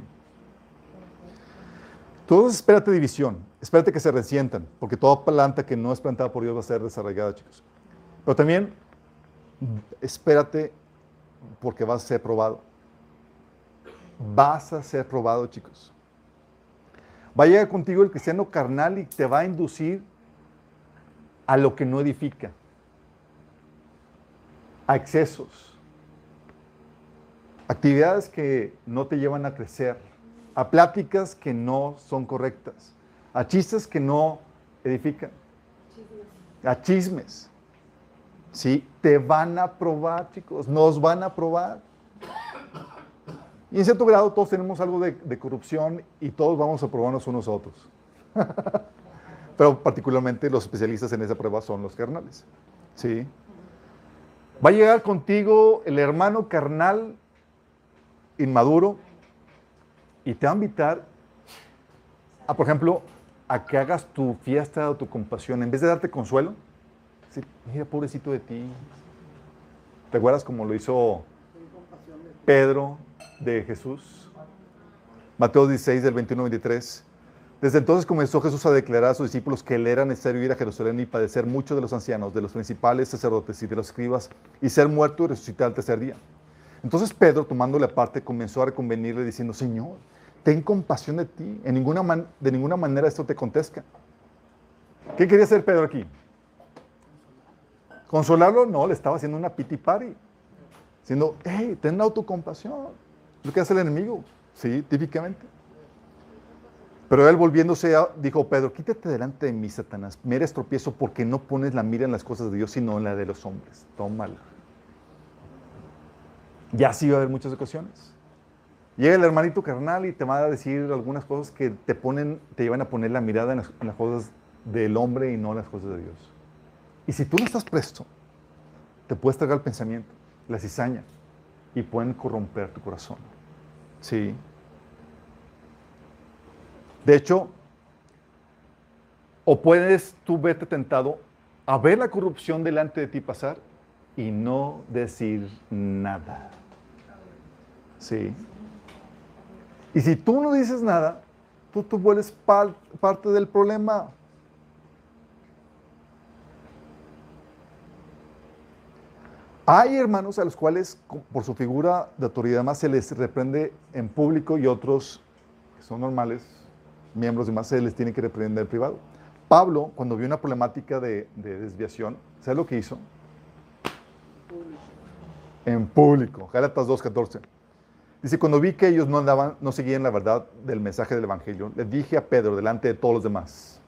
Todos 2.25 2.53
espérate 2.53 2.91
división, 2.91 3.39
espérate 3.59 3.91
que 3.91 3.99
se 3.99 4.11
resientan, 4.11 4.67
porque 4.79 4.95
toda 4.95 5.25
planta 5.25 5.65
que 5.65 5.75
no 5.75 5.91
es 5.91 5.99
plantada 5.99 6.31
por 6.31 6.43
Dios 6.43 6.55
va 6.55 6.59
a 6.59 6.63
ser 6.63 6.81
desarraigada, 6.81 7.33
chicos. 7.33 7.63
Pero 8.23 8.35
también 8.35 8.73
espérate 9.99 10.71
porque 11.59 11.83
vas 11.83 12.03
a 12.03 12.07
ser 12.07 12.21
probado. 12.21 12.61
Vas 14.19 14.73
a 14.73 14.83
ser 14.83 15.07
probado, 15.07 15.47
chicos. 15.47 15.93
Va 17.39 17.45
a 17.45 17.47
llegar 17.47 17.69
contigo 17.69 18.03
el 18.03 18.11
cristiano 18.11 18.51
carnal 18.51 18.97
y 18.97 19.05
te 19.05 19.25
va 19.25 19.39
a 19.39 19.45
inducir 19.45 20.03
a 21.47 21.55
lo 21.57 21.75
que 21.75 21.85
no 21.85 22.01
edifica, 22.01 22.51
a 24.85 24.95
excesos, 24.95 25.79
actividades 27.67 28.29
que 28.29 28.77
no 28.85 29.07
te 29.07 29.17
llevan 29.17 29.45
a 29.45 29.55
crecer, 29.55 29.97
a 30.53 30.69
pláticas 30.69 31.33
que 31.33 31.53
no 31.53 31.95
son 31.97 32.25
correctas, 32.25 32.93
a 33.33 33.47
chistes 33.47 33.87
que 33.87 33.99
no 33.99 34.39
edifican, 34.83 35.31
a 36.63 36.81
chismes. 36.81 37.49
¿Sí? 38.51 38.85
Te 39.01 39.17
van 39.17 39.57
a 39.59 39.71
probar, 39.73 40.31
chicos, 40.31 40.67
nos 40.67 40.99
van 40.99 41.23
a 41.23 41.33
probar. 41.33 41.81
Y 43.71 43.77
en 43.77 43.85
cierto 43.85 44.05
grado 44.05 44.31
todos 44.33 44.49
tenemos 44.49 44.79
algo 44.79 44.99
de, 44.99 45.39
corrupción 45.39 46.03
y 46.19 46.29
todos 46.29 46.57
vamos 46.57 46.81
a 46.81 46.87
probarnos 46.89 47.27
unos 47.27 47.47
a 47.47 47.51
otros. 47.51 47.89
Pero 49.57 49.83
particularmente 49.83 50.49
los 50.49 50.63
especialistas 50.63 51.11
en 51.13 51.21
esa 51.21 51.35
prueba 51.35 51.61
son 51.61 51.83
los 51.83 51.95
carnales. 51.95 52.45
¿Sí? 52.95 53.27
Va 54.65 54.69
a 54.69 54.73
llegar 54.73 55.03
contigo 55.03 55.83
el 55.85 55.99
hermano 55.99 56.49
carnal 56.49 57.15
inmaduro 58.37 58.97
y 60.25 60.33
te 60.33 60.47
va 60.47 60.53
a 60.53 60.55
invitar 60.55 61.05
a, 62.47 62.55
por 62.55 62.65
ejemplo, 62.65 63.03
a 63.47 63.65
que 63.65 63.77
hagas 63.77 64.05
tu 64.07 64.35
fiesta 64.41 64.89
o 64.89 64.95
tu 64.95 65.07
compasión. 65.07 65.61
En 65.61 65.69
vez 65.69 65.81
de 65.81 65.87
darte 65.87 66.09
consuelo, 66.09 66.53
decir, 67.27 67.45
mira, 67.71 67.85
pobrecito 67.85 68.31
de 68.31 68.39
ti. 68.39 68.63
¿Te 70.11 70.17
acuerdas 70.17 70.43
cómo 70.43 70.65
lo 70.65 70.73
hizo 70.73 71.23
Pedro 72.45 72.97
de 73.39 73.63
Jesús? 73.63 74.31
Mateo 75.37 75.67
16, 75.67 76.03
del 76.03 76.13
21 76.13 76.43
al 76.43 76.49
23. 76.49 77.03
Desde 77.61 77.77
entonces 77.77 78.05
comenzó 78.05 78.39
Jesús 78.41 78.65
a 78.65 78.71
declarar 78.71 79.11
a 79.11 79.13
sus 79.13 79.27
discípulos 79.27 79.63
que 79.63 79.77
le 79.77 79.91
era 79.91 80.05
necesario 80.05 80.41
ir 80.43 80.51
a 80.51 80.55
Jerusalén 80.55 80.99
y 80.99 81.05
padecer 81.05 81.45
mucho 81.45 81.75
de 81.75 81.81
los 81.81 81.91
ancianos, 81.91 82.33
de 82.33 82.41
los 82.41 82.53
principales 82.53 83.09
sacerdotes 83.09 83.61
y 83.61 83.67
de 83.67 83.75
los 83.75 83.87
escribas, 83.87 84.29
y 84.61 84.69
ser 84.69 84.87
muerto 84.87 85.25
y 85.25 85.27
resucitar 85.27 85.67
al 85.67 85.73
tercer 85.73 85.99
día. 85.99 86.15
Entonces 86.83 87.13
Pedro, 87.13 87.45
tomándole 87.45 87.85
aparte, 87.85 88.21
comenzó 88.21 88.61
a 88.61 88.67
reconvenirle 88.67 89.25
diciendo, 89.25 89.53
Señor, 89.53 89.97
ten 90.43 90.61
compasión 90.61 91.17
de 91.17 91.25
ti, 91.25 91.61
en 91.65 91.73
ninguna 91.73 92.27
de 92.39 92.51
ninguna 92.51 92.77
manera 92.77 93.07
esto 93.07 93.25
te 93.25 93.35
contesta. 93.35 93.83
¿Qué 95.17 95.27
quería 95.27 95.43
hacer 95.43 95.65
Pedro 95.65 95.83
aquí? 95.83 96.05
¿Consolarlo? 98.07 98.65
No, 98.65 98.87
le 98.87 98.93
estaba 98.93 99.17
haciendo 99.17 99.37
una 99.37 99.49
piti 99.49 99.77
party. 99.77 100.15
Diciendo, 101.01 101.35
hey, 101.43 101.77
ten 101.81 101.99
autocompasión. 101.99 102.87
Lo 103.49 103.53
que 103.53 103.61
hace 103.61 103.73
el 103.73 103.79
enemigo, 103.79 104.23
sí, 104.53 104.83
típicamente. 104.83 105.43
Pero 107.09 107.27
él 107.27 107.35
volviéndose, 107.35 107.95
dijo 108.21 108.47
Pedro, 108.47 108.71
quítate 108.71 109.09
delante 109.09 109.47
de 109.47 109.53
mí, 109.53 109.67
Satanás, 109.69 110.19
me 110.23 110.35
eres 110.35 110.53
tropiezo 110.53 110.93
porque 110.93 111.25
no 111.25 111.41
pones 111.41 111.73
la 111.73 111.81
mira 111.81 112.05
en 112.05 112.11
las 112.11 112.23
cosas 112.23 112.51
de 112.51 112.57
Dios, 112.57 112.69
sino 112.69 112.99
en 112.99 113.05
la 113.05 113.15
de 113.15 113.25
los 113.25 113.43
hombres. 113.47 113.87
Tómala. 113.97 114.35
Y 116.77 116.83
así 116.83 117.09
va 117.09 117.15
a 117.15 117.17
haber 117.21 117.29
muchas 117.29 117.51
ocasiones. 117.51 118.13
Llega 118.97 119.15
el 119.15 119.23
hermanito 119.23 119.63
carnal 119.63 120.05
y 120.05 120.13
te 120.13 120.25
va 120.25 120.37
a 120.37 120.47
decir 120.47 120.81
algunas 120.93 121.25
cosas 121.25 121.51
que 121.51 121.71
te 121.71 121.95
ponen, 121.95 122.39
te 122.53 122.61
llevan 122.61 122.81
a 122.81 122.89
poner 122.89 123.09
la 123.09 123.19
mirada 123.19 123.53
en 123.53 123.57
las, 123.57 123.71
en 123.81 123.87
las 123.87 123.95
cosas 123.95 124.31
del 124.65 124.95
hombre 124.95 125.33
y 125.33 125.37
no 125.37 125.53
en 125.53 125.57
las 125.57 125.69
cosas 125.69 125.89
de 125.89 125.97
Dios. 126.03 126.31
Y 127.07 127.13
si 127.13 127.25
tú 127.25 127.37
no 127.39 127.45
estás 127.45 127.63
presto, 127.63 128.05
te 129.07 129.15
puedes 129.15 129.39
tragar 129.39 129.57
el 129.57 129.63
pensamiento, 129.63 130.13
la 130.47 130.59
cizaña, 130.59 131.03
y 131.75 131.81
pueden 131.81 132.13
corromper 132.13 132.71
tu 132.71 132.81
corazón. 132.81 133.17
Sí. 134.01 134.35
De 137.05 137.15
hecho, 137.15 137.49
o 139.45 139.59
puedes 139.59 140.15
tú 140.23 140.37
verte 140.37 140.65
tentado 140.65 141.19
a 141.65 141.77
ver 141.77 141.97
la 141.97 142.09
corrupción 142.09 142.63
delante 142.63 143.01
de 143.01 143.07
ti 143.07 143.21
pasar 143.21 143.57
y 144.15 144.31
no 144.31 144.81
decir 144.89 145.49
nada. 145.69 146.49
Sí. 147.97 148.33
Y 149.93 150.01
si 150.01 150.15
tú 150.15 150.41
no 150.41 150.53
dices 150.53 150.81
nada, 150.81 151.21
tú, 151.73 151.83
tú 151.83 151.97
vuelves 151.97 152.31
parte 152.99 153.29
del 153.29 153.47
problema. 153.47 154.11
Hay 159.71 159.97
hermanos 159.97 160.39
a 160.39 160.45
los 160.45 160.55
cuales, 160.55 160.99
por 161.31 161.43
su 161.43 161.53
figura 161.53 162.09
de 162.17 162.25
autoridad 162.25 162.63
más, 162.63 162.79
se 162.79 162.89
les 162.89 163.15
reprende 163.15 163.71
en 163.93 164.09
público 164.09 164.57
y 164.57 164.65
otros 164.65 165.21
que 165.77 165.83
son 165.83 166.01
normales, 166.01 166.41
miembros 167.13 167.47
y 167.49 167.51
más, 167.51 167.67
se 167.67 167.79
les 167.79 167.93
tiene 167.93 168.11
que 168.11 168.19
reprender 168.19 168.63
en 168.63 168.67
privado. 168.67 168.97
Pablo, 169.47 169.91
cuando 169.93 170.17
vio 170.17 170.25
una 170.25 170.41
problemática 170.41 170.99
de, 170.99 171.27
de 171.35 171.59
desviación, 171.59 172.17
¿sabes 172.41 172.57
lo 172.57 172.65
que 172.65 172.79
hizo? 172.79 172.97
En 175.67 175.85
público. 175.85 176.49
Gálatas 176.51 176.87
2.14. 176.87 177.39
Dice, 178.23 178.39
cuando 178.39 178.59
vi 178.59 178.73
que 178.73 178.87
ellos 178.87 179.07
no 179.07 179.19
andaban, 179.19 179.55
no 179.61 179.71
seguían 179.71 180.01
la 180.01 180.09
verdad 180.09 180.47
del 180.65 180.79
mensaje 180.79 181.13
del 181.13 181.25
Evangelio, 181.25 181.71
le 181.75 181.85
dije 181.85 182.17
a 182.17 182.27
Pedro 182.27 182.55
delante 182.55 182.87
de 182.87 182.95
todos 182.95 183.13
los 183.13 183.23
demás. 183.23 183.79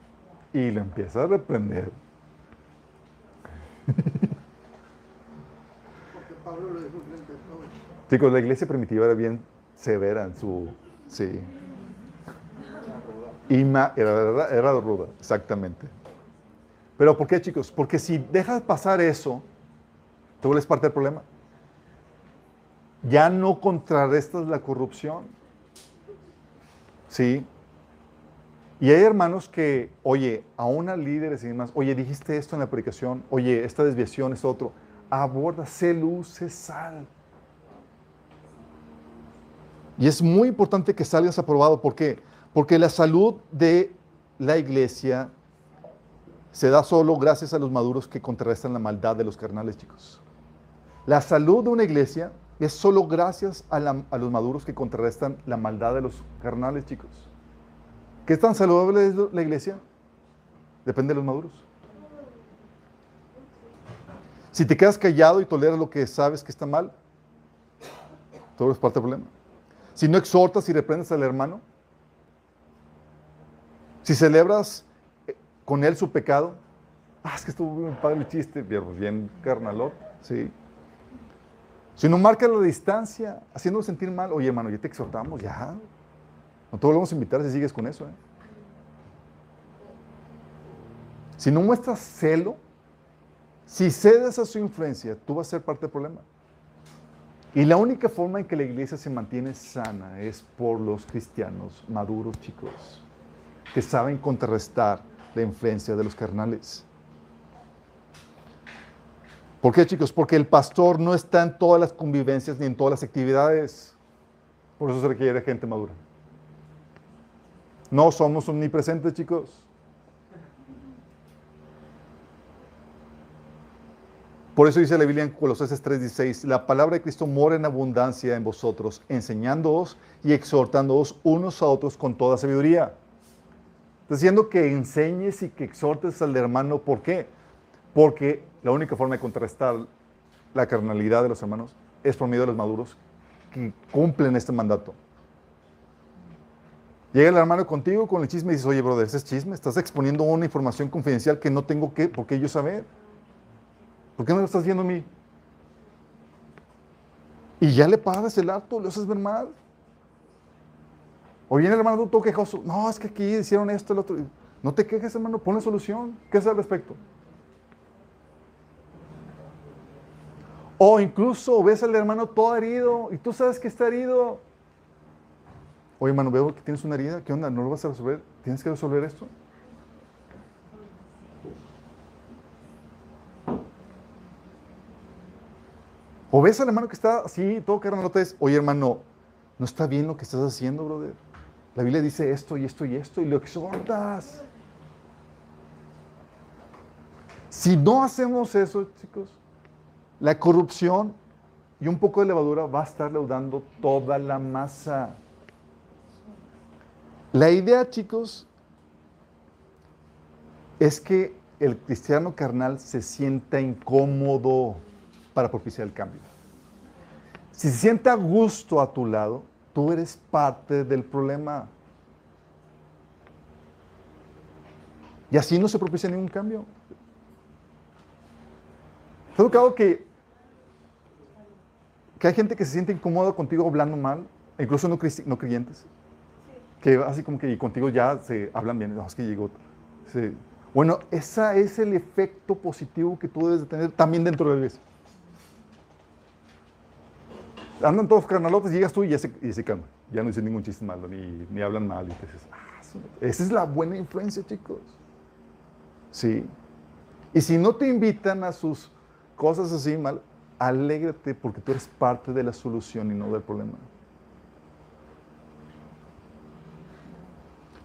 Y 0.52 0.70
le 0.70 0.80
empieza 0.80 1.24
a 1.24 1.26
reprender. 1.26 1.90
Chicos, 8.10 8.32
la 8.32 8.40
iglesia 8.40 8.66
primitiva 8.66 9.06
era 9.06 9.14
bien 9.14 9.40
severa 9.74 10.24
en 10.24 10.36
su... 10.36 10.68
Sí. 11.08 11.40
Ima, 13.48 13.92
era, 13.96 14.48
era 14.48 14.72
ruda, 14.80 15.06
exactamente. 15.18 15.86
Pero 16.96 17.16
¿por 17.16 17.26
qué, 17.26 17.40
chicos? 17.40 17.72
Porque 17.72 17.98
si 17.98 18.18
dejas 18.18 18.62
pasar 18.62 19.00
eso, 19.00 19.42
tú 20.40 20.48
vuelves 20.48 20.66
parte 20.66 20.86
del 20.86 20.92
problema. 20.92 21.22
Ya 23.02 23.28
no 23.28 23.60
contrarrestas 23.60 24.46
la 24.46 24.60
corrupción. 24.60 25.24
¿Sí? 27.08 27.44
Y 28.80 28.90
hay 28.90 29.02
hermanos 29.02 29.48
que, 29.48 29.90
oye, 30.02 30.44
a 30.56 30.64
una 30.64 30.96
líderes 30.96 31.44
y 31.44 31.48
demás, 31.48 31.70
oye, 31.74 31.94
dijiste 31.94 32.36
esto 32.36 32.56
en 32.56 32.60
la 32.60 32.68
predicación, 32.68 33.22
oye, 33.30 33.64
esta 33.64 33.84
desviación 33.84 34.32
es 34.32 34.44
otro. 34.44 34.72
Aborda, 35.14 35.66
luz, 35.92 36.28
sé 36.28 36.48
sal. 36.48 37.06
Y 39.98 40.06
es 40.06 40.22
muy 40.22 40.48
importante 40.48 40.94
que 40.94 41.04
salgas 41.04 41.38
aprobado. 41.38 41.82
¿Por 41.82 41.94
qué? 41.94 42.18
Porque 42.54 42.78
la 42.78 42.88
salud 42.88 43.34
de 43.50 43.94
la 44.38 44.56
iglesia 44.56 45.28
se 46.50 46.70
da 46.70 46.82
solo 46.82 47.18
gracias 47.18 47.52
a 47.52 47.58
los 47.58 47.70
maduros 47.70 48.08
que 48.08 48.22
contrarrestan 48.22 48.72
la 48.72 48.78
maldad 48.78 49.14
de 49.14 49.24
los 49.24 49.36
carnales, 49.36 49.76
chicos. 49.76 50.22
La 51.04 51.20
salud 51.20 51.62
de 51.62 51.68
una 51.68 51.84
iglesia 51.84 52.32
es 52.58 52.72
solo 52.72 53.06
gracias 53.06 53.64
a, 53.68 53.80
los 53.80 54.30
maduros 54.30 54.64
que 54.64 54.72
contrarrestan 54.72 55.36
la 55.44 55.58
maldad 55.58 55.92
de 55.94 56.00
los 56.00 56.22
carnales, 56.40 56.86
chicos. 56.86 57.10
¿Qué 58.24 58.38
tan 58.38 58.54
saludable 58.54 59.08
es 59.08 59.14
la 59.30 59.42
iglesia? 59.42 59.78
Depende 60.86 61.12
de 61.12 61.16
los 61.16 61.24
maduros. 61.24 61.52
Si 64.52 64.66
te 64.66 64.76
quedas 64.76 64.98
callado 64.98 65.40
y 65.40 65.46
toleras 65.46 65.78
lo 65.78 65.88
que 65.88 66.06
sabes 66.06 66.44
que 66.44 66.52
está 66.52 66.66
mal, 66.66 66.92
todo 68.56 68.70
es 68.70 68.78
parte 68.78 69.00
del 69.00 69.08
problema. 69.08 69.30
Si 69.94 70.08
no 70.08 70.18
exhortas 70.18 70.68
y 70.68 70.72
reprendes 70.72 71.10
al 71.10 71.22
hermano, 71.22 71.60
si 74.02 74.14
celebras 74.14 74.84
eh, 75.26 75.34
con 75.64 75.84
él 75.84 75.96
su 75.96 76.10
pecado, 76.10 76.54
ah, 77.24 77.32
es 77.34 77.44
que 77.44 77.50
estuvo 77.50 77.76
bien 77.80 77.96
padre 77.96 78.18
el 78.18 78.28
chiste, 78.28 78.62
bien 78.62 79.30
carnalot, 79.42 79.92
sí. 80.20 80.50
Si 81.94 82.08
no 82.08 82.18
marca 82.18 82.46
la 82.46 82.60
distancia, 82.60 83.42
haciéndolo 83.54 83.82
sentir 83.82 84.10
mal, 84.10 84.32
oye 84.32 84.48
hermano, 84.48 84.70
ya 84.70 84.78
te 84.78 84.86
exhortamos, 84.86 85.40
ya. 85.40 85.74
No 86.70 86.78
te 86.78 86.86
volvemos 86.86 87.10
a 87.10 87.14
invitar 87.14 87.42
si 87.42 87.50
sigues 87.50 87.72
con 87.72 87.86
eso. 87.86 88.06
¿eh? 88.06 88.12
Si 91.36 91.50
no 91.50 91.60
muestras 91.60 92.00
celo, 92.00 92.56
si 93.72 93.90
cedes 93.90 94.38
a 94.38 94.44
su 94.44 94.58
influencia, 94.58 95.16
tú 95.16 95.36
vas 95.36 95.46
a 95.46 95.50
ser 95.52 95.62
parte 95.62 95.86
del 95.86 95.90
problema. 95.90 96.20
Y 97.54 97.64
la 97.64 97.78
única 97.78 98.10
forma 98.10 98.38
en 98.38 98.44
que 98.44 98.54
la 98.54 98.64
iglesia 98.64 98.98
se 98.98 99.08
mantiene 99.08 99.54
sana 99.54 100.20
es 100.20 100.44
por 100.58 100.78
los 100.78 101.06
cristianos 101.06 101.82
maduros, 101.88 102.38
chicos, 102.38 103.02
que 103.72 103.80
saben 103.80 104.18
contrarrestar 104.18 105.00
la 105.34 105.40
influencia 105.40 105.96
de 105.96 106.04
los 106.04 106.14
carnales. 106.14 106.84
¿Por 109.62 109.72
qué, 109.72 109.86
chicos? 109.86 110.12
Porque 110.12 110.36
el 110.36 110.46
pastor 110.46 111.00
no 111.00 111.14
está 111.14 111.42
en 111.42 111.56
todas 111.56 111.80
las 111.80 111.94
convivencias 111.94 112.58
ni 112.58 112.66
en 112.66 112.76
todas 112.76 112.90
las 112.90 113.02
actividades. 113.02 113.96
Por 114.78 114.90
eso 114.90 115.00
se 115.00 115.08
requiere 115.08 115.40
gente 115.40 115.66
madura. 115.66 115.94
No 117.90 118.12
somos 118.12 118.46
omnipresentes, 118.50 119.14
chicos. 119.14 119.61
Por 124.54 124.68
eso 124.68 124.80
dice 124.80 124.98
la 124.98 125.06
Biblia 125.06 125.24
en 125.24 125.30
Colosenses 125.30 125.82
3:16, 125.82 126.44
la 126.44 126.66
palabra 126.66 126.96
de 126.96 127.02
Cristo 127.02 127.26
mora 127.26 127.56
en 127.56 127.64
abundancia 127.64 128.36
en 128.36 128.44
vosotros, 128.44 129.00
enseñándoos 129.08 129.96
y 130.22 130.34
exhortándoos 130.34 131.18
unos 131.22 131.62
a 131.62 131.66
otros 131.66 131.96
con 131.96 132.14
toda 132.16 132.36
sabiduría. 132.36 132.92
Diciendo 134.10 134.50
que 134.50 134.70
enseñes 134.70 135.42
y 135.42 135.48
que 135.48 135.64
exhortes 135.64 136.20
al 136.20 136.36
hermano, 136.36 136.80
¿por 136.82 137.00
qué? 137.00 137.26
Porque 137.94 138.44
la 138.62 138.72
única 138.72 138.94
forma 138.94 139.14
de 139.14 139.20
contrarrestar 139.20 139.86
la 140.52 140.66
carnalidad 140.66 141.22
de 141.22 141.30
los 141.30 141.40
hermanos 141.40 141.74
es 142.04 142.14
por 142.14 142.28
medio 142.28 142.42
de 142.42 142.48
los 142.48 142.56
maduros 142.56 142.94
que 143.50 143.72
cumplen 143.90 144.36
este 144.36 144.52
mandato. 144.52 144.92
Llega 147.14 147.30
el 147.30 147.36
hermano 147.36 147.66
contigo 147.66 148.06
con 148.06 148.20
el 148.20 148.28
chisme 148.28 148.52
y 148.52 148.56
dices, 148.56 148.66
oye, 148.66 148.82
brother, 148.82 149.06
ese 149.06 149.16
es 149.16 149.24
chisme, 149.24 149.54
estás 149.54 149.78
exponiendo 149.78 150.24
una 150.24 150.44
información 150.44 150.90
confidencial 150.90 151.38
que 151.38 151.50
no 151.50 151.64
tengo 151.64 151.94
que, 151.94 152.08
por 152.08 152.26
qué 152.26 152.38
yo 152.38 152.48
saber. 152.48 152.84
¿Por 154.16 154.26
qué 154.26 154.32
no 154.32 154.40
lo 154.40 154.44
estás 154.44 154.64
viendo 154.64 154.82
a 154.82 154.86
mí? 154.86 155.04
Y 157.60 157.74
ya 157.74 157.86
le 157.86 157.96
pagas 157.96 158.36
el 158.38 158.50
acto, 158.50 158.80
le 158.80 158.88
haces 158.88 159.06
ver 159.06 159.18
mal. 159.18 159.48
O 161.48 161.56
viene 161.56 161.74
el 161.74 161.78
hermano 161.78 162.08
todo 162.08 162.22
quejoso. 162.22 162.62
No, 162.64 162.88
es 162.90 162.98
que 162.98 163.08
aquí 163.08 163.24
hicieron 163.24 163.70
esto, 163.70 163.92
el 163.92 164.00
otro. 164.00 164.16
No 164.62 164.74
te 164.74 164.86
quejes, 164.86 165.14
hermano, 165.14 165.38
pon 165.38 165.54
la 165.54 165.60
solución. 165.60 166.18
¿Qué 166.30 166.38
haces 166.38 166.50
al 166.50 166.56
respecto? 166.56 166.94
O 170.78 170.98
incluso 170.98 171.62
ves 171.62 171.82
al 171.82 171.94
hermano 171.94 172.26
todo 172.26 172.56
herido 172.56 173.10
y 173.12 173.18
tú 173.18 173.32
sabes 173.32 173.60
que 173.60 173.68
está 173.68 173.86
herido. 173.86 174.40
Oye, 176.00 176.10
hermano, 176.10 176.32
veo 176.32 176.52
que 176.52 176.62
tienes 176.62 176.82
una 176.82 176.96
herida. 176.96 177.22
¿Qué 177.22 177.32
onda? 177.32 177.48
¿No 177.50 177.62
lo 177.62 177.70
vas 177.70 177.84
a 177.84 177.88
resolver? 177.88 178.20
¿Tienes 178.42 178.64
que 178.64 178.70
resolver 178.70 179.04
esto? 179.04 179.28
O 186.34 186.40
ves 186.40 186.58
al 186.62 186.68
hermano 186.68 186.88
que 186.88 186.94
está 186.94 187.18
así, 187.18 187.62
todo 187.64 187.78
carnalotes. 187.78 188.36
Oye, 188.38 188.56
hermano, 188.56 189.00
no 189.58 189.66
está 189.66 189.86
bien 189.86 190.06
lo 190.06 190.16
que 190.16 190.24
estás 190.24 190.40
haciendo, 190.40 190.82
brother. 190.82 191.12
La 191.74 191.82
Biblia 191.82 192.00
dice 192.00 192.30
esto 192.30 192.56
y 192.56 192.64
esto 192.64 192.86
y 192.86 192.96
esto 192.96 193.20
y 193.20 193.26
lo 193.26 193.36
exhortas. 193.36 194.42
Si 197.50 197.76
no 197.76 198.02
hacemos 198.02 198.54
eso, 198.54 198.88
chicos, 198.98 199.28
la 200.20 200.38
corrupción 200.38 201.12
y 201.78 201.86
un 201.86 201.98
poco 201.98 202.20
de 202.22 202.28
levadura 202.28 202.64
va 202.64 202.80
a 202.80 202.84
estar 202.84 203.12
leudando 203.12 203.62
toda 203.82 204.18
la 204.18 204.38
masa. 204.38 205.10
La 207.34 207.50
idea, 207.50 207.90
chicos, 207.90 208.46
es 210.80 210.98
que 210.98 211.36
el 211.60 211.76
cristiano 211.76 212.34
carnal 212.34 212.80
se 212.80 213.02
sienta 213.02 213.60
incómodo 213.60 214.76
para 215.32 215.50
propiciar 215.50 215.86
el 215.86 215.92
cambio. 215.92 216.20
Si 217.52 217.68
se 217.68 217.76
siente 217.76 218.08
a 218.10 218.14
gusto 218.14 218.80
a 218.80 218.92
tu 218.92 219.06
lado, 219.06 219.42
tú 219.72 219.92
eres 219.92 220.20
parte 220.30 220.84
del 220.84 221.04
problema. 221.04 221.68
Y 225.30 225.36
así 225.36 225.58
no 225.58 225.68
se 225.68 225.78
propicia 225.78 226.10
ningún 226.10 226.28
cambio. 226.28 226.64
¿Te 229.36 229.42
ha 229.42 229.74
que, 229.74 230.06
que 232.18 232.26
hay 232.26 232.34
gente 232.34 232.54
que 232.54 232.64
se 232.64 232.72
siente 232.72 232.92
incómoda 232.92 233.32
contigo 233.32 233.66
hablando 233.66 233.96
mal, 233.96 234.26
incluso 234.58 234.88
no, 234.88 234.98
no 235.26 235.38
creyentes? 235.38 235.86
Que 236.80 236.96
así 236.96 237.22
como 237.22 237.38
que 237.38 237.56
contigo 237.56 237.88
ya 237.88 238.18
se 238.22 238.50
hablan 238.52 238.78
bien, 238.78 238.94
no, 238.94 239.06
es 239.06 239.14
que 239.14 239.22
llegó. 239.22 239.50
Bueno, 240.74 240.98
ese 241.10 241.60
es 241.60 241.78
el 241.78 241.94
efecto 241.94 242.54
positivo 242.54 243.18
que 243.18 243.28
tú 243.28 243.46
debes 243.46 243.60
de 243.60 243.66
tener 243.66 243.92
también 243.92 244.24
dentro 244.24 244.46
de 244.46 244.52
la 244.52 244.56
iglesia 244.58 244.82
andan 247.82 248.08
todos 248.08 248.26
carnalotes, 248.26 248.72
llegas 248.72 248.92
tú 248.92 249.04
y 249.04 249.10
ya 249.10 249.18
se, 249.18 249.28
y 249.40 249.52
Ya 249.52 250.22
no 250.22 250.28
dicen 250.28 250.44
ningún 250.44 250.62
chiste 250.62 250.84
malo, 250.84 251.08
ni, 251.08 251.46
ni 251.50 251.62
hablan 251.62 251.86
mal. 251.86 252.06
Y 252.06 252.08
dices, 252.08 252.48
ah, 252.52 252.80
esa 253.20 253.42
es 253.42 253.52
la 253.52 253.64
buena 253.64 253.96
influencia, 253.96 254.44
chicos. 254.44 254.80
Sí. 256.10 256.44
Y 257.34 257.40
si 257.40 257.58
no 257.58 257.74
te 257.74 257.88
invitan 257.88 258.44
a 258.44 258.52
sus 258.52 258.90
cosas 259.36 259.72
así 259.72 259.96
mal, 259.96 260.22
alégrate 260.58 261.34
porque 261.34 261.60
tú 261.60 261.72
eres 261.72 261.88
parte 261.98 262.32
de 262.32 262.42
la 262.42 262.52
solución 262.52 263.10
y 263.10 263.14
no 263.14 263.32
del 263.32 263.42
problema. 263.42 263.72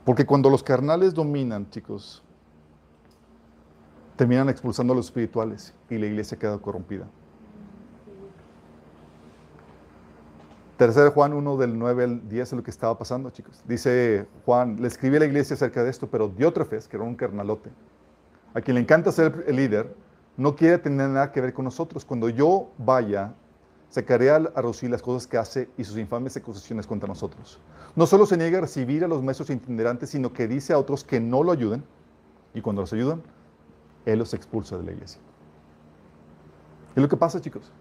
Porque 0.05 0.25
cuando 0.25 0.49
los 0.49 0.63
carnales 0.63 1.13
dominan, 1.13 1.69
chicos, 1.69 2.23
terminan 4.15 4.49
expulsando 4.49 4.93
a 4.93 4.95
los 4.95 5.07
espirituales 5.07 5.73
y 5.89 5.97
la 5.97 6.05
iglesia 6.05 6.37
queda 6.37 6.57
corrompida. 6.59 7.07
Tercer 10.77 11.09
Juan 11.09 11.33
1 11.33 11.57
del 11.57 11.77
9 11.79 12.03
al 12.03 12.29
10 12.29 12.47
es 12.47 12.53
lo 12.53 12.61
que 12.61 12.69
estaba 12.69 12.95
pasando, 12.99 13.31
chicos. 13.31 13.63
Dice 13.65 14.27
Juan, 14.45 14.79
le 14.79 14.87
escribí 14.87 15.15
a 15.17 15.19
la 15.19 15.25
iglesia 15.25 15.55
acerca 15.55 15.83
de 15.83 15.89
esto, 15.89 16.07
pero 16.07 16.29
Diótrefes, 16.29 16.87
que 16.87 16.97
era 16.97 17.03
un 17.03 17.15
carnalote, 17.15 17.71
a 18.53 18.61
quien 18.61 18.75
le 18.75 18.81
encanta 18.81 19.11
ser 19.11 19.45
el 19.47 19.55
líder, 19.55 19.95
no 20.37 20.55
quiere 20.55 20.77
tener 20.77 21.09
nada 21.09 21.31
que 21.31 21.41
ver 21.41 21.51
con 21.51 21.65
nosotros. 21.65 22.05
Cuando 22.05 22.29
yo 22.29 22.69
vaya, 22.77 23.33
sacaré 23.89 24.29
a 24.29 24.37
Rosy 24.39 24.87
las 24.87 25.01
cosas 25.01 25.25
que 25.25 25.39
hace 25.39 25.67
y 25.77 25.83
sus 25.83 25.97
infames 25.97 26.37
acusaciones 26.37 26.85
contra 26.85 27.07
nosotros. 27.07 27.59
No 27.95 28.05
solo 28.05 28.27
se 28.27 28.37
niega 28.37 28.59
a 28.59 28.61
recibir 28.61 29.03
a 29.03 29.07
los 29.07 29.23
maestros 29.23 29.49
itinerantes, 29.49 30.11
sino 30.11 30.31
que 30.31 30.47
dice 30.47 30.73
a 30.73 30.77
otros 30.77 31.03
que 31.03 31.19
no 31.19 31.41
lo 31.41 31.53
ayuden, 31.53 31.83
y 32.53 32.61
cuando 32.61 32.83
los 32.83 32.93
ayudan, 32.93 33.23
él 34.05 34.19
los 34.19 34.35
expulsa 34.35 34.77
de 34.77 34.83
la 34.83 34.91
iglesia. 34.91 35.19
Es 36.95 37.01
lo 37.01 37.09
que 37.09 37.17
pasa, 37.17 37.41
chicos. 37.41 37.71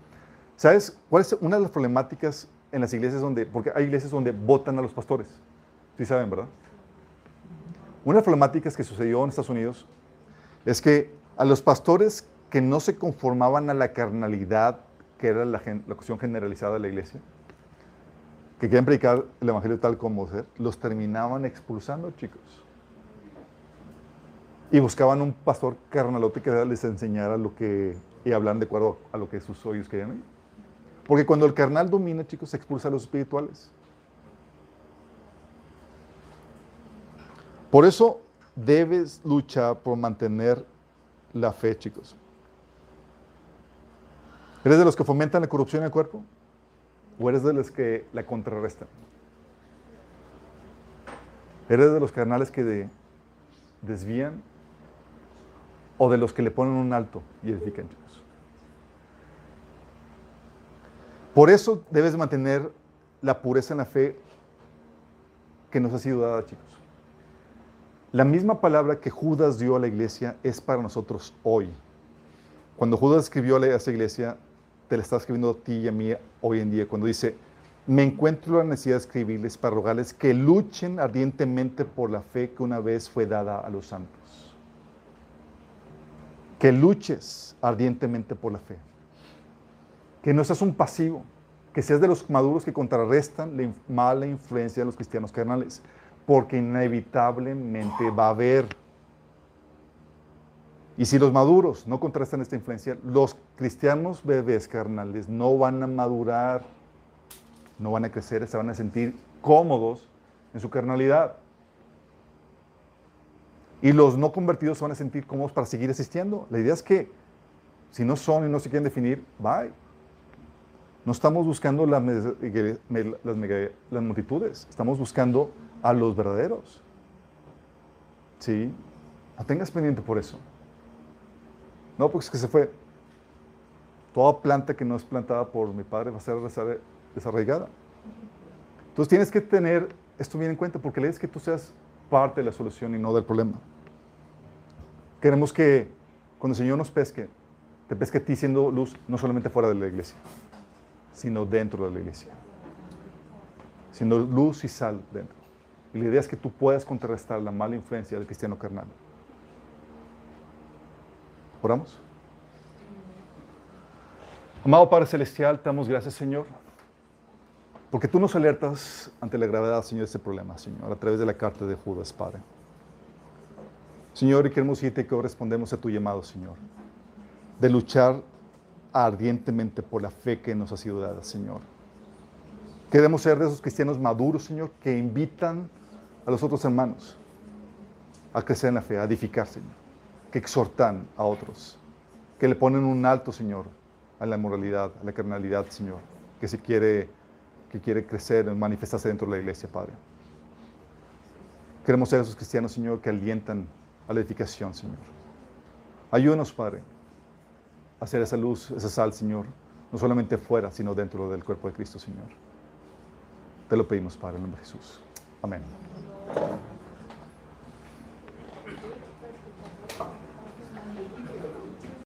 ¿Sabes 0.57 0.99
cuál 1.11 1.21
es 1.21 1.37
una 1.41 1.57
de 1.57 1.63
las 1.63 1.71
problemáticas 1.71 2.49
en 2.73 2.81
las 2.81 2.93
iglesias 2.93 3.21
donde, 3.23 3.47
porque 3.47 3.73
hay 3.75 3.85
iglesias 3.85 4.11
donde 4.11 4.33
votan 4.33 4.79
a 4.79 4.83
los 4.83 4.93
pastores. 4.93 5.29
Sí 5.97 6.05
saben, 6.05 6.29
¿verdad? 6.29 6.47
Una 8.05 8.15
de 8.15 8.19
las 8.19 8.25
problemáticas 8.25 8.77
que 8.77 8.85
sucedió 8.85 9.23
en 9.23 9.31
Estados 9.31 9.51
Unidos 9.51 9.87
es 10.65 10.81
que 10.81 11.15
a 11.37 11.45
los 11.45 11.63
pastores 11.63 12.29
que 12.51 12.61
no 12.61 12.81
se 12.81 12.97
conformaban 12.97 13.71
a 13.71 13.75
la 13.75 13.93
carnalidad, 13.93 14.81
que 15.19 15.29
era 15.29 15.45
la, 15.45 15.61
la 15.87 15.95
cuestión 15.95 16.19
generalizada 16.19 16.75
de 16.75 16.81
la 16.81 16.89
iglesia, 16.89 17.21
que 18.61 18.69
querían 18.69 18.85
predicar 18.85 19.25
el 19.41 19.49
evangelio 19.49 19.79
tal 19.79 19.99
como 19.99 20.27
ser, 20.29 20.47
los 20.57 20.79
terminaban 20.79 21.45
expulsando, 21.45 22.11
chicos. 22.13 22.65
Y 24.71 24.81
buscaban 24.81 25.21
un 25.21 25.33
pastor 25.33 25.77
carnalote 25.91 26.41
que 26.41 26.51
les 26.65 26.83
enseñara 26.85 27.37
lo 27.37 27.55
que, 27.55 27.97
y 28.25 28.33
hablan 28.33 28.59
de 28.59 28.67
acuerdo 28.67 28.99
a 29.13 29.19
lo 29.19 29.29
que 29.29 29.41
sus 29.41 29.65
oídos 29.67 29.89
querían 29.89 30.23
porque 31.07 31.25
cuando 31.25 31.47
el 31.47 31.55
carnal 31.55 31.89
domina, 31.89 32.27
chicos, 32.27 32.51
se 32.51 32.57
expulsa 32.57 32.89
a 32.89 32.91
los 32.91 33.03
espirituales. 33.03 33.71
Por 37.71 37.85
eso 37.85 38.21
debes 38.57 39.21
luchar 39.25 39.79
por 39.81 39.97
mantener 39.97 40.65
la 41.33 41.53
fe, 41.53 41.77
chicos. 41.77 42.17
¿Eres 44.65 44.79
de 44.79 44.85
los 44.85 44.97
que 44.97 45.05
fomentan 45.05 45.43
la 45.43 45.49
corrupción 45.49 45.83
en 45.83 45.87
el 45.87 45.93
cuerpo? 45.93 46.25
¿O 47.21 47.29
eres 47.29 47.45
de 47.45 47.53
los 47.53 47.71
que 47.71 48.07
la 48.13 48.27
contrarrestan? 48.27 48.89
¿Eres 51.69 51.93
de 51.93 52.01
los 52.01 52.11
carnales 52.11 52.51
que 52.51 52.89
desvían? 53.83 54.43
¿O 55.99 56.11
de 56.11 56.19
los 56.19 56.33
que 56.33 56.43
le 56.43 56.51
ponen 56.51 56.75
un 56.75 56.93
alto 56.93 57.23
y 57.43 57.53
edifican? 57.53 57.87
Por 61.37 61.51
eso 61.51 61.85
debes 61.91 62.17
mantener 62.17 62.73
la 63.21 63.43
pureza 63.43 63.75
en 63.75 63.79
la 63.79 63.85
fe 63.85 64.17
que 65.71 65.79
nos 65.81 65.93
ha 65.93 65.99
sido 65.99 66.23
dada, 66.23 66.47
chicos. 66.47 66.65
La 68.11 68.25
misma 68.25 68.59
palabra 68.59 69.01
que 69.01 69.11
Judas 69.11 69.59
dio 69.59 69.77
a 69.77 69.79
la 69.79 69.87
iglesia 69.87 70.39
es 70.43 70.63
para 70.63 70.81
nosotros 70.81 71.35
hoy. 71.43 71.69
Cuando 72.79 72.97
Judas 72.97 73.25
escribió 73.25 73.59
a 73.59 73.67
esa 73.67 73.91
iglesia, 73.91 74.39
te 74.89 74.97
la 74.97 75.03
está 75.03 75.17
escribiendo 75.19 75.51
a 75.51 75.63
ti 75.63 75.75
y 75.75 75.89
a 75.89 75.93
mí 75.93 76.15
hoy 76.41 76.61
en 76.61 76.71
día, 76.71 76.89
cuando 76.89 77.07
dice, 77.07 77.37
me 77.87 78.03
encuentro 78.03 78.57
la 78.57 78.65
necesidad 78.65 78.95
de 78.95 79.01
escribirles 79.01 79.59
para 79.59 79.75
rogarles 79.75 80.15
que 80.15 80.33
luchen 80.33 80.99
ardientemente 80.99 81.85
por 81.85 82.09
la 82.09 82.23
fe 82.23 82.53
que 82.53 82.63
una 82.63 82.81
vez 82.81 83.11
fue 83.11 83.27
dada 83.27 83.61
a 83.61 83.69
los 83.69 83.89
santos. 83.89 84.57
que 86.59 86.73
luches 86.73 87.55
ardientemente 87.61 88.35
por 88.35 88.53
la 88.53 88.59
fe, 88.59 88.79
que 90.27 90.35
no 90.35 90.43
seas 90.43 90.61
un 90.61 90.75
pasivo, 90.75 91.23
que 91.73 91.83
seas 91.83 92.01
de 92.01 92.09
los 92.09 92.29
maduros 92.29 92.65
que 92.65 92.73
contrarrestan 92.73 93.57
la 93.57 93.71
mala 93.89 94.27
influencia 94.27 94.81
de 94.81 94.87
los 94.87 94.97
cristianos 94.97 95.31
carnales, 95.31 95.81
porque 96.27 96.57
inevitablemente 96.57 98.11
va 98.11 98.27
a 98.27 98.31
haber. 98.31 98.67
Y 100.97 101.05
si 101.05 101.21
los 101.21 101.33
maduros 101.33 101.87
no 101.87 102.01
contrarrestan 102.01 102.41
esta 102.41 102.57
influencia, 102.57 102.99
los 103.05 103.37
cristianos 103.55 104.21
bebés 104.25 104.67
carnales 104.67 105.29
no 105.29 105.57
van 105.59 105.81
a 105.81 105.87
madurar, 105.87 106.65
no 107.79 107.93
van 107.93 108.07
a 108.07 108.11
crecer, 108.11 108.49
se 108.49 108.57
van 108.57 108.71
a 108.71 108.75
sentir 108.75 109.15
cómodos 109.41 110.09
en 110.55 110.61
su 110.61 110.69
carnalidad. 110.71 111.37
Y 113.81 113.93
los 113.93 114.19
no 114.19 114.33
convertidos 114.33 114.79
se 114.79 114.85
van 114.85 114.91
a 114.91 114.97
sentir 114.97 115.25
cómodos 115.25 115.53
para 115.53 115.69
seguir 115.69 115.89
asistiendo. 115.89 116.49
La 116.51 116.59
idea 116.59 116.75
es 116.75 116.83
que 116.83 117.13
si 117.93 118.05
no 118.05 118.17
son 118.17 118.49
y 118.49 118.51
no 118.51 118.59
se 118.59 118.69
quieren 118.71 118.83
definir, 118.83 119.25
bye. 119.39 119.86
No 121.07 121.13
estamos 121.13 121.47
buscando 121.47 121.87
las, 121.87 122.03
multitudes, 124.03 124.67
estamos 124.69 124.99
buscando 124.99 125.53
a 125.81 125.93
los 125.93 126.17
verdaderos. 126.17 126.83
¿Sí? 128.41 128.75
No 129.39 129.47
tengas 129.47 129.71
pendiente 129.71 130.03
por 130.03 130.19
eso. 130.19 130.37
No, 131.97 132.11
porque 132.11 132.25
es 132.25 132.31
que 132.31 132.39
se 132.39 132.49
fue. 132.49 132.73
Toda 134.13 134.43
planta 134.43 134.75
que 134.75 134.85
no 134.85 134.97
es 134.97 135.05
plantada 135.05 135.47
por 135.47 135.73
mi 135.73 135.85
padre 135.85 136.11
va 136.11 136.17
a 136.17 136.21
ser 136.21 136.37
desarraigada. 137.15 137.69
Entonces 138.89 139.09
tienes 139.09 139.31
que 139.31 139.41
tener 139.41 139.95
esto 140.19 140.39
bien 140.39 140.51
en 140.51 140.57
cuenta 140.57 140.81
porque 140.81 141.01
le 141.01 141.07
es 141.09 141.21
que 141.21 141.29
tú 141.29 141.39
seas 141.39 141.73
parte 142.11 142.41
de 142.41 142.47
la 142.47 142.53
solución 142.53 142.97
y 142.97 142.99
no 142.99 143.15
del 143.15 143.25
problema. 143.25 143.61
Queremos 145.21 145.53
que 145.53 145.89
cuando 146.39 146.55
el 146.55 146.59
Señor 146.59 146.79
nos 146.79 146.91
pesque, 146.91 147.29
te 147.89 147.95
pesque 147.95 148.19
a 148.19 148.25
ti 148.25 148.35
siendo 148.35 148.73
luz 148.73 148.97
no 149.07 149.19
solamente 149.19 149.51
fuera 149.51 149.69
de 149.69 149.77
la 149.77 149.87
iglesia, 149.87 150.17
sino 151.17 151.45
dentro 151.45 151.87
de 151.87 151.91
la 151.93 151.99
iglesia. 152.01 152.33
Siendo 153.91 154.19
luz 154.19 154.63
y 154.65 154.69
sal 154.69 155.03
dentro. 155.11 155.37
Y 155.93 155.99
la 155.99 156.05
idea 156.05 156.21
es 156.21 156.29
que 156.29 156.37
tú 156.37 156.51
puedas 156.51 156.85
contrarrestar 156.85 157.41
la 157.41 157.51
mala 157.51 157.75
influencia 157.75 158.17
del 158.17 158.27
cristiano 158.27 158.59
carnal. 158.59 158.87
¿Oramos? 161.63 161.99
Amado 164.65 164.89
Padre 164.89 165.07
Celestial, 165.07 165.59
te 165.59 165.65
damos 165.65 165.89
gracias, 165.89 166.15
Señor 166.15 166.47
porque 167.91 168.09
tú 168.09 168.19
nos 168.19 168.35
alertas 168.35 169.11
ante 169.21 169.39
la 169.39 169.47
gravedad, 169.47 169.83
Señor, 169.83 170.03
de 170.03 170.07
este 170.07 170.19
problema, 170.19 170.59
Señor, 170.59 170.93
a 170.93 170.97
través 170.97 171.19
de 171.19 171.27
la 171.27 171.35
carta 171.35 171.65
de 171.65 171.77
Judas, 171.77 172.13
Padre. 172.13 172.41
Señor, 174.13 174.47
y 174.47 174.51
queremos 174.51 174.81
decirte 174.81 175.07
que 175.07 175.23
respondemos 175.23 175.73
a 175.73 175.77
tu 175.77 175.89
llamado, 175.89 176.23
Señor, 176.23 176.57
de 177.61 177.71
luchar 177.71 178.23
ardientemente 179.05 179.83
por 179.83 180.03
la 180.03 180.11
fe 180.11 180.41
que 180.41 180.55
nos 180.55 180.73
ha 180.73 180.77
sido 180.77 181.01
dada, 181.01 181.23
Señor. 181.23 181.61
Queremos 182.91 183.23
ser 183.23 183.39
de 183.39 183.47
esos 183.47 183.61
cristianos 183.61 183.99
maduros, 183.99 184.45
Señor, 184.45 184.71
que 184.81 184.97
invitan 184.97 185.69
a 186.25 186.31
los 186.31 186.43
otros 186.43 186.65
hermanos 186.65 187.17
a 188.33 188.43
crecer 188.43 188.69
en 188.69 188.77
la 188.77 188.83
fe, 188.83 188.99
a 188.99 189.05
edificar, 189.05 189.47
Señor, 189.47 189.73
que 190.31 190.39
exhortan 190.39 191.07
a 191.17 191.25
otros, 191.25 191.79
que 192.39 192.49
le 192.49 192.55
ponen 192.55 192.85
un 192.85 193.05
alto, 193.05 193.33
Señor, 193.33 193.67
a 194.19 194.27
la 194.27 194.37
moralidad, 194.37 194.93
a 195.01 195.05
la 195.05 195.13
carnalidad, 195.13 195.67
Señor, 195.69 195.99
que 196.41 196.49
se 196.49 196.59
quiere 196.59 197.09
que 197.71 197.81
quiere 197.81 198.07
crecer, 198.07 198.47
manifestarse 198.55 199.09
dentro 199.09 199.27
de 199.27 199.33
la 199.37 199.39
iglesia, 199.41 199.69
Padre. 199.69 199.93
Queremos 201.85 202.09
ser 202.09 202.21
esos 202.21 202.37
cristianos, 202.37 202.73
Señor, 202.73 203.01
que 203.01 203.11
alientan 203.11 203.67
a 204.09 204.13
la 204.13 204.21
edificación, 204.21 204.73
Señor. 204.73 204.99
Ayúdanos, 206.11 206.53
Padre, 206.53 206.83
hacer 208.01 208.23
esa 208.23 208.37
luz, 208.37 208.71
esa 208.71 208.89
sal, 208.89 209.13
Señor, 209.13 209.47
no 209.93 209.99
solamente 209.99 210.39
fuera, 210.39 210.71
sino 210.71 210.95
dentro 210.95 211.29
del 211.31 211.45
cuerpo 211.45 211.69
de 211.69 211.75
Cristo, 211.75 211.99
Señor. 211.99 212.27
Te 213.69 213.77
lo 213.77 213.87
pedimos, 213.87 214.17
Padre, 214.17 214.37
en 214.37 214.43
nombre 214.43 214.61
de 214.61 214.67
Jesús. 214.67 215.01
Amén. 215.43 215.63